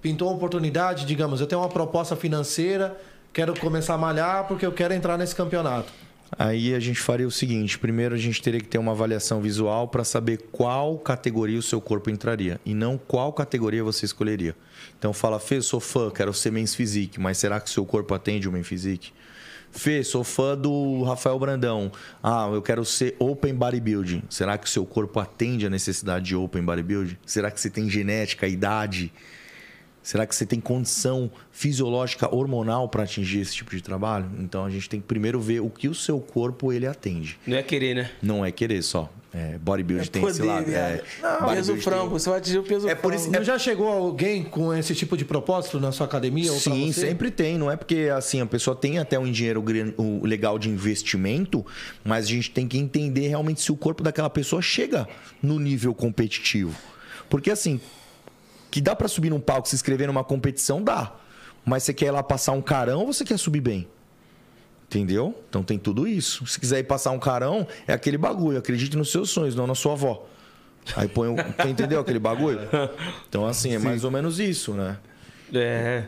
pintou 0.00 0.28
uma 0.28 0.36
oportunidade, 0.36 1.04
digamos, 1.04 1.40
eu 1.40 1.46
tenho 1.48 1.60
uma 1.60 1.68
proposta 1.68 2.14
financeira, 2.14 2.96
quero 3.32 3.58
começar 3.58 3.94
a 3.94 3.98
malhar 3.98 4.46
porque 4.46 4.64
eu 4.64 4.72
quero 4.72 4.94
entrar 4.94 5.18
nesse 5.18 5.34
campeonato. 5.34 5.92
Aí 6.38 6.74
a 6.74 6.80
gente 6.80 7.00
faria 7.00 7.26
o 7.26 7.30
seguinte: 7.30 7.78
primeiro 7.78 8.14
a 8.14 8.18
gente 8.18 8.40
teria 8.40 8.60
que 8.60 8.68
ter 8.68 8.78
uma 8.78 8.92
avaliação 8.92 9.40
visual 9.40 9.88
para 9.88 10.04
saber 10.04 10.38
qual 10.52 10.96
categoria 10.96 11.58
o 11.58 11.62
seu 11.62 11.80
corpo 11.80 12.08
entraria 12.08 12.60
e 12.64 12.72
não 12.72 12.96
qual 12.96 13.32
categoria 13.32 13.82
você 13.82 14.06
escolheria. 14.06 14.54
Então 14.98 15.12
fala, 15.12 15.40
Fê, 15.40 15.60
sou 15.60 15.80
fã, 15.80 16.08
quero 16.08 16.32
ser 16.32 16.52
Men's 16.52 16.74
Physique, 16.74 17.18
mas 17.18 17.38
será 17.38 17.58
que 17.60 17.68
o 17.68 17.72
seu 17.72 17.84
corpo 17.84 18.14
atende 18.14 18.48
o 18.48 18.52
Men's 18.52 18.68
Physique? 18.68 19.12
Fê, 19.72 20.02
sou 20.02 20.24
fã 20.24 20.56
do 20.56 21.02
Rafael 21.04 21.38
Brandão. 21.38 21.92
Ah, 22.22 22.50
eu 22.52 22.60
quero 22.60 22.84
ser 22.84 23.14
Open 23.18 23.54
Bodybuilding. 23.54 24.22
Será 24.28 24.58
que 24.58 24.66
o 24.66 24.70
seu 24.70 24.84
corpo 24.84 25.20
atende 25.20 25.66
a 25.66 25.70
necessidade 25.70 26.26
de 26.26 26.36
Open 26.36 26.62
Bodybuilding? 26.62 27.16
Será 27.24 27.50
que 27.50 27.60
você 27.60 27.70
tem 27.70 27.88
genética, 27.88 28.46
idade? 28.46 29.12
Será 30.02 30.26
que 30.26 30.34
você 30.34 30.46
tem 30.46 30.58
condição 30.60 31.30
fisiológica 31.52 32.34
hormonal 32.34 32.88
para 32.88 33.02
atingir 33.02 33.40
esse 33.40 33.54
tipo 33.54 33.70
de 33.76 33.82
trabalho? 33.82 34.26
Então 34.38 34.64
a 34.64 34.70
gente 34.70 34.88
tem 34.88 35.00
que 35.00 35.06
primeiro 35.06 35.38
ver 35.40 35.60
o 35.60 35.68
que 35.68 35.88
o 35.88 35.94
seu 35.94 36.18
corpo 36.20 36.72
ele 36.72 36.86
atende. 36.86 37.38
Não 37.46 37.56
é 37.56 37.62
querer, 37.62 37.94
né? 37.94 38.10
Não 38.22 38.44
é 38.44 38.50
querer 38.50 38.82
só. 38.82 39.10
É, 39.32 39.58
bodybuilding 39.58 40.08
tem 40.10 40.24
esse 40.26 40.38
Poder, 40.38 40.48
lado. 40.50 40.64
viado. 40.66 40.90
É, 40.90 41.04
Não, 41.22 41.48
peso 41.50 41.76
frango, 41.76 42.00
tem- 42.00 42.08
você 42.18 42.30
vai 42.30 42.38
atingir 42.40 42.58
o 42.58 42.62
peso 42.64 42.88
É 42.88 42.96
por 42.96 43.12
frango. 43.12 43.16
isso- 43.22 43.30
Não 43.30 43.44
já 43.44 43.56
chegou 43.60 43.86
alguém 43.86 44.42
com 44.42 44.74
esse 44.74 44.92
tipo 44.92 45.16
de 45.16 45.24
propósito 45.24 45.78
na 45.78 45.92
sua 45.92 46.06
academia 46.06 46.50
Sim, 46.50 46.90
você? 46.92 47.00
sempre 47.02 47.30
tem. 47.30 47.56
Não 47.56 47.70
é 47.70 47.76
porque 47.76 48.10
assim 48.12 48.40
a 48.40 48.46
pessoa 48.46 48.74
tem 48.74 48.98
até 48.98 49.16
um 49.20 49.30
dinheiro 49.30 49.62
legal 50.22 50.58
de 50.58 50.68
investimento, 50.68 51.64
mas 52.02 52.24
a 52.24 52.28
gente 52.28 52.50
tem 52.50 52.66
que 52.66 52.76
entender 52.76 53.28
realmente 53.28 53.60
se 53.60 53.70
o 53.70 53.76
corpo 53.76 54.02
daquela 54.02 54.30
pessoa 54.30 54.60
chega 54.60 55.06
no 55.40 55.60
nível 55.60 55.94
competitivo. 55.94 56.74
Porque 57.28 57.52
assim, 57.52 57.80
que 58.70 58.80
dá 58.80 58.94
pra 58.94 59.08
subir 59.08 59.30
num 59.30 59.40
palco, 59.40 59.68
se 59.68 59.74
inscrever 59.74 60.06
numa 60.06 60.24
competição, 60.24 60.82
dá. 60.82 61.12
Mas 61.64 61.82
você 61.82 61.92
quer 61.92 62.06
ir 62.06 62.10
lá 62.10 62.22
passar 62.22 62.52
um 62.52 62.62
carão 62.62 63.00
ou 63.00 63.12
você 63.12 63.24
quer 63.24 63.38
subir 63.38 63.60
bem? 63.60 63.88
Entendeu? 64.86 65.34
Então 65.48 65.62
tem 65.62 65.78
tudo 65.78 66.06
isso. 66.06 66.46
Se 66.46 66.58
quiser 66.58 66.80
ir 66.80 66.84
passar 66.84 67.10
um 67.10 67.18
carão, 67.18 67.66
é 67.86 67.92
aquele 67.92 68.18
bagulho. 68.18 68.58
Acredite 68.58 68.96
nos 68.96 69.12
seus 69.12 69.30
sonhos, 69.30 69.54
não 69.54 69.66
na 69.66 69.74
sua 69.74 69.92
avó. 69.92 70.26
Aí 70.96 71.06
põe 71.06 71.28
o. 71.28 71.36
Entendeu 71.68 72.00
aquele 72.00 72.18
bagulho? 72.18 72.60
Então, 73.28 73.46
assim, 73.46 73.74
é 73.74 73.78
mais 73.78 74.02
ou 74.02 74.10
menos 74.10 74.40
isso, 74.40 74.72
né? 74.72 74.98
É. 75.52 76.04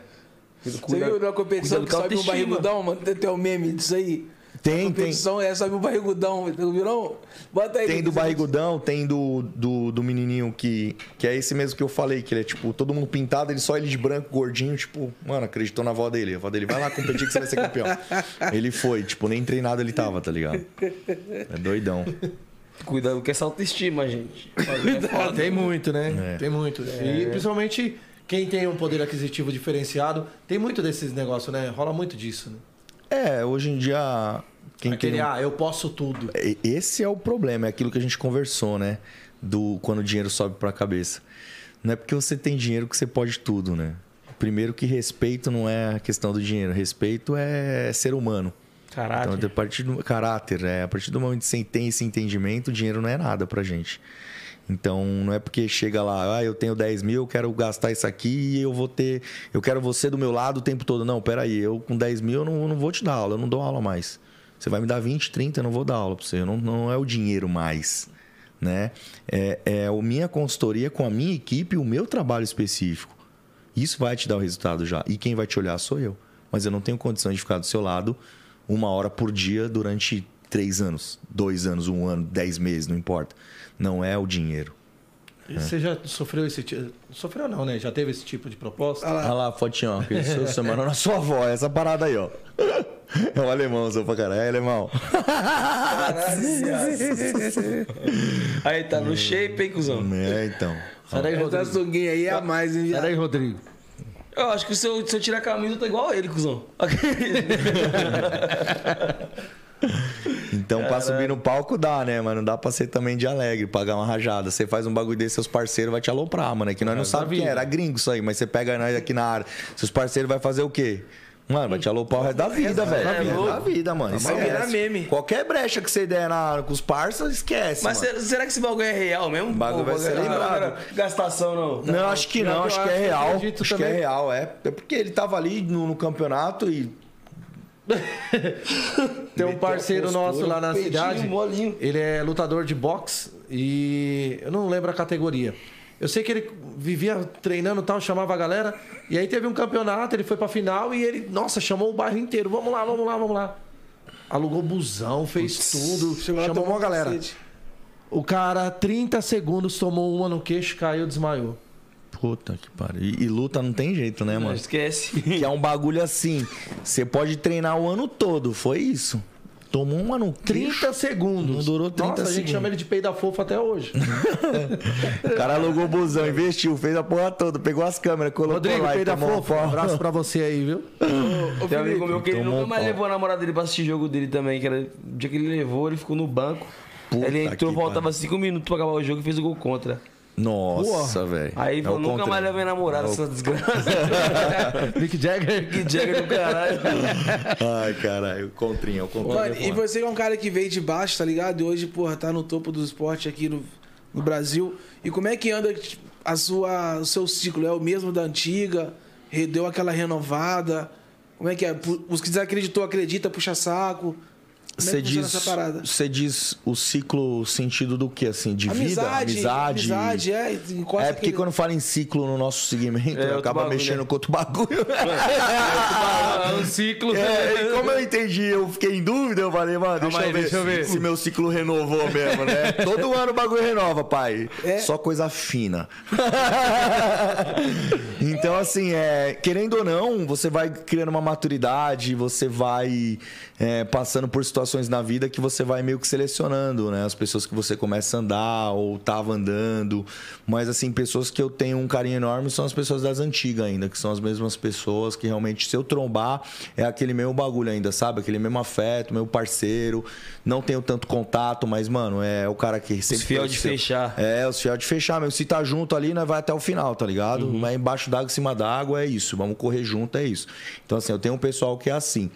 Você 0.61 0.97
viu 0.97 1.19
na 1.19 1.31
competição 1.31 1.83
que 1.83 1.91
sobe 1.91 2.15
um 2.15 2.23
barrigudão, 2.23 2.83
mano? 2.83 2.99
Tem, 3.01 3.15
tem 3.15 3.29
um 3.29 3.37
meme 3.37 3.73
disso 3.73 3.95
aí. 3.95 4.27
Tem, 4.63 4.73
Na 4.75 4.79
tem. 4.79 4.85
competição 4.93 5.41
é 5.41 5.53
sobe 5.53 5.75
um 5.75 5.79
barrigudão, 5.79 6.47
não? 6.47 7.17
Bota 7.51 7.79
aí. 7.79 7.85
Tem 7.85 8.01
do 8.01 8.13
barrigudão, 8.13 8.79
tem 8.79 9.05
do, 9.05 9.41
do, 9.53 9.91
do 9.91 10.01
menininho 10.01 10.53
que, 10.55 10.95
que 11.17 11.27
é 11.27 11.35
esse 11.35 11.53
mesmo 11.53 11.75
que 11.75 11.83
eu 11.83 11.89
falei, 11.89 12.21
que 12.21 12.33
ele 12.33 12.41
é 12.41 12.43
tipo, 12.45 12.71
todo 12.71 12.93
mundo 12.93 13.05
pintado, 13.05 13.51
ele 13.51 13.59
só 13.59 13.75
ele 13.77 13.87
de 13.87 13.97
branco, 13.97 14.29
gordinho, 14.31 14.73
tipo, 14.77 15.13
mano, 15.25 15.43
acreditou 15.43 15.83
na 15.83 15.91
avó 15.91 16.09
dele. 16.09 16.35
A 16.35 16.37
avó 16.37 16.49
dele 16.49 16.65
vai 16.65 16.79
lá 16.79 16.89
competir 16.89 17.27
que 17.27 17.33
você 17.33 17.39
vai 17.39 17.47
ser 17.49 17.57
campeão. 17.57 17.85
ele 18.53 18.71
foi, 18.71 19.03
tipo, 19.03 19.27
nem 19.27 19.43
treinado 19.43 19.81
ele 19.81 19.91
tava, 19.91 20.21
tá 20.21 20.31
ligado? 20.31 20.65
É 20.79 21.57
doidão. 21.59 22.05
Cuidado 22.85 23.21
com 23.21 23.31
essa 23.31 23.43
autoestima, 23.43 24.07
gente. 24.07 24.49
É 24.55 25.01
foda. 25.09 25.33
Tem 25.33 25.51
muito, 25.51 25.91
né? 25.91 26.35
É. 26.35 26.37
Tem 26.37 26.49
muito. 26.49 26.83
E 26.83 27.25
principalmente 27.25 27.97
quem 28.25 28.47
tem 28.47 28.65
um 28.65 28.77
poder 28.77 29.01
aquisitivo 29.01 29.51
diferenciado, 29.51 30.25
tem 30.47 30.57
muito 30.57 30.81
desses 30.81 31.11
negócios, 31.11 31.51
né? 31.51 31.67
Rola 31.67 31.91
muito 31.91 32.15
disso, 32.15 32.49
né? 32.49 32.57
É, 33.09 33.43
hoje 33.43 33.69
em 33.69 33.77
dia. 33.77 34.41
Quem 34.83 34.91
Aquele, 34.91 35.13
tem 35.13 35.21
um- 35.21 35.25
ah, 35.25 35.41
eu 35.41 35.49
posso 35.49 35.87
tudo. 35.87 36.29
Esse 36.61 37.01
é 37.03 37.07
o 37.07 37.15
problema, 37.15 37.67
é 37.67 37.69
aquilo 37.69 37.89
que 37.89 37.97
a 37.97 38.01
gente 38.01 38.17
conversou, 38.17 38.77
né? 38.77 38.97
Do 39.41 39.79
quando 39.81 39.99
o 39.99 40.03
dinheiro 40.03 40.29
sobe 40.29 40.57
pra 40.59 40.73
cabeça. 40.73 41.21
Não 41.81 41.93
é 41.93 41.95
porque 41.95 42.13
você 42.13 42.35
tem 42.35 42.57
dinheiro 42.57 42.85
que 42.85 42.97
você 42.97 43.07
pode 43.07 43.39
tudo, 43.39 43.77
né? 43.77 43.95
Primeiro 44.37 44.73
que 44.73 44.85
respeito 44.85 45.49
não 45.49 45.69
é 45.69 45.95
a 45.95 45.99
questão 46.01 46.33
do 46.33 46.41
dinheiro, 46.41 46.73
respeito 46.73 47.33
é 47.37 47.93
ser 47.93 48.13
humano. 48.13 48.51
Caraca. 48.93 49.33
Então, 49.33 49.47
a 49.47 49.49
partir 49.49 49.83
do 49.83 50.03
caráter, 50.03 50.65
é, 50.65 50.83
a 50.83 50.87
partir 50.89 51.11
do 51.11 51.19
momento 51.21 51.39
que 51.39 51.45
você 51.47 51.63
tem 51.63 51.87
esse 51.87 52.03
entendimento, 52.03 52.67
o 52.67 52.73
dinheiro 52.73 53.01
não 53.01 53.07
é 53.07 53.17
nada 53.17 53.47
pra 53.47 53.63
gente. 53.63 54.01
Então, 54.69 55.05
não 55.05 55.31
é 55.31 55.39
porque 55.39 55.65
chega 55.69 56.03
lá, 56.03 56.39
ah, 56.39 56.43
eu 56.43 56.53
tenho 56.53 56.75
10 56.75 57.01
mil, 57.01 57.21
eu 57.23 57.27
quero 57.27 57.49
gastar 57.53 57.89
isso 57.93 58.05
aqui 58.05 58.57
e 58.57 58.61
eu 58.61 58.73
vou 58.73 58.89
ter. 58.89 59.21
Eu 59.53 59.61
quero 59.61 59.79
você 59.79 60.09
do 60.09 60.17
meu 60.17 60.31
lado 60.31 60.57
o 60.57 60.61
tempo 60.61 60.83
todo. 60.83 61.05
Não, 61.05 61.21
peraí, 61.21 61.57
eu 61.57 61.79
com 61.79 61.97
10 61.97 62.19
mil 62.19 62.39
eu 62.39 62.45
não, 62.45 62.61
eu 62.63 62.67
não 62.67 62.77
vou 62.77 62.91
te 62.91 63.01
dar 63.01 63.13
aula, 63.13 63.35
eu 63.35 63.37
não 63.37 63.47
dou 63.47 63.61
aula 63.61 63.79
mais. 63.81 64.19
Você 64.63 64.69
vai 64.69 64.79
me 64.79 64.87
dar 64.87 65.01
20, 65.01 65.29
30, 65.29 65.59
eu 65.59 65.63
não 65.65 65.71
vou 65.71 65.83
dar 65.83 65.95
aula 65.95 66.15
pra 66.15 66.25
você. 66.25 66.45
Não, 66.45 66.55
não 66.55 66.89
é 66.89 66.95
o 66.95 67.03
dinheiro 67.03 67.49
mais. 67.49 68.07
Né? 68.61 68.91
É, 69.29 69.59
é 69.65 69.87
a 69.87 70.01
minha 70.01 70.29
consultoria 70.29 70.89
com 70.89 71.05
a 71.05 71.09
minha 71.09 71.35
equipe 71.35 71.75
o 71.75 71.83
meu 71.83 72.07
trabalho 72.07 72.45
específico. 72.45 73.13
Isso 73.75 73.99
vai 73.99 74.15
te 74.15 74.25
dar 74.25 74.37
o 74.37 74.39
resultado 74.39 74.85
já. 74.85 75.03
E 75.05 75.17
quem 75.17 75.35
vai 75.35 75.45
te 75.45 75.59
olhar 75.59 75.77
sou 75.79 75.99
eu. 75.99 76.15
Mas 76.49 76.63
eu 76.63 76.71
não 76.71 76.79
tenho 76.79 76.97
condição 76.97 77.33
de 77.33 77.39
ficar 77.39 77.57
do 77.57 77.65
seu 77.65 77.81
lado 77.81 78.15
uma 78.65 78.87
hora 78.87 79.09
por 79.09 79.33
dia 79.33 79.67
durante 79.67 80.25
três 80.49 80.79
anos, 80.79 81.19
dois 81.29 81.67
anos, 81.67 81.89
um 81.89 82.07
ano, 82.07 82.23
dez 82.23 82.57
meses, 82.57 82.87
não 82.87 82.95
importa. 82.95 83.35
Não 83.77 84.01
é 84.01 84.17
o 84.17 84.25
dinheiro. 84.25 84.73
E 85.49 85.59
Você 85.59 85.79
já 85.79 85.97
sofreu 86.05 86.47
esse 86.47 86.63
tipo. 86.63 86.89
Sofreu 87.11 87.49
não, 87.49 87.65
né? 87.65 87.77
Já 87.77 87.91
teve 87.91 88.11
esse 88.11 88.23
tipo 88.23 88.49
de 88.49 88.55
proposta? 88.55 89.05
Olha 89.05 89.33
lá, 89.33 89.51
fotinho, 89.51 89.99
ó. 89.99 90.01
Que 90.01 90.23
seu 90.23 90.47
semana 90.53 90.85
na 90.85 90.93
sua 90.93 91.17
avó, 91.17 91.45
essa 91.45 91.69
parada 91.69 92.05
aí, 92.05 92.15
ó. 92.15 92.29
É 93.35 93.41
um 93.41 93.49
alemão, 93.49 93.91
sou 93.91 94.05
pra 94.05 94.15
caralho. 94.15 94.41
É 94.41 94.47
alemão. 94.47 94.89
Aí 98.63 98.85
tá 98.85 99.01
no 99.01 99.15
shape, 99.15 99.61
hein, 99.61 99.71
cuzão? 99.71 100.03
É, 100.13 100.45
então. 100.45 100.71
Essa 101.05 101.17
Rodrigo. 101.17 102.09
aí 102.09 102.25
é 102.25 102.31
a 102.31 102.41
mais, 102.41 102.75
hein, 102.75 102.85
viado? 102.85 103.15
Rodrigo. 103.15 103.59
Eu 104.35 104.49
acho 104.49 104.65
que 104.65 104.75
se 104.75 104.87
eu, 104.87 105.05
se 105.05 105.15
eu 105.15 105.19
tirar 105.19 105.37
a 105.37 105.41
camisa, 105.41 105.75
eu 105.75 105.79
tô 105.79 105.85
igual 105.85 106.09
a 106.09 106.17
ele, 106.17 106.27
cuzão. 106.27 106.63
Então, 110.51 110.83
pra 110.85 111.01
subir 111.01 111.27
no 111.27 111.37
palco 111.37 111.77
dá, 111.77 112.05
né, 112.05 112.21
mano? 112.21 112.35
Não 112.37 112.43
dá 112.45 112.57
pra 112.57 112.71
ser 112.71 112.87
também 112.87 113.17
de 113.17 113.25
alegre, 113.27 113.65
pagar 113.67 113.95
uma 113.95 114.05
rajada. 114.05 114.51
Você 114.51 114.67
faz 114.67 114.85
um 114.85 114.93
bagulho 114.93 115.17
desse, 115.17 115.35
seus 115.35 115.47
parceiros 115.47 115.91
vai 115.91 115.99
te 116.01 116.09
aloprar, 116.09 116.55
mano. 116.55 116.71
É 116.71 116.73
que 116.75 116.85
nós 116.85 116.95
não 116.95 117.01
É, 117.01 117.05
sabemos 117.05 117.37
da 117.37 117.43
quem 117.43 117.47
era 117.51 117.63
gringo 117.63 117.97
isso 117.97 118.11
aí, 118.11 118.21
mas 118.21 118.37
você 118.37 118.45
pega 118.47 118.77
nós 118.77 118.95
aqui 118.95 119.13
na 119.13 119.23
área. 119.25 119.45
Seus 119.75 119.89
parceiros 119.91 120.29
vai 120.29 120.39
fazer 120.39 120.61
o 120.61 120.69
quê? 120.69 121.03
Mano, 121.49 121.69
vai 121.69 121.79
te 121.79 121.89
alopar 121.89 122.21
o 122.21 122.23
resto 122.23 122.37
da 122.37 122.47
vida, 122.47 122.85
velho. 122.85 123.09
é 123.09 123.17
É, 123.21 123.47
da 123.51 123.59
vida, 123.59 123.93
mano. 123.93 124.17
Vai 124.17 124.35
virar 124.35 124.65
meme. 124.67 125.05
Qualquer 125.07 125.43
brecha 125.45 125.81
que 125.81 125.91
você 125.91 126.07
der 126.07 126.29
na, 126.29 126.63
com 126.65 126.71
os 126.71 126.79
parceiros, 126.79 127.35
esquece. 127.35 127.83
Mas 127.83 127.97
mano. 127.99 128.11
será, 128.13 128.19
será 128.25 128.41
que 128.43 128.51
esse 128.51 128.61
bagulho 128.61 128.83
é 128.83 128.93
real 128.93 129.29
mesmo? 129.29 129.49
O 129.49 129.53
bagulho 129.53 129.83
Pô, 129.83 129.91
vai 129.91 129.99
ser 129.99 130.15
não 130.15 130.21
lembrado. 130.23 130.55
era 130.55 130.77
Gastação 130.93 131.53
não. 131.53 131.81
Não, 131.81 132.07
acho 132.09 132.29
que 132.29 132.43
não, 132.43 132.51
eu 132.53 132.63
acho 132.63 132.81
que 132.81 132.89
é 132.89 132.97
real. 132.97 133.27
Acho 133.35 133.39
que 133.41 133.73
é 133.73 133.77
também. 133.77 133.93
real, 133.93 134.31
é. 134.31 134.53
É 134.63 134.71
porque 134.71 134.95
ele 134.95 135.09
tava 135.09 135.35
ali 135.35 135.61
no, 135.61 135.85
no 135.87 135.95
campeonato 135.95 136.69
e. 136.69 136.89
Tem 139.35 139.45
um 139.45 139.57
parceiro 139.57 140.07
a 140.07 140.11
postura, 140.11 140.27
nosso 140.27 140.45
lá 140.45 140.61
na 140.61 140.73
cidade. 140.73 141.27
molinho. 141.27 141.75
Ele 141.79 141.99
é 141.99 142.23
lutador 142.23 142.63
de 142.63 142.73
boxe 142.73 143.31
e 143.49 144.39
eu 144.41 144.51
não 144.51 144.67
lembro 144.69 144.89
a 144.89 144.93
categoria. 144.93 145.53
Eu 145.99 146.07
sei 146.07 146.23
que 146.23 146.31
ele 146.31 146.51
vivia 146.77 147.15
treinando 147.41 147.81
e 147.81 147.85
tal, 147.85 147.99
chamava 148.01 148.33
a 148.33 148.37
galera. 148.37 148.73
E 149.09 149.17
aí 149.17 149.27
teve 149.27 149.47
um 149.47 149.53
campeonato, 149.53 150.15
ele 150.15 150.23
foi 150.23 150.35
pra 150.35 150.47
final 150.47 150.93
e 150.93 151.03
ele, 151.03 151.27
nossa, 151.29 151.61
chamou 151.61 151.89
o 151.89 151.93
bairro 151.93 152.17
inteiro. 152.17 152.49
Vamos 152.49 152.71
lá, 152.71 152.83
vamos 152.83 153.05
lá, 153.05 153.17
vamos 153.17 153.35
lá. 153.35 153.57
Alugou 154.29 154.61
busão, 154.61 155.27
fez 155.27 155.71
tudo, 155.71 156.15
chamou 156.15 156.65
uma 156.65 156.79
galera. 156.79 157.05
cacete. 157.05 157.37
O 158.09 158.23
cara, 158.23 158.69
30 158.69 159.21
segundos, 159.21 159.77
tomou 159.77 160.15
uma 160.15 160.29
no 160.29 160.39
queixo, 160.41 160.75
caiu, 160.75 161.07
desmaiou. 161.07 161.57
Puta 162.23 162.57
que 162.57 162.69
pariu. 162.71 163.01
E, 163.01 163.23
e 163.23 163.27
luta 163.27 163.61
não 163.61 163.73
tem 163.73 163.93
jeito, 163.93 164.23
né, 164.23 164.35
Não 164.35 164.43
mano? 164.43 164.55
esquece. 164.55 165.19
Que 165.21 165.43
é 165.43 165.49
um 165.49 165.59
bagulho 165.59 166.01
assim. 166.01 166.47
Você 166.81 167.03
pode 167.03 167.35
treinar 167.35 167.77
o 167.77 167.85
ano 167.89 168.07
todo, 168.07 168.53
foi 168.53 168.79
isso. 168.79 169.21
Tomou 169.69 169.99
uma 169.99 170.17
no 170.17 170.31
30 170.31 170.69
queixo. 170.69 170.93
segundos. 170.93 171.53
Não 171.53 171.63
durou 171.65 171.91
30 171.91 172.09
Nossa, 172.11 172.21
a 172.21 172.25
gente 172.27 172.33
segundos. 172.35 172.51
chama 172.51 172.67
ele 172.69 172.77
de 172.77 172.85
peida 172.85 173.11
fofa 173.11 173.41
até 173.41 173.59
hoje. 173.59 173.91
O 175.21 175.35
cara 175.35 175.55
alugou 175.55 175.83
o 175.83 175.87
busão, 175.89 176.25
investiu, 176.25 176.77
fez 176.77 176.95
a 176.95 177.03
porra 177.03 177.29
toda, 177.29 177.59
pegou 177.59 177.83
as 177.83 177.99
câmeras, 177.99 178.33
colocou 178.33 178.55
Rodrigo, 178.55 178.83
lá 178.83 178.93
e 178.93 178.95
peida 178.97 179.17
fofa, 179.17 179.55
um 179.55 179.63
abraço 179.65 179.97
pra 179.97 180.09
você 180.09 180.43
aí, 180.43 180.63
viu? 180.63 180.81
Tem 181.67 181.77
um 181.77 181.81
amigo 181.81 182.07
meu 182.07 182.21
que 182.21 182.29
ele 182.29 182.43
nunca 182.43 182.65
mais 182.67 182.83
pau. 182.83 182.91
levou 182.91 183.05
a 183.05 183.09
namorada 183.09 183.41
dele 183.41 183.51
pra 183.51 183.63
assistir 183.63 183.83
jogo 183.83 184.07
dele 184.07 184.27
também. 184.27 184.61
Que 184.61 184.67
era, 184.67 184.79
o 184.79 185.17
dia 185.17 185.29
que 185.29 185.35
ele 185.35 185.49
levou, 185.49 185.89
ele 185.89 185.97
ficou 185.97 186.15
no 186.15 186.25
banco. 186.25 186.65
Puta 187.09 187.27
ele 187.27 187.43
entrou, 187.43 187.73
pariu. 187.73 188.13
5 188.13 188.37
minutos 188.37 188.65
pra 188.65 188.77
acabar 188.77 188.93
o 188.93 189.03
jogo 189.03 189.19
e 189.19 189.23
fez 189.23 189.37
o 189.37 189.41
gol 189.41 189.57
contra. 189.57 189.99
Nossa, 190.35 191.25
velho. 191.25 191.53
Aí 191.55 191.79
É 191.79 191.83
falou, 191.83 191.97
o 191.99 192.01
nunca 192.01 192.11
contrário. 192.23 192.31
mais 192.31 192.43
levei 192.45 192.65
namorada, 192.65 193.07
É 193.07 193.11
essa 193.11 193.27
desgraça. 193.27 193.73
Mick 194.99 195.17
Jagger. 195.17 195.69
que 195.69 195.77
Jagger 195.81 196.21
do 196.23 196.27
caralho. 196.27 196.79
Ai, 197.83 197.93
caralho, 197.95 198.49
contrinha, 198.55 199.03
o 199.05 199.07
contrário. 199.07 199.55
Mano, 199.55 199.65
e 199.67 199.71
você 199.71 200.01
é 200.01 200.07
um 200.09 200.15
cara 200.15 200.35
que 200.35 200.49
veio 200.49 200.69
de 200.69 200.81
baixo, 200.81 201.17
tá 201.17 201.25
ligado? 201.25 201.61
E 201.61 201.63
hoje, 201.63 201.85
porra, 201.87 202.15
tá 202.15 202.33
no 202.33 202.43
topo 202.43 202.71
do 202.71 202.83
esporte 202.83 203.29
aqui 203.29 203.47
no, 203.47 203.63
no 204.13 204.21
Brasil. 204.23 204.75
E 205.03 205.11
como 205.11 205.27
é 205.27 205.37
que 205.37 205.51
anda 205.51 205.73
tipo, 205.73 206.01
a 206.25 206.35
sua, 206.35 206.97
o 206.97 207.05
seu 207.05 207.27
ciclo? 207.27 207.65
É 207.67 207.71
o 207.71 207.79
mesmo 207.79 208.11
da 208.11 208.21
antiga? 208.21 208.93
Deu 209.49 209.65
aquela 209.65 209.91
renovada? 209.91 210.89
Como 211.37 211.49
é 211.49 211.55
que 211.55 211.65
é? 211.65 211.75
Os 212.09 212.21
que 212.21 212.29
desacreditou, 212.29 212.83
acredita, 212.83 213.29
puxa 213.29 213.53
saco. 213.53 214.15
É 214.75 214.81
Você 214.81 215.03
funciona 215.03 215.71
diz, 215.71 215.89
você 215.91 216.09
diz 216.09 216.57
o 216.65 216.75
ciclo, 216.75 217.45
sentido 217.45 217.95
do 217.95 218.09
que, 218.09 218.25
assim? 218.25 218.55
De 218.55 218.67
vida? 218.69 218.81
Amizade, 218.81 219.31
Amizade? 219.33 219.93
amizade, 219.93 220.31
é. 220.33 220.53
encosta 220.71 221.09
É 221.09 221.13
porque 221.13 221.27
aquele- 221.27 221.37
quando 221.37 221.51
fala 221.51 221.73
em 221.73 221.79
ciclo 221.79 222.25
no 222.25 222.39
nosso 222.39 222.65
segmento, 222.65 223.19
É, 223.21 223.35
acaba 223.35 223.61
bagulho, 223.61 223.77
mexendo 223.77 223.99
né? 223.99 224.05
com 224.05 224.13
outro 224.15 224.31
bagulho. 224.31 224.83
É 224.89 226.55
um 226.55 226.65
ciclo. 226.65 227.15
É, 227.15 227.69
e 227.69 227.77
como 227.77 227.91
eu 227.91 228.01
entendi, 228.01 228.41
eu 228.45 228.67
fiquei 228.69 228.95
em 228.97 229.03
dúvida, 229.03 229.41
eu 229.41 229.51
falei, 229.51 229.77
mano, 229.77 229.99
deixa, 229.99 230.19
aí, 230.19 230.27
eu 230.29 230.33
ver, 230.33 230.41
deixa 230.41 230.55
eu 230.57 230.63
ver. 230.65 230.85
se 230.85 230.99
meu 230.99 231.15
ciclo 231.15 231.49
renovou 231.49 232.09
mesmo, 232.11 232.43
né? 232.43 232.71
Todo 232.83 233.13
ano 233.13 233.31
o 233.31 233.35
bagulho 233.35 233.61
renova, 233.61 234.03
pai. 234.03 234.49
É. 234.63 234.79
Só 234.79 234.97
coisa 234.97 235.29
fina. 235.29 235.87
então, 238.21 238.55
assim, 238.55 238.93
é, 238.93 239.37
querendo 239.41 239.77
ou 239.77 239.83
não, 239.83 240.25
você 240.25 240.49
vai 240.49 240.69
criando 240.69 241.09
uma 241.09 241.21
maturidade, 241.21 242.15
você 242.15 242.47
vai 242.47 243.17
é, 243.59 243.83
passando 243.83 244.27
por 244.27 244.43
situações 244.43 244.89
na 244.89 245.01
vida 245.01 245.29
que 245.29 245.39
você 245.39 245.63
vai 245.63 245.83
meio 245.83 245.99
que 245.99 246.07
selecionando, 246.07 246.89
né? 246.89 247.05
As 247.05 247.13
pessoas 247.13 247.45
que 247.45 247.53
você 247.53 247.75
começa 247.77 248.17
a 248.17 248.19
andar 248.19 248.71
ou 248.71 248.97
tava 248.97 249.33
andando. 249.33 250.05
Mas, 250.45 250.67
assim, 250.67 250.91
pessoas 250.91 251.29
que 251.29 251.41
eu 251.41 251.49
tenho 251.49 251.77
um 251.77 251.87
carinho 251.87 252.17
enorme 252.17 252.49
são 252.49 252.65
as 252.65 252.73
pessoas 252.73 253.03
das 253.03 253.19
antigas 253.19 253.65
ainda, 253.65 253.87
que 253.87 253.97
são 253.97 254.11
as 254.11 254.19
mesmas 254.19 254.55
pessoas 254.55 255.15
que 255.15 255.27
realmente, 255.27 255.67
se 255.67 255.75
eu 255.75 255.83
trombar, 255.83 256.41
é 256.75 256.83
aquele 256.83 257.13
mesmo 257.13 257.33
bagulho 257.33 257.69
ainda, 257.69 257.91
sabe? 257.91 258.21
Aquele 258.21 258.39
mesmo 258.39 258.57
afeto, 258.59 259.13
meu 259.13 259.27
parceiro. 259.27 260.03
Não 260.43 260.61
tenho 260.61 260.81
tanto 260.81 261.07
contato, 261.07 261.67
mas, 261.67 261.87
mano, 261.87 262.21
é 262.23 262.49
o 262.49 262.55
cara 262.55 262.79
que 262.79 263.01
sempre. 263.01 263.25
fiel 263.25 263.41
foi 263.41 263.49
de 263.49 263.57
seu. 263.57 263.71
fechar. 263.71 264.13
É, 264.17 264.47
os 264.47 264.59
fiel 264.59 264.75
de 264.75 264.85
fechar 264.85 265.21
mesmo. 265.21 265.31
Se 265.31 265.45
tá 265.45 265.63
junto 265.63 265.95
ali, 265.95 266.13
nós 266.13 266.27
vai 266.27 266.39
até 266.39 266.53
o 266.53 266.59
final, 266.59 266.95
tá 266.95 267.05
ligado? 267.05 267.45
Uhum. 267.45 267.59
Mas 267.59 267.75
embaixo 267.75 268.09
d'água, 268.09 268.25
em 268.25 268.29
cima 268.29 268.55
d'água, 268.55 269.03
é 269.03 269.05
isso. 269.05 269.37
Vamos 269.37 269.55
correr 269.57 269.83
junto, 269.83 270.17
é 270.17 270.23
isso. 270.23 270.47
Então, 270.85 270.97
assim, 270.97 271.11
eu 271.11 271.19
tenho 271.19 271.35
um 271.35 271.37
pessoal 271.37 271.77
que 271.77 271.89
é 271.89 271.93
assim. 271.93 272.31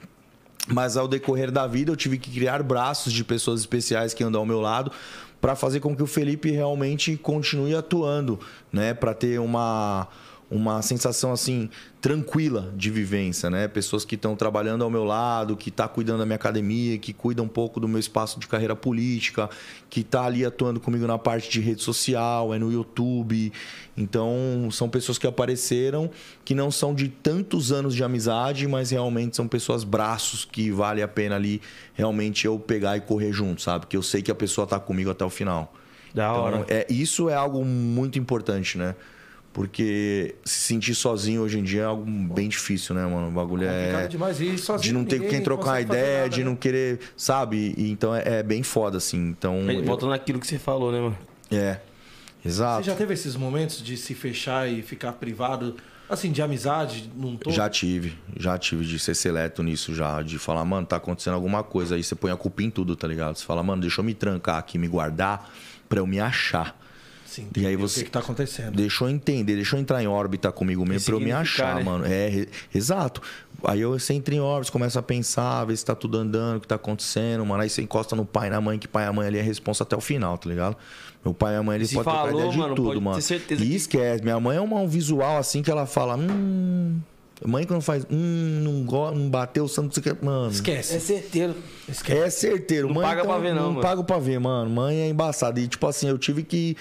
Mas 0.68 0.98
ao 0.98 1.08
decorrer 1.08 1.50
da 1.50 1.66
vida, 1.66 1.92
eu 1.92 1.96
tive 1.96 2.18
que 2.18 2.30
criar 2.30 2.62
braços 2.62 3.14
de 3.14 3.24
pessoas 3.24 3.62
especiais 3.62 4.14
que 4.14 4.24
andam 4.24 4.42
ao 4.42 4.46
meu 4.46 4.60
lado 4.60 4.92
para 5.40 5.56
fazer 5.56 5.80
com 5.80 5.96
que 5.96 6.04
o 6.04 6.08
Felipe 6.08 6.52
realmente 6.52 7.16
continue 7.16 7.76
atuando, 7.76 8.40
né? 8.72 8.94
Para 8.94 9.14
ter 9.14 9.40
uma 9.40 10.08
uma 10.50 10.82
sensação 10.82 11.32
assim 11.34 11.70
tranquila 12.00 12.74
de 12.76 12.90
vivência, 12.90 13.50
né? 13.50 13.68
Pessoas 13.68 14.06
que 14.06 14.16
estão 14.16 14.36
trabalhando 14.36 14.84
ao 14.84 14.90
meu 14.90 15.04
lado, 15.04 15.58
que 15.58 15.70
tá 15.70 15.88
cuidando 15.88 16.20
da 16.20 16.26
minha 16.26 16.38
academia, 16.38 16.98
que 16.98 17.12
cuidam 17.12 17.46
um 17.46 17.50
pouco 17.50 17.80
do 17.82 17.88
meu 17.88 18.00
espaço 18.00 18.40
de 18.40 18.48
carreira 18.48 18.76
política, 18.76 19.50
que 19.90 20.04
tá 20.04 20.24
ali 20.24 20.46
atuando 20.46 20.80
comigo 20.80 21.06
na 21.06 21.18
parte 21.18 21.50
de 21.50 21.60
rede 21.60 21.82
social, 21.82 22.54
é 22.54 22.60
no 22.60 22.72
YouTube. 22.72 23.52
Então, 23.98 24.70
são 24.72 24.88
pessoas 24.88 25.18
que 25.18 25.28
apareceram 25.28 26.10
que 26.46 26.56
não 26.56 26.72
são 26.72 26.96
de 26.96 27.10
tantos 27.10 27.72
anos 27.72 27.94
de 27.94 28.04
amizade, 28.04 28.68
mas 28.68 28.92
realmente 28.92 29.36
são 29.36 29.48
pessoas 29.48 29.84
braços 29.84 30.46
que 30.46 30.72
vale 30.72 31.02
a 31.02 31.08
pena 31.08 31.36
ali 31.36 31.62
realmente 31.94 32.46
eu 32.46 32.58
pegar 32.58 32.96
e 32.96 33.02
correr 33.02 33.34
junto, 33.34 33.62
sabe? 33.62 33.86
Que 33.86 33.98
eu 33.98 34.04
sei 34.04 34.22
que 34.22 34.32
a 34.32 34.36
pessoa 34.36 34.66
tá 34.66 34.80
comigo 34.80 35.10
até 35.10 35.26
o 35.26 35.30
final. 35.30 35.74
Da 36.14 36.32
hora. 36.32 36.60
Então, 36.60 36.66
é, 36.70 36.88
isso 36.90 37.30
é 37.30 37.34
algo 37.34 37.66
muito 37.66 38.18
importante, 38.18 38.78
né? 38.78 38.96
Porque 39.58 40.36
se 40.46 40.60
sentir 40.60 40.94
sozinho 40.94 41.42
hoje 41.42 41.58
em 41.58 41.64
dia 41.64 41.82
é 41.82 41.86
algo 41.86 42.06
bem 42.06 42.48
difícil, 42.48 42.94
né, 42.94 43.04
mano? 43.08 43.30
O 43.30 43.32
bagulho 43.32 43.68
Complicado 43.68 44.04
é. 44.04 44.08
demais. 44.08 44.40
E 44.40 44.56
sozinho 44.56 44.84
De 44.84 44.94
não 44.94 45.04
ter 45.04 45.20
com 45.20 45.28
quem 45.28 45.42
trocar 45.42 45.72
fazer 45.72 45.82
ideia, 45.82 46.18
nada, 46.20 46.30
de 46.30 46.40
né? 46.42 46.46
não 46.46 46.56
querer, 46.56 47.00
sabe? 47.18 47.74
E, 47.76 47.90
então 47.90 48.16
é, 48.16 48.22
é 48.38 48.44
bem 48.44 48.62
foda, 48.62 49.00
assim. 49.00 49.18
Então. 49.30 49.66
Aí, 49.68 49.78
eu- 49.78 49.84
Volta 49.84 50.06
naquilo 50.06 50.40
que 50.40 50.46
você 50.46 50.60
falou, 50.60 50.92
né, 50.92 51.00
mano? 51.02 51.18
É. 51.50 51.80
Você 52.44 52.50
Exato. 52.50 52.84
já 52.86 52.94
teve 52.94 53.16
esses 53.16 53.36
momentos 53.36 53.82
de 53.84 53.98
se 53.98 54.14
fechar 54.14 54.70
e 54.72 54.84
ficar 54.84 55.14
privado, 55.14 55.76
assim, 56.08 56.32
de 56.32 56.40
amizade 56.40 57.10
num 57.16 57.36
todo? 57.36 57.52
Já 57.52 57.68
tive, 57.68 58.14
já 58.38 58.60
tive 58.60 58.86
de 58.86 59.00
ser 59.00 59.16
seleto 59.16 59.64
nisso 59.64 59.96
já, 59.96 60.22
de 60.22 60.38
falar, 60.38 60.64
mano, 60.66 60.86
tá 60.86 60.98
acontecendo 60.98 61.34
alguma 61.34 61.64
coisa 61.64 61.96
aí, 61.96 62.04
você 62.04 62.14
põe 62.14 62.30
a 62.30 62.36
culpa 62.38 62.62
em 62.62 62.70
tudo, 62.70 62.96
tá 62.96 63.08
ligado? 63.08 63.36
Você 63.36 63.44
fala, 63.44 63.64
mano, 63.64 63.82
deixa 63.82 64.02
eu 64.02 64.06
me 64.06 64.14
trancar 64.14 64.58
aqui, 64.58 64.78
me 64.78 64.88
guardar 64.88 65.52
pra 65.90 65.98
eu 65.98 66.06
me 66.06 66.20
achar. 66.20 66.77
Sim, 67.28 67.48
E 67.56 67.68
aí 67.68 67.76
você- 67.76 68.00
O 68.00 68.04
que, 68.04 68.06
que 68.06 68.12
tá 68.12 68.20
acontecendo? 68.20 68.72
Deixa 68.76 69.04
eu 69.04 69.10
entender, 69.10 69.56
deixa 69.56 69.76
eu 69.76 69.80
entrar 69.82 70.02
em 70.02 70.08
órbita 70.08 70.52
comigo 70.52 70.86
mesmo 70.86 71.06
pra 71.06 71.16
eu 71.16 71.20
me 71.20 71.32
achar, 71.32 71.76
né? 71.76 71.84
mano. 71.84 72.06
É, 72.08 72.48
exato. 72.74 73.22
Aí 73.64 73.82
eu, 73.82 73.92
você 74.00 74.14
entra 74.14 74.34
em 74.34 74.40
órbita, 74.40 74.72
começa 74.72 75.00
a 75.00 75.04
pensar, 75.04 75.66
ver 75.66 75.76
se 75.76 75.84
tá 75.84 75.94
tudo 75.96 76.18
andando, 76.18 76.58
o 76.58 76.62
que 76.62 76.68
tá 76.68 76.76
acontecendo, 76.76 77.46
mano. 77.46 77.62
Aí 77.62 77.70
você 77.70 77.82
encosta 77.82 78.16
no 78.16 78.26
pai 78.26 78.48
e 78.48 78.52
na 78.52 78.62
mãe, 78.62 78.80
que 78.80 78.88
pai 78.88 79.04
e 79.06 79.08
a 79.08 79.14
mãe 79.14 79.28
ali 79.28 79.38
é 79.40 79.42
responsa 79.42 79.84
até 79.84 79.96
o 79.96 80.02
final, 80.02 80.38
tá 80.38 80.50
ligado? 80.50 80.78
Meu 81.26 81.34
pai 81.34 81.56
e 81.56 81.58
a 81.58 81.64
mãe, 81.64 81.76
eles 81.76 81.92
podem 81.92 82.04
trocar 82.06 82.20
falou, 82.28 82.40
ideia 82.40 82.52
de 82.52 82.58
mano, 82.58 82.76
tudo, 82.76 82.94
ter 82.94 83.00
mano. 83.02 83.22
certeza 83.22 83.64
e 83.64 83.68
que- 83.68 83.76
esquece. 83.76 84.24
Minha 84.24 84.40
mãe 84.40 84.58
é 84.58 84.62
uma- 84.62 84.80
um 84.80 84.88
visual 84.88 85.38
assim 85.38 85.62
que 85.62 85.70
ela 85.70 85.86
fala, 85.86 86.16
hum... 86.16 87.00
Mãe 87.46 87.66
quando 87.66 87.82
faz, 87.82 88.04
hum, 88.10 88.62
não, 88.64 88.84
go- 88.84 89.12
não 89.12 89.30
bateu 89.30 89.66
o 89.66 89.68
santo, 89.68 89.86
não 89.86 89.92
sei 90.04 90.12
o 90.12 90.16
que, 90.16 90.26
mano. 90.26 90.50
Esquece. 90.52 90.96
É 90.96 91.00
certeiro. 91.00 91.56
É 92.10 92.30
certeiro. 92.32 92.88
Não 92.88 92.96
mãe, 92.96 93.04
paga 93.04 93.22
então, 93.22 93.32
pra 93.32 93.40
ver, 93.40 93.54
não, 93.54 93.62
Não 93.62 93.70
mano. 93.70 93.82
pago 93.82 94.04
pra 94.04 94.18
ver, 94.18 94.40
mano. 94.40 94.72
Mãe 94.72 95.02
é 95.02 95.08
embaçada. 95.08 95.60
E, 95.60 95.68
tipo 95.68 95.86
assim, 95.86 96.08
eu 96.10 96.18
tive 96.18 96.42
que, 96.42 96.76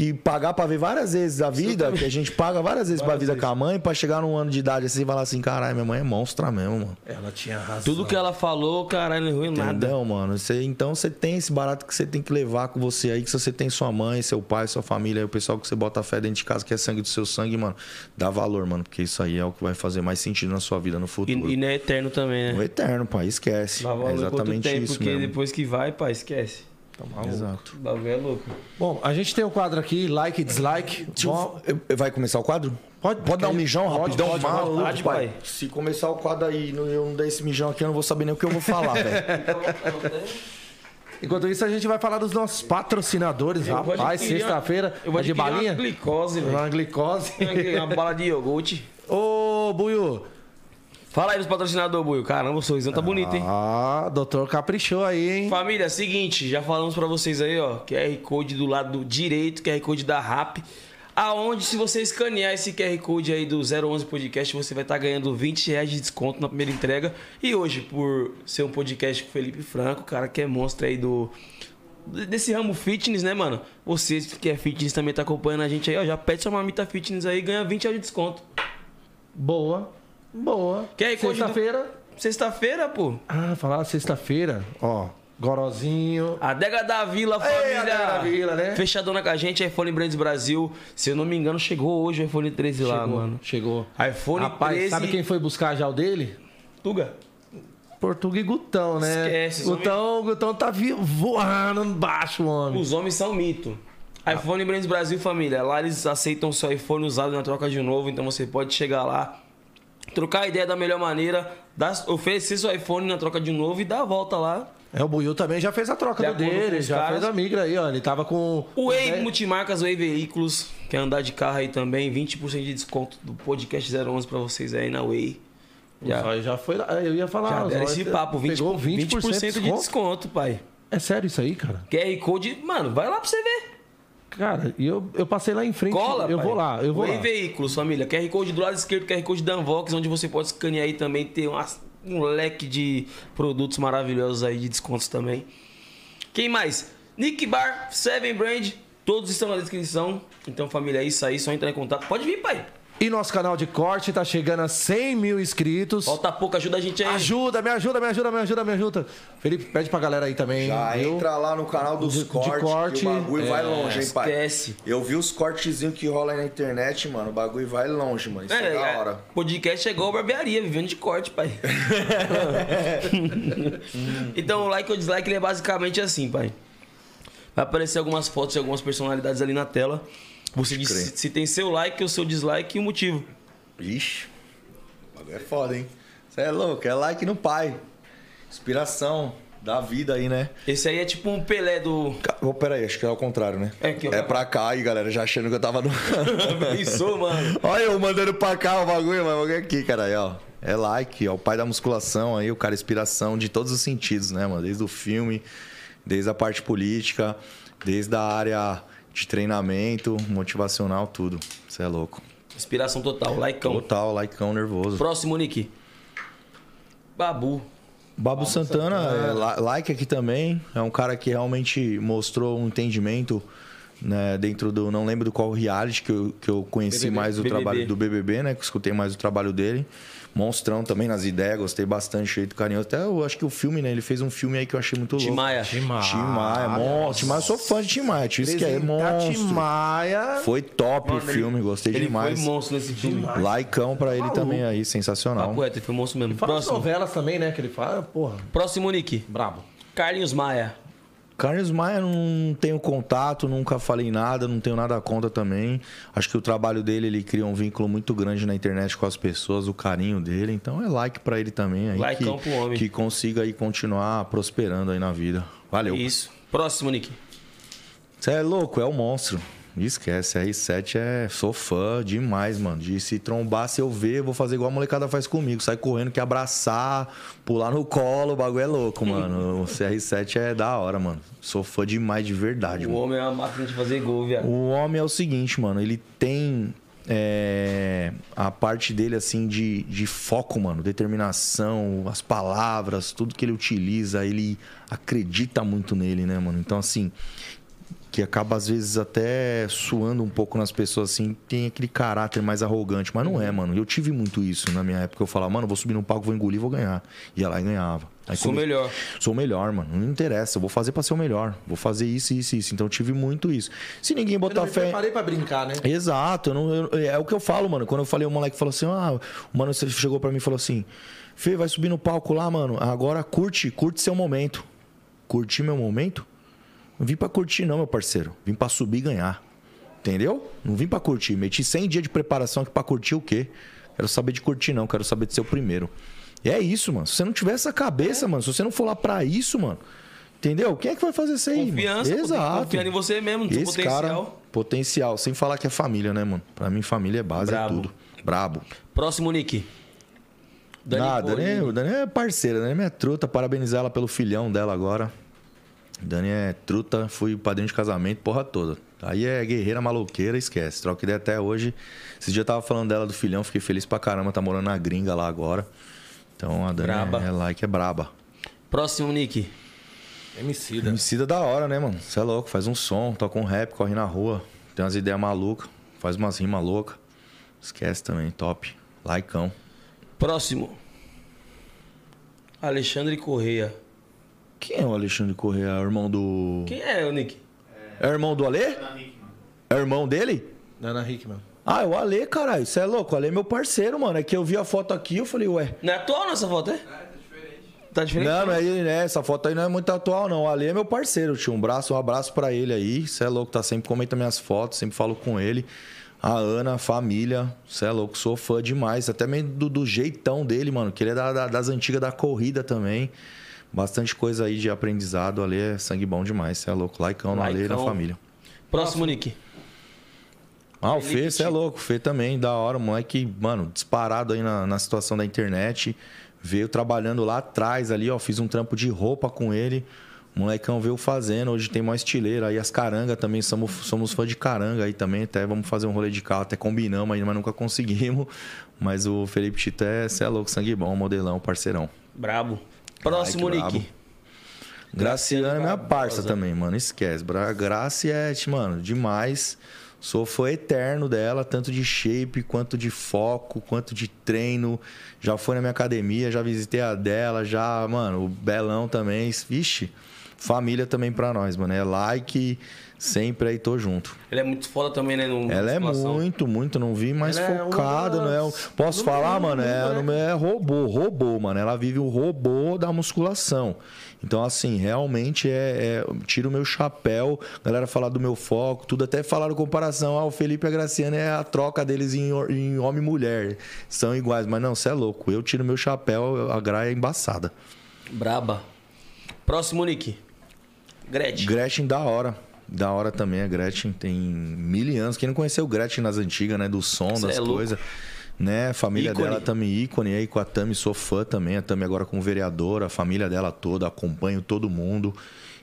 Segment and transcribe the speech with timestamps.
[0.00, 3.16] que pagar pra ver várias vezes a vida, que a gente paga várias vezes pra
[3.16, 5.74] vida com a mãe, pra chegar num ano de idade assim e falar assim, caralho,
[5.74, 6.96] minha mãe é monstra mesmo, mano.
[7.04, 7.82] Ela tinha razão.
[7.82, 9.72] Tudo que ela falou, caralho, não é ruim nada.
[9.72, 10.38] Entendeu, mano?
[10.38, 13.30] Você, então você tem esse barato que você tem que levar com você aí, que
[13.30, 16.02] se você tem sua mãe, seu pai, sua família, aí o pessoal que você bota
[16.02, 17.76] fé dentro de casa, que é sangue do seu sangue, mano,
[18.16, 20.80] dá valor, mano, porque isso aí é o que vai fazer mais sentido na sua
[20.80, 21.46] vida no futuro.
[21.50, 22.64] E, e não é eterno também, né?
[22.64, 23.82] eterno, pai, esquece.
[23.82, 25.26] Dá É valor quanto exatamente tempo, isso porque mesmo.
[25.26, 26.69] depois que vai, pai, esquece.
[27.26, 27.74] Exato.
[27.76, 28.42] O bagulho é louco.
[28.78, 31.06] Bom, a gente tem um quadro aqui, like e dislike.
[31.24, 31.60] Bom,
[31.96, 32.76] Vai começar o quadro?
[33.00, 34.28] Pode- pode dar um pode, mijão pode, rapidão?
[34.28, 35.16] pode, Maluco, vontade, pai.
[35.28, 35.32] pai.
[35.42, 38.02] Se começar o quadro aí e eu não der esse mijão aqui, eu não vou
[38.02, 39.24] saber nem o que eu vou falar, velho.
[41.22, 43.66] enquanto isso, a gente vai falar dos nossos patrocinadores.
[43.68, 45.72] Eu Rapaz, sexta-feira, Eu vou é de balinha?
[45.72, 46.56] Uma glicose, velho.
[46.58, 47.32] Uma glicose.
[47.76, 48.86] uma bala de iogurte.
[49.08, 50.24] Ô, Buiu,
[51.10, 52.22] Fala aí dos patrocinadores, Buio.
[52.22, 53.42] Caramba, o sorrisão tá bonito, hein?
[53.44, 55.48] Ah, doutor caprichou aí, hein?
[55.50, 60.04] Família, seguinte, já falamos pra vocês aí, ó, QR Code do lado direito, QR Code
[60.04, 60.58] da RAP,
[61.16, 65.34] aonde se você escanear esse QR Code aí do 011 Podcast, você vai estar ganhando
[65.34, 67.12] 20 reais de desconto na primeira entrega.
[67.42, 70.96] E hoje, por ser um podcast com o Felipe Franco, cara que é monstro aí
[70.96, 71.28] do
[72.06, 73.60] desse ramo fitness, né, mano?
[73.84, 76.86] Você que é fitness também tá acompanhando a gente aí, ó, já pede sua marmita
[76.86, 78.44] fitness aí e ganha 20 reais de desconto.
[79.34, 79.98] Boa.
[80.32, 80.88] Boa.
[80.96, 81.90] Code do- Sexta-feira.
[82.16, 83.14] Sexta-feira, pô.
[83.28, 85.08] Ah, falar sexta-feira, ó.
[85.38, 86.36] Gorozinho.
[86.38, 87.80] Adega da Vila, família.
[87.80, 88.76] Adega da Vila, né?
[88.76, 90.70] Fechadona com a gente, iPhone Brands Brasil.
[90.94, 93.40] Se eu não me engano, chegou hoje o iPhone 13 lá, chegou, mano.
[93.42, 93.86] Chegou.
[94.10, 94.90] iPhone Rapaz, 13.
[94.90, 96.36] sabe quem foi buscar já o dele?
[96.82, 97.14] Tuga.
[97.98, 99.24] Portuga e Gutão, né?
[99.26, 102.80] Esquece, Gutão, Gutão tá voando baixo, homem.
[102.80, 103.76] Os homens são mito.
[104.30, 105.62] iPhone Brands Brasil, família.
[105.62, 109.40] Lá eles aceitam seu iPhone usado na troca de novo, então você pode chegar lá,
[110.14, 113.84] trocar a ideia da melhor maneira, dar- oferecer seu iPhone na troca de novo e
[113.84, 114.68] dar a volta lá.
[114.92, 117.10] É, o Buiu também já fez a troca De do dele, os já caras.
[117.20, 117.88] fez a migra aí, ó.
[117.88, 118.66] Ele tava com.
[118.74, 119.20] O Way né?
[119.22, 124.26] Multimarcas, Way Veículos, quer andar de carro aí também, 20% de desconto do podcast 011
[124.26, 125.40] pra vocês aí na Way.
[126.02, 126.86] Já, Já, foi lá.
[126.94, 127.70] Eu ia falar.
[127.70, 129.76] já esse papo, 20%, pegou 20 20% de desconto.
[129.78, 130.58] desconto, pai.
[130.90, 131.84] É sério isso aí, cara?
[131.88, 133.79] QR Code, mano, vai lá pra você ver.
[134.40, 135.92] Cara, e eu, eu passei lá em frente.
[135.92, 136.46] Cola, eu pai.
[136.46, 137.20] vou lá, eu vou Way lá.
[137.22, 138.06] Veículos, família.
[138.06, 141.26] QR Code do lado esquerdo, QR Code da Unvox, onde você pode escanear aí também,
[141.26, 143.06] ter umas- um leque de
[143.36, 145.44] produtos maravilhosos aí, de descontos também.
[146.32, 146.90] Quem mais?
[147.18, 148.70] Nick Bar, Seven Brand,
[149.04, 150.22] todos estão na descrição.
[150.48, 152.06] Então, família, é isso aí, só entrar em contato.
[152.08, 152.64] Pode vir, pai.
[153.02, 156.04] E nosso canal de corte tá chegando a 100 mil inscritos.
[156.04, 157.14] Falta pouco, ajuda a gente aí.
[157.14, 159.06] Ajuda, me ajuda, me ajuda, me ajuda, me ajuda.
[159.38, 160.66] Felipe, pede pra galera aí também.
[160.68, 161.14] Já viu?
[161.14, 164.00] entra lá no canal dos De- de cortes, corte, que o bagulho vai é, longe,
[164.02, 164.28] hein, pai?
[164.30, 164.76] esquece.
[164.84, 167.30] Eu vi os cortezinhos que rolam aí na internet, mano.
[167.30, 168.44] O bagulho vai longe, mano.
[168.44, 169.14] Isso é, da É, hora.
[169.34, 171.50] podcast é igual barbearia, vivendo de corte, pai.
[174.36, 176.52] então o like ou dislike ele é basicamente assim, pai.
[177.56, 180.04] Vai aparecer algumas fotos de algumas personalidades ali na tela.
[180.54, 183.24] Você diz se, se tem seu like ou seu dislike e o motivo.
[183.78, 184.26] Ixi,
[185.14, 185.86] o bagulho é foda, hein?
[186.28, 187.74] Você é louco, é like no pai.
[188.50, 190.50] Inspiração da vida aí, né?
[190.66, 192.14] Esse aí é tipo um Pelé do.
[192.40, 193.70] Oh, pera aí, acho que é o contrário, né?
[193.80, 194.12] É aqui, ó.
[194.12, 195.90] É pra cá aí, galera, já achando que eu tava no...
[196.76, 197.60] Pensou, mano.
[197.62, 200.36] Olha eu mandando pra cá o bagulho, mas o bagulho é aqui, cara, aí, ó.
[200.62, 204.30] É like, ó, o pai da musculação aí, o cara inspiração de todos os sentidos,
[204.30, 204.62] né, mano?
[204.62, 205.42] Desde o filme,
[206.04, 207.36] desde a parte política,
[207.84, 208.82] desde a área
[209.12, 211.38] de treinamento, motivacional, tudo.
[211.68, 212.22] Você é louco.
[212.56, 213.74] Inspiração total, likeão.
[213.74, 214.96] Total, likeão nervoso.
[214.98, 215.70] Próximo, Nick.
[217.16, 217.60] Babu.
[218.16, 220.60] Babu Santana, é, la- like aqui também.
[220.74, 223.42] É um cara que realmente mostrou um entendimento
[224.00, 224.90] né, dentro do.
[224.90, 227.16] Não lembro do qual reality que eu, que eu conheci BBB.
[227.16, 227.54] mais o BBB.
[227.62, 228.54] trabalho do BBB, né?
[228.54, 229.86] Que eu escutei mais o trabalho dele.
[230.34, 232.86] Monstrão também nas ideias, gostei bastante, jeito carinhoso.
[232.86, 233.90] Até eu acho que o filme, né?
[233.90, 235.28] Ele fez um filme aí que eu achei muito louco.
[235.28, 235.62] Tim Maia.
[235.62, 236.02] Tim Maia.
[236.02, 237.14] Tim Maia, monstro.
[237.20, 238.28] Tim Maia, eu sou fã de Tim Maia.
[238.28, 239.44] Tio, isso que é monstro.
[239.48, 240.40] Maia.
[240.44, 242.38] Foi top o Mano, ele- filme, gostei Ele demais.
[242.38, 243.24] foi monstro nesse filme.
[243.56, 244.34] Likeão pra ele Maluco.
[244.40, 245.48] também aí, sensacional.
[245.48, 246.34] Papo reto, ele foi monstro mesmo.
[246.36, 246.74] Próximo.
[246.74, 247.50] novelas também, né?
[247.50, 249.24] Que ele fala, porra, Próximo, Nick.
[249.28, 249.64] brabo.
[249.94, 250.74] Carlinhos Maia.
[251.40, 255.80] Carlos Maia não tenho contato, nunca falei nada, não tenho nada contra também.
[256.14, 259.16] Acho que o trabalho dele, ele cria um vínculo muito grande na internet com as
[259.16, 260.52] pessoas, o carinho dele.
[260.52, 261.98] Então é like pra ele também aí.
[261.98, 262.78] Likeão que, pro homem.
[262.78, 265.42] que consiga aí continuar prosperando aí na vida.
[265.72, 265.96] Valeu.
[265.96, 266.30] Isso.
[266.52, 267.10] Próximo, Nick.
[268.18, 269.40] Você é louco, é o monstro.
[269.76, 271.28] Esquece, R7 é.
[271.28, 272.78] Sou fã demais, mano.
[272.80, 275.62] De se trombar, se eu ver, vou fazer igual a molecada faz comigo.
[275.62, 277.08] Sai correndo, que abraçar,
[277.44, 279.62] pular no colo, o bagulho é louco, mano.
[279.62, 281.20] O CR7 é da hora, mano.
[281.40, 283.02] Sou fã demais de verdade, O mano.
[283.04, 284.46] homem é uma máquina de fazer gol, viado.
[284.46, 286.74] O homem é o seguinte, mano, ele tem
[287.08, 293.52] é, a parte dele, assim, de, de foco, mano, determinação, as palavras, tudo que ele
[293.52, 294.58] utiliza, ele
[294.90, 296.58] acredita muito nele, né, mano?
[296.58, 297.10] Então, assim,
[298.10, 302.62] que acaba às vezes até suando um pouco nas pessoas, assim, tem aquele caráter mais
[302.62, 303.76] arrogante, mas não é, mano.
[303.76, 305.22] Eu tive muito isso na minha época.
[305.22, 307.02] Eu falava, mano, vou subir no palco, vou engolir, vou ganhar.
[307.36, 308.08] Ia lá e ganhava.
[308.26, 308.90] Aí Sou come- melhor.
[309.20, 309.90] Sou o melhor, mano.
[309.96, 310.56] Não interessa.
[310.58, 311.54] Eu vou fazer pra ser o melhor.
[311.66, 312.74] Vou fazer isso, isso, isso.
[312.74, 313.70] Então eu tive muito isso.
[314.02, 314.82] Se ninguém Eu botar fé.
[314.82, 315.74] preparei pra brincar, né?
[315.84, 317.86] Exato, eu não- eu- é o que eu falo, mano.
[317.86, 319.20] Quando eu falei, o moleque falou assim: ah,
[319.54, 320.84] o mano você chegou pra mim e falou assim:
[321.36, 322.76] Fê, vai subir no palco lá, mano.
[322.80, 324.64] Agora curte, curte seu momento.
[325.28, 326.26] Curtir meu momento?
[327.00, 328.36] Não vim pra curtir, não, meu parceiro.
[328.44, 329.42] Vim pra subir e ganhar.
[330.00, 330.52] Entendeu?
[330.62, 331.34] Não vim pra curtir.
[331.34, 333.48] Meti 100 dias de preparação aqui pra curtir o quê?
[333.96, 334.86] Quero saber de curtir, não.
[334.86, 335.88] Quero saber de ser o primeiro.
[336.44, 337.06] E é isso, mano.
[337.06, 339.78] Se você não tiver essa cabeça, mano, se você não for lá pra isso, mano.
[340.38, 340.76] Entendeu?
[340.76, 341.56] Quem é que vai fazer isso aí?
[341.58, 341.70] mano?
[341.72, 342.64] Confiança, que Exato.
[342.64, 344.02] confiar em você mesmo, no seu potencial.
[344.02, 345.16] cara, potencial.
[345.18, 346.42] Sem falar que é família, né, mano?
[346.54, 347.66] Pra mim, família é base, Brabo.
[347.66, 347.94] é tudo.
[348.24, 348.60] Brabo.
[348.94, 349.64] Próximo, Nick.
[350.84, 351.60] Dani Nada, Polini.
[351.60, 353.28] o Dani é parceira, Dani é minha truta.
[353.28, 355.12] Parabenizar ela pelo filhão dela agora.
[356.02, 358.76] Dani é truta, fui padrinho de casamento, porra toda.
[359.02, 360.82] Aí é guerreira maluqueira, esquece.
[360.82, 361.74] Troca ideia até hoje.
[362.20, 364.76] Esse dia eu tava falando dela do filhão, fiquei feliz pra caramba, tá morando na
[364.78, 365.66] gringa lá agora.
[366.36, 367.22] Então a Dani Braba.
[367.22, 368.10] é, é like, é braba.
[368.70, 369.50] Próximo, Nick.
[370.38, 370.88] Emicida.
[370.88, 371.98] Emicida da hora, né, mano?
[372.00, 374.42] Você é louco, faz um som, toca um rap, corre na rua,
[374.74, 375.68] tem umas ideias malucas,
[375.98, 376.96] faz umas rimas loucas.
[377.60, 378.74] Esquece também, top.
[379.04, 379.52] Laicão.
[380.18, 380.78] Próximo.
[382.62, 383.74] Alexandre Correia.
[384.60, 385.66] Quem é o Alexandre Correia?
[385.68, 386.64] É o irmão do.
[386.66, 387.36] Quem é o Nick?
[387.98, 388.76] É o irmão do Alê?
[389.70, 390.44] É o irmão dele?
[390.78, 391.38] Dana Hickman.
[391.64, 392.64] Ah, é o Ale, caralho.
[392.66, 393.14] Você é louco?
[393.14, 394.18] O Ale é meu parceiro, mano.
[394.18, 395.74] É que eu vi a foto aqui eu falei, ué.
[395.82, 396.80] Não é atual nessa foto, é?
[397.92, 398.28] Tá diferente.
[398.28, 399.04] Não, não é ele, né?
[399.04, 400.44] Essa foto aí não é muito atual, não.
[400.44, 401.52] O Ale é meu parceiro, tio.
[401.52, 403.06] Um braço, um abraço pra ele aí.
[403.06, 405.66] Você é louco, tá sempre comenta minhas fotos, sempre falo com ele.
[406.22, 409.08] A Ana, a família, você é louco, sou fã demais.
[409.10, 410.92] Até mesmo do, do jeitão dele, mano.
[410.92, 413.10] Que ele é da- da- das antigas da corrida também.
[413.72, 415.42] Bastante coisa aí de aprendizado.
[415.42, 416.58] Ali é sangue bom demais.
[416.58, 417.00] Você é louco.
[417.02, 418.18] Laicão no Ale e na família.
[418.70, 419.34] Próximo, Nick.
[420.82, 421.76] Ah, o Fê, você é louco.
[421.76, 422.78] O Fê também, da hora.
[422.78, 425.96] Moleque, mano, disparado aí na, na situação da internet.
[426.42, 428.18] Veio trabalhando lá atrás ali, ó.
[428.18, 429.84] Fiz um trampo de roupa com ele.
[430.34, 431.50] O molecão veio fazendo.
[431.50, 432.48] Hoje tem mais estileira.
[432.48, 435.24] Aí as caranga também, somos, somos fã de caranga aí também.
[435.24, 436.42] Até vamos fazer um rolê de carro.
[436.42, 438.26] Até combinamos aí, mas nunca conseguimos.
[438.80, 441.90] Mas o Felipe Tito é, você é louco, sangue bom, modelão, parceirão.
[442.14, 442.58] Brabo.
[443.02, 443.88] Próximo, Ai, Nick.
[444.92, 446.76] Graciana é minha parça também, mano.
[446.76, 447.24] Esquece.
[447.24, 449.56] É, mano, demais.
[450.00, 454.80] Sou fã eterno dela, tanto de shape, quanto de foco, quanto de treino.
[455.20, 459.30] Já foi na minha academia, já visitei a dela, já, mano, o Belão também.
[459.48, 459.92] Vixe,
[460.38, 461.74] família também pra nós, mano.
[461.74, 462.58] É like,
[463.00, 464.14] sempre aí tô junto.
[464.30, 465.26] Ele é muito foda também, né?
[465.26, 468.52] No, Ela é muito, muito, não vi mais Ela é focada, uma não é?
[468.76, 469.62] Posso falar, mundo, mano?
[469.62, 470.30] É, né?
[470.30, 471.58] é robô, robô, mano.
[471.58, 473.76] Ela vive o robô da musculação.
[474.22, 478.86] Então, assim, realmente é, é- Tiro o meu chapéu, a galera falar do meu foco,
[478.86, 480.18] tudo até falaram comparação.
[480.18, 483.56] Ah, o Felipe e a Graciana é a troca deles em, em homem e mulher.
[483.88, 485.32] São iguais, mas não, você é louco.
[485.32, 487.50] Eu tiro meu chapéu, a Gra é embaçada.
[488.10, 488.62] Braba.
[489.46, 490.18] Próximo, Nick.
[491.10, 491.46] Gretchen.
[491.46, 492.49] Gretchen, da hora.
[492.72, 495.16] Da hora também, a Gretchen tem mil anos.
[495.16, 496.68] Quem não conheceu Gretchen nas antigas, né?
[496.68, 497.78] Do som, Cê das é coisas.
[498.38, 498.70] Né?
[498.70, 499.28] A família Ícone.
[499.28, 501.56] dela também ícone aí com a Tami, sou fã também.
[501.58, 505.14] A Tami agora como vereadora, a família dela toda, acompanho todo mundo.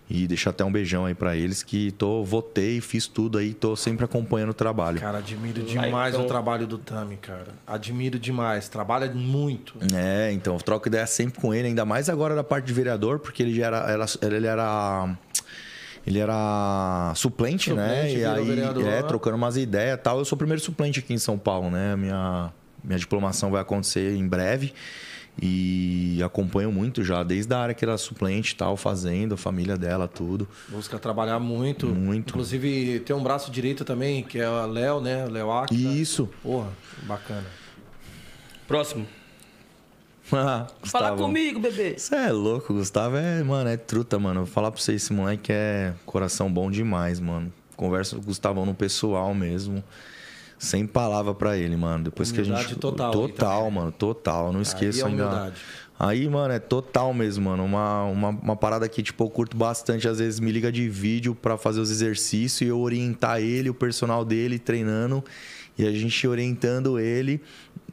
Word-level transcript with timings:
E 0.10 0.26
deixar 0.26 0.52
até 0.52 0.64
um 0.64 0.72
beijão 0.72 1.06
aí 1.06 1.14
pra 1.14 1.36
eles 1.36 1.62
que 1.62 1.92
tô, 1.92 2.24
votei, 2.24 2.80
fiz 2.80 3.08
tudo 3.08 3.38
aí, 3.38 3.54
tô 3.54 3.76
sempre 3.76 4.06
acompanhando 4.06 4.52
o 4.52 4.54
trabalho. 4.54 5.02
Cara, 5.02 5.18
admiro 5.18 5.62
demais 5.64 6.14
então- 6.14 6.26
o 6.26 6.30
trabalho 6.30 6.66
do 6.66 6.78
Tami, 6.78 7.18
cara. 7.18 7.48
Admiro 7.66 8.18
demais. 8.18 8.70
Trabalha 8.70 9.12
muito. 9.12 9.74
É, 9.94 10.32
então, 10.32 10.54
eu 10.54 10.62
troco 10.62 10.88
ideia 10.88 11.06
sempre 11.08 11.42
com 11.42 11.54
ele, 11.54 11.68
ainda 11.68 11.84
mais 11.84 12.08
agora 12.10 12.36
da 12.36 12.44
parte 12.44 12.66
de 12.68 12.74
vereador, 12.74 13.20
porque 13.20 13.44
ele 13.44 13.54
já 13.54 13.66
era. 13.66 13.78
era- 13.92 14.06
ele 14.36 14.48
era. 14.48 15.18
Ele 16.08 16.20
era 16.20 17.12
suplente, 17.18 17.74
né? 17.74 17.88
Suplente, 17.88 18.14
E 18.14 18.18
virou 18.20 18.34
aí, 18.36 18.46
vereador. 18.46 18.88
é, 18.88 19.02
trocando 19.04 19.36
umas 19.36 19.58
ideias 19.58 19.96
e 20.00 20.02
tal. 20.02 20.20
Eu 20.20 20.26
sou 20.26 20.38
o 20.38 20.40
primeiro 20.40 20.62
suplente 20.64 21.00
aqui 21.00 21.14
em 21.14 21.18
São 21.18 21.38
Paulo, 21.38 21.70
né? 21.70 21.98
Minha, 21.98 22.50
minha 22.82 22.98
diplomação 22.98 23.52
vai 23.52 23.62
acontecer 23.62 24.16
em 24.16 24.26
breve. 24.26 24.74
E 25.40 26.20
acompanho 26.26 26.72
muito 26.72 27.04
já, 27.04 27.22
desde 27.24 27.54
a 27.54 27.60
área 27.60 27.76
que 27.76 27.84
era 27.86 27.96
suplente 27.98 28.54
e 28.54 28.56
tal, 28.56 28.76
fazendo, 28.78 29.36
a 29.36 29.38
família 29.38 29.78
dela, 29.78 30.08
tudo. 30.08 30.48
Busca 30.70 30.98
trabalhar 30.98 31.40
muito. 31.40 31.88
Muito. 31.88 32.30
Inclusive, 32.30 33.02
tem 33.02 33.14
um 33.16 33.22
braço 33.22 33.52
direito 33.52 33.84
também, 33.86 34.24
que 34.24 34.40
é 34.40 34.50
o 34.50 34.66
Léo, 34.66 35.02
né? 35.02 35.28
Léo 35.28 35.52
Acta. 35.52 35.76
Isso. 35.76 36.28
Porra, 36.42 36.70
bacana. 37.04 37.46
Próximo. 38.68 39.06
Fala 40.30 40.68
Fala 40.84 41.16
comigo, 41.16 41.60
bebê. 41.60 41.96
Você 41.98 42.16
é 42.16 42.32
louco, 42.32 42.74
Gustavo 42.74 43.16
é, 43.16 43.42
mano, 43.44 43.70
é 43.70 43.78
truta, 43.78 44.20
mano. 44.20 44.42
Vou 44.42 44.48
falar 44.48 44.72
pra 44.72 44.82
você, 44.82 44.94
esse 44.94 45.14
moleque 45.14 45.52
é 45.54 45.94
coração 46.06 46.52
bom 46.52 46.70
demais, 46.70 47.20
mano. 47.20 47.52
Converso 47.78 48.16
com 48.18 48.22
o 48.22 48.26
Gustavão 48.26 48.66
no 48.66 48.74
pessoal 48.74 49.34
mesmo. 49.34 49.82
Sem 50.60 50.86
palavra 50.86 51.34
pra 51.34 51.56
ele, 51.56 51.78
mano. 51.78 52.06
Depois 52.06 52.32
que 52.32 52.40
a 52.40 52.44
Humildade 52.44 52.70
gente. 52.70 52.80
total 52.80 53.12
Total, 53.12 53.72
mano, 53.72 53.92
total. 53.92 54.52
Não 54.52 54.62
esqueço 54.62 55.02
é 55.02 55.08
ainda. 55.08 55.28
humildade. 55.28 55.56
Aí, 56.00 56.28
mano, 56.28 56.54
é 56.54 56.60
total 56.60 57.14
mesmo, 57.14 57.46
mano. 57.46 57.64
Uma, 57.64 58.04
uma, 58.04 58.30
uma 58.30 58.56
parada 58.56 58.88
que, 58.90 59.02
tipo, 59.02 59.24
eu 59.24 59.30
curto 59.30 59.56
bastante. 59.56 60.08
Às 60.08 60.20
vezes 60.20 60.40
me 60.40 60.52
liga 60.52 60.72
de 60.72 60.90
vídeo 60.90 61.34
pra 61.36 61.58
fazer 61.58 61.80
os 61.80 61.90
exercícios 61.90 62.62
e 62.62 62.66
eu 62.66 62.80
orientar 62.80 63.40
ele, 63.40 63.70
o 63.70 63.74
personal 63.74 64.26
dele, 64.26 64.60
treinando. 64.60 65.24
E 65.78 65.86
a 65.86 65.92
gente 65.92 66.28
orientando 66.28 67.00
ele 67.00 67.42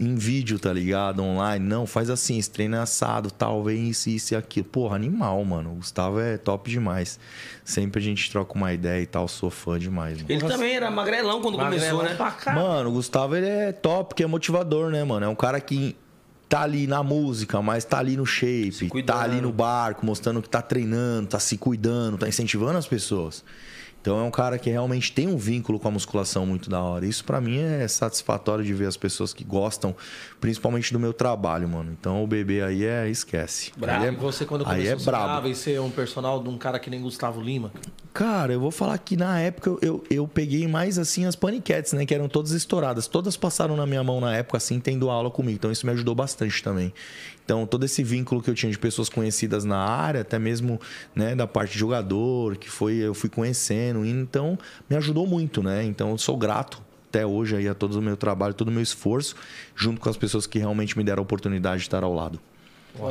em 0.00 0.14
vídeo, 0.14 0.58
tá 0.58 0.72
ligado? 0.72 1.22
Online. 1.22 1.64
Não, 1.64 1.86
faz 1.86 2.10
assim, 2.10 2.38
esse 2.38 2.50
treino 2.50 2.76
é 2.76 2.78
assado, 2.78 3.30
tal, 3.30 3.62
vem 3.62 3.88
isso, 3.88 4.08
isso 4.08 4.34
e 4.34 4.36
aquilo. 4.36 4.66
Porra, 4.66 4.96
animal, 4.96 5.44
mano. 5.44 5.72
O 5.72 5.74
Gustavo 5.76 6.18
é 6.18 6.36
top 6.38 6.70
demais. 6.70 7.18
Sempre 7.64 8.00
a 8.00 8.02
gente 8.02 8.30
troca 8.30 8.54
uma 8.54 8.72
ideia 8.72 9.02
e 9.02 9.06
tal. 9.06 9.28
Sou 9.28 9.50
fã 9.50 9.78
demais, 9.78 10.22
mano. 10.22 10.26
Ele 10.28 10.40
também 10.40 10.74
era 10.74 10.90
magrelão 10.90 11.40
quando 11.40 11.58
começou, 11.58 12.02
né? 12.02 12.16
Mano, 12.54 12.90
o 12.90 12.92
Gustavo 12.92 13.36
ele 13.36 13.46
é 13.46 13.72
top, 13.72 14.10
porque 14.10 14.22
é 14.22 14.26
motivador, 14.26 14.90
né, 14.90 15.04
mano? 15.04 15.26
É 15.26 15.28
um 15.28 15.34
cara 15.34 15.60
que 15.60 15.96
tá 16.48 16.62
ali 16.62 16.86
na 16.86 17.02
música, 17.02 17.60
mas 17.60 17.84
tá 17.84 17.98
ali 17.98 18.16
no 18.16 18.24
shape, 18.24 18.88
tá 19.04 19.20
ali 19.20 19.40
no 19.40 19.52
barco, 19.52 20.06
mostrando 20.06 20.40
que 20.40 20.48
tá 20.48 20.62
treinando, 20.62 21.28
tá 21.28 21.38
se 21.38 21.56
cuidando, 21.56 22.18
tá 22.18 22.28
incentivando 22.28 22.78
as 22.78 22.86
pessoas. 22.86 23.44
Então 24.04 24.20
é 24.20 24.22
um 24.22 24.30
cara 24.30 24.58
que 24.58 24.68
realmente 24.68 25.10
tem 25.12 25.26
um 25.26 25.38
vínculo 25.38 25.80
com 25.80 25.88
a 25.88 25.90
musculação 25.90 26.44
muito 26.44 26.68
da 26.68 26.78
hora. 26.78 27.06
Isso 27.06 27.24
pra 27.24 27.40
mim 27.40 27.58
é 27.58 27.88
satisfatório 27.88 28.62
de 28.62 28.74
ver 28.74 28.84
as 28.86 28.98
pessoas 28.98 29.32
que 29.32 29.42
gostam, 29.42 29.96
principalmente 30.38 30.92
do 30.92 31.00
meu 31.00 31.14
trabalho, 31.14 31.66
mano. 31.66 31.90
Então 31.98 32.22
o 32.22 32.26
bebê 32.26 32.60
aí 32.60 32.84
é 32.84 33.08
esquece. 33.08 33.72
Brabo. 33.74 34.02
Aí 34.02 34.08
é, 34.10 34.12
E 34.12 34.16
você, 34.16 34.44
quando 34.44 34.60
aí 34.68 34.84
começou, 34.88 34.92
é 35.14 35.16
brabo. 35.16 35.48
em 35.48 35.54
ser 35.54 35.80
um 35.80 35.90
personal 35.90 36.42
de 36.42 36.50
um 36.50 36.58
cara 36.58 36.78
que 36.78 36.90
nem 36.90 37.00
Gustavo 37.00 37.40
Lima? 37.40 37.72
Cara, 38.12 38.52
eu 38.52 38.60
vou 38.60 38.70
falar 38.70 38.98
que 38.98 39.16
na 39.16 39.40
época 39.40 39.70
eu, 39.70 39.78
eu, 39.80 40.04
eu 40.10 40.28
peguei 40.28 40.68
mais 40.68 40.98
assim 40.98 41.24
as 41.24 41.34
paniquetes, 41.34 41.94
né? 41.94 42.04
Que 42.04 42.14
eram 42.14 42.28
todas 42.28 42.50
estouradas. 42.52 43.06
Todas 43.08 43.38
passaram 43.38 43.74
na 43.74 43.86
minha 43.86 44.04
mão 44.04 44.20
na 44.20 44.36
época, 44.36 44.58
assim, 44.58 44.78
tendo 44.80 45.08
aula 45.08 45.30
comigo. 45.30 45.56
Então 45.56 45.72
isso 45.72 45.86
me 45.86 45.92
ajudou 45.92 46.14
bastante 46.14 46.62
também. 46.62 46.92
Então, 47.44 47.66
todo 47.66 47.84
esse 47.84 48.02
vínculo 48.02 48.42
que 48.42 48.48
eu 48.48 48.54
tinha 48.54 48.72
de 48.72 48.78
pessoas 48.78 49.08
conhecidas 49.08 49.64
na 49.64 49.76
área, 49.76 50.22
até 50.22 50.38
mesmo 50.38 50.80
né, 51.14 51.34
da 51.34 51.46
parte 51.46 51.72
de 51.74 51.78
jogador, 51.78 52.56
que 52.56 52.70
foi, 52.70 52.94
eu 52.94 53.12
fui 53.12 53.28
conhecendo, 53.28 54.04
então 54.04 54.58
me 54.88 54.96
ajudou 54.96 55.26
muito, 55.26 55.62
né? 55.62 55.84
Então, 55.84 56.10
eu 56.10 56.18
sou 56.18 56.36
grato 56.38 56.82
até 57.08 57.24
hoje 57.24 57.54
aí 57.54 57.68
a 57.68 57.74
todo 57.74 57.94
o 57.94 58.02
meu 58.02 58.16
trabalho, 58.16 58.54
todo 58.54 58.68
o 58.68 58.72
meu 58.72 58.82
esforço, 58.82 59.36
junto 59.76 60.00
com 60.00 60.08
as 60.08 60.16
pessoas 60.16 60.46
que 60.46 60.58
realmente 60.58 60.96
me 60.96 61.04
deram 61.04 61.20
a 61.20 61.22
oportunidade 61.22 61.80
de 61.80 61.86
estar 61.86 62.02
ao 62.02 62.14
lado. 62.14 62.40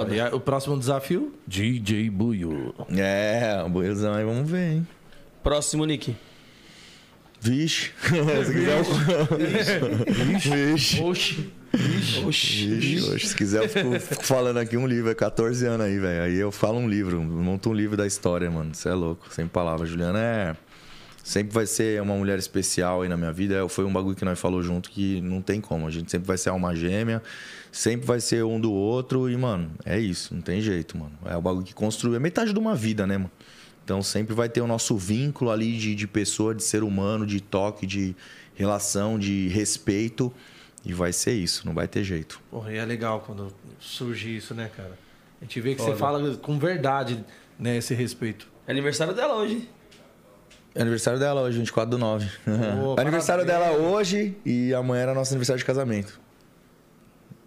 E 0.09 0.19
aí, 0.19 0.33
o 0.33 0.39
próximo 0.39 0.77
desafio? 0.77 1.33
DJ 1.45 2.09
Buio. 2.09 2.73
É, 2.89 3.63
boizão 3.69 4.13
aí, 4.13 4.25
vamos 4.25 4.49
ver, 4.49 4.73
hein? 4.73 4.87
Próximo, 5.43 5.85
Nick. 5.85 6.15
Vixe. 7.43 7.91
Se 8.45 8.53
quiser, 8.53 8.79
eu- 8.79 10.37
Vixe. 10.37 11.01
Oxi. 11.01 11.51
Oxi. 12.25 12.67
Ixi, 12.77 13.01
oxe, 13.11 13.27
se 13.27 13.35
quiser, 13.35 13.63
eu 13.63 13.69
fico, 13.69 13.99
fico 13.99 14.23
falando 14.23 14.57
aqui 14.57 14.77
um 14.77 14.85
livro, 14.85 15.09
é 15.09 15.15
14 15.15 15.65
anos 15.65 15.87
aí, 15.87 15.97
velho. 15.97 16.23
Aí 16.23 16.35
eu 16.37 16.51
falo 16.51 16.77
um 16.77 16.87
livro, 16.87 17.19
monto 17.21 17.69
um 17.71 17.73
livro 17.73 17.97
da 17.97 18.05
história, 18.05 18.49
mano. 18.51 18.73
Você 18.75 18.89
é 18.89 18.93
louco, 18.93 19.25
sem 19.31 19.47
palavras. 19.47 19.89
Juliana 19.89 20.19
é. 20.19 20.55
Sempre 21.23 21.53
vai 21.53 21.65
ser 21.65 22.01
uma 22.01 22.13
mulher 22.15 22.37
especial 22.37 23.01
aí 23.01 23.09
na 23.09 23.15
minha 23.17 23.31
vida. 23.31 23.55
É, 23.55 23.67
Foi 23.69 23.85
um 23.85 23.91
bagulho 23.93 24.15
que 24.15 24.25
nós 24.25 24.37
falou 24.39 24.61
junto 24.61 24.89
que 24.91 25.19
não 25.21 25.41
tem 25.41 25.59
como. 25.61 25.87
A 25.87 25.89
gente 25.91 26.11
sempre 26.11 26.27
vai 26.27 26.37
ser 26.37 26.49
alma 26.49 26.75
gêmea, 26.75 27.23
sempre 27.71 28.05
vai 28.05 28.19
ser 28.19 28.43
um 28.43 28.59
do 28.59 28.71
outro. 28.71 29.29
E, 29.29 29.35
mano, 29.37 29.71
é 29.85 29.97
isso, 29.97 30.33
não 30.35 30.41
tem 30.41 30.61
jeito, 30.61 30.97
mano. 30.97 31.13
É 31.25 31.35
o 31.35 31.41
bagulho 31.41 31.65
que 31.65 31.73
construiu. 31.73 32.15
É 32.17 32.19
metade 32.19 32.53
de 32.53 32.59
uma 32.59 32.75
vida, 32.75 33.07
né, 33.07 33.17
mano? 33.17 33.31
Então 33.83 34.01
sempre 34.01 34.33
vai 34.33 34.47
ter 34.49 34.61
o 34.61 34.67
nosso 34.67 34.95
vínculo 34.97 35.51
ali 35.51 35.77
de, 35.77 35.93
de 35.95 36.07
pessoa, 36.07 36.55
de 36.55 36.63
ser 36.63 36.83
humano, 36.83 37.25
de 37.25 37.41
toque, 37.41 37.85
de 37.85 38.15
relação, 38.55 39.19
de 39.19 39.47
respeito. 39.49 40.31
E 40.85 40.93
vai 40.93 41.13
ser 41.13 41.33
isso, 41.33 41.65
não 41.65 41.73
vai 41.73 41.87
ter 41.87 42.03
jeito. 42.03 42.41
Porra, 42.51 42.73
e 42.73 42.77
é 42.77 42.83
legal 42.85 43.21
quando 43.25 43.53
surge 43.79 44.35
isso, 44.35 44.53
né, 44.53 44.69
cara? 44.75 44.97
A 45.41 45.45
gente 45.45 45.59
vê 45.61 45.75
que 45.75 45.81
você 45.81 45.95
fala 45.95 46.35
com 46.37 46.57
verdade, 46.59 47.23
né, 47.57 47.77
esse 47.77 47.93
respeito. 47.93 48.47
É 48.67 48.71
aniversário 48.71 49.13
dela 49.13 49.35
hoje. 49.35 49.69
É 50.75 50.81
aniversário 50.81 51.19
dela 51.19 51.41
hoje, 51.41 51.59
24 51.59 51.91
do 51.91 51.97
9. 51.97 52.25
Ô, 52.81 52.95
É 52.97 53.01
aniversário 53.01 53.45
parabéns. 53.45 53.77
dela 53.77 53.87
hoje 53.89 54.35
e 54.45 54.73
amanhã 54.73 55.03
era 55.03 55.13
nosso 55.13 55.31
aniversário 55.31 55.59
de 55.59 55.65
casamento. 55.65 56.19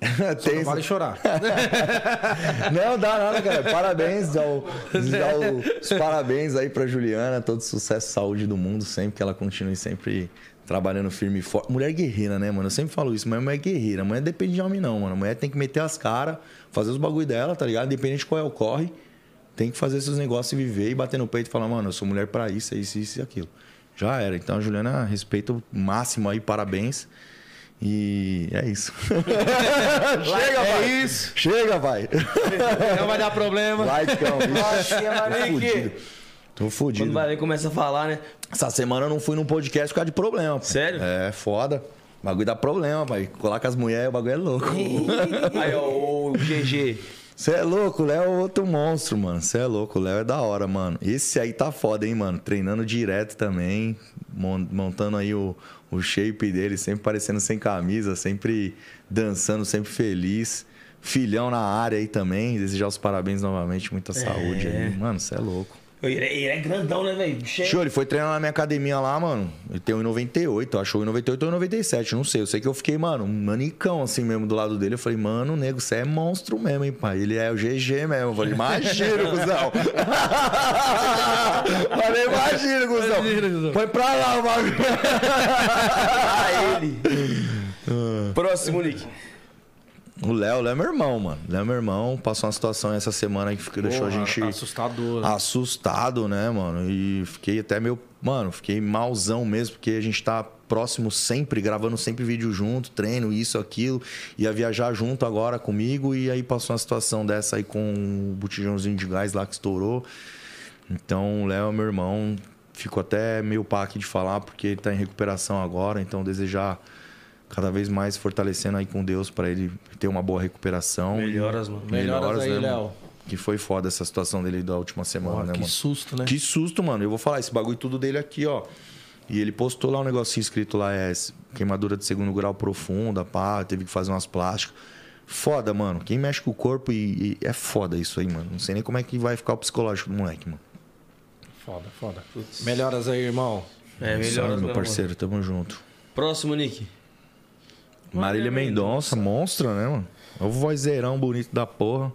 Tem 0.44 0.56
não 0.56 0.64
vale 0.64 0.82
chorar. 0.82 1.18
Não, 2.72 2.98
dá 2.98 3.18
nada, 3.18 3.42
cara. 3.42 3.62
Parabéns, 3.62 4.32
dá, 4.32 4.42
o- 4.42 4.64
dá 4.92 5.78
os 5.80 5.88
parabéns 5.98 6.54
aí 6.54 6.68
pra 6.68 6.86
Juliana, 6.86 7.40
todo 7.40 7.60
sucesso 7.62 8.08
e 8.08 8.12
saúde 8.12 8.46
do 8.46 8.56
mundo, 8.56 8.84
sempre 8.84 9.16
que 9.16 9.22
ela 9.22 9.32
continue 9.34 9.74
sempre 9.76 10.30
trabalhando 10.66 11.10
firme 11.10 11.38
e 11.38 11.42
forte. 11.42 11.70
Mulher 11.72 11.92
guerreira, 11.92 12.38
né, 12.38 12.50
mano? 12.50 12.66
Eu 12.66 12.70
sempre 12.70 12.92
falo 12.92 13.14
isso, 13.14 13.28
mas 13.28 13.42
mulher 13.42 13.56
guerreira. 13.56 14.04
Mulher 14.04 14.20
depende 14.20 14.54
de 14.54 14.60
homem, 14.60 14.80
não, 14.80 15.00
mano. 15.00 15.12
A 15.14 15.16
mulher 15.16 15.34
tem 15.36 15.48
que 15.48 15.56
meter 15.56 15.80
as 15.80 15.96
caras, 15.96 16.36
fazer 16.72 16.90
os 16.90 16.96
bagulho 16.98 17.26
dela, 17.26 17.54
tá 17.56 17.64
ligado? 17.64 17.86
Independente 17.86 18.18
de 18.20 18.26
qual 18.26 18.40
é 18.40 18.44
o 18.44 18.50
corre, 18.50 18.92
tem 19.54 19.70
que 19.70 19.78
fazer 19.78 20.00
seus 20.00 20.18
negócios 20.18 20.52
e 20.52 20.56
viver 20.56 20.90
e 20.90 20.94
bater 20.94 21.18
no 21.18 21.26
peito 21.26 21.46
e 21.46 21.50
falar, 21.50 21.68
mano, 21.68 21.88
eu 21.88 21.92
sou 21.92 22.06
mulher 22.06 22.26
pra 22.26 22.48
isso, 22.50 22.74
é 22.74 22.78
isso, 22.78 22.98
isso 22.98 23.18
e 23.20 23.22
aquilo. 23.22 23.48
Já 23.96 24.20
era. 24.20 24.36
Então, 24.36 24.60
Juliana, 24.60 25.04
respeito 25.04 25.62
máximo 25.72 26.28
aí, 26.28 26.38
parabéns. 26.40 27.08
E 27.80 28.48
é 28.52 28.66
isso. 28.66 28.92
Chega, 30.24 30.60
é 30.60 30.72
vai. 30.72 30.88
isso. 31.02 31.32
Chega, 31.34 31.78
vai. 31.78 32.08
Não 32.98 33.06
vai 33.06 33.18
dar 33.18 33.30
problema. 33.30 33.84
Vai, 33.84 34.06
cão. 34.06 34.38
Fudido. 35.52 35.90
Tô 36.54 36.64
Quando 36.64 36.70
fudido. 36.70 37.12
vai 37.12 37.28
ver, 37.28 37.36
começa 37.36 37.68
a 37.68 37.70
falar, 37.70 38.08
né? 38.08 38.18
Essa 38.50 38.70
semana 38.70 39.04
eu 39.06 39.10
não 39.10 39.20
fui 39.20 39.36
num 39.36 39.44
podcast 39.44 39.88
por 39.90 39.96
causa 39.96 40.06
de 40.06 40.12
problema. 40.12 40.58
pô. 40.58 40.64
Sério? 40.64 41.00
É, 41.02 41.30
foda. 41.30 41.82
O 42.22 42.26
bagulho 42.26 42.46
dá 42.46 42.56
problema, 42.56 43.04
pai. 43.04 43.28
Colar 43.38 43.60
com 43.60 43.66
as 43.68 43.76
mulheres, 43.76 44.08
o 44.08 44.12
bagulho 44.12 44.32
é 44.32 44.36
louco. 44.36 44.66
Aí, 45.60 45.74
ó, 45.74 46.30
o 46.30 46.32
GG. 46.32 46.98
Você 47.36 47.50
é 47.50 47.62
louco, 47.62 48.02
o 48.02 48.06
Léo 48.06 48.22
é 48.22 48.28
outro 48.28 48.66
monstro, 48.66 49.18
mano. 49.18 49.42
Você 49.42 49.58
é 49.58 49.66
louco, 49.66 49.98
o 49.98 50.02
Léo 50.02 50.20
é 50.20 50.24
da 50.24 50.40
hora, 50.40 50.66
mano. 50.66 50.98
Esse 51.02 51.38
aí 51.38 51.52
tá 51.52 51.70
foda, 51.70 52.06
hein, 52.06 52.14
mano. 52.14 52.38
Treinando 52.38 52.86
direto 52.86 53.36
também. 53.36 53.94
mon- 54.34 54.66
Montando 54.72 55.18
aí 55.18 55.34
o, 55.34 55.54
o 55.90 56.00
shape 56.00 56.52
dele, 56.52 56.76
sempre 56.76 57.02
parecendo 57.02 57.40
sem 57.40 57.58
camisa, 57.58 58.16
sempre 58.16 58.74
dançando, 59.08 59.64
sempre 59.64 59.90
feliz. 59.90 60.66
Filhão 61.00 61.50
na 61.50 61.60
área 61.60 61.98
aí 61.98 62.08
também. 62.08 62.58
Desejar 62.58 62.88
os 62.88 62.98
parabéns 62.98 63.42
novamente, 63.42 63.92
muita 63.92 64.12
saúde 64.12 64.66
aí. 64.66 64.96
Mano, 64.96 65.20
você 65.20 65.34
é 65.34 65.38
louco. 65.38 65.85
Ele 66.02 66.24
é, 66.24 66.34
ele 66.34 66.46
é 66.46 66.60
grandão, 66.60 67.02
né, 67.02 67.14
velho? 67.14 67.44
Cheio. 67.46 67.68
Show, 67.68 67.80
ele 67.80 67.88
foi 67.88 68.04
treinar 68.04 68.34
na 68.34 68.38
minha 68.38 68.50
academia 68.50 69.00
lá, 69.00 69.18
mano. 69.18 69.50
Ele 69.70 69.80
tem 69.80 69.94
1,98, 69.94 70.78
achou 70.78 71.00
1,98 71.02 71.42
ou 71.42 71.52
1,97, 71.58 72.12
não 72.12 72.22
sei. 72.22 72.42
Eu 72.42 72.46
sei 72.46 72.60
que 72.60 72.68
eu 72.68 72.74
fiquei, 72.74 72.98
mano, 72.98 73.24
um 73.24 73.28
manicão 73.28 74.02
assim 74.02 74.22
mesmo 74.22 74.46
do 74.46 74.54
lado 74.54 74.76
dele. 74.76 74.92
Eu 74.94 74.98
falei, 74.98 75.16
mano, 75.16 75.56
nego, 75.56 75.80
você 75.80 75.96
é 75.96 76.04
monstro 76.04 76.58
mesmo, 76.58 76.84
hein, 76.84 76.92
pai? 76.92 77.18
Ele 77.18 77.36
é 77.36 77.50
o 77.50 77.54
GG 77.54 78.06
mesmo. 78.06 78.14
Eu 78.14 78.34
falei, 78.34 78.52
imagina, 78.52 79.24
cuzão. 79.30 79.72
falei, 82.02 82.24
imagina, 82.26 82.86
cuzão. 82.86 83.26
Imagina, 83.26 83.48
cuzão. 83.48 83.72
Põe 83.72 83.86
pra 83.88 84.14
lá 84.14 84.38
o 84.38 84.42
bagulho. 84.42 84.76
Ah, 86.38 86.76
ele. 86.76 87.00
Próximo, 88.34 88.82
Nick. 88.82 89.02
O 90.22 90.32
Léo, 90.32 90.62
Léo 90.62 90.72
é 90.72 90.74
meu 90.74 90.86
irmão, 90.86 91.20
mano. 91.20 91.40
Léo 91.48 91.60
é 91.60 91.64
meu 91.64 91.74
irmão. 91.74 92.18
Passou 92.22 92.46
uma 92.46 92.52
situação 92.52 92.92
essa 92.92 93.12
semana 93.12 93.54
que 93.54 93.82
deixou 93.82 94.06
a 94.06 94.10
gente. 94.10 94.42
Assustador. 94.42 95.24
assustado, 95.26 96.26
né, 96.26 96.48
mano? 96.48 96.90
E 96.90 97.24
fiquei 97.26 97.58
até 97.58 97.78
meio. 97.78 97.98
Mano, 98.22 98.50
fiquei 98.50 98.80
malzão 98.80 99.44
mesmo, 99.44 99.74
porque 99.74 99.90
a 99.90 100.00
gente 100.00 100.22
tá 100.22 100.42
próximo 100.42 101.10
sempre, 101.10 101.60
gravando 101.60 101.96
sempre 101.96 102.24
vídeo 102.24 102.52
junto, 102.52 102.90
treino, 102.90 103.32
isso, 103.32 103.58
aquilo. 103.58 104.00
Ia 104.38 104.52
viajar 104.52 104.92
junto 104.94 105.26
agora 105.26 105.58
comigo, 105.58 106.14
e 106.14 106.30
aí 106.30 106.42
passou 106.42 106.72
uma 106.74 106.78
situação 106.78 107.24
dessa 107.24 107.56
aí 107.56 107.62
com 107.62 108.32
o 108.32 108.34
botijãozinho 108.34 108.96
de 108.96 109.06
gás 109.06 109.32
lá 109.32 109.46
que 109.46 109.52
estourou. 109.52 110.04
Então, 110.90 111.42
o 111.42 111.46
Léo 111.46 111.68
é 111.68 111.72
meu 111.72 111.84
irmão. 111.84 112.36
Fico 112.72 113.00
até 113.00 113.42
meio 113.42 113.62
pá 113.62 113.82
aqui 113.82 113.98
de 113.98 114.06
falar, 114.06 114.40
porque 114.40 114.68
ele 114.68 114.76
tá 114.76 114.92
em 114.92 114.96
recuperação 114.96 115.62
agora, 115.62 116.00
então 116.00 116.24
desejar 116.24 116.80
cada 117.48 117.70
vez 117.70 117.88
mais 117.88 118.16
fortalecendo 118.16 118.76
aí 118.78 118.86
com 118.86 119.04
Deus 119.04 119.30
pra 119.30 119.48
ele 119.48 119.70
ter 119.98 120.08
uma 120.08 120.22
boa 120.22 120.40
recuperação. 120.40 121.16
Melhoras, 121.16 121.68
mano. 121.68 121.82
Melhoras 121.90 122.42
aí, 122.42 122.50
né, 122.50 122.58
Léo. 122.58 122.90
Que 123.26 123.36
foi 123.36 123.58
foda 123.58 123.88
essa 123.88 124.04
situação 124.04 124.42
dele 124.42 124.62
da 124.62 124.76
última 124.76 125.04
semana, 125.04 125.34
Porra, 125.36 125.46
né, 125.46 125.52
que 125.54 125.58
mano? 125.60 125.70
susto, 125.70 126.16
né? 126.16 126.24
Que 126.24 126.38
susto, 126.38 126.82
mano. 126.82 127.02
Eu 127.02 127.08
vou 127.08 127.18
falar 127.18 127.40
esse 127.40 127.52
bagulho 127.52 127.76
tudo 127.76 127.98
dele 127.98 128.18
aqui, 128.18 128.46
ó. 128.46 128.62
E 129.28 129.40
ele 129.40 129.50
postou 129.50 129.90
lá 129.90 130.00
um 130.00 130.04
negocinho 130.04 130.42
escrito 130.42 130.76
lá, 130.78 130.92
é 130.92 131.12
queimadura 131.54 131.96
de 131.96 132.04
segundo 132.04 132.32
grau 132.32 132.54
profunda, 132.54 133.24
pá, 133.24 133.64
teve 133.64 133.84
que 133.84 133.90
fazer 133.90 134.12
umas 134.12 134.26
plásticas. 134.26 134.76
Foda, 135.26 135.74
mano. 135.74 135.98
Quem 136.04 136.16
mexe 136.18 136.40
com 136.40 136.52
o 136.52 136.54
corpo 136.54 136.92
e, 136.92 137.32
e 137.32 137.38
é 137.40 137.52
foda 137.52 137.96
isso 137.96 138.20
aí, 138.20 138.28
mano. 138.28 138.48
Não 138.52 138.58
sei 138.60 138.74
nem 138.74 138.82
como 138.82 138.96
é 138.96 139.02
que 139.02 139.18
vai 139.18 139.36
ficar 139.36 139.54
o 139.54 139.56
psicológico 139.56 140.08
do 140.08 140.14
moleque, 140.16 140.48
mano. 140.48 140.60
Foda, 141.64 141.86
foda. 141.98 142.24
Melhoras 142.62 143.08
aí, 143.08 143.22
irmão. 143.22 143.64
É, 144.00 144.16
melhoras, 144.16 144.60
meu 144.62 144.72
parceiro. 144.72 145.16
Tamo 145.16 145.42
junto. 145.42 145.80
Próximo, 146.14 146.54
Nick. 146.54 146.86
Marília 148.20 148.50
Mendonça, 148.50 149.14
monstra, 149.16 149.74
né, 149.74 149.88
mano? 149.88 150.08
O 150.40 150.48
vozeirão 150.48 151.18
bonito 151.18 151.54
da 151.54 151.66
porra. 151.66 152.12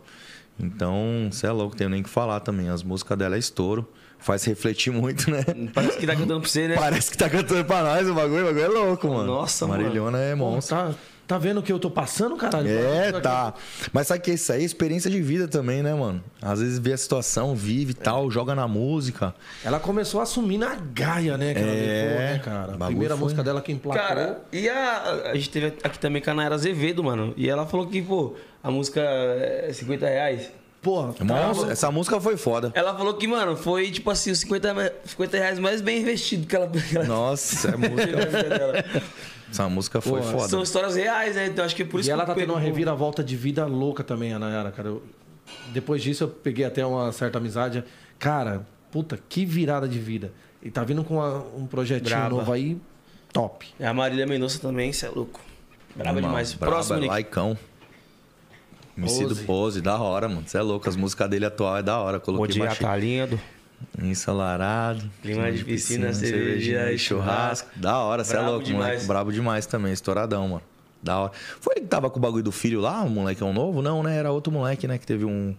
Então, 0.60 1.30
você 1.32 1.48
é 1.48 1.52
louco, 1.52 1.76
tenho 1.76 1.90
nem 1.90 2.04
que 2.04 2.10
falar 2.10 2.40
também. 2.40 2.70
As 2.70 2.84
músicas 2.84 3.18
dela 3.18 3.36
é 3.36 3.40
estouro. 3.40 3.88
Faz 4.20 4.44
refletir 4.46 4.92
muito, 4.92 5.32
né? 5.32 5.44
Parece 5.74 5.98
que 5.98 6.06
tá 6.06 6.16
cantando 6.16 6.40
pra 6.42 6.50
você, 6.50 6.68
né? 6.68 6.76
Parece 6.76 7.10
que 7.12 7.18
tá 7.18 7.28
cantando 7.30 7.66
pra 7.66 7.82
nós 7.82 8.08
o 8.08 8.14
bagulho. 8.14 8.44
O 8.44 8.46
bagulho 8.46 8.64
é 8.66 8.68
louco, 8.68 9.08
mano. 9.08 9.26
Nossa, 9.26 9.66
mano. 9.66 9.82
Marilhona 9.82 10.20
é 10.20 10.32
Pô, 10.36 10.52
monstro. 10.52 10.76
tá, 10.76 10.94
tá 11.32 11.38
vendo 11.38 11.60
o 11.60 11.64
que 11.64 11.72
eu 11.72 11.80
tô 11.80 11.90
passando, 11.90 12.36
caralho? 12.36 12.68
É, 12.70 13.12
tá. 13.22 13.54
Mas 13.94 14.08
sabe 14.08 14.20
que 14.22 14.32
isso 14.32 14.52
aí 14.52 14.62
é 14.62 14.66
experiência 14.66 15.10
de 15.10 15.22
vida 15.22 15.48
também, 15.48 15.82
né, 15.82 15.94
mano? 15.94 16.22
Às 16.42 16.60
vezes 16.60 16.78
vê 16.78 16.92
a 16.92 16.98
situação, 16.98 17.56
vive 17.56 17.92
e 17.92 17.94
tal, 17.94 18.30
joga 18.30 18.54
na 18.54 18.68
música. 18.68 19.34
Ela 19.64 19.80
começou 19.80 20.20
a 20.20 20.24
assumir 20.24 20.58
na 20.58 20.76
gaia, 20.76 21.38
né? 21.38 21.54
Que 21.54 21.60
ela 21.62 21.72
É, 21.72 22.04
levou, 22.04 22.20
né, 22.20 22.40
cara? 22.44 22.74
A 22.74 22.86
primeira 22.88 23.16
foi- 23.16 23.24
música 23.24 23.44
dela 23.44 23.62
que 23.62 23.72
emplacou. 23.72 24.02
Cara, 24.02 24.42
e 24.52 24.68
a, 24.68 25.30
a 25.32 25.36
gente 25.36 25.50
teve 25.50 25.68
aqui 25.84 25.98
também 25.98 26.22
com 26.22 26.32
a 26.32 26.34
Nayara 26.34 26.56
Azevedo, 26.56 27.02
mano. 27.04 27.34
E 27.38 27.50
ela 27.50 27.66
falou 27.66 27.88
que, 27.88 28.02
pô, 28.02 28.36
a 28.62 28.70
música 28.70 29.00
é 29.02 29.70
50 29.72 30.06
reais. 30.06 30.50
Porra, 30.82 31.14
tá- 31.14 31.72
essa 31.72 31.92
música 31.92 32.20
foi 32.20 32.36
foda. 32.38 32.72
Ela 32.74 32.98
falou 32.98 33.14
que, 33.14 33.28
mano, 33.28 33.56
foi 33.56 33.92
tipo 33.92 34.10
assim, 34.10 34.32
os 34.32 34.40
50, 34.40 34.74
me- 34.74 34.92
50 35.06 35.38
reais 35.38 35.60
mais 35.60 35.80
bem 35.80 36.02
investido 36.02 36.48
que 36.48 36.56
ela. 36.56 36.70
ela 36.96 37.06
Nossa, 37.06 37.56
essa 37.70 37.78
música, 37.78 38.26
dela. 38.50 38.84
Essa 39.52 39.68
música 39.70 40.02
foi 40.02 40.22
Pô, 40.22 40.28
foda. 40.28 40.48
São 40.50 40.64
histórias 40.64 40.96
reais, 40.96 41.36
né? 41.36 41.48
Então 41.48 41.64
acho 41.64 41.76
que 41.76 41.84
é 41.84 41.86
por 41.86 42.00
isso 42.00 42.08
E 42.08 42.10
que 42.10 42.14
ela 42.14 42.26
tá 42.26 42.34
tendo 42.34 42.54
uma 42.54 42.60
reviravolta 42.60 43.24
de 43.24 43.36
vida 43.36 43.66
louca 43.66 44.04
também, 44.04 44.34
a 44.34 44.40
Nayara, 44.40 44.72
cara. 44.72 44.88
Eu- 44.90 45.04
Depois 45.74 46.02
disso 46.02 46.24
eu 46.24 46.28
peguei 46.30 46.64
até 46.66 46.86
uma 46.86 47.12
certa 47.12 47.38
amizade. 47.38 47.84
Cara, 48.18 48.66
puta, 48.92 49.20
que 49.28 49.46
virada 49.46 49.88
de 49.88 50.00
vida. 50.00 50.32
E 50.64 50.70
tá 50.72 50.84
vindo 50.84 51.04
com 51.04 51.16
uma- 51.16 51.44
um 51.58 51.66
projetinho 51.68 52.10
Braba. 52.10 52.30
novo 52.38 52.52
aí, 52.54 52.78
top. 53.34 53.68
É 53.80 53.86
a 53.88 53.94
Marília 53.94 54.26
Mendonça 54.26 54.60
também, 54.60 54.94
você 54.94 55.06
é 55.08 55.10
louco. 55.10 55.42
Braba 55.96 56.18
Irmão, 56.20 56.30
demais. 56.32 56.54
braba, 56.54 56.76
Próximo, 56.76 57.00
Nick. 57.00 57.10
Laicão. 57.10 57.58
Pose. 59.00 59.44
Pose, 59.46 59.82
da 59.82 59.98
hora, 60.00 60.28
mano. 60.30 60.44
Você 60.46 60.58
é 60.58 60.62
louco, 60.62 60.88
as 60.88 60.96
músicas 60.96 61.30
dele 61.30 61.46
atual 61.46 61.78
é 61.78 61.84
da 61.84 61.98
hora. 61.98 62.20
Bom 62.20 62.26
Coloquei 62.26 62.54
dia, 62.54 62.66
baixinho. 62.66 62.90
tá 62.90 62.96
lindo. 62.96 63.40
Ensolarado. 64.02 65.04
Clima 65.22 65.52
de 65.52 65.64
piscina, 65.64 66.14
cerveja 66.14 66.92
e 66.92 66.98
churrasco. 66.98 67.70
Da 67.76 67.98
hora, 68.00 68.24
você 68.24 68.36
é 68.38 68.42
louco, 68.42 68.64
demais. 68.66 68.88
moleque. 68.90 69.06
Brabo 69.08 69.32
demais 69.32 69.66
também, 69.66 69.92
estouradão, 69.94 70.48
mano. 70.48 70.62
Da 71.02 71.18
hora. 71.20 71.32
Foi 71.60 71.74
ele 71.76 71.82
que 71.82 71.88
tava 71.88 72.10
com 72.10 72.20
o 72.20 72.22
bagulho 72.22 72.44
do 72.44 72.52
filho 72.52 72.80
lá, 72.80 73.02
o 73.02 73.10
moleque 73.10 73.42
é 73.42 73.46
um 73.46 73.54
novo? 73.54 73.82
Não, 73.82 74.04
né? 74.04 74.18
Era 74.18 74.32
outro 74.32 74.52
moleque, 74.54 74.88
né? 74.88 74.98
Que 74.98 75.06
teve 75.06 75.26
um. 75.26 75.56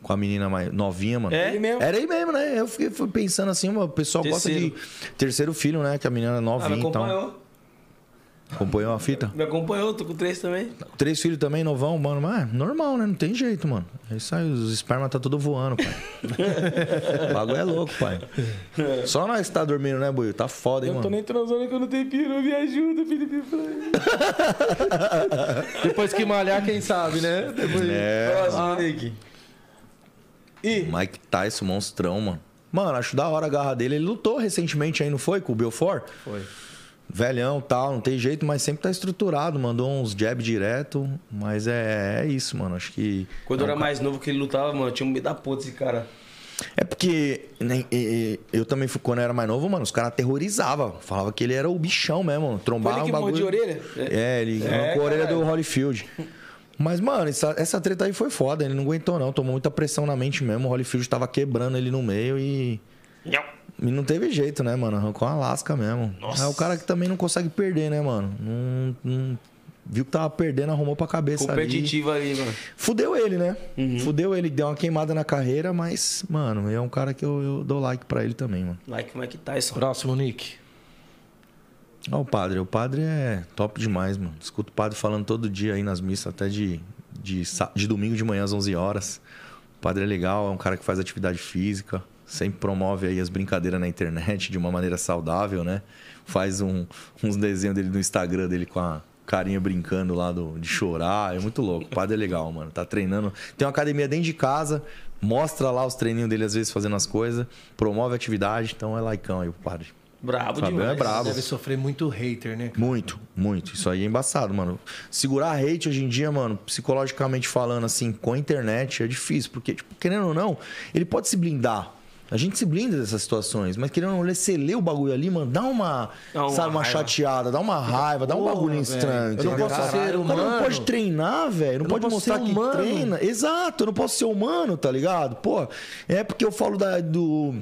Com 0.00 0.12
a 0.12 0.16
menina 0.16 0.48
mais 0.48 0.72
novinha, 0.72 1.18
mano. 1.18 1.34
É? 1.34 1.48
Ele 1.50 1.58
mesmo. 1.58 1.82
Era 1.82 1.96
ele 1.96 2.06
mesmo, 2.06 2.30
né? 2.32 2.58
Eu 2.58 2.68
fiquei, 2.68 2.88
fui 2.88 3.08
pensando 3.08 3.50
assim, 3.50 3.68
mano, 3.68 3.86
o 3.86 3.88
pessoal 3.88 4.22
gosta 4.22 4.48
Terceiro. 4.48 4.74
de. 4.76 5.10
Terceiro 5.18 5.52
filho, 5.52 5.82
né? 5.82 5.98
Que 5.98 6.06
a 6.06 6.10
menina 6.10 6.34
é 6.34 6.38
Ah, 6.38 6.40
novinha, 6.40 6.78
então. 6.78 7.34
Acompanhou. 8.50 8.94
A 8.94 8.98
fita? 8.98 9.30
Me 9.34 9.42
acompanhou, 9.42 9.94
tô 9.94 10.04
com 10.04 10.14
três 10.14 10.38
também. 10.38 10.70
Três 10.96 11.20
filhos 11.20 11.38
também, 11.38 11.62
novão, 11.64 11.98
mano. 11.98 12.20
Mas 12.20 12.42
é 12.42 12.46
normal, 12.52 12.96
né? 12.96 13.06
Não 13.06 13.14
tem 13.14 13.34
jeito, 13.34 13.66
mano. 13.68 13.86
É 14.10 14.16
isso 14.16 14.34
aí, 14.34 14.50
os 14.50 14.72
espermas 14.72 15.10
tá 15.10 15.18
tudo 15.18 15.38
voando, 15.38 15.76
pai. 15.76 15.94
o 17.30 17.34
bagulho 17.34 17.56
é 17.58 17.64
louco, 17.64 17.92
pai. 17.98 18.20
Só 19.06 19.26
nós 19.26 19.48
que 19.48 19.52
tá 19.52 19.64
dormindo, 19.64 19.98
né, 19.98 20.10
Buio? 20.10 20.32
Tá 20.32 20.48
foda, 20.48 20.86
hein, 20.86 20.90
Eu 20.90 20.94
não 20.94 21.02
tô 21.02 21.08
mano. 21.10 21.16
nem 21.16 21.24
transando 21.24 21.68
que 21.68 21.74
eu 21.74 21.80
não 21.80 21.86
tenho 21.86 22.08
piru, 22.08 22.42
me 22.42 22.54
ajuda, 22.54 23.04
Felipe 23.04 23.42
Franco. 23.42 23.68
Depois 25.84 26.12
que 26.12 26.24
malhar, 26.24 26.64
quem 26.64 26.80
sabe, 26.80 27.20
né? 27.20 27.52
Depois... 27.54 27.88
É, 27.88 28.30
Próximo, 28.34 28.74
Nick. 28.76 29.12
Mike 30.64 31.20
Tyson, 31.30 31.64
monstrão, 31.64 32.20
mano. 32.20 32.40
Mano, 32.70 32.98
acho 32.98 33.16
da 33.16 33.28
hora 33.28 33.46
a 33.46 33.48
garra 33.48 33.74
dele. 33.74 33.96
Ele 33.96 34.04
lutou 34.04 34.36
recentemente 34.38 35.02
aí, 35.02 35.10
não 35.10 35.18
foi? 35.18 35.40
Com 35.40 35.52
o 35.52 35.54
Belfort? 35.54 36.04
Foi. 36.24 36.42
Velhão 37.10 37.60
tal, 37.60 37.92
não 37.92 38.00
tem 38.00 38.18
jeito, 38.18 38.44
mas 38.44 38.60
sempre 38.62 38.82
tá 38.82 38.90
estruturado. 38.90 39.58
Mandou 39.58 39.88
uns 39.90 40.12
jab 40.12 40.42
direto. 40.42 41.08
Mas 41.30 41.66
é, 41.66 42.22
é 42.22 42.26
isso, 42.26 42.56
mano. 42.56 42.76
Acho 42.76 42.92
que. 42.92 43.26
Quando 43.46 43.60
eu 43.60 43.66
era 43.66 43.76
mais 43.76 43.98
novo 44.00 44.18
que 44.18 44.28
ele 44.30 44.38
lutava, 44.38 44.72
mano, 44.72 44.88
eu 44.88 44.92
tinha 44.92 45.06
um 45.08 45.10
medo 45.10 45.24
da 45.24 45.34
porra 45.34 45.56
desse 45.56 45.72
cara. 45.72 46.06
É 46.76 46.82
porque 46.84 47.42
né, 47.60 47.84
e- 47.90 48.38
e- 48.52 48.56
eu 48.58 48.64
também 48.66 48.88
fui 48.88 49.00
quando 49.00 49.18
eu 49.20 49.24
era 49.24 49.32
mais 49.32 49.48
novo, 49.48 49.68
mano, 49.68 49.82
os 49.84 49.90
caras 49.92 50.08
aterrorizavam. 50.08 50.96
Falava 51.00 51.32
que 51.32 51.44
ele 51.44 51.54
era 51.54 51.70
o 51.70 51.78
bichão 51.78 52.22
mesmo, 52.24 52.60
trombava 52.64 52.96
Foi 52.96 53.04
ele 53.04 53.06
que 53.06 53.12
bagulho. 53.12 53.44
a 53.44 53.46
orelha? 53.46 53.80
É, 53.96 54.42
ele 54.42 54.64
É, 54.66 54.74
arrancou 54.86 55.02
a 55.02 55.04
orelha 55.06 55.26
do. 55.26 55.40
Holyfield. 55.44 56.04
Mas, 56.76 57.00
mano, 57.00 57.28
essa, 57.28 57.54
essa 57.56 57.80
treta 57.80 58.04
aí 58.04 58.12
foi 58.12 58.28
foda. 58.30 58.64
Ele 58.64 58.74
não 58.74 58.82
aguentou, 58.84 59.18
não. 59.18 59.32
Tomou 59.32 59.52
muita 59.52 59.70
pressão 59.70 60.04
na 60.04 60.14
mente 60.14 60.44
mesmo. 60.44 60.68
O 60.68 60.70
Holyfield 60.70 61.08
tava 61.08 61.26
quebrando 61.26 61.76
ele 61.78 61.90
no 61.90 62.02
meio 62.02 62.38
e. 62.38 62.80
E 63.80 63.86
não 63.90 64.02
teve 64.04 64.30
jeito, 64.32 64.62
né, 64.64 64.74
mano? 64.74 64.96
Arrancou 64.96 65.26
uma 65.28 65.36
lasca 65.36 65.76
mesmo. 65.76 66.14
Nossa. 66.20 66.44
É 66.44 66.46
o 66.46 66.54
cara 66.54 66.76
que 66.76 66.84
também 66.84 67.08
não 67.08 67.16
consegue 67.16 67.48
perder, 67.48 67.90
né, 67.90 68.00
mano? 68.00 68.34
Não, 68.40 68.96
não- 69.04 69.38
viu 69.90 70.04
que 70.04 70.10
tava 70.10 70.28
perdendo, 70.28 70.70
arrumou 70.72 70.94
pra 70.96 71.06
cabeça 71.06 71.44
ali. 71.50 71.62
Competitivo 71.62 72.10
ali, 72.10 72.34
mano. 72.34 72.52
Fudeu 72.76 73.16
ele, 73.16 73.38
né? 73.38 73.56
Uhum. 73.76 73.98
Fudeu 74.00 74.34
ele, 74.34 74.50
deu 74.50 74.66
uma 74.66 74.74
queimada 74.74 75.14
na 75.14 75.24
carreira, 75.24 75.72
mas, 75.72 76.24
mano, 76.28 76.70
é 76.70 76.80
um 76.80 76.88
cara 76.88 77.14
que 77.14 77.24
eu, 77.24 77.40
eu 77.42 77.64
dou 77.64 77.80
like 77.80 78.04
pra 78.04 78.22
ele 78.24 78.34
também, 78.34 78.64
mano. 78.64 78.78
Like 78.86 79.16
o 79.16 79.18
Mike 79.20 79.38
Tyson. 79.38 79.74
Próximo, 79.76 80.14
Nick. 80.14 80.56
Ó, 82.10 82.20
o 82.20 82.24
padre, 82.24 82.58
o 82.58 82.66
padre 82.66 83.02
é 83.02 83.44
top 83.54 83.80
demais, 83.80 84.16
mano. 84.16 84.34
Escuto 84.40 84.70
o 84.70 84.74
padre 84.74 84.96
falando 84.98 85.24
todo 85.24 85.48
dia 85.48 85.74
aí 85.74 85.82
nas 85.82 86.00
missas, 86.00 86.26
até 86.34 86.48
de, 86.48 86.80
de, 87.22 87.42
de 87.74 87.86
domingo 87.86 88.16
de 88.16 88.24
manhã 88.24 88.44
às 88.44 88.52
11 88.52 88.74
horas. 88.74 89.20
O 89.78 89.80
padre 89.80 90.02
é 90.04 90.06
legal, 90.06 90.48
é 90.48 90.50
um 90.50 90.56
cara 90.56 90.76
que 90.76 90.84
faz 90.84 90.98
atividade 90.98 91.38
física, 91.38 92.02
sempre 92.28 92.58
promove 92.60 93.06
aí 93.08 93.18
as 93.20 93.28
brincadeiras 93.28 93.80
na 93.80 93.88
internet 93.88 94.52
de 94.52 94.58
uma 94.58 94.70
maneira 94.70 94.96
saudável, 94.96 95.64
né? 95.64 95.82
Faz 96.24 96.60
um- 96.60 96.86
uns 97.24 97.36
desenhos 97.36 97.74
dele 97.74 97.88
no 97.88 97.98
Instagram 97.98 98.46
dele 98.48 98.66
com 98.66 98.78
a 98.78 99.02
carinha 99.26 99.58
brincando 99.60 100.14
lá 100.14 100.30
do, 100.30 100.58
de 100.58 100.68
chorar, 100.68 101.34
é 101.34 101.38
muito 101.40 101.60
louco. 101.62 101.86
O 101.86 101.88
padre 101.88 102.14
é 102.14 102.18
legal, 102.18 102.50
mano. 102.52 102.70
Tá 102.70 102.84
treinando. 102.84 103.32
Tem 103.56 103.66
uma 103.66 103.70
academia 103.70 104.06
dentro 104.06 104.24
de 104.24 104.32
casa, 104.34 104.82
mostra 105.20 105.70
lá 105.70 105.84
os 105.84 105.94
treininhos 105.94 106.28
dele 106.30 106.44
às 106.44 106.54
vezes 106.54 106.70
fazendo 106.72 106.96
as 106.96 107.06
coisas, 107.06 107.46
promove 107.76 108.12
a 108.12 108.16
atividade, 108.16 108.74
então 108.76 108.96
é 108.96 109.00
laicão 109.00 109.40
aí 109.40 109.48
o 109.48 109.52
padre. 109.52 109.88
Brabo 110.20 110.58
Fabiano 110.58 110.70
demais. 110.78 110.90
é 110.92 110.94
brabo. 110.96 111.24
Deve 111.28 111.42
sofrer 111.42 111.78
muito 111.78 112.08
hater, 112.08 112.56
né? 112.58 112.68
cara? 112.70 112.80
Muito, 112.84 113.20
muito. 113.36 113.74
Isso 113.74 113.88
aí 113.88 114.02
é 114.02 114.04
embaçado, 114.06 114.52
mano. 114.52 114.76
Segurar 115.10 115.52
hate 115.62 115.88
hoje 115.88 116.02
em 116.02 116.08
dia, 116.08 116.32
mano, 116.32 116.56
psicologicamente 116.66 117.46
falando, 117.46 117.84
assim, 117.84 118.10
com 118.10 118.32
a 118.32 118.38
internet 118.38 119.02
é 119.04 119.06
difícil. 119.06 119.50
Porque, 119.52 119.74
tipo, 119.76 119.94
querendo 119.94 120.26
ou 120.26 120.34
não, 120.34 120.58
ele 120.92 121.04
pode 121.04 121.28
se 121.28 121.36
blindar. 121.36 121.92
A 122.30 122.36
gente 122.36 122.58
se 122.58 122.66
blinda 122.66 122.98
dessas 122.98 123.22
situações, 123.22 123.76
mas 123.76 123.90
querendo 123.90 124.14
ou 124.16 124.22
não, 124.24 124.34
você 124.34 124.56
lê 124.56 124.74
o 124.74 124.82
bagulho 124.82 125.14
ali, 125.14 125.30
mano, 125.30 125.50
dá 125.50 125.62
uma, 125.62 126.10
Dá 126.34 126.42
uma 126.42 126.50
sabe, 126.50 126.68
uma 126.70 126.82
raiva. 126.82 126.98
chateada, 126.98 127.50
dá 127.50 127.58
uma 127.58 127.80
raiva, 127.80 128.26
dá 128.26 128.34
um 128.36 128.40
Porra, 128.40 128.54
bagulho 128.54 128.80
estranho. 128.80 129.38
Eu 129.38 129.44
não 129.44 129.56
posso 129.56 129.74
ser 129.74 129.88
O 129.88 129.90
cara 129.92 130.12
não 130.12 130.20
humano. 130.22 130.62
pode 130.62 130.80
treinar, 130.82 131.50
velho. 131.50 131.78
Não 131.78 131.84
não 131.84 131.88
pode 131.90 132.06
mostrar 132.06 132.38
que 132.38 132.50
humano. 132.50 132.72
treina. 132.72 133.24
Exato, 133.24 133.82
eu 133.82 133.86
não 133.86 133.94
posso 133.94 134.18
ser 134.18 134.26
humano, 134.26 134.76
tá 134.76 134.90
ligado? 134.90 135.36
Pô, 135.36 135.66
é 136.06 136.22
porque 136.22 136.44
eu 136.44 136.52
falo 136.52 136.76
da, 136.76 137.00
do 137.00 137.54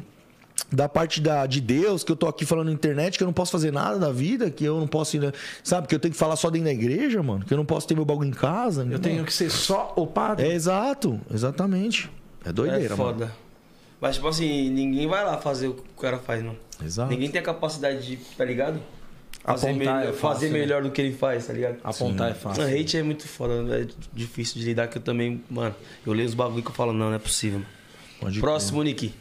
da 0.72 0.88
parte 0.88 1.20
da, 1.20 1.46
de 1.46 1.60
Deus, 1.60 2.02
que 2.02 2.10
eu 2.10 2.16
tô 2.16 2.26
aqui 2.26 2.44
falando 2.44 2.66
na 2.66 2.72
internet, 2.72 3.16
que 3.16 3.22
eu 3.22 3.26
não 3.26 3.32
posso 3.32 3.52
fazer 3.52 3.70
nada 3.72 3.98
da 4.00 4.10
vida, 4.10 4.50
que 4.50 4.64
eu 4.64 4.80
não 4.80 4.88
posso 4.88 5.16
ir, 5.16 5.32
sabe, 5.62 5.86
que 5.86 5.94
eu 5.94 5.98
tenho 6.00 6.12
que 6.12 6.18
falar 6.18 6.34
só 6.34 6.50
dentro 6.50 6.64
da 6.66 6.72
igreja, 6.72 7.22
mano, 7.22 7.44
que 7.44 7.52
eu 7.54 7.58
não 7.58 7.64
posso 7.64 7.86
ter 7.86 7.94
meu 7.94 8.04
bagulho 8.04 8.28
em 8.30 8.32
casa. 8.32 8.84
Eu 8.90 8.98
tenho 8.98 9.24
que 9.24 9.32
ser 9.32 9.48
só 9.48 9.92
o 9.94 10.06
padre. 10.08 10.44
É 10.48 10.52
exato, 10.52 11.20
exatamente. 11.32 12.10
É 12.44 12.52
doideira, 12.52 12.94
é 12.94 12.96
mano. 12.96 13.30
Mas, 14.00 14.16
tipo 14.16 14.28
assim, 14.28 14.70
ninguém 14.70 15.06
vai 15.06 15.24
lá 15.24 15.38
fazer 15.38 15.68
o 15.68 15.74
que 15.74 15.82
o 15.96 16.00
cara 16.00 16.18
faz, 16.18 16.42
não. 16.42 16.56
Exato. 16.84 17.10
Ninguém 17.10 17.30
tem 17.30 17.40
a 17.40 17.44
capacidade 17.44 18.06
de, 18.06 18.16
tá 18.16 18.44
ligado? 18.44 18.80
Fazer, 19.42 19.68
Apontar 19.68 19.76
melhor, 19.96 20.02
é 20.02 20.06
fácil, 20.12 20.20
fazer 20.20 20.50
né? 20.50 20.58
melhor 20.58 20.82
do 20.82 20.90
que 20.90 21.00
ele 21.00 21.14
faz, 21.14 21.46
tá 21.46 21.52
ligado? 21.52 21.78
Apontar 21.84 22.30
é 22.30 22.34
fácil. 22.34 22.64
Não, 22.64 22.70
hate 22.80 22.96
é 22.96 23.02
muito 23.02 23.28
foda, 23.28 23.54
é 23.80 23.86
difícil 24.12 24.60
de 24.60 24.66
lidar, 24.66 24.88
que 24.88 24.98
eu 24.98 25.02
também, 25.02 25.42
mano, 25.48 25.74
eu 26.04 26.12
leio 26.12 26.28
os 26.28 26.34
bagulho 26.34 26.62
que 26.62 26.70
eu 26.70 26.74
falo, 26.74 26.92
não, 26.92 27.08
não 27.08 27.14
é 27.14 27.18
possível. 27.18 27.60
mano. 27.60 27.70
Pode 28.20 28.40
Próximo, 28.40 28.82
Nick. 28.82 29.14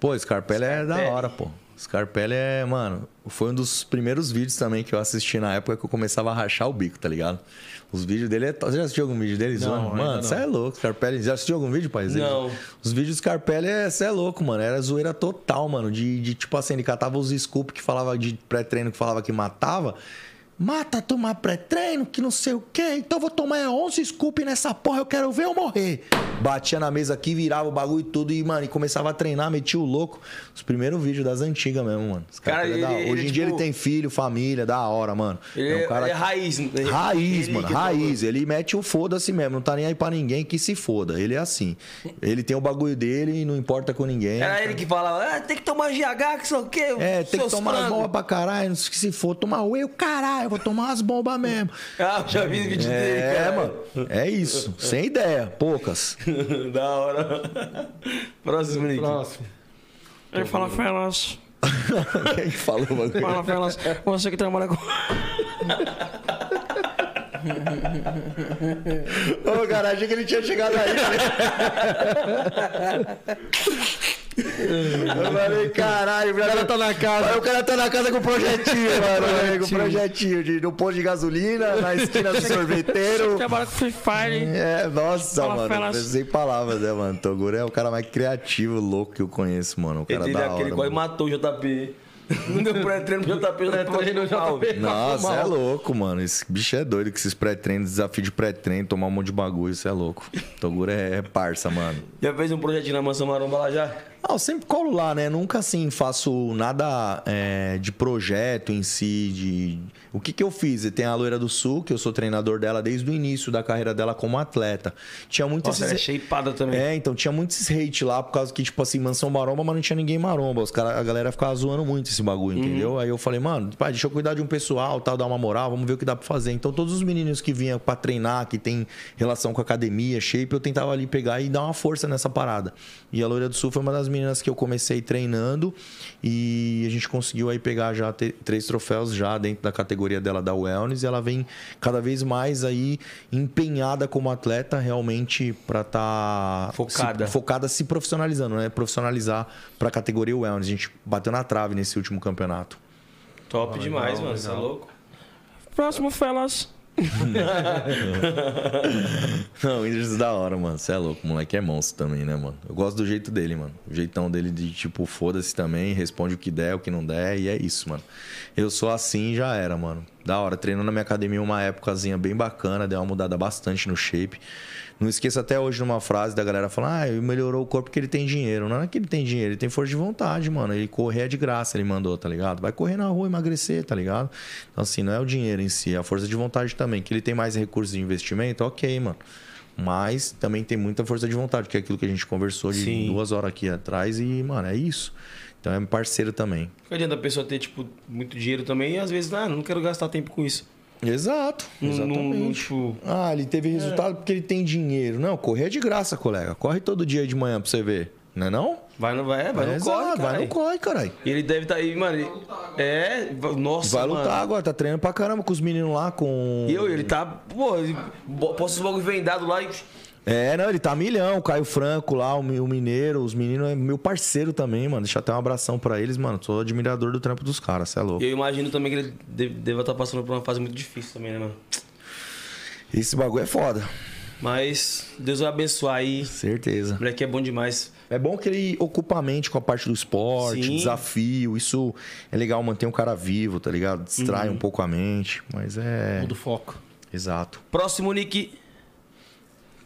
Pô, 0.00 0.18
Scarpelli 0.18 0.64
é 0.64 0.84
da 0.84 1.08
hora, 1.08 1.28
pô. 1.28 1.50
Scarpelli 1.78 2.34
é, 2.34 2.64
mano, 2.64 3.06
foi 3.26 3.50
um 3.50 3.54
dos 3.54 3.84
primeiros 3.84 4.32
vídeos 4.32 4.56
também 4.56 4.82
que 4.82 4.94
eu 4.94 4.98
assisti 4.98 5.38
na 5.38 5.54
época 5.54 5.76
que 5.76 5.84
eu 5.84 5.88
começava 5.88 6.30
a 6.30 6.34
rachar 6.34 6.68
o 6.68 6.72
bico, 6.72 6.98
tá 6.98 7.08
ligado? 7.08 7.38
Os 7.92 8.04
vídeos 8.04 8.28
dele 8.28 8.46
é. 8.46 8.52
Você 8.52 8.76
já 8.76 8.82
assistiu 8.82 9.04
algum 9.04 9.18
vídeo 9.18 9.38
dele? 9.38 9.58
Não, 9.58 9.94
Mano, 9.94 10.22
você 10.22 10.34
é 10.34 10.46
louco, 10.46 10.76
Scarpelli. 10.76 11.22
Já 11.22 11.34
assistiu 11.34 11.54
algum 11.56 11.70
vídeo, 11.70 11.88
pai? 11.88 12.06
Não. 12.06 12.50
Os 12.82 12.92
vídeos 12.92 13.16
do 13.16 13.18
Scarpelli 13.18 13.68
é. 13.68 13.88
Você 13.88 14.04
é 14.04 14.10
louco, 14.10 14.42
mano. 14.42 14.62
Era 14.62 14.80
zoeira 14.80 15.14
total, 15.14 15.68
mano. 15.68 15.90
De, 15.90 16.20
de 16.20 16.34
tipo 16.34 16.56
assim, 16.56 16.74
ele 16.74 16.82
catava 16.82 17.16
os 17.16 17.30
scoop 17.30 17.72
que 17.72 17.80
falava 17.80 18.18
de 18.18 18.38
pré-treino 18.48 18.90
que 18.90 18.98
falava 18.98 19.22
que 19.22 19.30
matava. 19.30 19.94
Mata 20.58 21.02
tomar 21.02 21.34
pré-treino, 21.34 22.06
que 22.06 22.22
não 22.22 22.30
sei 22.30 22.54
o 22.54 22.62
quê. 22.72 22.94
Então 22.96 23.16
eu 23.18 23.20
vou 23.20 23.28
tomar 23.30 23.68
11 23.68 24.02
scoop 24.06 24.42
nessa 24.42 24.72
porra, 24.72 25.00
eu 25.00 25.06
quero 25.06 25.30
ver 25.30 25.44
eu 25.44 25.54
morrer. 25.54 26.04
Batia 26.40 26.80
na 26.80 26.90
mesa 26.90 27.12
aqui, 27.12 27.34
virava 27.34 27.68
o 27.68 27.72
bagulho 27.72 28.00
e 28.00 28.04
tudo 28.04 28.32
e, 28.32 28.42
mano, 28.42 28.64
e 28.64 28.68
começava 28.68 29.10
a 29.10 29.12
treinar, 29.12 29.50
metia 29.50 29.78
o 29.78 29.84
louco. 29.84 30.18
Os 30.54 30.62
primeiros 30.62 31.02
vídeos 31.02 31.26
das 31.26 31.42
antigas 31.42 31.84
mesmo, 31.84 32.08
mano. 32.08 32.24
Esse 32.30 32.40
Cara, 32.40 32.56
cara 32.62 32.68
é 32.68 32.80
da- 32.80 32.92
ele- 32.94 33.10
Hoje 33.10 33.20
ele, 33.22 33.28
em 33.28 33.32
dia 33.32 33.42
ele 33.42 33.50
tipo- 33.52 33.62
tem 33.62 33.72
filho, 33.74 34.08
família, 34.08 34.64
da 34.64 34.80
hora, 34.88 35.14
mano. 35.14 35.38
Ele 35.54 35.72
é 35.82 35.84
um 35.84 35.88
cara 35.88 36.08
é 36.08 36.12
raiz. 36.12 36.58
ele- 36.58 36.82
Raiz, 36.90 37.48
ele 37.48 37.52
mano, 37.52 37.68
raiz. 37.68 38.22
Ele 38.22 38.46
mete 38.46 38.76
o 38.78 38.82
foda-se 38.82 39.32
mesmo. 39.34 39.50
Não 39.56 39.60
tá 39.60 39.76
nem 39.76 39.84
aí 39.84 39.94
pra 39.94 40.08
ninguém 40.10 40.42
que 40.42 40.58
se 40.58 40.74
foda. 40.74 41.20
Ele 41.20 41.34
é 41.34 41.38
assim. 41.38 41.76
Ele 42.22 42.42
tem 42.42 42.56
o 42.56 42.60
bagulho 42.62 42.96
dele 42.96 43.42
e 43.42 43.44
não 43.44 43.56
importa 43.58 43.92
com 43.92 44.06
ninguém. 44.06 44.40
Era 44.40 44.64
ele 44.64 44.74
que 44.74 44.86
falava, 44.86 45.22
ah, 45.22 45.40
tem 45.40 45.56
que 45.56 45.62
tomar 45.62 45.90
GH, 45.90 46.38
que 46.40 46.48
sei 46.48 46.56
o 46.58 46.64
quê. 46.66 46.96
É, 46.98 47.22
tem 47.24 47.40
que 47.40 47.50
tomar 47.50 47.72
as 47.72 47.78
frangos." 47.80 47.96
bombas 47.96 48.10
pra 48.10 48.22
caralho. 48.22 48.70
Não 48.70 48.76
sei 48.76 48.90
que 48.90 48.98
se 48.98 49.12
for. 49.12 49.34
Tomar 49.34 49.62
whey, 49.62 49.84
o 49.84 49.88
caralho. 49.90 50.45
Eu 50.46 50.50
vou 50.50 50.58
tomar 50.60 50.92
as 50.92 51.00
bombas 51.02 51.38
mesmo. 51.40 51.70
Ah, 51.98 52.22
já 52.26 52.44
vi 52.46 52.60
o 52.60 52.64
vídeo 52.64 52.88
dele, 52.88 53.18
É, 53.20 53.34
cara. 53.34 53.56
mano. 53.56 53.74
É 54.08 54.30
isso. 54.30 54.72
Sem 54.78 55.06
ideia. 55.06 55.52
Poucas. 55.58 56.16
da 56.72 56.88
hora. 56.88 57.42
Próximo, 58.44 58.86
Nick. 58.86 59.00
Próximo. 59.00 59.44
Ele 60.32 60.44
fala, 60.44 60.68
Felas, 60.70 61.38
Quem 62.36 62.50
falou 62.50 62.82
o 62.90 62.94
bagulho? 62.94 63.20
fala, 63.20 63.42
Felas, 63.42 63.78
você 64.04 64.30
que 64.30 64.36
trabalha 64.36 64.68
com. 64.68 64.76
Ô, 69.44 69.66
cara, 69.66 69.90
achei 69.92 70.06
que 70.06 70.12
ele 70.14 70.24
tinha 70.24 70.42
chegado 70.42 70.74
aí. 70.76 70.94
Eu 74.36 75.32
falei, 75.32 75.68
caralho, 75.70 76.34
o 76.34 76.38
cara 76.38 76.64
tá 76.64 76.76
na 76.76 76.94
casa. 76.94 77.38
O 77.38 77.42
cara 77.42 77.62
tá 77.62 77.76
na 77.76 77.88
casa 77.88 78.12
com 78.12 78.20
projetinho, 78.20 78.90
mano. 79.00 79.60
Com 79.60 79.68
projetinho 79.68 80.44
de, 80.44 80.60
no 80.60 80.72
posto 80.72 80.96
de 80.96 81.02
gasolina, 81.02 81.76
na 81.76 81.94
esquina 81.94 82.32
do 82.32 82.40
sorveteiro. 82.42 83.36
Trabalha 83.36 83.66
com 83.66 83.72
Free 83.72 83.92
Fire. 83.92 84.44
É, 84.44 84.88
nossa, 84.88 85.42
Fala, 85.42 85.68
mano. 85.68 85.94
Sem 85.94 86.24
palavras, 86.24 86.80
né, 86.80 86.92
mano? 86.92 87.18
Toguro 87.18 87.56
é 87.56 87.64
o 87.64 87.70
cara 87.70 87.90
mais 87.90 88.06
criativo, 88.06 88.78
louco 88.78 89.14
que 89.14 89.22
eu 89.22 89.28
conheço, 89.28 89.80
mano. 89.80 90.00
O 90.00 90.06
Ele 90.08 90.18
cara 90.18 90.24
teve 90.24 90.38
da 90.38 90.46
aquele 90.46 90.64
hora. 90.64 90.74
quase 90.76 90.90
mano. 90.92 91.08
matou 91.10 91.26
o 91.26 91.30
JP. 91.30 91.94
Não 92.48 92.60
deu 92.60 92.74
pré-treino 92.82 93.22
pro 93.22 93.36
JP, 93.38 93.70
Pré-treino, 93.70 94.28
mal. 94.28 94.58
JP. 94.58 94.72
Nossa, 94.80 95.32
é 95.32 95.44
louco, 95.44 95.94
mano. 95.94 96.20
Esse 96.20 96.44
bicho 96.48 96.74
é 96.74 96.84
doido 96.84 97.08
com 97.12 97.16
esses 97.16 97.34
pré-treinos, 97.34 97.90
desafio 97.90 98.20
de 98.22 98.32
pré-treino, 98.32 98.86
tomar 98.88 99.06
um 99.06 99.10
monte 99.12 99.26
de 99.26 99.32
bagulho, 99.32 99.72
isso 99.72 99.86
é 99.86 99.92
louco. 99.92 100.28
Toguro 100.60 100.90
é, 100.90 101.18
é 101.18 101.22
parça, 101.22 101.70
mano. 101.70 102.02
Já 102.20 102.34
fez 102.34 102.50
um 102.50 102.58
projetinho 102.58 102.94
na 102.94 103.02
Mansão 103.02 103.28
Maromba 103.28 103.58
lá 103.58 103.70
já? 103.70 103.92
Ah, 104.28 104.32
eu 104.32 104.38
sempre 104.40 104.66
colo 104.66 104.90
lá, 104.90 105.14
né? 105.14 105.28
Nunca 105.28 105.60
assim 105.60 105.88
faço 105.88 106.52
nada 106.54 107.22
é, 107.24 107.78
de 107.78 107.92
projeto 107.92 108.72
em 108.72 108.82
si. 108.82 109.30
De... 109.32 109.78
O 110.12 110.18
que, 110.18 110.32
que 110.32 110.42
eu 110.42 110.50
fiz? 110.50 110.90
Tem 110.90 111.04
a 111.04 111.14
Loira 111.14 111.38
do 111.38 111.48
Sul, 111.48 111.84
que 111.84 111.92
eu 111.92 111.98
sou 111.98 112.12
treinador 112.12 112.58
dela 112.58 112.82
desde 112.82 113.08
o 113.08 113.14
início 113.14 113.52
da 113.52 113.62
carreira 113.62 113.94
dela 113.94 114.14
como 114.14 114.36
atleta. 114.36 114.92
Tinha 115.28 115.46
muito 115.46 115.66
Nossa, 115.66 115.84
ela 115.84 115.92
é 115.92 115.94
esses... 115.94 116.04
shapeada 116.04 116.52
também. 116.52 116.80
É, 116.80 116.94
então 116.96 117.14
tinha 117.14 117.30
muito 117.30 117.52
esses 117.52 117.70
hate 117.70 118.04
lá, 118.04 118.20
por 118.20 118.32
causa 118.32 118.52
que, 118.52 118.64
tipo 118.64 118.82
assim, 118.82 118.98
mansão 118.98 119.30
maromba, 119.30 119.62
mas 119.62 119.76
não 119.76 119.82
tinha 119.82 119.96
ninguém 119.96 120.18
maromba. 120.18 120.60
Os 120.60 120.72
cara, 120.72 120.98
a 120.98 121.02
galera 121.04 121.30
ficava 121.30 121.54
zoando 121.54 121.84
muito 121.84 122.10
esse 122.10 122.20
bagulho, 122.20 122.58
entendeu? 122.58 122.98
Aí 122.98 123.08
eu 123.08 123.18
falei, 123.18 123.38
mano, 123.38 123.70
pai, 123.78 123.92
deixa 123.92 124.08
eu 124.08 124.10
cuidar 124.10 124.34
de 124.34 124.42
um 124.42 124.46
pessoal, 124.46 125.00
tal, 125.00 125.16
dar 125.16 125.26
uma 125.26 125.38
moral, 125.38 125.70
vamos 125.70 125.86
ver 125.86 125.92
o 125.92 125.98
que 125.98 126.04
dá 126.04 126.16
pra 126.16 126.26
fazer. 126.26 126.50
Então 126.50 126.72
todos 126.72 126.92
os 126.94 127.02
meninos 127.04 127.40
que 127.40 127.52
vinham 127.52 127.78
pra 127.78 127.94
treinar, 127.94 128.48
que 128.48 128.58
tem 128.58 128.88
relação 129.16 129.52
com 129.52 129.60
academia, 129.60 130.20
shape, 130.20 130.52
eu 130.52 130.58
tentava 130.58 130.90
ali 130.90 131.06
pegar 131.06 131.40
e 131.40 131.48
dar 131.48 131.62
uma 131.62 131.74
força 131.74 132.08
nessa 132.08 132.28
parada. 132.28 132.74
E 133.12 133.22
a 133.22 133.28
Loira 133.28 133.48
do 133.48 133.54
Sul 133.54 133.70
foi 133.70 133.82
uma 133.82 133.92
das 133.92 134.08
meninas 134.16 134.42
que 134.42 134.50
eu 134.50 134.54
comecei 134.54 135.00
treinando 135.00 135.74
e 136.22 136.84
a 136.86 136.90
gente 136.90 137.08
conseguiu 137.08 137.48
aí 137.50 137.58
pegar 137.58 137.94
já 137.94 138.12
três 138.44 138.66
troféus 138.66 139.14
já 139.14 139.38
dentro 139.38 139.62
da 139.62 139.72
categoria 139.72 140.20
dela 140.20 140.42
da 140.42 140.54
Wellness 140.54 141.02
e 141.02 141.06
ela 141.06 141.20
vem 141.20 141.46
cada 141.80 142.00
vez 142.00 142.22
mais 142.22 142.64
aí 142.64 142.98
empenhada 143.30 144.08
como 144.08 144.30
atleta 144.30 144.78
realmente 144.78 145.52
pra 145.66 145.84
tá 145.84 146.70
Focada. 146.74 147.26
se, 147.26 147.32
focada 147.32 147.68
se 147.68 147.84
profissionalizando, 147.84 148.56
né? 148.56 148.68
Profissionalizar 148.68 149.46
pra 149.78 149.90
categoria 149.90 150.36
Wellness. 150.36 150.66
A 150.66 150.70
gente 150.70 150.90
bateu 151.04 151.32
na 151.32 151.44
trave 151.44 151.74
nesse 151.74 151.96
último 151.96 152.20
campeonato. 152.20 152.78
Top 153.48 153.78
demais, 153.78 154.18
mano. 154.18 154.36
Você 154.36 154.48
é 154.48 154.52
louco? 154.52 154.88
Próximo, 155.74 156.10
Felas. 156.10 156.74
Não, 159.62 159.80
o 159.80 159.82
Whindersson 159.82 160.14
é 160.14 160.18
da 160.18 160.32
hora, 160.32 160.56
mano. 160.56 160.78
Você 160.78 160.92
é 160.92 160.96
louco. 160.96 161.20
O 161.24 161.26
moleque 161.26 161.56
é 161.56 161.60
monstro 161.60 162.06
também, 162.06 162.24
né, 162.24 162.36
mano? 162.36 162.56
Eu 162.68 162.74
gosto 162.74 162.96
do 162.96 163.06
jeito 163.06 163.30
dele, 163.30 163.54
mano. 163.54 163.72
O 163.88 163.94
jeitão 163.94 164.30
dele 164.30 164.50
de, 164.50 164.72
tipo, 164.72 165.04
foda-se 165.04 165.54
também, 165.54 165.92
responde 165.92 166.34
o 166.34 166.38
que 166.38 166.50
der, 166.50 166.74
o 166.74 166.78
que 166.78 166.90
não 166.90 167.04
der, 167.04 167.38
e 167.38 167.48
é 167.48 167.56
isso, 167.56 167.88
mano. 167.88 168.02
Eu 168.56 168.70
sou 168.70 168.90
assim 168.90 169.32
e 169.32 169.36
já 169.36 169.54
era, 169.54 169.76
mano. 169.76 170.04
Da 170.24 170.38
hora. 170.40 170.56
Treinou 170.56 170.84
na 170.84 170.90
minha 170.90 171.02
academia 171.02 171.42
uma 171.42 171.62
épocazinha 171.62 172.16
bem 172.16 172.34
bacana, 172.34 172.88
deu 172.88 172.98
uma 172.98 173.06
mudada 173.06 173.36
bastante 173.36 173.88
no 173.88 173.96
shape. 173.96 174.40
Não 174.98 175.08
esqueça 175.10 175.40
até 175.40 175.60
hoje 175.60 175.78
numa 175.80 176.00
frase 176.00 176.34
da 176.34 176.42
galera 176.42 176.70
falando, 176.70 176.92
ah, 176.92 177.08
ele 177.08 177.20
melhorou 177.20 177.62
o 177.62 177.66
corpo 177.66 177.90
porque 177.90 177.98
ele 177.98 178.08
tem 178.08 178.24
dinheiro. 178.24 178.66
Não 178.66 178.80
é 178.80 178.86
que 178.86 178.96
ele 178.96 179.06
tem 179.06 179.24
dinheiro, 179.24 179.50
ele 179.50 179.58
tem 179.58 179.68
força 179.68 179.90
de 179.90 179.96
vontade, 179.96 180.50
mano. 180.50 180.72
Ele 180.72 180.88
correr 180.88 181.22
é 181.22 181.28
de 181.28 181.36
graça, 181.36 181.76
ele 181.76 181.84
mandou, 181.84 182.16
tá 182.16 182.28
ligado? 182.28 182.62
Vai 182.62 182.72
correr 182.72 182.96
na 182.96 183.06
rua, 183.08 183.26
emagrecer, 183.26 183.84
tá 183.84 183.94
ligado? 183.94 184.30
Então, 184.72 184.82
assim, 184.82 185.02
não 185.02 185.12
é 185.12 185.20
o 185.20 185.26
dinheiro 185.26 185.60
em 185.60 185.68
si, 185.68 185.94
é 185.94 185.98
a 185.98 186.02
força 186.02 186.26
de 186.26 186.34
vontade 186.34 186.74
também. 186.74 187.02
Que 187.02 187.12
ele 187.12 187.20
tem 187.20 187.34
mais 187.34 187.54
recursos 187.54 187.94
de 187.94 188.00
investimento, 188.00 188.64
ok, 188.64 188.98
mano. 188.98 189.16
Mas 189.76 190.30
também 190.30 190.64
tem 190.64 190.78
muita 190.78 191.04
força 191.04 191.28
de 191.28 191.34
vontade, 191.34 191.68
que 191.68 191.76
é 191.76 191.80
aquilo 191.80 191.98
que 191.98 192.06
a 192.06 192.08
gente 192.08 192.24
conversou 192.24 192.72
de 192.72 192.82
Sim. 192.82 193.06
duas 193.08 193.32
horas 193.32 193.50
aqui 193.50 193.68
atrás. 193.68 194.18
E, 194.18 194.42
mano, 194.42 194.66
é 194.68 194.74
isso. 194.74 195.12
Então 195.60 195.74
é 195.74 195.80
parceiro 195.84 196.32
também. 196.32 196.70
Não 196.88 196.94
adianta 196.94 197.14
a 197.14 197.18
pessoa 197.18 197.44
ter, 197.44 197.58
tipo, 197.58 197.86
muito 198.08 198.38
dinheiro 198.38 198.62
também 198.62 198.94
e 198.94 198.98
às 198.98 199.10
vezes, 199.10 199.30
ah, 199.34 199.46
não 199.46 199.60
quero 199.60 199.82
gastar 199.82 200.08
tempo 200.08 200.30
com 200.30 200.46
isso. 200.46 200.66
Exato, 201.02 201.66
exatamente. 201.82 202.36
não, 202.38 202.52
tipo, 202.52 202.96
Ah, 203.04 203.32
ele 203.32 203.44
teve 203.44 203.68
resultado 203.68 204.16
porque 204.16 204.32
ele 204.32 204.42
tem 204.42 204.64
dinheiro. 204.64 205.18
Não, 205.18 205.36
correr 205.36 205.64
é 205.64 205.68
de 205.68 205.78
graça, 205.80 206.16
colega. 206.16 206.54
Corre 206.54 206.80
todo 206.80 207.04
dia 207.06 207.26
de 207.26 207.34
manhã 207.34 207.60
pra 207.60 207.68
você 207.70 207.82
ver. 207.82 208.12
Não 208.34 208.46
é 208.48 208.50
não? 208.50 208.76
vai 208.98 209.14
no, 209.14 209.24
vai, 209.24 209.52
vai 209.52 209.66
no 209.66 209.72
Exato, 209.74 209.90
corre, 209.90 210.06
vai 210.08 210.16
caralho. 210.18 210.40
no 210.42 210.48
corre, 210.48 210.78
caralho. 210.78 211.12
E 211.24 211.30
ele 211.30 211.42
deve 211.42 211.62
estar 211.62 211.74
aí, 211.76 211.94
mano. 211.96 212.16
ele- 212.18 212.30
É, 212.78 213.30
nossa, 213.56 213.96
Vai 213.98 214.06
mano. 214.06 214.20
lutar 214.20 214.42
agora, 214.42 214.62
tá 214.62 214.72
treinando 214.74 215.00
pra 215.00 215.12
caramba 215.12 215.42
com 215.42 215.52
os 215.52 215.60
meninos 215.60 215.92
lá, 215.94 216.10
com... 216.10 216.66
E 216.68 216.74
eu, 216.74 216.90
ele 216.90 217.04
tá, 217.04 217.24
pô, 217.24 217.76
ele 217.76 217.96
bo- 218.26 218.54
posta 218.54 218.78
os 218.78 218.84
bagulho 218.84 219.02
vendado 219.04 219.46
lá 219.46 219.62
e. 219.62 219.68
É, 220.28 220.56
não, 220.56 220.68
ele 220.68 220.80
tá 220.80 220.96
milhão, 220.96 221.38
o 221.38 221.42
Caio 221.42 221.64
Franco 221.64 222.16
lá, 222.16 222.34
o 222.34 222.40
o 222.40 222.66
Mineiro, 222.68 223.22
os 223.22 223.32
meninos 223.32 223.68
é 223.70 223.76
meu 223.76 223.96
parceiro 223.96 224.52
também, 224.52 224.88
mano. 224.88 225.02
Deixa 225.02 225.20
até 225.20 225.32
um 225.32 225.36
abração 225.36 225.78
pra 225.78 226.00
eles, 226.00 226.16
mano. 226.16 226.40
Sou 226.42 226.60
admirador 226.60 227.12
do 227.12 227.20
trampo 227.20 227.44
dos 227.44 227.60
caras, 227.60 227.90
cê 227.90 228.00
é 228.00 228.02
louco. 228.02 228.24
E 228.24 228.26
eu 228.26 228.32
imagino 228.32 228.68
também 228.68 228.90
que 228.92 228.98
ele 228.98 229.48
deva 229.50 229.82
estar 229.82 229.94
passando 229.94 230.24
por 230.24 230.32
uma 230.32 230.42
fase 230.44 230.58
muito 230.58 230.74
difícil 230.74 231.12
também, 231.14 231.30
né, 231.32 231.38
mano? 231.38 231.54
Esse 232.92 233.14
bagulho 233.14 233.44
é 233.44 233.46
foda, 233.46 233.88
Mas 234.42 235.06
Deus 235.18 235.38
vai 235.40 235.48
abençoar 235.48 235.96
aí. 235.96 236.26
certeza. 236.26 236.96
O 236.96 236.98
moleque 236.98 237.22
é 237.22 237.26
bom 237.26 237.40
demais. 237.40 237.92
É 238.10 238.18
bom 238.18 238.36
que 238.36 238.48
ele 238.48 238.76
ocupa 238.80 239.18
a 239.18 239.22
mente 239.22 239.48
com 239.50 239.58
a 239.58 239.60
parte 239.60 239.86
do 239.86 239.94
esporte, 239.94 240.62
Sim. 240.64 240.76
desafio. 240.76 241.56
Isso 241.56 241.94
é 242.30 242.36
legal 242.36 242.60
manter 242.64 242.86
um 242.86 242.92
cara 242.92 243.14
vivo, 243.14 243.58
tá 243.60 243.70
ligado? 243.70 244.04
Distrai 244.04 244.48
um 244.48 244.56
pouco 244.56 244.82
a 244.82 244.88
mente, 244.88 245.42
mas 245.54 245.78
é. 245.78 246.20
Muda 246.20 246.32
o 246.32 246.36
foco. 246.36 246.76
Exato. 247.12 247.60
Próximo 247.70 248.12
nick. 248.12 248.52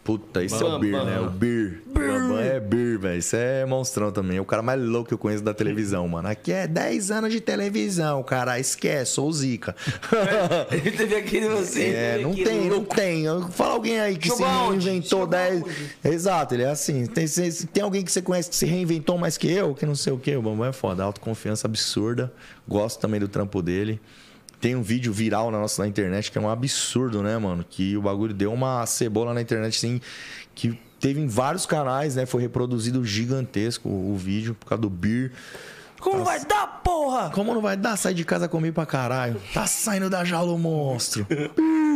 Puta, 0.02 0.42
esse 0.42 0.54
é 0.60 0.66
o 0.66 0.78
bam. 0.78 1.04
né? 1.04 1.20
O 1.20 1.28
Bir. 1.30 1.82
Bambam 1.86 2.38
é 2.40 2.58
Bir, 2.58 2.98
velho. 2.98 3.18
Isso 3.18 3.36
é 3.36 3.64
monstrão 3.66 4.10
também. 4.10 4.38
É 4.38 4.40
o 4.40 4.44
cara 4.46 4.62
mais 4.62 4.80
louco 4.80 5.08
que 5.08 5.14
eu 5.14 5.18
conheço 5.18 5.44
da 5.44 5.52
televisão, 5.52 6.08
mano. 6.08 6.26
Aqui 6.26 6.52
é 6.52 6.66
10 6.66 7.10
anos 7.10 7.30
de 7.32 7.40
televisão, 7.40 8.22
cara. 8.22 8.58
Esquece, 8.58 9.12
sou 9.12 9.28
o 9.28 9.32
Zica. 9.32 9.76
Ele 10.72 10.90
teve 10.90 11.14
aquele 11.14 11.46
assim. 11.48 11.82
É, 11.82 12.18
não 12.18 12.34
tem, 12.34 12.68
não 12.70 12.82
tem. 12.84 13.24
Fala 13.50 13.74
alguém 13.74 14.00
aí 14.00 14.16
que 14.16 14.28
Jogou 14.28 14.46
se 14.46 14.52
reinventou 14.70 15.10
Jogou 15.20 15.26
10. 15.26 15.62
aonde? 15.62 15.90
Exato, 16.02 16.54
ele 16.54 16.62
é 16.62 16.70
assim. 16.70 17.06
Tem, 17.06 17.26
tem 17.72 17.82
alguém 17.82 18.02
que 18.02 18.10
você 18.10 18.22
conhece 18.22 18.48
que 18.48 18.56
se 18.56 18.66
reinventou 18.66 19.18
mais 19.18 19.36
que 19.36 19.50
eu, 19.52 19.74
que 19.74 19.84
não 19.84 19.94
sei 19.94 20.12
o 20.12 20.18
quê. 20.18 20.34
O 20.34 20.42
Bambam 20.42 20.66
é 20.66 20.72
foda. 20.72 21.04
Autoconfiança 21.04 21.66
absurda. 21.66 22.32
Gosto 22.66 22.98
também 23.00 23.20
do 23.20 23.28
trampo 23.28 23.60
dele. 23.62 24.00
Tem 24.60 24.76
um 24.76 24.82
vídeo 24.82 25.12
viral 25.12 25.50
na 25.50 25.58
nossa 25.58 25.82
na 25.82 25.88
internet 25.88 26.30
que 26.30 26.36
é 26.36 26.40
um 26.40 26.50
absurdo, 26.50 27.22
né, 27.22 27.38
mano? 27.38 27.64
Que 27.68 27.96
o 27.96 28.02
bagulho 28.02 28.34
deu 28.34 28.52
uma 28.52 28.84
cebola 28.86 29.32
na 29.32 29.40
internet, 29.40 29.76
assim, 29.76 30.00
que 30.54 30.78
teve 31.00 31.20
em 31.20 31.26
vários 31.26 31.64
canais, 31.64 32.14
né? 32.14 32.26
Foi 32.26 32.42
reproduzido 32.42 33.04
gigantesco 33.04 33.88
o, 33.88 34.12
o 34.12 34.16
vídeo 34.16 34.54
por 34.54 34.66
causa 34.66 34.82
do 34.82 34.90
Beer. 34.90 35.32
Como 36.00 36.24
vai 36.24 36.42
dar, 36.44 36.80
porra? 36.82 37.30
Como 37.30 37.52
não 37.52 37.60
vai 37.60 37.76
dar? 37.76 37.96
Sai 37.96 38.14
de 38.14 38.24
casa 38.24 38.48
comigo 38.48 38.74
pra 38.74 38.86
caralho. 38.86 39.40
Tá 39.52 39.66
saindo 39.66 40.08
da 40.08 40.24
jaula 40.24 40.52
o 40.52 40.58
monstro. 40.58 41.26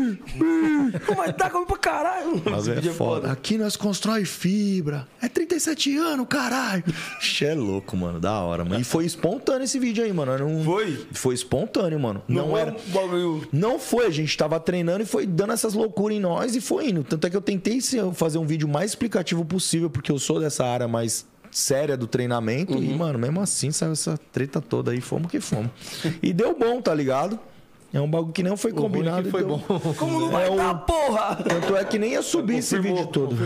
Como 1.07 1.16
vai 1.16 1.33
dar 1.33 1.50
comigo 1.50 1.68
pra 1.68 1.78
caralho? 1.78 2.42
Mas 2.50 2.68
é 2.68 2.81
foda. 2.83 3.31
Aqui 3.33 3.57
nós 3.58 3.76
constrói 3.76 4.24
fibra. 4.24 5.07
É 5.20 5.28
37 5.28 5.97
anos, 5.97 6.26
caralho. 6.28 6.84
Ixi, 7.20 7.44
é 7.47 7.55
louco, 7.55 7.97
mano. 7.97 8.20
Da 8.20 8.41
hora, 8.41 8.65
mano. 8.65 8.81
E 8.81 8.84
foi 8.84 9.05
espontâneo 9.05 9.65
esse 9.65 9.78
vídeo 9.78 10.05
aí, 10.05 10.12
mano. 10.12 10.33
Era 10.33 10.44
um- 10.44 10.65
Foi? 10.65 11.07
Foi 11.12 11.34
espontâneo, 11.34 11.99
mano. 11.99 12.23
Não, 12.28 12.49
Não, 12.49 12.58
era. 12.58 12.73
um 12.73 12.92
bagulho. 12.92 13.49
Não 13.52 13.78
foi, 13.78 14.07
a 14.07 14.10
gente 14.10 14.36
tava 14.36 14.58
treinando 14.60 15.02
e 15.02 15.07
foi 15.07 15.26
dando 15.26 15.52
essas 15.52 15.74
loucuras 15.74 16.16
em 16.16 16.20
nós 16.20 16.55
e 16.57 16.60
foi 16.60 16.89
indo. 16.91 17.02
Tanto 17.05 17.26
é 17.26 17.31
que 17.31 17.36
eu 17.36 17.41
tentei 17.41 17.81
fazer 18.15 18.39
um 18.39 18.47
vídeo 18.47 18.68
mais 18.68 18.91
explicativo 18.92 19.44
possível, 19.44 19.91
porque 19.91 20.10
eu 20.12 20.18
sou 20.18 20.41
dessa 20.41 20.65
área 20.65 20.86
mais 20.89 21.26
séria 21.50 21.97
do 21.97 22.07
treinamento. 22.07 22.74
E, 22.83 22.89
mano, 22.94 23.18
mesmo 23.18 23.41
assim, 23.41 23.70
saiu 23.70 23.92
essa 23.92 24.18
treta 24.33 24.60
toda 24.60 24.91
aí, 24.91 25.00
fomos 25.00 25.31
que 25.31 25.41
fomos. 25.41 25.70
E 26.23 26.33
deu 26.33 26.57
bom, 26.58 26.81
tá 26.83 26.92
ligado? 26.94 27.39
É 27.94 28.00
um 28.00 28.10
bagulho 28.10 28.32
que 28.32 28.42
não 28.42 28.56
foi 28.56 28.73
é 28.73 28.74
combinado. 28.74 29.23
que 29.23 29.28
e 29.28 29.31
foi 29.31 29.44
deu- 29.44 29.56
bom. 29.56 29.81
Como 29.97 30.18
não 30.20 30.28
vai 30.31 30.48
É 30.48 30.50
o- 30.50 30.56
dar, 30.56 30.74
porra? 30.74 31.36
Tanto 31.36 31.76
é 31.76 31.84
que 31.84 31.97
nem 31.98 32.10
ia 32.12 32.23
subir 32.23 32.56
esse 32.58 32.76
vídeo 32.81 33.06
todo. 33.06 33.36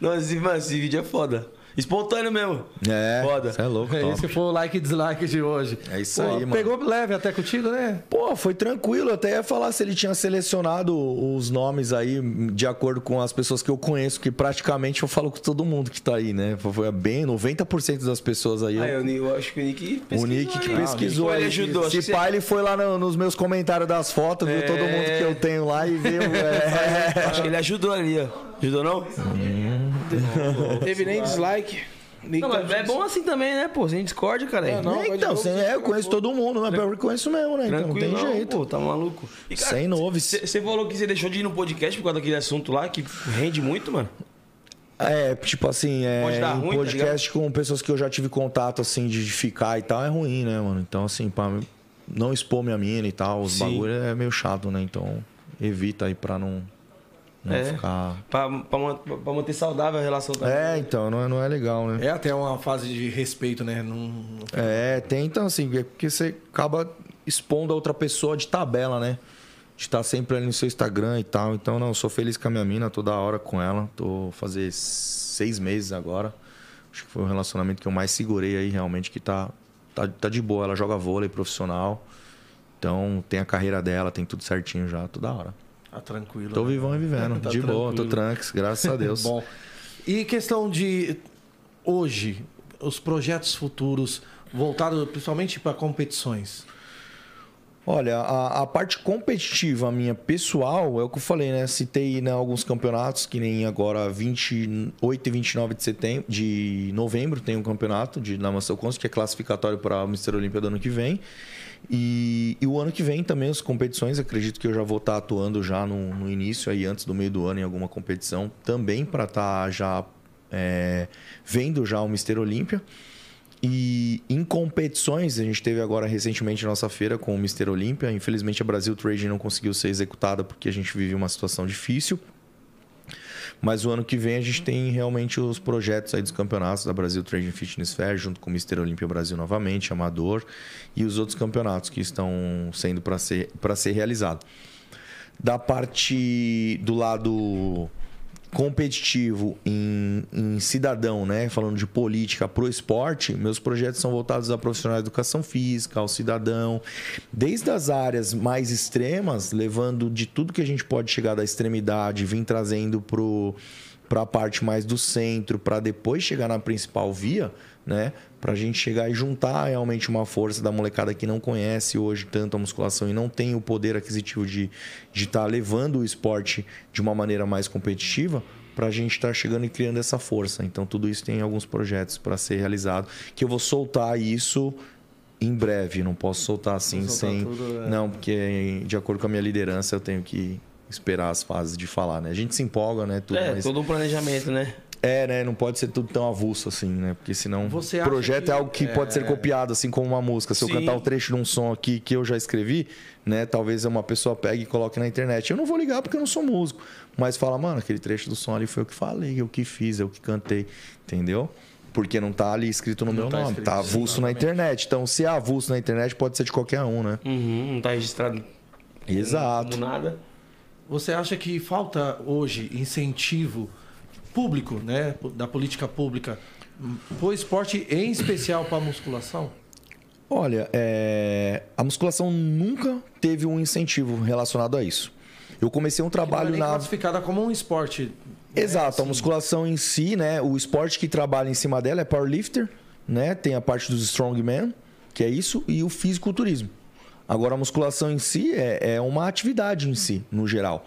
Não, 0.00 0.14
esse, 0.14 0.36
mano, 0.36 0.56
esse 0.56 0.78
vídeo 0.80 1.00
é 1.00 1.02
foda. 1.02 1.46
Espontâneo 1.76 2.32
mesmo. 2.32 2.64
É, 2.88 3.22
Foda. 3.24 3.52
Você 3.52 3.60
é 3.60 3.66
louco, 3.66 3.94
top. 3.94 4.12
Esse 4.14 4.28
foi 4.28 4.42
o 4.44 4.50
like 4.50 4.76
e 4.76 4.80
dislike 4.80 5.26
de 5.26 5.42
hoje. 5.42 5.78
É 5.90 6.00
isso 6.00 6.22
aí, 6.22 6.40
mano. 6.40 6.52
Pegou 6.52 6.76
leve 6.82 7.12
até 7.14 7.30
contigo, 7.32 7.68
né? 7.70 8.00
Pô, 8.08 8.34
foi 8.34 8.54
tranquilo. 8.54 9.10
Eu 9.10 9.14
até 9.14 9.30
ia 9.32 9.42
falar 9.42 9.70
se 9.72 9.82
ele 9.82 9.94
tinha 9.94 10.14
selecionado 10.14 10.96
os 11.36 11.50
nomes 11.50 11.92
aí 11.92 12.20
de 12.52 12.66
acordo 12.66 13.00
com 13.00 13.20
as 13.20 13.32
pessoas 13.32 13.62
que 13.62 13.70
eu 13.70 13.76
conheço, 13.76 14.20
que 14.20 14.30
praticamente 14.30 15.02
eu 15.02 15.08
falo 15.08 15.30
com 15.30 15.38
todo 15.38 15.64
mundo 15.64 15.90
que 15.90 16.00
tá 16.00 16.16
aí, 16.16 16.32
né? 16.32 16.56
Foi 16.58 16.90
bem 16.92 17.26
90% 17.26 18.04
das 18.06 18.20
pessoas 18.20 18.62
aí. 18.62 18.80
Ah, 18.80 18.88
eu, 18.88 19.06
eu 19.06 19.36
acho 19.36 19.52
que 19.52 19.60
o 19.60 19.62
Nick 19.64 20.02
pesquisou. 20.08 20.24
o 20.24 20.26
Nick 20.26 20.58
que 20.58 20.70
aí. 20.70 20.76
pesquisou 20.76 21.28
Ah, 21.30 21.32
aí. 21.34 21.38
Ele 21.40 21.46
ajudou. 21.48 21.90
Se 21.90 22.02
que 22.02 22.12
pá, 22.12 22.28
ele 22.28 22.40
foi 22.40 22.62
lá 22.62 22.76
no- 22.76 22.98
nos 22.98 23.16
meus 23.16 23.34
comentários 23.34 23.88
das 23.88 24.10
fotos, 24.12 24.48
viu 24.48 24.58
É. 24.58 24.62
todo 24.62 24.78
mundo 24.78 25.04
que 25.18 25.22
eu 25.22 25.34
tenho 25.34 25.66
lá 25.66 25.86
e 25.86 25.96
viu. 25.96 26.22
é. 26.34 27.24
Acho 27.26 27.42
que 27.42 27.48
ele 27.48 27.56
ajudou 27.56 27.92
ali, 27.92 28.18
ó. 28.18 28.46
Ajudou 28.62 28.84
não? 28.84 29.06
Teve 30.82 31.04
nem 31.04 31.22
dislike. 31.22 31.78
Nem 32.22 32.40
Não, 32.40 32.48
mas 32.48 32.70
é 32.70 32.82
bom 32.82 33.02
assim 33.02 33.22
também, 33.22 33.54
né, 33.54 33.68
pô? 33.68 33.88
Sem 33.88 34.02
Discord, 34.02 34.46
cara. 34.46 34.68
É, 34.68 34.82
não. 34.82 35.00
É, 35.00 35.14
então, 35.14 35.36
você 35.36 35.48
é, 35.48 35.74
eu 35.74 35.80
conheço 35.82 36.10
todo 36.10 36.32
mundo, 36.34 36.60
mas 36.60 36.74
eu 36.74 36.96
conheço 36.96 37.30
mesmo, 37.30 37.56
né? 37.56 37.66
Então 37.66 37.80
não 37.80 37.88
Tranquilo, 37.90 38.14
tem 38.16 38.24
não, 38.24 38.32
jeito. 38.32 38.56
pô, 38.56 38.66
tá 38.66 38.78
maluco. 38.78 39.28
E, 39.48 39.56
cara, 39.56 39.76
Sem 39.76 39.86
noves. 39.86 40.24
Você 40.42 40.60
falou 40.60 40.88
que 40.88 40.96
você 40.96 41.06
deixou 41.06 41.30
de 41.30 41.40
ir 41.40 41.42
no 41.42 41.52
podcast 41.52 41.96
por 41.96 42.04
causa 42.04 42.18
daquele 42.18 42.36
assunto 42.36 42.72
lá 42.72 42.88
que 42.88 43.04
rende 43.36 43.62
muito, 43.62 43.92
mano. 43.92 44.08
É, 44.98 45.34
tipo 45.34 45.68
assim, 45.68 46.06
é, 46.06 46.22
Pode 46.22 46.40
dar 46.40 46.52
ruim, 46.54 46.70
tá 46.70 46.76
podcast 46.76 47.30
com 47.30 47.50
pessoas 47.50 47.82
que 47.82 47.90
eu 47.90 47.98
já 47.98 48.08
tive 48.08 48.28
contato, 48.30 48.80
assim, 48.80 49.06
de 49.06 49.20
ficar 49.20 49.78
e 49.78 49.82
tal, 49.82 50.02
é 50.02 50.08
ruim, 50.08 50.44
né, 50.44 50.58
mano? 50.58 50.80
Então, 50.80 51.04
assim, 51.04 51.28
pra 51.28 51.52
não 52.08 52.32
expor 52.32 52.62
minha 52.62 52.78
mina 52.78 53.06
e 53.06 53.12
tal, 53.12 53.42
os 53.42 53.52
Sim. 53.52 53.64
bagulho 53.64 53.92
é 53.92 54.14
meio 54.14 54.30
chato, 54.30 54.70
né? 54.70 54.80
Então, 54.80 55.22
evita 55.60 56.06
aí 56.06 56.14
pra 56.14 56.38
não, 56.38 56.62
não 57.46 57.54
É. 57.54 57.64
ficar... 57.64 58.16
Pra, 58.28 58.48
pra, 58.48 58.78
man- 58.78 58.96
pra 58.96 59.32
manter 59.32 59.52
saudável 59.52 59.98
a 60.00 60.02
relação 60.02 60.34
também. 60.34 60.52
É, 60.54 60.76
então, 60.78 61.10
não 61.10 61.22
é, 61.24 61.28
não 61.28 61.42
é 61.42 61.48
legal, 61.48 61.86
né? 61.86 62.04
É 62.06 62.10
até 62.10 62.34
uma 62.34 62.58
fase 62.58 62.88
de 62.88 63.08
respeito, 63.08 63.64
né? 63.64 63.82
Não, 63.82 63.94
não- 63.96 64.38
É, 64.52 65.00
tem 65.00 65.24
então, 65.24 65.46
assim, 65.46 65.66
é 65.76 65.82
porque 65.84 66.10
você 66.10 66.34
acaba 66.52 66.90
expondo 67.26 67.72
a 67.72 67.76
outra 67.76 67.94
pessoa 67.94 68.36
de 68.36 68.46
tabela, 68.48 69.00
né? 69.00 69.18
De 69.76 69.82
estar 69.82 70.02
sempre 70.02 70.36
ali 70.36 70.46
no 70.46 70.52
seu 70.52 70.66
Instagram 70.66 71.18
e 71.20 71.24
tal. 71.24 71.54
Então, 71.54 71.78
não, 71.78 71.88
eu 71.88 71.94
sou 71.94 72.08
feliz 72.08 72.36
com 72.36 72.48
a 72.48 72.50
minha 72.50 72.64
mina, 72.64 72.88
toda 72.88 73.12
hora 73.12 73.38
com 73.38 73.60
ela. 73.60 73.88
Tô 73.94 74.30
fazer 74.32 74.72
seis 74.72 75.58
meses 75.58 75.92
agora. 75.92 76.34
Acho 76.92 77.04
que 77.04 77.10
foi 77.10 77.22
o 77.22 77.26
relacionamento 77.26 77.82
que 77.82 77.86
eu 77.88 77.92
mais 77.92 78.10
segurei 78.10 78.56
aí, 78.56 78.70
realmente, 78.70 79.10
que 79.10 79.20
tá, 79.20 79.50
tá, 79.94 80.08
tá 80.08 80.28
de 80.30 80.40
boa. 80.40 80.64
Ela 80.64 80.74
joga 80.74 80.96
vôlei 80.96 81.28
profissional. 81.28 82.06
Então, 82.78 83.22
tem 83.28 83.38
a 83.40 83.44
carreira 83.44 83.82
dela, 83.82 84.10
tem 84.10 84.24
tudo 84.24 84.42
certinho 84.42 84.88
já, 84.88 85.06
toda 85.08 85.30
hora. 85.32 85.54
Tá 85.96 86.00
tranquilo. 86.02 86.52
Tô 86.52 86.62
né? 86.64 86.72
vivão 86.72 86.94
e 86.94 86.98
vivendo. 86.98 87.40
Tá 87.40 87.48
de 87.48 87.60
boa, 87.60 87.90
tô 87.90 88.04
tranquilo. 88.04 88.10
tranques, 88.10 88.50
graças 88.50 88.90
a 88.90 88.96
Deus. 88.96 89.22
Bom. 89.22 89.42
E 90.06 90.24
questão 90.24 90.68
de 90.68 91.16
hoje, 91.82 92.44
os 92.78 93.00
projetos 93.00 93.54
futuros 93.54 94.22
voltados 94.52 95.08
principalmente 95.08 95.58
para 95.58 95.72
competições. 95.72 96.66
Olha, 97.88 98.18
a, 98.18 98.62
a 98.62 98.66
parte 98.66 98.98
competitiva 98.98 99.92
minha 99.92 100.14
pessoal, 100.14 101.00
é 101.00 101.04
o 101.04 101.08
que 101.08 101.18
eu 101.18 101.22
falei, 101.22 101.52
né? 101.52 101.66
Citei 101.68 102.20
né, 102.20 102.32
alguns 102.32 102.64
campeonatos, 102.64 103.26
que 103.26 103.38
nem 103.38 103.64
agora 103.64 104.10
28 104.10 105.26
e 105.26 105.30
29 105.30 105.74
de 105.74 105.82
setembro, 105.84 106.24
de 106.28 106.90
novembro 106.92 107.40
tem 107.40 107.56
um 107.56 107.62
campeonato 107.62 108.20
de 108.20 108.36
na 108.36 108.50
Mansell 108.50 108.76
Conce, 108.76 108.98
que 108.98 109.06
é 109.06 109.10
classificatório 109.10 109.78
para 109.78 110.02
o 110.02 110.08
Mister 110.08 110.34
Olímpia 110.34 110.60
do 110.60 110.66
ano 110.66 110.80
que 110.80 110.90
vem. 110.90 111.20
E, 111.88 112.56
e 112.60 112.66
o 112.66 112.80
ano 112.80 112.90
que 112.90 113.02
vem 113.02 113.22
também 113.22 113.48
as 113.48 113.60
competições, 113.60 114.18
acredito 114.18 114.58
que 114.58 114.66
eu 114.66 114.74
já 114.74 114.82
vou 114.82 114.98
estar 114.98 115.16
atuando 115.16 115.62
já 115.62 115.86
no, 115.86 116.14
no 116.14 116.30
início, 116.30 116.70
aí 116.70 116.84
antes 116.84 117.04
do 117.04 117.14
meio 117.14 117.30
do 117.30 117.46
ano, 117.46 117.60
em 117.60 117.62
alguma 117.62 117.88
competição, 117.88 118.50
também 118.64 119.04
para 119.04 119.24
estar 119.24 119.70
já 119.70 120.04
é, 120.50 121.08
vendo 121.44 121.86
já 121.86 122.00
o 122.00 122.08
Mister 122.08 122.38
Olímpia. 122.38 122.82
E 123.62 124.22
em 124.28 124.44
competições, 124.44 125.38
a 125.38 125.44
gente 125.44 125.62
teve 125.62 125.80
agora 125.80 126.06
recentemente 126.06 126.64
nossa 126.64 126.88
feira 126.88 127.16
com 127.16 127.34
o 127.34 127.38
Mr. 127.38 127.70
Olímpia. 127.70 128.12
Infelizmente 128.12 128.62
a 128.62 128.64
Brasil 128.64 128.94
Trading 128.94 129.28
não 129.28 129.38
conseguiu 129.38 129.72
ser 129.72 129.88
executada 129.88 130.44
porque 130.44 130.68
a 130.68 130.72
gente 130.72 130.96
vive 130.96 131.14
uma 131.14 131.28
situação 131.28 131.66
difícil. 131.66 132.18
Mas 133.60 133.84
o 133.84 133.90
ano 133.90 134.04
que 134.04 134.16
vem 134.16 134.36
a 134.36 134.40
gente 134.40 134.62
tem 134.62 134.90
realmente 134.90 135.40
os 135.40 135.58
projetos 135.58 136.14
aí 136.14 136.22
dos 136.22 136.30
campeonatos 136.30 136.84
da 136.84 136.92
Brasil 136.92 137.22
Trading 137.24 137.50
Fitness 137.50 137.94
Fair, 137.94 138.16
junto 138.16 138.38
com 138.40 138.50
o 138.50 138.52
Mr. 138.52 138.80
Olímpia 138.80 139.08
Brasil 139.08 139.36
novamente, 139.36 139.92
Amador, 139.92 140.44
e 140.94 141.04
os 141.04 141.18
outros 141.18 141.36
campeonatos 141.36 141.90
que 141.90 142.00
estão 142.00 142.30
sendo 142.72 143.00
para 143.00 143.18
ser, 143.18 143.50
pra 143.60 143.74
ser 143.74 143.92
realizado. 143.92 144.44
Da 145.42 145.58
parte 145.58 146.78
do 146.82 146.94
lado 146.94 147.90
competitivo 148.52 149.58
em, 149.64 150.24
em 150.32 150.60
cidadão, 150.60 151.26
né? 151.26 151.48
Falando 151.48 151.76
de 151.76 151.86
política 151.86 152.48
pro 152.48 152.68
esporte, 152.68 153.34
meus 153.34 153.58
projetos 153.58 154.00
são 154.00 154.10
voltados 154.10 154.50
a 154.50 154.58
profissional 154.58 154.98
de 154.98 155.04
educação 155.04 155.42
física, 155.42 156.00
ao 156.00 156.08
cidadão, 156.08 156.80
desde 157.32 157.70
as 157.70 157.90
áreas 157.90 158.32
mais 158.32 158.70
extremas, 158.70 159.52
levando 159.52 160.08
de 160.08 160.26
tudo 160.26 160.52
que 160.52 160.62
a 160.62 160.66
gente 160.66 160.84
pode 160.84 161.10
chegar 161.10 161.34
da 161.34 161.44
extremidade, 161.44 162.24
vim 162.24 162.44
trazendo 162.44 163.00
pro 163.00 163.54
para 164.08 164.22
a 164.22 164.26
parte 164.26 164.64
mais 164.64 164.84
do 164.84 164.96
centro, 164.96 165.58
para 165.58 165.80
depois 165.80 166.22
chegar 166.22 166.46
na 166.46 166.60
principal 166.60 167.12
via, 167.12 167.50
né? 167.86 168.12
Para 168.40 168.52
a 168.52 168.56
gente 168.56 168.76
chegar 168.76 169.08
e 169.08 169.14
juntar 169.14 169.66
realmente 169.66 170.08
uma 170.08 170.26
força 170.26 170.60
da 170.60 170.72
molecada 170.72 171.14
que 171.14 171.26
não 171.26 171.38
conhece 171.38 171.96
hoje 171.96 172.26
tanto 172.26 172.56
a 172.56 172.60
musculação 172.60 173.08
e 173.08 173.12
não 173.12 173.28
tem 173.28 173.54
o 173.54 173.60
poder 173.60 173.96
aquisitivo 173.96 174.44
de 174.44 174.70
estar 175.14 175.42
tá 175.42 175.46
levando 175.46 176.00
o 176.00 176.04
esporte 176.04 176.66
de 176.92 177.00
uma 177.00 177.14
maneira 177.14 177.46
mais 177.46 177.68
competitiva, 177.68 178.42
para 178.74 178.88
a 178.88 178.90
gente 178.90 179.12
estar 179.12 179.28
tá 179.28 179.34
chegando 179.34 179.64
e 179.64 179.68
criando 179.68 179.98
essa 179.98 180.18
força. 180.18 180.64
Então, 180.64 180.84
tudo 180.84 181.08
isso 181.08 181.24
tem 181.24 181.40
alguns 181.40 181.64
projetos 181.64 182.18
para 182.18 182.36
ser 182.36 182.56
realizado, 182.56 183.08
que 183.34 183.42
eu 183.42 183.48
vou 183.48 183.58
soltar 183.58 184.20
isso 184.20 184.74
em 185.40 185.54
breve. 185.54 186.02
Não 186.02 186.14
posso 186.14 186.42
soltar 186.42 186.74
assim 186.76 187.06
soltar 187.06 187.30
sem. 187.30 187.44
tudo, 187.44 187.84
é. 187.84 187.88
Não, 187.88 188.10
porque 188.10 188.82
de 188.84 188.96
acordo 188.96 189.20
com 189.20 189.26
a 189.26 189.30
minha 189.30 189.40
liderança, 189.42 189.96
eu 189.96 190.00
tenho 190.00 190.22
que 190.22 190.60
esperar 190.90 191.30
as 191.30 191.42
fases 191.42 191.76
de 191.76 191.86
falar, 191.86 192.20
né? 192.20 192.30
A 192.30 192.34
gente 192.34 192.54
se 192.54 192.62
empolga, 192.62 193.06
né? 193.06 193.20
Tudo, 193.20 193.38
É, 193.38 193.54
mas- 193.54 193.64
todo 193.64 193.80
um 193.80 193.84
planejamento, 193.84 194.50
né? 194.50 194.74
É, 195.02 195.26
né? 195.26 195.44
Não 195.44 195.54
pode 195.54 195.78
ser 195.78 195.88
tudo 195.88 196.08
tão 196.12 196.28
avulso 196.28 196.68
assim, 196.68 196.88
né? 196.88 197.14
Porque 197.14 197.34
senão. 197.34 197.68
Você 197.68 198.00
projeto 198.02 198.44
que- 198.46 198.50
é 198.50 198.54
algo 198.54 198.70
que 198.70 198.86
pode 198.88 199.12
ser 199.12 199.24
copiado, 199.26 199.72
assim 199.72 199.90
como 199.90 200.06
uma 200.06 200.22
música. 200.22 200.54
Se 200.54 200.64
eu 200.64 200.68
Sim. 200.68 200.74
cantar 200.74 200.94
um 200.94 201.00
trecho 201.00 201.34
de 201.34 201.40
um 201.40 201.44
som 201.44 201.72
aqui 201.72 202.00
que 202.00 202.14
eu 202.16 202.24
já 202.24 202.36
escrevi, 202.36 202.88
né? 203.24 203.46
Talvez 203.46 203.84
uma 203.84 204.02
pessoa 204.02 204.34
pegue 204.34 204.62
e 204.62 204.66
coloque 204.66 204.98
na 204.98 205.06
internet. 205.06 205.50
Eu 205.50 205.56
não 205.56 205.66
vou 205.66 205.76
ligar 205.76 206.02
porque 206.02 206.16
eu 206.16 206.20
não 206.20 206.26
sou 206.26 206.42
músico. 206.42 206.80
Mas 207.16 207.36
fala, 207.36 207.56
mano, 207.58 207.78
aquele 207.78 207.98
trecho 207.98 208.28
do 208.28 208.36
som 208.36 208.54
ali 208.54 208.66
foi 208.66 208.82
eu 208.82 208.86
que 208.86 208.94
falei, 208.94 209.40
eu 209.40 209.48
que 209.48 209.64
fiz, 209.64 210.00
eu 210.00 210.08
que 210.08 210.20
cantei. 210.20 210.66
Entendeu? 211.04 211.50
Porque 211.92 212.20
não 212.20 212.30
tá 212.32 212.52
ali 212.52 212.68
escrito 212.68 213.04
no 213.06 213.12
meu 213.12 213.28
tá 213.28 213.38
nome, 213.38 213.50
escrito, 213.50 213.64
tá 213.64 213.78
avulso 213.78 214.20
na 214.20 214.30
internet. 214.30 214.84
Então, 214.86 215.06
se 215.06 215.24
é 215.24 215.28
avulso 215.28 215.70
na 215.72 215.78
internet, 215.78 216.14
pode 216.14 216.36
ser 216.36 216.44
de 216.44 216.52
qualquer 216.52 216.82
um, 216.82 217.02
né? 217.02 217.18
Uhum, 217.24 217.74
não 217.74 217.80
tá 217.80 217.90
registrado 217.90 218.44
Exato. 219.08 219.70
como 219.70 219.86
nada. 219.86 220.18
Você 220.88 221.12
acha 221.12 221.36
que 221.36 221.58
falta 221.58 222.20
hoje 222.26 222.70
incentivo 222.72 223.68
público, 224.36 224.74
né, 224.74 225.14
da 225.34 225.48
política 225.48 225.88
pública, 225.88 226.38
pro 227.18 227.32
esporte, 227.32 227.86
em 227.88 228.10
especial 228.10 228.66
para 228.66 228.76
a 228.76 228.80
musculação? 228.82 229.50
Olha, 230.28 230.68
é, 230.74 231.62
a 231.74 231.82
musculação 231.82 232.30
nunca 232.30 232.98
teve 233.18 233.46
um 233.46 233.58
incentivo 233.58 234.20
relacionado 234.22 234.76
a 234.76 234.84
isso. 234.84 235.10
Eu 235.58 235.70
comecei 235.70 236.02
um 236.02 236.06
Não 236.06 236.10
é 236.10 236.12
trabalho 236.12 236.54
na 236.58 236.66
classificada 236.66 237.18
como 237.22 237.42
um 237.42 237.50
esporte. 237.50 238.12
né, 238.54 238.62
Exato, 238.62 238.86
a 238.86 238.88
assim. 238.88 239.08
musculação 239.08 239.66
em 239.66 239.78
si, 239.78 240.16
né? 240.16 240.42
O 240.42 240.54
esporte 240.54 240.98
que 240.98 241.08
trabalha 241.08 241.48
em 241.48 241.54
cima 241.54 241.80
dela 241.80 242.02
é 242.02 242.04
powerlifter, 242.04 242.68
né? 243.08 243.34
Tem 243.34 243.54
a 243.54 243.60
parte 243.62 243.90
dos 243.90 244.02
strongman, 244.02 244.74
que 245.14 245.24
é 245.24 245.28
isso, 245.30 245.64
e 245.66 245.82
o 245.82 245.88
fisiculturismo. 245.88 246.68
Agora, 247.26 247.54
a 247.54 247.56
musculação 247.56 248.10
em 248.12 248.18
si 248.18 248.52
é, 248.52 248.96
é 248.96 249.00
uma 249.00 249.26
atividade 249.26 249.88
em 249.88 249.94
si, 249.94 250.22
no 250.30 250.46
geral. 250.46 250.84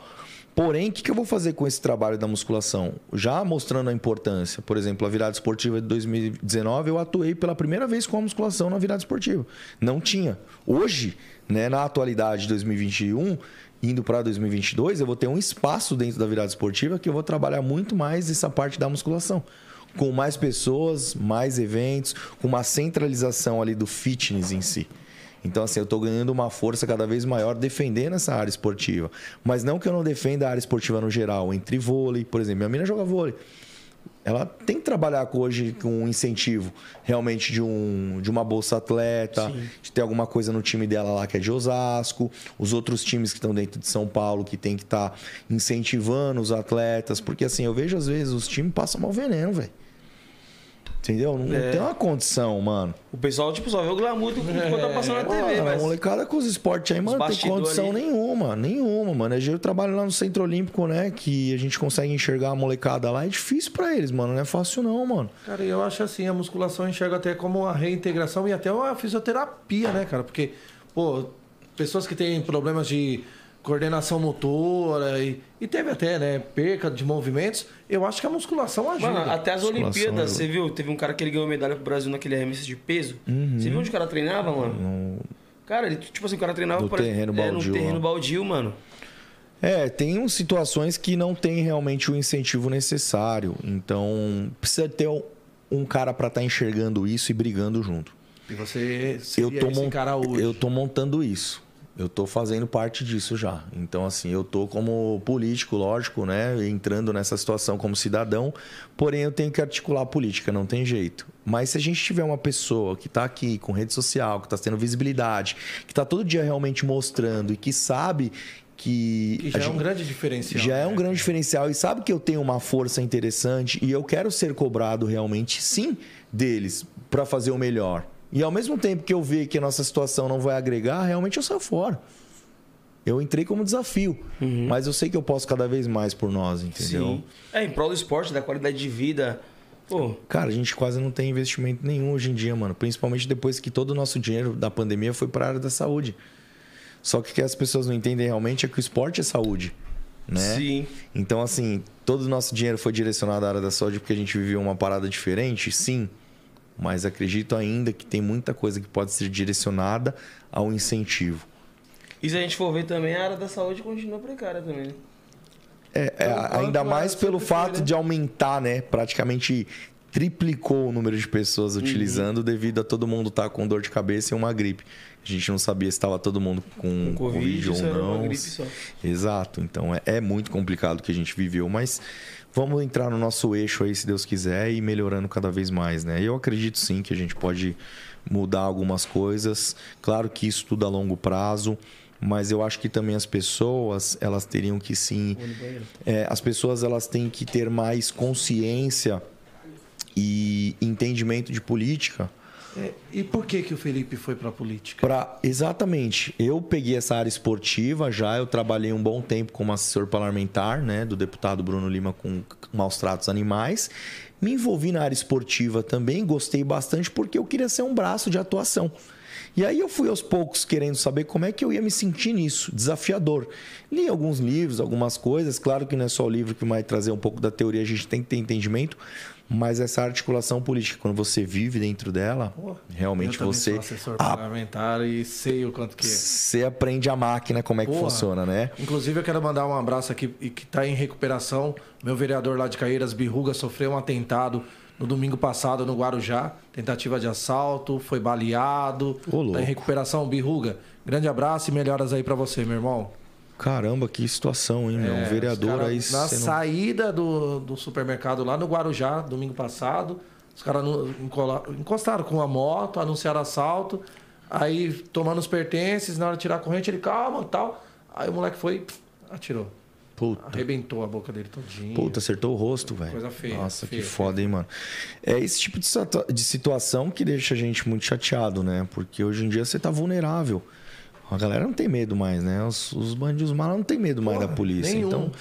Porém, 0.55 0.89
o 0.89 0.91
que, 0.91 1.01
que 1.01 1.11
eu 1.11 1.15
vou 1.15 1.25
fazer 1.25 1.53
com 1.53 1.65
esse 1.65 1.79
trabalho 1.81 2.17
da 2.17 2.27
musculação? 2.27 2.93
Já 3.13 3.43
mostrando 3.43 3.89
a 3.89 3.93
importância. 3.93 4.61
Por 4.61 4.75
exemplo, 4.75 5.07
a 5.07 5.09
virada 5.09 5.31
esportiva 5.31 5.79
de 5.79 5.87
2019, 5.87 6.89
eu 6.89 6.99
atuei 6.99 7.33
pela 7.33 7.55
primeira 7.55 7.87
vez 7.87 8.05
com 8.05 8.17
a 8.17 8.21
musculação 8.21 8.69
na 8.69 8.77
virada 8.77 8.99
esportiva. 8.99 9.45
Não 9.79 10.01
tinha. 10.01 10.37
Hoje, 10.67 11.17
né, 11.47 11.69
na 11.69 11.85
atualidade 11.85 12.43
de 12.43 12.49
2021, 12.49 13.37
indo 13.81 14.03
para 14.03 14.21
2022, 14.21 14.99
eu 14.99 15.05
vou 15.05 15.15
ter 15.15 15.27
um 15.27 15.37
espaço 15.37 15.95
dentro 15.95 16.19
da 16.19 16.25
virada 16.25 16.49
esportiva 16.49 16.99
que 16.99 17.07
eu 17.07 17.13
vou 17.13 17.23
trabalhar 17.23 17.61
muito 17.61 17.95
mais 17.95 18.29
essa 18.29 18.49
parte 18.49 18.77
da 18.77 18.89
musculação. 18.89 19.43
Com 19.97 20.11
mais 20.11 20.35
pessoas, 20.37 21.15
mais 21.15 21.57
eventos, 21.57 22.13
com 22.41 22.47
uma 22.47 22.63
centralização 22.63 23.61
ali 23.61 23.73
do 23.73 23.87
fitness 23.87 24.51
em 24.51 24.61
si. 24.61 24.87
Então, 25.43 25.63
assim, 25.63 25.79
eu 25.79 25.83
estou 25.85 25.99
ganhando 25.99 26.29
uma 26.29 26.49
força 26.49 26.85
cada 26.85 27.07
vez 27.07 27.23
maior 27.25 27.55
defendendo 27.55 28.13
essa 28.15 28.33
área 28.35 28.49
esportiva. 28.49 29.09
Mas 29.43 29.63
não 29.63 29.79
que 29.79 29.87
eu 29.87 29.93
não 29.93 30.03
defenda 30.03 30.47
a 30.47 30.49
área 30.51 30.59
esportiva 30.59 30.99
no 30.99 31.09
geral, 31.09 31.53
entre 31.53 31.77
vôlei, 31.77 32.25
por 32.25 32.41
exemplo. 32.41 32.57
Minha 32.59 32.69
menina 32.69 32.85
joga 32.85 33.03
vôlei. 33.05 33.33
Ela 34.25 34.45
tem 34.45 34.75
que 34.77 34.83
trabalhar 34.83 35.25
com- 35.27 35.39
hoje 35.39 35.75
com 35.81 36.03
um 36.03 36.07
incentivo 36.07 36.71
realmente 37.03 37.51
de, 37.53 37.61
um, 37.61 38.19
de 38.21 38.29
uma 38.29 38.43
bolsa 38.43 38.77
atleta, 38.77 39.51
de 39.81 39.91
ter 39.91 40.01
alguma 40.01 40.27
coisa 40.27 40.51
no 40.51 40.61
time 40.61 40.85
dela 40.85 41.11
lá 41.13 41.25
que 41.25 41.37
é 41.37 41.39
de 41.39 41.49
Osasco, 41.51 42.29
os 42.57 42.73
outros 42.73 43.03
times 43.03 43.31
que 43.31 43.37
estão 43.37 43.55
dentro 43.55 43.79
de 43.79 43.87
São 43.87 44.05
Paulo 44.07 44.43
que 44.43 44.57
tem 44.57 44.75
que 44.75 44.83
estar 44.83 45.17
incentivando 45.49 46.39
os 46.41 46.51
atletas, 46.51 47.19
porque 47.21 47.45
assim, 47.45 47.63
eu 47.65 47.73
vejo 47.73 47.97
às 47.97 48.07
vezes 48.07 48.33
os 48.33 48.47
times 48.47 48.73
passam 48.73 48.99
mal 49.01 49.11
veneno, 49.11 49.53
velho. 49.53 49.71
Entendeu? 51.01 51.37
Não, 51.37 51.45
não 51.45 51.55
É. 51.55 51.71
tem 51.71 51.79
uma 51.79 51.95
condição, 51.95 52.59
mano. 52.59 52.93
O 53.11 53.17
pessoal, 53.17 53.53
tipo, 53.53 53.69
só 53.69 53.81
vê 53.81 53.87
o 53.89 53.95
glamour 53.95 54.33
do 54.33 54.41
que 54.41 54.51
tá 54.53 54.89
passando 54.93 55.15
na 55.15 55.23
TV, 55.23 55.41
Mano, 55.41 55.63
mas... 55.63 55.79
A 55.79 55.83
molecada 55.83 56.25
com 56.25 56.35
os 56.37 56.45
esportes 56.45 56.95
aí, 56.95 57.01
mano, 57.01 57.17
não 57.17 57.27
tem 57.27 57.37
condição 57.49 57.89
ali. 57.89 58.01
nenhuma, 58.01 58.55
nenhuma, 58.55 59.13
mano. 59.13 59.35
Eu 59.35 59.57
trabalho 59.57 59.95
lá 59.95 60.03
no 60.03 60.11
Centro 60.11 60.43
Olímpico, 60.43 60.85
né? 60.87 61.09
Que 61.09 61.53
a 61.53 61.57
gente 61.57 61.79
consegue 61.79 62.11
enxergar 62.13 62.49
a 62.49 62.55
molecada 62.55 63.09
lá. 63.09 63.25
É 63.25 63.29
difícil 63.29 63.71
pra 63.71 63.95
eles, 63.95 64.11
mano. 64.11 64.33
Não 64.33 64.41
é 64.41 64.45
fácil, 64.45 64.83
não, 64.83 65.05
mano. 65.05 65.29
Cara, 65.45 65.63
eu 65.63 65.81
acho 65.81 66.03
assim, 66.03 66.27
a 66.27 66.33
musculação 66.33 66.85
eu 66.85 66.89
enxergo 66.89 67.15
até 67.15 67.33
como 67.33 67.59
uma 67.59 67.73
reintegração 67.73 68.45
e 68.47 68.51
até 68.53 68.69
uma 68.71 68.93
fisioterapia, 68.93 69.91
né, 69.93 70.05
cara? 70.05 70.23
Porque, 70.23 70.51
pô, 70.93 71.25
pessoas 71.77 72.05
que 72.05 72.13
têm 72.13 72.41
problemas 72.41 72.87
de 72.87 73.23
coordenação 73.63 74.19
motora 74.19 75.21
e, 75.23 75.41
e 75.59 75.67
teve 75.67 75.89
até, 75.91 76.17
né, 76.17 76.39
perca 76.39 76.89
de 76.89 77.03
movimentos, 77.03 77.65
eu 77.89 78.05
acho 78.05 78.21
que 78.21 78.27
a 78.27 78.29
musculação 78.29 78.89
ajuda. 78.91 79.11
Mano, 79.11 79.31
até 79.31 79.53
as 79.53 79.63
Olimpíadas, 79.63 80.31
você 80.31 80.47
viu? 80.47 80.69
Teve 80.69 80.89
um 80.89 80.95
cara 80.95 81.13
que 81.13 81.23
ele 81.23 81.31
ganhou 81.31 81.47
medalha 81.47 81.75
pro 81.75 81.83
Brasil 81.83 82.09
naquele 82.11 82.35
arremesso 82.35 82.65
de 82.65 82.75
peso. 82.75 83.15
Você 83.57 83.69
viu 83.69 83.79
onde 83.79 83.89
o 83.89 83.91
cara 83.91 84.07
treinava, 84.07 84.51
mano? 84.51 85.19
Cara, 85.65 85.87
ele, 85.87 85.97
tipo 85.97 86.25
assim, 86.25 86.35
o 86.35 86.39
cara 86.39 86.53
treinava... 86.53 86.81
No 86.81 86.89
terreno 86.89 87.31
É, 87.33 87.35
baldio, 87.51 87.67
no 87.71 87.77
terreno 87.77 87.97
ó. 87.97 88.01
baldio, 88.01 88.43
mano. 88.45 88.73
É, 89.61 89.89
tem 89.89 90.17
uns 90.17 90.33
situações 90.33 90.97
que 90.97 91.15
não 91.15 91.35
tem 91.35 91.61
realmente 91.61 92.09
o 92.09 92.15
incentivo 92.15 92.69
necessário. 92.69 93.55
Então, 93.63 94.49
precisa 94.59 94.87
ter 94.89 95.07
um- 95.07 95.21
um 95.69 95.85
cara 95.85 96.13
pra 96.13 96.27
estar 96.27 96.41
enxergando 96.41 97.05
isso 97.05 97.29
e 97.29 97.33
brigando 97.33 97.83
junto. 97.83 98.15
E 98.49 98.53
você 98.55 99.19
eu 99.37 99.51
tô, 99.51 99.67
esse 99.67 99.79
mon- 99.79 99.89
cara 99.89 100.15
hoje. 100.15 100.41
eu 100.41 100.53
tô 100.55 100.69
montando 100.69 101.23
isso. 101.23 101.61
Eu 101.99 102.07
tô 102.07 102.25
fazendo 102.25 102.65
parte 102.65 103.03
disso 103.03 103.35
já. 103.35 103.61
Então, 103.73 104.05
assim, 104.05 104.29
eu 104.29 104.41
tô 104.41 104.65
como 104.65 105.21
político, 105.25 105.75
lógico, 105.75 106.25
né? 106.25 106.65
Entrando 106.65 107.11
nessa 107.11 107.35
situação 107.35 107.77
como 107.77 107.93
cidadão. 107.93 108.53
Porém, 108.95 109.19
eu 109.23 109.33
tenho 109.33 109.51
que 109.51 109.59
articular 109.59 110.03
a 110.03 110.05
política, 110.05 110.49
não 110.49 110.65
tem 110.65 110.85
jeito. 110.85 111.27
Mas 111.43 111.71
se 111.71 111.77
a 111.77 111.81
gente 111.81 112.01
tiver 112.01 112.23
uma 112.23 112.37
pessoa 112.37 112.95
que 112.95 113.09
tá 113.09 113.25
aqui 113.25 113.57
com 113.57 113.73
rede 113.73 113.93
social, 113.93 114.39
que 114.39 114.47
tá 114.47 114.57
tendo 114.57 114.77
visibilidade, 114.77 115.57
que 115.85 115.93
tá 115.93 116.05
todo 116.05 116.23
dia 116.23 116.41
realmente 116.41 116.85
mostrando 116.85 117.51
e 117.51 117.57
que 117.57 117.73
sabe 117.73 118.31
que. 118.77 119.37
Que 119.41 119.51
já 119.51 119.59
a 119.59 119.61
é 119.61 119.65
um 119.65 119.71
gente- 119.71 119.79
grande 119.79 120.05
diferencial. 120.05 120.63
já 120.63 120.77
é 120.77 120.87
um 120.87 120.91
né? 120.91 120.95
grande 120.95 121.15
diferencial 121.17 121.69
e 121.69 121.73
sabe 121.73 122.01
que 122.01 122.13
eu 122.13 122.19
tenho 122.21 122.39
uma 122.39 122.61
força 122.61 123.01
interessante 123.01 123.77
e 123.83 123.91
eu 123.91 124.05
quero 124.05 124.31
ser 124.31 124.53
cobrado 124.53 125.05
realmente, 125.05 125.61
sim, 125.61 125.97
deles 126.31 126.85
para 127.09 127.25
fazer 127.25 127.51
o 127.51 127.57
melhor. 127.57 128.05
E 128.31 128.43
ao 128.43 128.51
mesmo 128.51 128.77
tempo 128.77 129.03
que 129.03 129.13
eu 129.13 129.21
ver 129.23 129.47
que 129.47 129.57
a 129.57 129.61
nossa 129.61 129.83
situação 129.83 130.27
não 130.27 130.39
vai 130.39 130.55
agregar, 130.55 131.03
realmente 131.03 131.37
eu 131.37 131.43
saio 131.43 131.59
fora. 131.59 131.99
Eu 133.05 133.21
entrei 133.21 133.43
como 133.43 133.63
desafio, 133.63 134.19
mas 134.67 134.85
eu 134.85 134.93
sei 134.93 135.09
que 135.09 135.17
eu 135.17 135.21
posso 135.23 135.47
cada 135.47 135.67
vez 135.67 135.87
mais 135.87 136.13
por 136.13 136.31
nós, 136.31 136.61
entendeu? 136.61 137.05
Sim. 137.07 137.23
É, 137.51 137.63
em 137.63 137.69
prol 137.71 137.87
do 137.87 137.95
esporte, 137.95 138.31
da 138.31 138.41
qualidade 138.41 138.77
de 138.77 138.87
vida. 138.87 139.41
Pô, 139.87 140.15
Cara, 140.27 140.49
a 140.49 140.51
gente 140.51 140.75
quase 140.75 140.99
não 140.99 141.09
tem 141.09 141.31
investimento 141.31 141.83
nenhum 141.83 142.11
hoje 142.11 142.29
em 142.29 142.35
dia, 142.35 142.55
mano. 142.55 142.75
Principalmente 142.75 143.27
depois 143.27 143.59
que 143.59 143.71
todo 143.71 143.91
o 143.91 143.95
nosso 143.95 144.19
dinheiro 144.19 144.53
da 144.53 144.69
pandemia 144.69 145.13
foi 145.13 145.27
para 145.27 145.45
a 145.45 145.47
área 145.47 145.59
da 145.59 145.69
saúde. 145.71 146.15
Só 147.01 147.21
que 147.21 147.31
o 147.31 147.33
que 147.33 147.41
as 147.41 147.55
pessoas 147.55 147.87
não 147.87 147.93
entendem 147.93 148.27
realmente 148.27 148.65
é 148.65 148.69
que 148.69 148.77
o 148.77 148.79
esporte 148.79 149.21
é 149.21 149.23
saúde, 149.23 149.73
né? 150.27 150.55
sim. 150.55 150.85
Então, 151.15 151.41
assim, 151.41 151.81
todo 152.05 152.23
o 152.23 152.29
nosso 152.29 152.53
dinheiro 152.53 152.77
foi 152.77 152.91
direcionado 152.91 153.45
à 153.45 153.49
área 153.49 153.61
da 153.61 153.71
saúde 153.71 153.99
porque 153.99 154.13
a 154.13 154.15
gente 154.15 154.37
viveu 154.37 154.61
uma 154.61 154.75
parada 154.75 155.09
diferente, 155.09 155.71
sim. 155.71 156.07
Mas 156.79 157.03
acredito 157.05 157.55
ainda 157.55 157.91
que 157.91 158.05
tem 158.05 158.21
muita 158.21 158.53
coisa 158.53 158.79
que 158.79 158.87
pode 158.87 159.11
ser 159.11 159.27
direcionada 159.29 160.15
ao 160.51 160.71
incentivo. 160.71 161.45
E 162.23 162.29
se 162.29 162.37
a 162.37 162.41
gente 162.41 162.55
for 162.55 162.71
ver 162.71 162.85
também, 162.85 163.15
a 163.15 163.23
área 163.23 163.37
da 163.37 163.47
saúde 163.47 163.81
continua 163.81 164.19
precária 164.19 164.61
também, 164.61 164.87
né? 164.87 164.93
É, 165.93 166.13
é, 166.17 166.29
Então, 166.31 166.59
ainda 166.61 166.83
mais 166.83 167.15
pelo 167.15 167.39
foi, 167.39 167.47
fato 167.47 167.79
né? 167.79 167.85
de 167.85 167.93
aumentar, 167.93 168.61
né? 168.61 168.81
Praticamente 168.81 169.67
triplicou 170.11 170.89
o 170.89 170.91
número 170.91 171.17
de 171.17 171.27
pessoas 171.27 171.75
Uhum. 171.75 171.81
utilizando 171.81 172.43
devido 172.43 172.81
a 172.81 172.83
todo 172.83 173.05
mundo 173.07 173.29
estar 173.29 173.49
com 173.49 173.67
dor 173.67 173.81
de 173.81 173.89
cabeça 173.89 174.33
e 174.33 174.37
uma 174.37 174.51
gripe. 174.53 174.83
A 175.23 175.27
gente 175.31 175.51
não 175.51 175.59
sabia 175.59 175.91
se 175.91 175.97
estava 175.97 176.17
todo 176.17 176.39
mundo 176.41 176.63
com, 176.77 177.13
Com 177.13 177.15
Covid, 177.15 177.67
Covid, 177.69 177.85
ou 177.85 177.93
não. 177.93 178.29
Exato. 179.03 179.61
Então 179.61 179.93
é, 179.93 180.01
é 180.05 180.21
muito 180.21 180.49
complicado 180.49 180.99
o 180.99 181.03
que 181.03 181.11
a 181.11 181.15
gente 181.15 181.35
viveu, 181.35 181.67
mas 181.69 182.01
vamos 182.53 182.81
entrar 182.81 183.09
no 183.09 183.17
nosso 183.17 183.55
eixo 183.55 183.83
aí, 183.83 183.95
se 183.95 184.05
Deus 184.05 184.25
quiser, 184.25 184.71
e 184.71 184.81
melhorando 184.81 185.27
cada 185.27 185.51
vez 185.51 185.69
mais, 185.69 186.03
né? 186.03 186.21
Eu 186.21 186.35
acredito 186.35 186.77
sim 186.77 187.01
que 187.01 187.13
a 187.13 187.17
gente 187.17 187.35
pode 187.35 187.75
mudar 188.29 188.61
algumas 188.61 189.05
coisas. 189.05 189.75
Claro 190.01 190.29
que 190.29 190.47
isso 190.47 190.65
tudo 190.65 190.85
a 190.85 190.89
longo 190.89 191.15
prazo. 191.15 191.77
Mas 192.21 192.51
eu 192.51 192.61
acho 192.61 192.79
que 192.79 192.89
também 192.89 193.15
as 193.15 193.25
pessoas, 193.25 194.17
elas 194.19 194.43
teriam 194.43 194.77
que 194.77 194.93
sim. 194.93 195.37
é, 196.05 196.27
as 196.29 196.41
pessoas 196.41 196.83
elas 196.83 197.07
têm 197.07 197.29
que 197.29 197.45
ter 197.45 197.69
mais 197.69 198.11
consciência 198.11 199.23
e 200.17 200.75
entendimento 200.81 201.49
de 201.49 201.61
política 201.61 202.29
É, 202.77 202.91
e 203.11 203.23
por 203.23 203.45
que, 203.45 203.63
que 203.63 203.73
o 203.73 203.77
Felipe 203.77 204.15
foi 204.15 204.35
pra 204.35 204.51
política? 204.51 205.05
Pra, 205.05 205.39
exatamente. 205.41 206.33
Eu 206.37 206.61
peguei 206.61 206.95
essa 206.95 207.15
área 207.15 207.29
esportiva 207.29 208.11
já, 208.11 208.37
eu 208.37 208.45
trabalhei 208.45 208.93
um 208.93 209.01
bom 209.01 209.21
tempo 209.21 209.51
como 209.51 209.73
assessor 209.73 210.07
parlamentar, 210.07 210.81
né, 210.81 211.05
do 211.05 211.15
deputado 211.15 211.63
Bruno 211.63 211.89
Lima 211.89 212.13
com 212.13 212.43
maus 212.71 212.97
tratos 212.97 213.27
animais. 213.27 213.89
Me 214.41 214.53
envolvi 214.53 214.91
na 214.91 215.01
área 215.01 215.13
esportiva 215.13 215.83
também, 215.83 216.25
gostei 216.25 216.63
bastante 216.63 217.09
porque 217.11 217.37
eu 217.37 217.45
queria 217.45 217.67
ser 217.67 217.81
um 217.81 217.93
braço 217.93 218.29
de 218.29 218.37
atuação. 218.37 218.91
E 219.57 219.65
aí 219.65 219.79
eu 219.79 219.89
fui 219.89 220.07
aos 220.07 220.21
poucos 220.21 220.63
querendo 220.63 220.95
saber 220.95 221.25
como 221.25 221.45
é 221.45 221.51
que 221.51 221.65
eu 221.65 221.73
ia 221.73 221.81
me 221.81 221.91
sentir 221.91 222.33
nisso, 222.33 222.73
desafiador. 222.73 223.47
Li 223.91 224.07
alguns 224.07 224.39
livros, 224.39 224.79
algumas 224.79 225.17
coisas, 225.17 225.57
claro 225.59 225.85
que 225.85 225.95
não 225.95 226.05
é 226.05 226.07
só 226.07 226.25
o 226.25 226.29
livro 226.29 226.55
que 226.55 226.63
vai 226.63 226.83
trazer 226.83 227.11
um 227.11 227.17
pouco 227.17 227.41
da 227.41 227.49
teoria, 227.49 227.81
a 227.81 227.85
gente 227.85 228.07
tem 228.07 228.21
que 228.21 228.29
ter 228.29 228.37
entendimento, 228.37 228.97
mas 229.49 229.79
essa 229.79 230.03
articulação 230.03 230.61
política, 230.61 230.99
quando 231.01 231.15
você 231.15 231.43
vive 231.43 231.79
dentro 231.79 232.11
dela, 232.11 232.53
realmente 232.89 233.41
eu 233.41 233.47
você 233.47 233.71
sou 233.71 233.79
assessor 233.79 234.15
a- 234.19 234.37
parlamentar 234.37 235.01
e 235.01 235.25
sei 235.25 235.65
o 235.65 235.71
quanto 235.71 235.97
que 235.97 236.05
é. 236.05 236.09
você 236.09 236.63
aprende 236.63 237.09
a 237.09 237.15
máquina, 237.15 237.63
como 237.63 237.81
é 237.81 237.85
que 237.85 237.91
Porra. 237.91 238.03
funciona, 238.09 238.45
né? 238.45 238.69
Inclusive, 238.77 239.19
eu 239.19 239.23
quero 239.23 239.41
mandar 239.41 239.65
um 239.65 239.73
abraço 239.73 240.11
aqui 240.11 240.33
e 240.39 240.49
que 240.49 240.63
está 240.63 240.85
em 240.85 240.93
recuperação. 240.93 241.73
Meu 242.03 242.15
vereador 242.15 242.57
lá 242.57 242.67
de 242.67 242.77
Caeiras, 242.77 243.11
Birruga, 243.11 243.53
sofreu 243.53 243.91
um 243.91 243.97
atentado 243.97 244.63
no 244.99 245.07
domingo 245.07 245.35
passado 245.37 245.85
no 245.85 245.95
Guarujá. 245.97 246.53
Tentativa 246.71 247.19
de 247.19 247.27
assalto, 247.27 247.99
foi 247.99 248.19
baleado. 248.19 249.19
Ô, 249.31 249.37
louco. 249.37 249.53
Tá 249.53 249.61
em 249.61 249.65
recuperação, 249.65 250.27
Birruga. 250.27 250.77
Grande 251.05 251.27
abraço 251.27 251.71
e 251.71 251.73
melhoras 251.73 252.13
aí 252.13 252.21
para 252.21 252.35
você, 252.35 252.63
meu 252.63 252.75
irmão. 252.75 253.09
Caramba, 253.59 254.07
que 254.07 254.25
situação, 254.27 254.89
hein, 254.89 254.97
meu? 254.97 255.13
Um 255.13 255.17
É, 255.17 255.25
vereador 255.25 255.71
os 255.71 255.77
cara, 255.77 255.89
aí 255.89 255.95
Na 255.97 256.27
sendo... 256.29 256.39
saída 256.39 257.11
do, 257.11 257.59
do 257.59 257.75
supermercado 257.75 258.43
lá 258.43 258.57
no 258.57 258.65
Guarujá, 258.65 259.19
domingo 259.21 259.53
passado, 259.53 260.19
os 260.55 260.63
caras 260.63 260.83
encostaram 261.77 262.23
com 262.23 262.41
a 262.41 262.47
moto, 262.47 262.99
anunciaram 262.99 263.41
assalto. 263.41 264.01
Aí, 264.49 264.93
tomando 264.93 265.37
os 265.39 265.45
pertences, 265.45 266.17
na 266.17 266.27
hora 266.27 266.35
de 266.37 266.41
tirar 266.41 266.55
a 266.55 266.59
corrente, 266.59 266.89
ele, 266.89 266.99
calma 266.99 267.43
tal. 267.43 267.85
Aí 268.15 268.29
o 268.29 268.33
moleque 268.33 268.57
foi, 268.57 268.85
atirou. 269.29 269.67
Puta, 270.15 270.47
Arrebentou 270.47 271.03
a 271.03 271.07
boca 271.07 271.31
dele 271.31 271.47
todinho. 271.47 271.95
puta, 271.95 272.19
acertou 272.19 272.53
o 272.53 272.55
rosto, 272.55 272.93
velho. 272.95 273.11
Coisa 273.11 273.29
feia, 273.29 273.55
Nossa, 273.57 273.87
feia, 273.87 274.01
que 274.01 274.07
foda, 274.07 274.41
hein, 274.41 274.47
mano. 274.49 274.65
É 275.23 275.37
esse 275.39 275.59
tipo 275.59 275.79
de 275.79 276.41
situação 276.43 277.09
que 277.09 277.23
deixa 277.23 277.53
a 277.53 277.57
gente 277.57 277.87
muito 277.87 278.03
chateado, 278.03 278.61
né? 278.63 278.87
Porque 278.91 279.23
hoje 279.23 279.45
em 279.45 279.49
dia 279.49 279.63
você 279.63 279.77
tá 279.79 279.89
vulnerável. 279.89 280.61
A 281.31 281.37
galera 281.37 281.63
não 281.63 281.73
tem 281.73 281.87
medo 281.87 282.15
mais, 282.15 282.43
né? 282.43 282.63
Os, 282.63 282.91
os 282.91 283.13
bandidos 283.13 283.51
malas 283.51 283.77
não 283.77 283.83
tem 283.83 283.99
medo 283.99 284.21
mais 284.21 284.37
Porra, 284.37 284.49
da 284.49 284.55
polícia. 284.55 284.93
nenhum. 284.93 285.07
Então, 285.07 285.31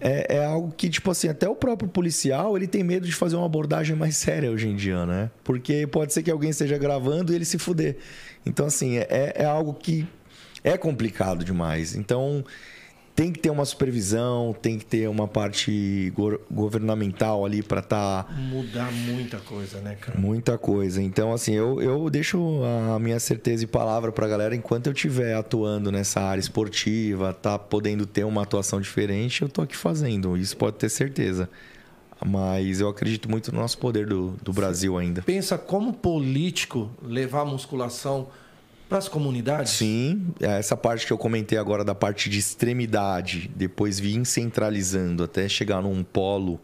é, 0.00 0.36
é 0.36 0.44
algo 0.44 0.72
que, 0.76 0.88
tipo 0.88 1.10
assim, 1.10 1.28
até 1.28 1.48
o 1.48 1.54
próprio 1.54 1.88
policial, 1.88 2.56
ele 2.56 2.66
tem 2.66 2.82
medo 2.82 3.06
de 3.06 3.14
fazer 3.14 3.36
uma 3.36 3.46
abordagem 3.46 3.94
mais 3.94 4.16
séria 4.18 4.50
hoje 4.50 4.68
em 4.68 4.74
dia, 4.74 5.06
né? 5.06 5.30
Porque 5.44 5.86
pode 5.86 6.12
ser 6.12 6.22
que 6.22 6.30
alguém 6.30 6.50
esteja 6.50 6.76
gravando 6.76 7.32
e 7.32 7.36
ele 7.36 7.44
se 7.44 7.58
fuder. 7.58 7.96
Então, 8.44 8.66
assim, 8.66 8.96
é, 8.98 9.32
é 9.36 9.44
algo 9.44 9.74
que 9.74 10.06
é 10.64 10.76
complicado 10.76 11.44
demais. 11.44 11.94
Então, 11.94 12.44
tem 13.18 13.32
que 13.32 13.40
ter 13.40 13.50
uma 13.50 13.64
supervisão, 13.64 14.54
tem 14.62 14.78
que 14.78 14.84
ter 14.86 15.08
uma 15.08 15.26
parte 15.26 16.12
go- 16.14 16.38
governamental 16.48 17.44
ali 17.44 17.64
para 17.64 17.80
estar 17.80 18.32
Mudar 18.48 18.92
muita 18.92 19.38
coisa, 19.38 19.80
né, 19.80 19.96
cara? 20.00 20.16
muita 20.16 20.56
coisa. 20.56 21.02
Então, 21.02 21.32
assim, 21.32 21.52
eu, 21.52 21.82
eu 21.82 22.08
deixo 22.08 22.38
a 22.94 22.96
minha 23.00 23.18
certeza 23.18 23.64
e 23.64 23.66
palavra 23.66 24.12
pra 24.12 24.28
galera 24.28 24.54
enquanto 24.54 24.86
eu 24.86 24.92
estiver 24.92 25.34
atuando 25.34 25.90
nessa 25.90 26.20
área 26.20 26.38
esportiva, 26.40 27.32
tá 27.32 27.58
podendo 27.58 28.06
ter 28.06 28.22
uma 28.22 28.42
atuação 28.42 28.80
diferente, 28.80 29.42
eu 29.42 29.48
tô 29.48 29.62
aqui 29.62 29.76
fazendo. 29.76 30.36
Isso 30.36 30.56
pode 30.56 30.76
ter 30.76 30.88
certeza. 30.88 31.50
Mas 32.24 32.80
eu 32.80 32.88
acredito 32.88 33.28
muito 33.28 33.52
no 33.52 33.58
nosso 33.60 33.78
poder 33.78 34.06
do, 34.06 34.36
do 34.42 34.52
Brasil 34.52 34.96
ainda. 34.96 35.22
Pensa 35.22 35.58
como 35.58 35.92
político 35.92 36.88
levar 37.02 37.40
a 37.40 37.44
musculação 37.44 38.28
para 38.88 38.98
as 38.98 39.08
comunidades? 39.08 39.72
Sim, 39.72 40.28
essa 40.40 40.76
parte 40.76 41.06
que 41.06 41.12
eu 41.12 41.18
comentei 41.18 41.58
agora 41.58 41.84
da 41.84 41.94
parte 41.94 42.30
de 42.30 42.38
extremidade, 42.38 43.50
depois 43.54 44.00
vir 44.00 44.24
centralizando 44.24 45.22
até 45.22 45.48
chegar 45.48 45.82
num 45.82 46.02
polo 46.02 46.60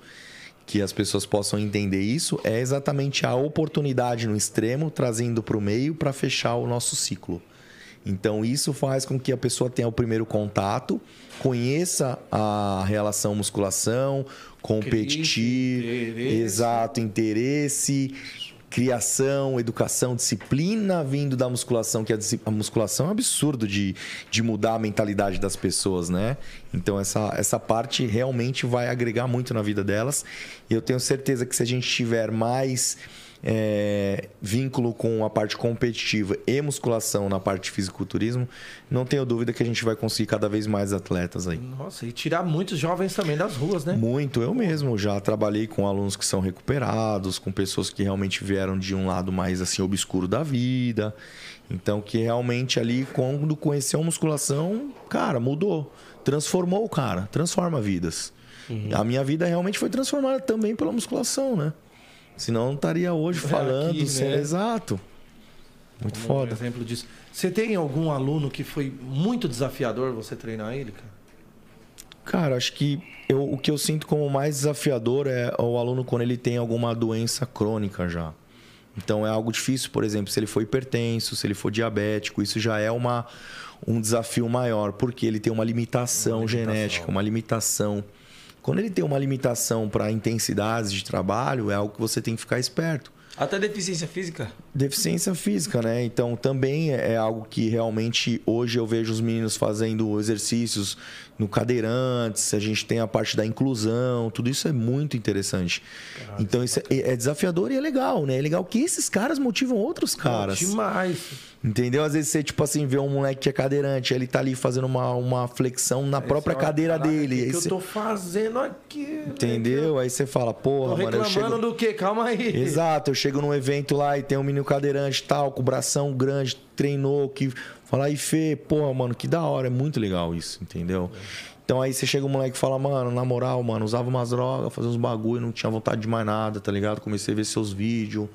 que 0.66 0.80
as 0.80 0.92
pessoas 0.92 1.26
possam 1.26 1.58
entender 1.58 2.00
isso, 2.00 2.40
é 2.42 2.58
exatamente 2.58 3.26
a 3.26 3.34
oportunidade 3.34 4.26
no 4.26 4.34
extremo 4.34 4.90
trazendo 4.90 5.42
para 5.42 5.58
o 5.58 5.60
meio 5.60 5.94
para 5.94 6.12
fechar 6.12 6.54
o 6.54 6.66
nosso 6.66 6.96
ciclo. 6.96 7.42
Então 8.06 8.44
isso 8.44 8.72
faz 8.72 9.04
com 9.04 9.18
que 9.18 9.32
a 9.32 9.36
pessoa 9.36 9.70
tenha 9.70 9.88
o 9.88 9.92
primeiro 9.92 10.26
contato, 10.26 11.00
conheça 11.38 12.18
a 12.30 12.84
relação 12.86 13.34
musculação, 13.34 14.26
competir, 14.60 16.10
interesse. 16.10 16.42
exato, 16.42 17.00
interesse, 17.00 18.14
criação, 18.74 19.60
educação, 19.60 20.16
disciplina 20.16 21.04
vindo 21.04 21.36
da 21.36 21.48
musculação, 21.48 22.04
que 22.04 22.12
a, 22.12 22.50
musculação 22.50 23.06
é 23.06 23.08
um 23.10 23.12
absurdo 23.12 23.68
de, 23.68 23.94
de 24.32 24.42
mudar 24.42 24.74
a 24.74 24.78
mentalidade 24.80 25.38
das 25.38 25.54
pessoas, 25.54 26.08
né? 26.08 26.36
Então 26.72 26.98
essa, 26.98 27.32
essa 27.36 27.60
parte 27.60 28.04
realmente 28.04 28.66
vai 28.66 28.88
agregar 28.88 29.28
muito 29.28 29.54
na 29.54 29.62
vida 29.62 29.84
delas. 29.84 30.24
E 30.68 30.74
eu 30.74 30.82
tenho 30.82 30.98
certeza 30.98 31.46
que 31.46 31.54
se 31.54 31.62
a 31.62 31.66
gente 31.66 31.88
tiver 31.88 32.32
mais 32.32 32.96
é, 33.46 34.28
vínculo 34.40 34.94
com 34.94 35.22
a 35.22 35.28
parte 35.28 35.54
competitiva 35.54 36.34
e 36.46 36.62
musculação 36.62 37.28
na 37.28 37.38
parte 37.38 37.64
de 37.64 37.70
fisiculturismo, 37.72 38.48
não 38.90 39.04
tenho 39.04 39.26
dúvida 39.26 39.52
que 39.52 39.62
a 39.62 39.66
gente 39.66 39.84
vai 39.84 39.94
conseguir 39.94 40.26
cada 40.26 40.48
vez 40.48 40.66
mais 40.66 40.94
atletas 40.94 41.46
aí. 41.46 41.58
Nossa, 41.58 42.06
e 42.06 42.12
tirar 42.12 42.42
muitos 42.42 42.78
jovens 42.78 43.12
também 43.12 43.36
das 43.36 43.54
ruas, 43.54 43.84
né? 43.84 43.92
Muito, 43.92 44.40
eu 44.40 44.54
mesmo 44.54 44.96
já 44.96 45.20
trabalhei 45.20 45.66
com 45.66 45.86
alunos 45.86 46.16
que 46.16 46.24
são 46.24 46.40
recuperados, 46.40 47.38
com 47.38 47.52
pessoas 47.52 47.90
que 47.90 48.02
realmente 48.02 48.42
vieram 48.42 48.78
de 48.78 48.94
um 48.94 49.06
lado 49.06 49.30
mais 49.30 49.60
assim 49.60 49.82
obscuro 49.82 50.26
da 50.26 50.42
vida. 50.42 51.14
Então 51.70 52.00
que 52.00 52.18
realmente 52.18 52.80
ali 52.80 53.06
quando 53.12 53.54
conheceu 53.54 54.00
a 54.00 54.04
musculação, 54.04 54.90
cara, 55.10 55.38
mudou, 55.38 55.92
transformou 56.24 56.82
o 56.82 56.88
cara, 56.88 57.28
transforma 57.30 57.78
vidas. 57.78 58.32
A 58.94 59.04
minha 59.04 59.22
vida 59.22 59.44
realmente 59.44 59.78
foi 59.78 59.90
transformada 59.90 60.40
também 60.40 60.74
pela 60.74 60.90
musculação, 60.90 61.54
né? 61.54 61.74
Senão 62.36 62.66
não 62.66 62.74
estaria 62.74 63.12
hoje 63.12 63.44
É, 63.44 63.48
falando, 63.48 63.90
aqui, 63.90 64.06
sendo 64.06 64.30
né? 64.30 64.36
exato. 64.40 65.00
Muito 66.00 66.18
Como 66.20 66.26
foda. 66.26 66.50
Um 66.52 66.54
exemplo 66.56 66.84
disso. 66.84 67.06
Você 67.32 67.50
tem 67.50 67.74
algum 67.76 68.10
aluno 68.10 68.50
que 68.50 68.64
foi 68.64 68.92
muito 69.02 69.48
desafiador 69.48 70.12
você 70.12 70.34
treinar 70.36 70.74
ele, 70.74 70.92
cara? 70.92 71.14
Cara, 72.24 72.56
acho 72.56 72.72
que 72.72 73.00
eu, 73.28 73.42
o 73.52 73.58
que 73.58 73.70
eu 73.70 73.78
sinto 73.78 74.06
como 74.06 74.28
mais 74.30 74.56
desafiador 74.56 75.26
é 75.26 75.52
o 75.58 75.76
aluno 75.78 76.04
quando 76.04 76.22
ele 76.22 76.36
tem 76.36 76.56
alguma 76.56 76.94
doença 76.94 77.44
crônica 77.46 78.08
já. 78.08 78.32
Então 78.96 79.26
é 79.26 79.30
algo 79.30 79.50
difícil, 79.52 79.90
por 79.90 80.04
exemplo, 80.04 80.32
se 80.32 80.38
ele 80.38 80.46
for 80.46 80.62
hipertenso, 80.62 81.34
se 81.36 81.46
ele 81.46 81.54
for 81.54 81.70
diabético, 81.70 82.40
isso 82.42 82.58
já 82.60 82.78
é 82.78 82.90
uma, 82.90 83.26
um 83.86 84.00
desafio 84.00 84.48
maior, 84.48 84.92
porque 84.92 85.26
ele 85.26 85.40
tem 85.40 85.52
uma 85.52 85.64
limitação, 85.64 86.38
Uma 86.38 86.46
limitação. 86.46 86.74
genética, 86.74 87.10
uma 87.10 87.22
limitação. 87.22 88.04
Quando 88.64 88.78
ele 88.78 88.88
tem 88.88 89.04
uma 89.04 89.18
limitação 89.18 89.90
para 89.90 90.10
intensidades 90.10 90.90
de 90.90 91.04
trabalho, 91.04 91.70
é 91.70 91.74
algo 91.74 91.92
que 91.92 92.00
você 92.00 92.22
tem 92.22 92.34
que 92.34 92.40
ficar 92.40 92.58
esperto. 92.58 93.12
Até 93.36 93.58
deficiência 93.58 94.08
física. 94.08 94.50
Deficiência 94.74 95.34
física, 95.34 95.82
né? 95.82 96.02
Então 96.02 96.34
também 96.34 96.90
é 96.90 97.14
algo 97.14 97.46
que 97.50 97.68
realmente 97.68 98.40
hoje 98.46 98.78
eu 98.78 98.86
vejo 98.86 99.12
os 99.12 99.20
meninos 99.20 99.54
fazendo 99.54 100.18
exercícios 100.18 100.96
no 101.38 101.48
cadeirantes, 101.48 102.54
a 102.54 102.58
gente 102.58 102.84
tem 102.86 103.00
a 103.00 103.06
parte 103.06 103.36
da 103.36 103.44
inclusão, 103.44 104.30
tudo 104.30 104.48
isso 104.48 104.68
é 104.68 104.72
muito 104.72 105.16
interessante. 105.16 105.82
então 106.38 106.62
isso 106.62 106.78
é, 106.90 107.12
é 107.12 107.16
desafiador 107.16 107.72
e 107.72 107.76
é 107.76 107.80
legal, 107.80 108.24
né? 108.24 108.38
É 108.38 108.40
legal 108.40 108.64
que 108.64 108.78
esses 108.80 109.08
caras 109.08 109.38
motivam 109.38 109.76
outros 109.76 110.14
caras. 110.14 110.58
Demais. 110.58 111.18
Entendeu? 111.62 112.04
Às 112.04 112.12
vezes 112.12 112.30
você, 112.30 112.42
tipo 112.42 112.62
assim, 112.62 112.86
vê 112.86 112.98
um 112.98 113.08
moleque 113.08 113.40
que 113.40 113.48
é 113.48 113.52
cadeirante, 113.52 114.12
ele 114.12 114.26
tá 114.26 114.38
ali 114.38 114.54
fazendo 114.54 114.84
uma, 114.84 115.14
uma 115.14 115.48
flexão 115.48 116.06
na 116.06 116.20
própria 116.20 116.52
Aí 116.52 116.56
você 116.56 116.58
olha, 116.60 116.66
cadeira 116.66 116.92
"Caraca, 116.98 117.10
dele. 117.10 117.34
O 117.34 117.38
que, 117.38 117.46
que 117.46 117.52
você- 117.54 117.68
eu 117.68 117.70
tô 117.70 117.80
fazendo 117.80 118.58
aqui? 118.58 119.22
Entendeu? 119.26 119.98
Aí 119.98 120.10
você 120.10 120.26
fala, 120.26 120.52
Tô 120.52 120.60
porra, 120.60 120.96
mano, 121.02 121.16
eu 121.16 121.24
chego... 121.24 121.58
do 121.58 121.74
quê? 121.74 121.94
Calma 121.94 122.26
aí. 122.26 122.54
Exato, 122.54 123.10
eu 123.10 123.14
chego 123.14 123.40
num 123.40 123.54
evento 123.54 123.96
lá 123.96 124.18
e 124.18 124.22
tem 124.22 124.36
um 124.36 124.42
menino 124.42 124.64
cadeirante 124.64 125.22
e 125.22 125.24
tal, 125.26 125.50
com 125.52 125.62
o 125.62 125.64
bração 125.64 126.12
grande, 126.12 126.54
treinou, 126.76 127.30
que 127.30 127.50
fala, 127.94 128.06
aí 128.06 128.16
Fê, 128.16 128.56
pô, 128.56 128.92
mano, 128.92 129.14
que 129.14 129.28
da 129.28 129.42
hora, 129.42 129.68
é 129.68 129.70
muito 129.70 130.00
legal 130.00 130.34
isso, 130.34 130.58
entendeu? 130.60 131.10
Então 131.64 131.80
aí 131.80 131.94
você 131.94 132.04
chega 132.04 132.26
um 132.26 132.28
moleque 132.28 132.56
e 132.56 132.58
fala, 132.58 132.78
mano, 132.78 133.10
na 133.10 133.24
moral, 133.24 133.62
mano, 133.62 133.84
usava 133.84 134.08
umas 134.08 134.30
drogas, 134.30 134.72
fazia 134.72 134.90
uns 134.90 134.96
bagulho, 134.96 135.40
não 135.40 135.52
tinha 135.52 135.70
vontade 135.70 136.00
de 136.00 136.08
mais 136.08 136.26
nada, 136.26 136.60
tá 136.60 136.72
ligado? 136.72 137.00
Comecei 137.00 137.32
a 137.32 137.36
ver 137.36 137.44
seus 137.44 137.72
vídeos, 137.72 138.28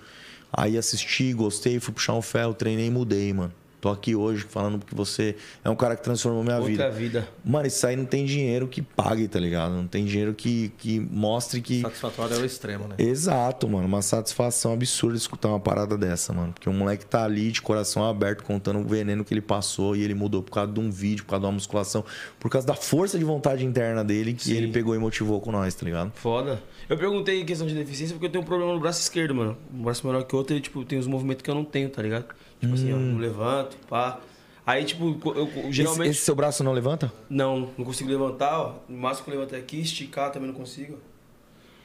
aí 0.51 0.77
assisti, 0.77 1.33
gostei, 1.33 1.79
fui 1.79 1.93
puxar 1.93 2.13
um 2.13 2.21
ferro, 2.21 2.53
treinei 2.53 2.87
e 2.87 2.89
mudei, 2.89 3.33
mano. 3.33 3.53
Tô 3.81 3.89
aqui 3.89 4.13
hoje 4.15 4.45
falando 4.49 4.83
que 4.85 4.93
você 4.93 5.35
é 5.63 5.69
um 5.69 5.75
cara 5.75 5.95
que 5.95 6.03
transformou 6.03 6.43
minha 6.43 6.57
Outra 6.57 6.89
vida. 6.89 7.21
vida. 7.21 7.29
Mano, 7.45 7.65
isso 7.67 7.85
aí 7.87 7.95
não 7.95 8.05
tem 8.05 8.25
dinheiro 8.25 8.67
que 8.67 8.81
pague, 8.81 9.27
tá 9.27 9.39
ligado? 9.39 9.71
Não 9.71 9.87
tem 9.87 10.03
dinheiro 10.03 10.33
que, 10.33 10.69
que 10.77 10.99
mostre 10.99 11.61
que. 11.61 11.81
Satisfatório 11.81 12.35
é 12.35 12.39
o 12.39 12.45
extremo, 12.45 12.87
né? 12.87 12.95
Exato, 12.97 13.69
mano. 13.69 13.87
Uma 13.87 14.01
satisfação 14.01 14.73
absurda 14.73 15.15
escutar 15.15 15.47
uma 15.47 15.59
parada 15.59 15.97
dessa, 15.97 16.33
mano. 16.33 16.51
Porque 16.51 16.69
um 16.69 16.73
moleque 16.73 17.05
tá 17.05 17.23
ali 17.23 17.51
de 17.51 17.61
coração 17.61 18.03
aberto 18.05 18.43
contando 18.43 18.79
o 18.79 18.83
veneno 18.83 19.23
que 19.23 19.33
ele 19.33 19.41
passou 19.41 19.95
e 19.95 20.03
ele 20.03 20.13
mudou 20.13 20.43
por 20.43 20.51
causa 20.51 20.71
de 20.71 20.79
um 20.79 20.91
vídeo, 20.91 21.23
por 21.23 21.31
causa 21.31 21.41
de 21.41 21.45
uma 21.47 21.53
musculação, 21.53 22.03
por 22.37 22.51
causa 22.51 22.67
da 22.67 22.75
força 22.75 23.17
de 23.17 23.23
vontade 23.23 23.65
interna 23.65 24.03
dele 24.03 24.33
que 24.33 24.43
Sim. 24.43 24.55
ele 24.55 24.71
pegou 24.73 24.93
e 24.93 24.97
motivou 24.97 25.39
com 25.39 25.51
nós, 25.51 25.73
tá 25.73 25.85
ligado? 25.85 26.11
Foda. 26.15 26.61
Eu 26.89 26.97
perguntei 26.97 27.41
em 27.41 27.45
questão 27.45 27.65
de 27.67 27.75
deficiência 27.75 28.15
porque 28.15 28.25
eu 28.25 28.31
tenho 28.31 28.43
um 28.43 28.47
problema 28.47 28.73
no 28.73 28.79
braço 28.79 28.99
esquerdo, 28.99 29.33
mano. 29.35 29.55
Um 29.73 29.83
braço 29.83 30.05
menor 30.05 30.23
que 30.23 30.35
o 30.35 30.37
outro 30.37 30.55
e, 30.55 30.59
tipo, 30.59 30.83
tem 30.83 30.99
os 30.99 31.07
movimentos 31.07 31.43
que 31.43 31.49
eu 31.49 31.55
não 31.55 31.63
tenho, 31.63 31.87
tá 31.89 32.01
ligado? 32.01 32.25
Tipo 32.59 32.73
assim, 32.73 32.91
ó, 32.93 32.95
Hum. 32.97 33.13
não 33.13 33.19
levanto, 33.19 33.77
pá. 33.87 34.19
Aí, 34.65 34.83
tipo, 34.83 35.17
eu, 35.25 35.49
eu- 35.65 35.71
geralmente. 35.71 36.01
Esse, 36.09 36.17
esse 36.17 36.25
seu 36.25 36.35
braço 36.35 36.63
não 36.63 36.73
levanta? 36.73 37.11
Não, 37.29 37.69
não 37.77 37.85
consigo 37.85 38.09
levantar, 38.09 38.59
ó. 38.59 38.75
O 38.87 38.93
máximo 38.93 39.25
que 39.25 39.31
eu 39.31 39.35
levanto 39.39 39.55
é 39.55 39.57
aqui, 39.57 39.79
esticar 39.81 40.31
também 40.31 40.47
não 40.49 40.55
consigo. 40.55 40.97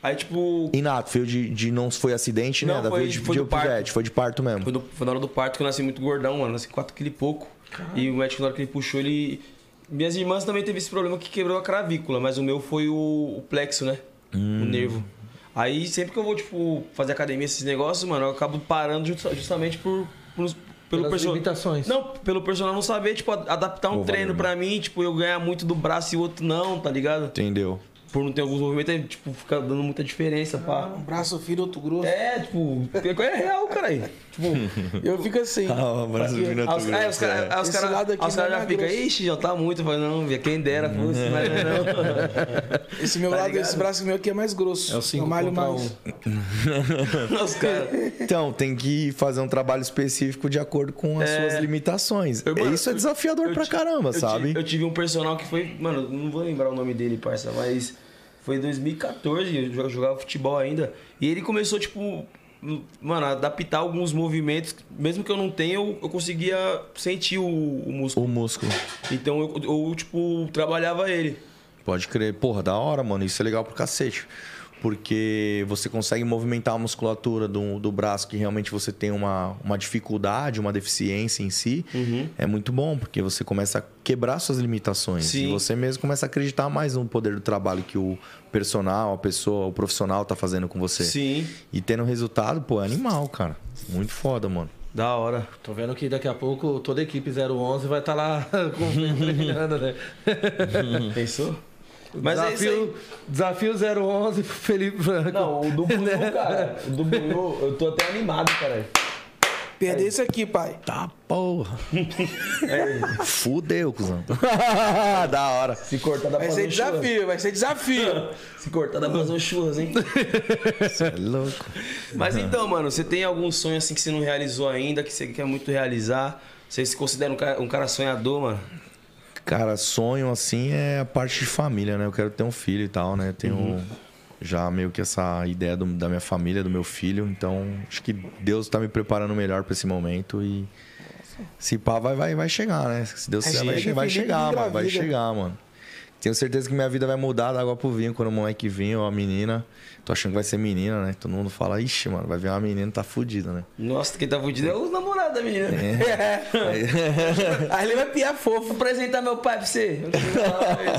Aí, 0.02 0.14
tipo. 0.16 0.70
Inato, 0.74 1.10
veio 1.10 1.24
de, 1.26 1.48
de 1.48 1.70
não 1.70 1.90
foi 1.90 2.12
acidente, 2.12 2.66
Não, 2.66 2.82
né? 2.82 2.90
Foi- 2.90 3.08
de, 3.08 3.18
foi 3.20 3.36
de 3.36 3.42
do 3.42 3.46
parto. 3.48 3.68
pivete, 3.68 3.90
foi 3.92 4.02
de 4.02 4.10
parto 4.10 4.42
mesmo. 4.42 4.62
Foi, 4.64 4.72
do- 4.72 4.80
foi 4.80 5.04
na 5.06 5.12
hora 5.12 5.20
do 5.20 5.28
parto 5.28 5.56
que 5.56 5.62
eu 5.62 5.66
nasci 5.66 5.82
muito 5.82 6.02
gordão, 6.02 6.38
mano. 6.38 6.52
Nasci 6.52 6.68
4 6.68 6.94
kg 6.94 7.06
e 7.06 7.10
pouco. 7.10 7.48
E 7.94 8.10
o 8.10 8.14
médico, 8.14 8.42
na 8.42 8.48
hora 8.48 8.54
que 8.56 8.62
ele 8.62 8.70
puxou, 8.70 9.00
ele. 9.00 9.40
Minhas 9.88 10.14
irmãs 10.16 10.44
também 10.44 10.62
teve 10.62 10.76
esse 10.78 10.90
problema 10.90 11.16
que 11.18 11.30
quebrou 11.30 11.56
a 11.56 11.62
clavícula, 11.62 12.20
mas 12.20 12.36
o 12.36 12.42
meu 12.42 12.60
foi 12.60 12.88
o, 12.88 12.94
o 12.94 13.44
plexo, 13.48 13.84
né? 13.86 13.98
Hum. 14.34 14.62
O 14.62 14.64
nervo. 14.66 15.02
Aí 15.54 15.86
sempre 15.86 16.12
que 16.12 16.18
eu 16.18 16.24
vou, 16.24 16.34
tipo, 16.34 16.84
fazer 16.94 17.12
academia, 17.12 17.44
esses 17.44 17.62
negócios, 17.62 18.08
mano, 18.08 18.26
eu 18.26 18.30
acabo 18.30 18.58
parando 18.58 19.06
justa- 19.06 19.34
justamente 19.34 19.78
por. 19.78 20.06
por 20.36 20.44
pelo 20.88 21.08
limitações. 21.08 21.86
Não, 21.86 22.02
pelo 22.24 22.42
personal 22.42 22.74
não 22.74 22.82
saber, 22.82 23.14
tipo, 23.14 23.30
adaptar 23.32 23.90
um 23.90 23.98
Pô, 23.98 24.04
treino 24.04 24.34
valeu, 24.34 24.36
pra 24.36 24.56
mim, 24.56 24.80
tipo, 24.80 25.02
eu 25.02 25.14
ganhar 25.14 25.38
muito 25.38 25.64
do 25.64 25.74
braço 25.74 26.14
e 26.14 26.18
o 26.18 26.20
outro 26.20 26.44
não, 26.44 26.78
tá 26.78 26.90
ligado? 26.90 27.26
Entendeu? 27.26 27.78
Por 28.12 28.22
não 28.22 28.32
ter 28.32 28.42
alguns 28.42 28.60
movimentos, 28.60 28.94
aí, 28.94 29.02
tipo, 29.02 29.32
fica 29.32 29.60
dando 29.60 29.82
muita 29.82 30.04
diferença, 30.04 30.58
pá. 30.58 30.86
Um 30.86 31.02
braço 31.02 31.38
fino, 31.40 31.62
outro 31.62 31.80
grosso. 31.80 32.06
É, 32.06 32.38
tipo, 32.40 32.88
é 32.94 33.36
real, 33.36 33.66
cara 33.66 33.88
aí. 33.88 34.04
Tipo, 34.34 35.00
Eu 35.06 35.18
fico 35.22 35.38
assim. 35.38 35.66
Ah, 35.70 36.02
o 36.04 36.06
braço 36.08 36.34
Aqui, 36.34 36.44
fino, 36.46 36.64
ó. 36.66 36.72
Aí 36.74 37.08
os, 37.08 37.18
caras 37.18 37.68
cara, 37.70 37.88
lado 37.90 38.12
aqui 38.12 38.22
aí 38.24 38.28
os 38.28 38.34
cara 38.36 38.48
não 38.50 38.56
é 38.56 38.60
já 38.60 38.66
ficam, 38.66 38.86
ixi, 38.86 39.26
já 39.26 39.36
tá 39.36 39.54
muito. 39.54 39.80
Eu 39.80 39.84
falei, 39.84 40.00
não, 40.00 40.26
via 40.26 40.38
quem 40.38 40.60
dera 40.60 40.88
fosse, 40.90 41.20
mas 41.30 41.48
não. 41.64 43.04
Esse 43.04 43.18
meu 43.18 43.30
Tá 43.30 43.36
lado, 43.36 43.46
ligado? 43.48 43.62
esse 43.64 43.76
braço 43.76 44.04
meu 44.04 44.16
aqui 44.16 44.30
é 44.30 44.34
mais 44.34 44.52
grosso. 44.52 44.92
É 44.94 44.96
o 44.98 45.02
5 45.02 45.22
eu 45.24 45.28
malho 45.28 45.52
mais. 45.52 45.92
1. 46.26 47.44
Os 47.44 47.54
caras. 47.54 47.88
Então, 48.20 48.52
tem 48.52 48.74
que 48.74 49.12
fazer 49.12 49.40
um 49.40 49.48
trabalho 49.48 49.82
específico 49.82 50.48
de 50.50 50.58
acordo 50.58 50.92
com 50.92 51.20
as 51.20 51.30
É. 51.30 51.40
suas 51.50 51.60
limitações. 51.60 52.42
Eu, 52.44 52.54
mano, 52.56 52.74
Isso 52.74 52.90
é 52.90 52.94
desafiador 52.94 53.48
eu 53.48 53.54
pra 53.54 53.66
caramba, 53.66 54.08
eu 54.10 54.12
sabe? 54.12 54.52
eu 54.56 54.62
tive 54.62 54.84
um 54.84 54.92
personal 54.92 55.36
que 55.36 55.44
foi, 55.46 55.76
mano, 55.78 56.08
não 56.08 56.30
vou 56.30 56.42
lembrar 56.42 56.70
o 56.70 56.74
nome 56.74 56.94
dele, 56.94 57.16
parça, 57.16 57.52
mas 57.54 57.94
foi 58.42 58.56
em 58.56 58.60
2014, 58.60 59.56
eu 59.56 59.68
jo- 59.70 59.88
jogava 59.88 60.18
futebol 60.18 60.56
ainda. 60.58 60.92
E 61.20 61.28
ele 61.28 61.40
começou, 61.42 61.78
tipo, 61.78 62.26
mano, 63.00 63.26
adaptar 63.26 63.78
alguns 63.78 64.12
movimentos, 64.12 64.74
mesmo 64.90 65.22
que 65.22 65.30
eu 65.30 65.36
não 65.36 65.50
tenha, 65.50 65.74
eu, 65.74 65.98
eu 66.02 66.08
conseguia 66.08 66.56
sentir 66.94 67.38
o, 67.38 67.46
o 67.46 67.92
músculo. 67.92 68.26
O 68.26 68.28
músculo. 68.28 68.72
Então 69.10 69.40
eu, 69.40 69.60
eu, 69.62 69.94
tipo, 69.94 70.48
trabalhava 70.52 71.10
ele. 71.10 71.38
Pode 71.84 72.08
crer. 72.08 72.32
Porra, 72.34 72.62
da 72.62 72.76
hora, 72.76 73.02
mano. 73.02 73.24
Isso 73.24 73.42
é 73.42 73.44
legal 73.44 73.62
pro 73.64 73.74
cacete. 73.74 74.26
Porque 74.84 75.64
você 75.66 75.88
consegue 75.88 76.24
movimentar 76.24 76.74
a 76.74 76.78
musculatura 76.78 77.48
do, 77.48 77.80
do 77.80 77.90
braço 77.90 78.28
que 78.28 78.36
realmente 78.36 78.70
você 78.70 78.92
tem 78.92 79.10
uma, 79.10 79.56
uma 79.64 79.78
dificuldade, 79.78 80.60
uma 80.60 80.70
deficiência 80.70 81.42
em 81.42 81.48
si. 81.48 81.86
Uhum. 81.94 82.28
É 82.36 82.44
muito 82.44 82.70
bom, 82.70 82.98
porque 82.98 83.22
você 83.22 83.42
começa 83.42 83.78
a 83.78 83.82
quebrar 84.04 84.38
suas 84.40 84.58
limitações. 84.58 85.24
Sim. 85.24 85.48
E 85.48 85.50
você 85.50 85.74
mesmo 85.74 86.02
começa 86.02 86.26
a 86.26 86.28
acreditar 86.28 86.68
mais 86.68 86.96
no 86.96 87.06
poder 87.06 87.34
do 87.34 87.40
trabalho 87.40 87.82
que 87.82 87.96
o 87.96 88.18
personal, 88.52 89.14
a 89.14 89.16
pessoa, 89.16 89.68
o 89.68 89.72
profissional 89.72 90.22
tá 90.26 90.36
fazendo 90.36 90.68
com 90.68 90.78
você. 90.78 91.02
Sim, 91.02 91.46
E 91.72 91.80
tendo 91.80 92.04
resultado, 92.04 92.60
pô, 92.60 92.82
é 92.82 92.84
animal, 92.84 93.26
cara. 93.30 93.56
Muito 93.88 94.12
foda, 94.12 94.50
mano. 94.50 94.68
da 94.92 95.16
hora. 95.16 95.48
Tô 95.62 95.72
vendo 95.72 95.94
que 95.94 96.10
daqui 96.10 96.28
a 96.28 96.34
pouco 96.34 96.78
toda 96.78 97.00
a 97.00 97.04
equipe 97.04 97.30
011 97.30 97.86
vai 97.86 98.00
estar 98.00 98.12
lá 98.12 98.46
com 98.76 98.84
né? 99.80 99.94
Pensou? 101.14 101.56
Mas 102.22 102.38
é 102.38 102.52
isso 102.54 102.64
aí. 102.68 102.94
desafio, 103.28 103.74
desafio 103.74 104.02
011 104.04 104.42
pro 104.42 104.54
Felipe 104.54 105.02
Franco. 105.02 105.30
Não, 105.32 105.60
o 105.60 105.70
do 105.70 105.86
Buiu, 105.86 106.00
cara. 106.32 106.76
O 106.86 106.90
do 106.90 107.04
Buiu, 107.04 107.58
eu 107.62 107.76
tô 107.78 107.88
até 107.88 108.08
animado, 108.08 108.50
cara. 108.58 108.86
Perder 109.78 110.06
isso 110.06 110.22
aqui, 110.22 110.46
pai. 110.46 110.78
Tá 110.86 111.10
porra. 111.26 111.76
Fudeu, 113.24 113.92
cuzão. 113.92 114.24
da 115.30 115.48
hora. 115.50 115.74
Se 115.74 115.98
cortar 115.98 116.30
dá 116.30 116.38
pra 116.38 116.46
Vai 116.46 116.48
fazer 116.48 116.62
ser 116.62 116.68
um 116.68 116.70
churras. 116.70 117.00
desafio, 117.00 117.26
vai 117.26 117.38
ser 117.38 117.52
desafio. 117.52 118.28
Se 118.58 118.70
cortar 118.70 119.00
dá 119.00 119.10
pra 119.10 119.18
fazer 119.18 119.32
um 119.32 119.38
churras, 119.38 119.78
hein? 119.78 119.92
É 121.00 121.20
louco. 121.20 121.64
Mas 122.14 122.36
então, 122.36 122.68
mano, 122.68 122.90
você 122.90 123.02
tem 123.02 123.24
algum 123.24 123.50
sonho 123.50 123.76
assim 123.76 123.94
que 123.94 124.00
você 124.00 124.10
não 124.12 124.20
realizou 124.20 124.68
ainda, 124.68 125.02
que 125.02 125.12
você 125.12 125.26
quer 125.26 125.44
muito 125.44 125.70
realizar? 125.70 126.40
Você 126.68 126.86
se 126.86 126.96
considera 126.96 127.32
um 127.32 127.36
cara, 127.36 127.60
um 127.60 127.68
cara 127.68 127.88
sonhador, 127.88 128.40
mano? 128.40 128.60
Cara, 129.44 129.76
sonho 129.76 130.30
assim 130.30 130.70
é 130.70 131.00
a 131.00 131.04
parte 131.04 131.40
de 131.40 131.46
família, 131.46 131.98
né? 131.98 132.06
Eu 132.06 132.12
quero 132.12 132.30
ter 132.30 132.42
um 132.42 132.50
filho 132.50 132.84
e 132.84 132.88
tal, 132.88 133.16
né? 133.16 133.32
Tenho 133.36 133.78
já 134.40 134.70
meio 134.70 134.90
que 134.90 135.00
essa 135.00 135.46
ideia 135.46 135.76
do- 135.76 135.84
da 135.86 136.08
minha 136.08 136.20
família, 136.20 136.62
do 136.62 136.70
meu 136.70 136.82
filho. 136.84 137.26
Então, 137.26 137.62
acho 137.88 138.02
que 138.02 138.14
Deus 138.40 138.68
tá 138.68 138.78
me 138.80 138.88
preparando 138.88 139.34
melhor 139.34 139.62
pra 139.64 139.72
esse 139.72 139.86
momento 139.86 140.42
e 140.42 140.66
se 141.58 141.76
pá, 141.78 141.98
vai, 141.98 142.14
vai, 142.14 142.34
vai 142.34 142.48
chegar, 142.48 142.88
né? 142.88 143.04
Se 143.04 143.30
Deus 143.30 143.44
quiser, 143.44 143.64
vai, 143.64 143.74
vai 143.92 144.08
Felipe 144.08 144.10
chegar, 144.22 144.52
mano. 144.52 144.70
Vai 144.72 144.88
chegar, 144.88 145.34
mano. 145.34 145.58
Tenho 146.24 146.34
certeza 146.34 146.66
que 146.70 146.74
minha 146.74 146.88
vida 146.88 147.06
vai 147.06 147.16
mudar 147.16 147.52
da 147.52 147.60
água 147.60 147.76
pro 147.76 147.90
vinho 147.90 148.14
quando 148.14 148.28
o 148.28 148.32
moleque 148.32 148.66
vir 148.66 148.96
ou 148.96 149.04
a 149.06 149.12
menina. 149.12 149.62
Tô 150.06 150.14
achando 150.14 150.30
que 150.32 150.36
vai 150.36 150.42
ser 150.42 150.56
menina, 150.56 151.04
né? 151.04 151.14
Todo 151.20 151.30
mundo 151.32 151.50
fala, 151.50 151.82
ixi, 151.82 152.08
mano, 152.08 152.26
vai 152.26 152.38
vir 152.38 152.48
uma 152.48 152.60
menina, 152.60 152.90
tá 152.90 153.02
fudida, 153.02 153.52
né? 153.52 153.62
Nossa, 153.78 154.16
quem 154.16 154.26
tá 154.26 154.40
fudido 154.40 154.66
é 154.70 154.74
os 154.74 154.90
namorados 154.90 155.34
da 155.34 155.42
menina. 155.42 155.68
Aí 157.70 157.84
ele 157.84 157.94
vai 157.96 158.06
piar 158.06 158.32
fofo. 158.34 158.68
Vou 158.68 158.76
apresentar 158.76 159.20
meu 159.20 159.36
pai 159.36 159.58
pra 159.58 159.66
você. 159.66 160.00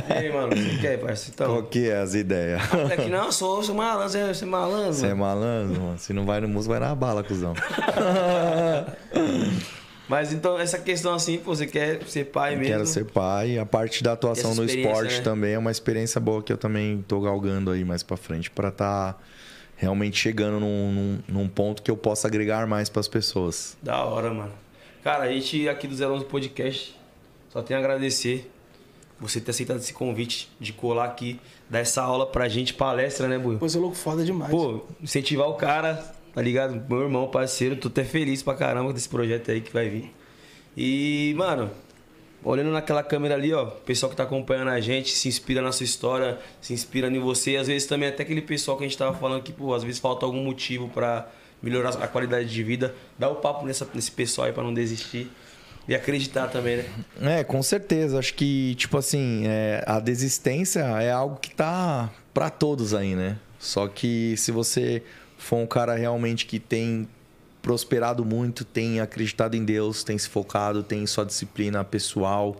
E 0.09 0.13
aí, 0.13 0.31
mano, 0.31 0.53
o 0.53 0.55
que 0.55 0.77
quer, 0.77 0.99
parceiro? 0.99 1.35
Qual 1.37 1.49
Então, 1.57 1.69
que 1.71 1.89
é 1.89 1.97
as 1.97 2.13
ideias? 2.13 2.61
aqui 2.93 3.09
não, 3.09 3.31
sou, 3.31 3.63
sou 3.63 3.73
malandro, 3.73 4.07
você 4.09 4.19
é- 4.19 4.43
é 4.43 4.45
malandro. 4.45 4.93
Você 4.93 5.07
é 5.07 5.13
malandro, 5.15 5.81
mano. 5.81 5.97
Se 5.97 6.13
não 6.13 6.23
vai 6.23 6.39
no 6.39 6.47
músico, 6.47 6.71
vai 6.71 6.79
na 6.87 6.93
bala, 6.93 7.23
cuzão. 7.23 7.55
Mas 10.07 10.31
então, 10.31 10.59
essa 10.59 10.77
questão 10.77 11.13
assim, 11.13 11.37
pô, 11.37 11.55
você 11.55 11.65
quer 11.65 12.03
ser 12.03 12.25
pai 12.25 12.55
mesmo? 12.55 12.73
Quero 12.73 12.85
ser 12.85 13.05
pai. 13.05 13.57
A 13.57 13.65
parte 13.65 14.03
da 14.03 14.13
atuação 14.13 14.53
no 14.53 14.63
esporte 14.63 15.17
né? 15.17 15.21
também 15.21 15.53
é 15.53 15.57
uma 15.57 15.71
experiência 15.71 16.21
boa 16.21 16.43
que 16.43 16.53
eu 16.53 16.57
também 16.57 17.03
tô 17.07 17.19
galgando 17.21 17.71
aí 17.71 17.83
mais 17.83 18.03
pra 18.03 18.15
frente 18.15 18.51
pra 18.51 18.71
tá 18.71 19.15
realmente 19.75 20.17
chegando 20.17 20.59
num, 20.59 20.91
num, 20.91 21.19
num 21.27 21.49
ponto 21.49 21.81
que 21.81 21.91
eu 21.91 21.97
possa 21.97 22.27
agregar 22.27 22.67
mais 22.67 22.87
pras 22.87 23.07
pessoas. 23.07 23.75
Da 23.81 24.03
hora, 24.03 24.33
mano. 24.33 24.53
Cara, 25.03 25.25
a 25.25 25.31
gente 25.31 25.67
aqui 25.67 25.87
do 25.87 25.95
011 25.95 26.25
Podcast 26.25 26.95
só 27.49 27.61
tem 27.61 27.75
a 27.75 27.79
agradecer 27.79 28.51
você 29.19 29.39
ter 29.39 29.51
aceitado 29.51 29.77
esse 29.77 29.93
convite 29.93 30.49
de 30.59 30.73
colar 30.73 31.05
aqui, 31.05 31.39
dar 31.69 31.79
essa 31.79 32.01
aula 32.01 32.25
pra 32.27 32.49
gente, 32.49 32.73
palestra, 32.73 33.27
né, 33.27 33.37
Buio? 33.37 33.57
Pô, 33.57 33.67
você 33.67 33.77
é 33.77 33.81
louco 33.81 33.95
foda 33.95 34.25
demais. 34.25 34.51
Pô, 34.51 34.83
incentivar 35.01 35.47
o 35.47 35.53
cara, 35.53 36.03
tá 36.35 36.41
ligado? 36.41 36.83
Meu 36.89 37.03
irmão, 37.03 37.29
parceiro, 37.29 37.77
tô 37.77 37.87
até 37.87 38.03
feliz 38.03 38.43
pra 38.43 38.53
caramba 38.55 38.91
desse 38.91 39.07
projeto 39.07 39.49
aí 39.49 39.61
que 39.61 39.71
vai 39.71 39.87
vir. 39.87 40.13
E, 40.75 41.33
mano, 41.37 41.71
olhando 42.43 42.71
naquela 42.71 43.01
câmera 43.01 43.35
ali, 43.35 43.53
ó, 43.53 43.63
o 43.63 43.71
pessoal 43.71 44.09
que 44.09 44.17
tá 44.17 44.23
acompanhando 44.23 44.69
a 44.69 44.81
gente 44.81 45.11
se 45.11 45.29
inspira 45.29 45.61
na 45.61 45.71
sua 45.71 45.85
história, 45.85 46.37
se 46.59 46.73
inspira 46.73 47.07
em 47.07 47.19
você. 47.19 47.51
E 47.51 47.57
às 47.57 47.67
vezes 47.67 47.87
também 47.87 48.09
até 48.09 48.23
aquele 48.23 48.41
pessoal 48.41 48.75
que 48.77 48.83
a 48.83 48.87
gente 48.87 48.97
tava 48.97 49.17
falando 49.17 49.41
que, 49.43 49.53
pô, 49.53 49.73
às 49.73 49.83
vezes 49.83 49.97
falta 49.97 50.25
algum 50.25 50.43
motivo 50.43 50.89
pra 50.89 51.25
melhorar 51.63 51.91
a 51.91 52.07
qualidade 52.07 52.49
de 52.49 52.63
vida. 52.63 52.93
Dá 53.17 53.29
o 53.29 53.35
papo 53.35 53.65
nessa, 53.65 53.87
nesse 53.93 54.11
pessoal 54.11 54.47
aí 54.47 54.53
pra 54.53 54.61
não 54.61 54.73
desistir. 54.73 55.31
E 55.87 55.95
acreditar 55.95 56.47
também, 56.47 56.77
né? 56.77 56.85
É, 57.39 57.43
com 57.43 57.61
certeza. 57.61 58.17
Acho 58.17 58.33
que, 58.33 58.73
tipo 58.75 58.97
assim, 58.97 59.43
é, 59.45 59.83
a 59.85 59.99
desistência 59.99 60.79
é 60.79 61.11
algo 61.11 61.37
que 61.37 61.53
tá 61.53 62.11
pra 62.33 62.49
todos 62.49 62.93
aí, 62.93 63.15
né? 63.15 63.37
Só 63.59 63.87
que 63.87 64.35
se 64.35 64.51
você 64.51 65.03
for 65.45 65.57
um 65.57 65.67
cara 65.67 65.95
realmente 65.95 66.47
que 66.47 66.59
tem 66.59 67.07
prosperado 67.61 68.25
muito, 68.25 68.65
tem 68.65 68.99
acreditado 68.99 69.55
em 69.55 69.63
Deus, 69.63 70.03
tem 70.03 70.17
se 70.17 70.27
focado, 70.27 70.81
tem 70.81 71.05
sua 71.05 71.23
disciplina 71.23 71.83
pessoal, 71.83 72.59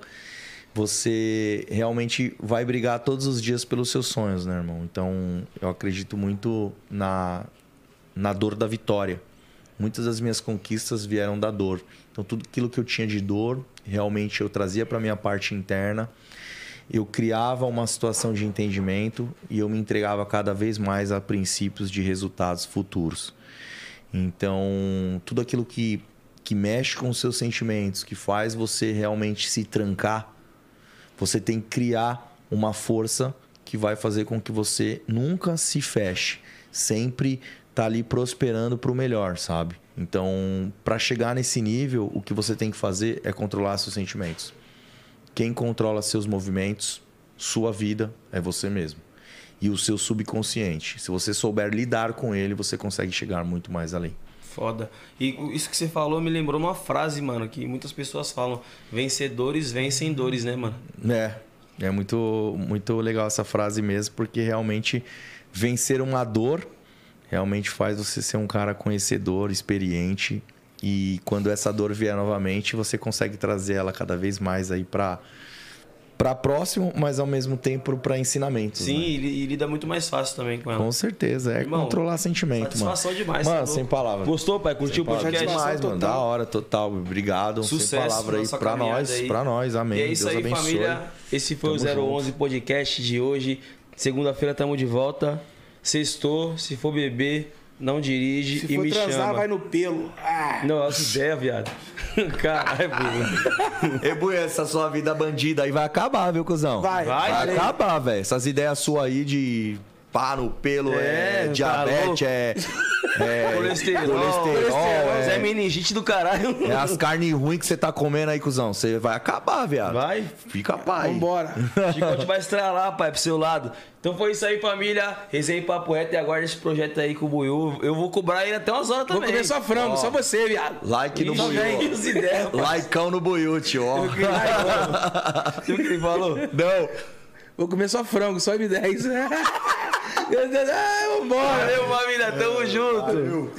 você 0.71 1.65
realmente 1.67 2.35
vai 2.39 2.63
brigar 2.63 2.99
todos 2.99 3.25
os 3.25 3.41
dias 3.41 3.65
pelos 3.65 3.89
seus 3.89 4.05
sonhos, 4.07 4.45
né, 4.45 4.57
irmão? 4.57 4.81
Então, 4.83 5.47
eu 5.59 5.69
acredito 5.69 6.15
muito 6.15 6.71
na, 6.89 7.45
na 8.15 8.33
dor 8.33 8.55
da 8.55 8.67
vitória. 8.67 9.19
muitas 9.77 10.05
das 10.05 10.19
minhas 10.19 10.39
conquistas 10.39 11.05
vieram 11.05 11.39
da 11.39 11.51
dor. 11.51 11.81
Então 12.11 12.23
tudo 12.23 12.45
aquilo 12.47 12.69
que 12.69 12.79
eu 12.79 12.83
tinha 12.83 13.05
de 13.05 13.19
dor, 13.19 13.63
realmente 13.83 14.41
eu 14.41 14.49
trazia 14.49 14.85
para 14.85 14.99
minha 14.99 15.15
parte 15.15 15.53
interna. 15.53 16.09
Eu 16.91 17.05
criava 17.05 17.65
uma 17.65 17.87
situação 17.87 18.33
de 18.33 18.45
entendimento 18.45 19.29
e 19.49 19.59
eu 19.59 19.67
me 19.67 19.77
entregava 19.77 20.25
cada 20.25 20.53
vez 20.53 20.77
mais 20.77 21.11
a 21.11 21.19
princípios 21.19 21.89
de 21.89 22.01
resultados 22.01 22.63
futuros. 22.63 23.33
Então, 24.13 25.21
tudo 25.25 25.41
aquilo 25.41 25.65
que, 25.65 26.01
que 26.43 26.53
mexe 26.53 26.95
com 26.95 27.09
os 27.09 27.19
seus 27.19 27.37
sentimentos, 27.37 28.03
que 28.03 28.15
faz 28.15 28.53
você 28.53 28.91
realmente 28.91 29.49
se 29.49 29.65
trancar, 29.65 30.33
você 31.17 31.39
tem 31.39 31.59
que 31.59 31.67
criar 31.67 32.37
uma 32.51 32.71
força 32.71 33.35
que 33.63 33.77
vai 33.77 33.95
fazer 33.95 34.25
com 34.25 34.39
que 34.39 34.51
você 34.51 35.01
nunca 35.07 35.57
se 35.57 35.81
feche, 35.81 36.39
sempre 36.71 37.41
tá 37.73 37.85
ali 37.85 38.03
prosperando 38.03 38.77
para 38.77 38.91
o 38.91 38.95
melhor, 38.95 39.37
sabe? 39.37 39.75
Então, 39.97 40.71
para 40.83 40.99
chegar 40.99 41.35
nesse 41.35 41.61
nível, 41.61 42.09
o 42.13 42.21
que 42.21 42.33
você 42.33 42.55
tem 42.55 42.71
que 42.71 42.77
fazer 42.77 43.21
é 43.23 43.33
controlar 43.33 43.77
seus 43.77 43.93
sentimentos. 43.93 44.53
Quem 45.35 45.53
controla 45.53 46.01
seus 46.01 46.25
movimentos, 46.25 47.01
sua 47.35 47.71
vida, 47.71 48.13
é 48.31 48.39
você 48.39 48.69
mesmo. 48.69 49.01
E 49.61 49.69
o 49.69 49.77
seu 49.77 49.97
subconsciente. 49.97 50.99
Se 50.99 51.11
você 51.11 51.33
souber 51.33 51.69
lidar 51.69 52.13
com 52.13 52.33
ele, 52.33 52.53
você 52.53 52.77
consegue 52.77 53.11
chegar 53.11 53.43
muito 53.43 53.71
mais 53.71 53.93
além. 53.93 54.15
Foda. 54.41 54.89
E 55.19 55.37
isso 55.53 55.69
que 55.69 55.75
você 55.75 55.89
falou 55.89 56.21
me 56.21 56.29
lembrou 56.29 56.59
uma 56.59 56.73
frase, 56.73 57.21
mano, 57.21 57.47
que 57.49 57.67
muitas 57.67 57.91
pessoas 57.91 58.31
falam: 58.31 58.61
vencedores 58.89 59.71
vencem 59.71 60.13
dores, 60.13 60.45
né, 60.45 60.55
mano? 60.55 60.75
É, 61.09 61.35
é 61.81 61.91
muito, 61.91 62.55
muito 62.57 62.95
legal 63.01 63.27
essa 63.27 63.43
frase 63.43 63.81
mesmo, 63.81 64.15
porque 64.15 64.41
realmente 64.41 65.03
vencer 65.51 65.99
uma 66.01 66.23
dor 66.23 66.65
realmente 67.29 67.69
faz 67.69 67.97
você 67.97 68.21
ser 68.21 68.37
um 68.37 68.47
cara 68.47 68.73
conhecedor, 68.73 69.51
experiente. 69.51 70.41
E 70.87 71.19
quando 71.25 71.49
essa 71.49 71.73
dor 71.73 71.91
vier 71.93 72.15
novamente, 72.15 72.75
você 72.75 72.95
consegue 72.95 73.37
trazer 73.37 73.73
ela 73.73 73.91
cada 73.91 74.15
vez 74.15 74.37
mais 74.37 74.71
aí 74.71 74.83
para 74.83 75.19
para 76.17 76.33
próximo, 76.33 76.93
mas 76.95 77.19
ao 77.19 77.25
mesmo 77.27 77.57
tempo 77.57 77.97
para 77.97 78.17
ensinamentos. 78.17 78.81
Sim, 78.83 78.97
né? 78.97 79.03
e, 79.05 79.17
li- 79.17 79.43
e 79.43 79.45
lida 79.47 79.67
muito 79.67 79.85
mais 79.85 80.07
fácil 80.07 80.33
também 80.37 80.61
com 80.61 80.71
ela. 80.71 80.81
Com 80.81 80.89
certeza, 80.89 81.51
é 81.53 81.59
Irmão, 81.61 81.81
controlar 81.83 82.17
sentimento, 82.17 82.77
satisfação 82.77 83.11
mano. 83.11 83.25
demais, 83.25 83.45
Mano, 83.47 83.59
tá 83.59 83.65
sem 83.65 83.83
palavras. 83.85 84.25
Gostou, 84.25 84.57
pai? 84.57 84.75
Curtiu 84.75 85.03
o 85.03 85.05
podcast? 85.05 85.39
demais, 85.45 85.81
mano. 85.81 85.95
total. 85.95 85.97
Da 85.97 86.17
hora, 86.19 86.45
total. 86.45 86.93
Obrigado. 86.93 87.63
Sucesso 87.63 87.87
sem 87.89 87.99
palavra 87.99 88.37
aí 88.39 88.47
caminhada 88.47 88.99
nós, 89.01 89.21
pra 89.27 89.43
nós. 89.43 89.75
Amém. 89.75 89.99
E 89.99 90.01
é 90.03 90.07
isso 90.07 90.23
Deus 90.23 90.35
aí, 90.37 90.41
abençoe. 90.41 90.63
família. 90.63 91.03
Esse 91.33 91.53
foi 91.55 91.77
Tamo 91.79 92.01
o 92.01 92.13
011 92.15 92.31
Podcast 92.31 93.03
de 93.03 93.19
hoje. 93.19 93.59
Segunda-feira 93.97 94.53
tamo 94.55 94.77
de 94.77 94.85
volta. 94.85 95.41
Sextou, 95.83 96.57
se 96.57 96.77
for 96.77 96.93
beber, 96.93 97.53
não 97.79 97.99
dirige 97.99 98.65
Se 98.67 98.73
e 98.73 98.77
me 98.77 98.89
transar, 98.89 99.11
chama. 99.27 99.33
vai 99.33 99.47
no 99.47 99.59
pelo. 99.59 100.11
Ah. 100.23 100.61
Não, 100.63 100.83
essa 100.87 101.17
ideia, 101.17 101.35
viado. 101.35 101.71
Caralho, 102.41 102.89
Bruno. 102.89 103.99
Ei, 104.03 104.15
Buia, 104.15 104.39
essa 104.39 104.65
sua 104.65 104.89
vida 104.89 105.13
bandida 105.13 105.63
aí 105.63 105.71
vai 105.71 105.83
acabar, 105.83 106.31
viu, 106.31 106.45
cuzão? 106.45 106.81
Vai, 106.81 107.05
Vai, 107.05 107.29
Vai 107.31 107.39
falei. 107.39 107.55
acabar, 107.57 107.99
velho. 107.99 108.21
Essas 108.21 108.45
ideias 108.45 108.79
suas 108.79 109.05
aí 109.05 109.25
de 109.25 109.77
pá 110.15 110.33
no 110.37 110.49
pelo, 110.49 110.93
É, 110.97 111.41
é, 111.43 111.45
tá 111.47 111.51
diabetes, 111.51 112.07
louco. 112.07 112.23
é, 112.23 112.55
é 113.19 113.51
Colesterol. 113.53 114.07
colesterol, 114.07 115.23
Zé 115.25 115.35
é, 115.35 115.39
meningite 115.39 115.93
do 115.93 116.01
caralho. 116.01 116.55
é 116.71 116.73
as 116.73 116.95
carnes 116.95 117.33
ruins 117.33 117.59
que 117.59 117.65
você 117.65 117.75
tá 117.75 117.91
comendo 117.91 118.31
aí, 118.31 118.39
cuzão. 118.39 118.73
Você 118.73 118.97
vai 118.97 119.13
acabar, 119.13 119.65
viado. 119.65 119.93
Vai. 119.95 120.23
Fica 120.47 120.77
pai. 120.77 121.11
Vambora. 121.11 121.53
Chicote 121.93 122.25
vai 122.25 122.39
estralar, 122.39 122.95
pai, 122.95 123.11
pro 123.11 123.19
seu 123.19 123.37
lado. 123.37 123.73
Então 123.99 124.15
foi 124.17 124.31
isso 124.31 124.45
aí, 124.45 124.57
família. 124.61 125.17
Resenha 125.29 125.59
em 125.59 125.63
Papo 125.63 125.91
Reto 125.91 126.13
e 126.13 126.17
aguarda 126.17 126.45
esse 126.45 126.55
projeto 126.55 126.97
aí 127.01 127.13
com 127.13 127.25
o 127.25 127.29
Buiu. 127.29 127.77
Eu 127.83 127.93
vou 127.93 128.09
cobrar 128.09 128.45
ele 128.45 128.55
até 128.55 128.71
umas 128.71 128.89
horas 128.89 129.05
Vou 129.07 129.17
também. 129.17 129.31
comer 129.31 129.43
só 129.43 129.59
frango, 129.59 129.97
só 129.97 130.09
você, 130.09 130.47
viado. 130.47 130.75
Like 130.81 131.25
no 131.25 131.33
Ixi, 131.33 132.13
pai. 132.53 132.77
Likeão 132.77 133.11
no 133.11 133.19
Buiute, 133.19 133.77
ó. 133.79 134.03
Viu 135.65 135.75
o 135.75 135.77
que 135.77 135.85
ele 135.87 135.99
falou? 135.99 136.37
Não. 136.37 136.89
Vou 137.57 137.67
comer 137.67 137.89
só 137.89 138.03
frango, 138.03 138.39
só 138.39 138.53
M10. 138.53 139.05
Meu 140.29 140.49
Deus, 140.49 140.69
ah, 140.69 141.17
vambora. 141.19 141.41
Valeu, 141.41 141.87
família. 141.87 142.31
Tamo 142.31 142.65
junto. 142.65 143.51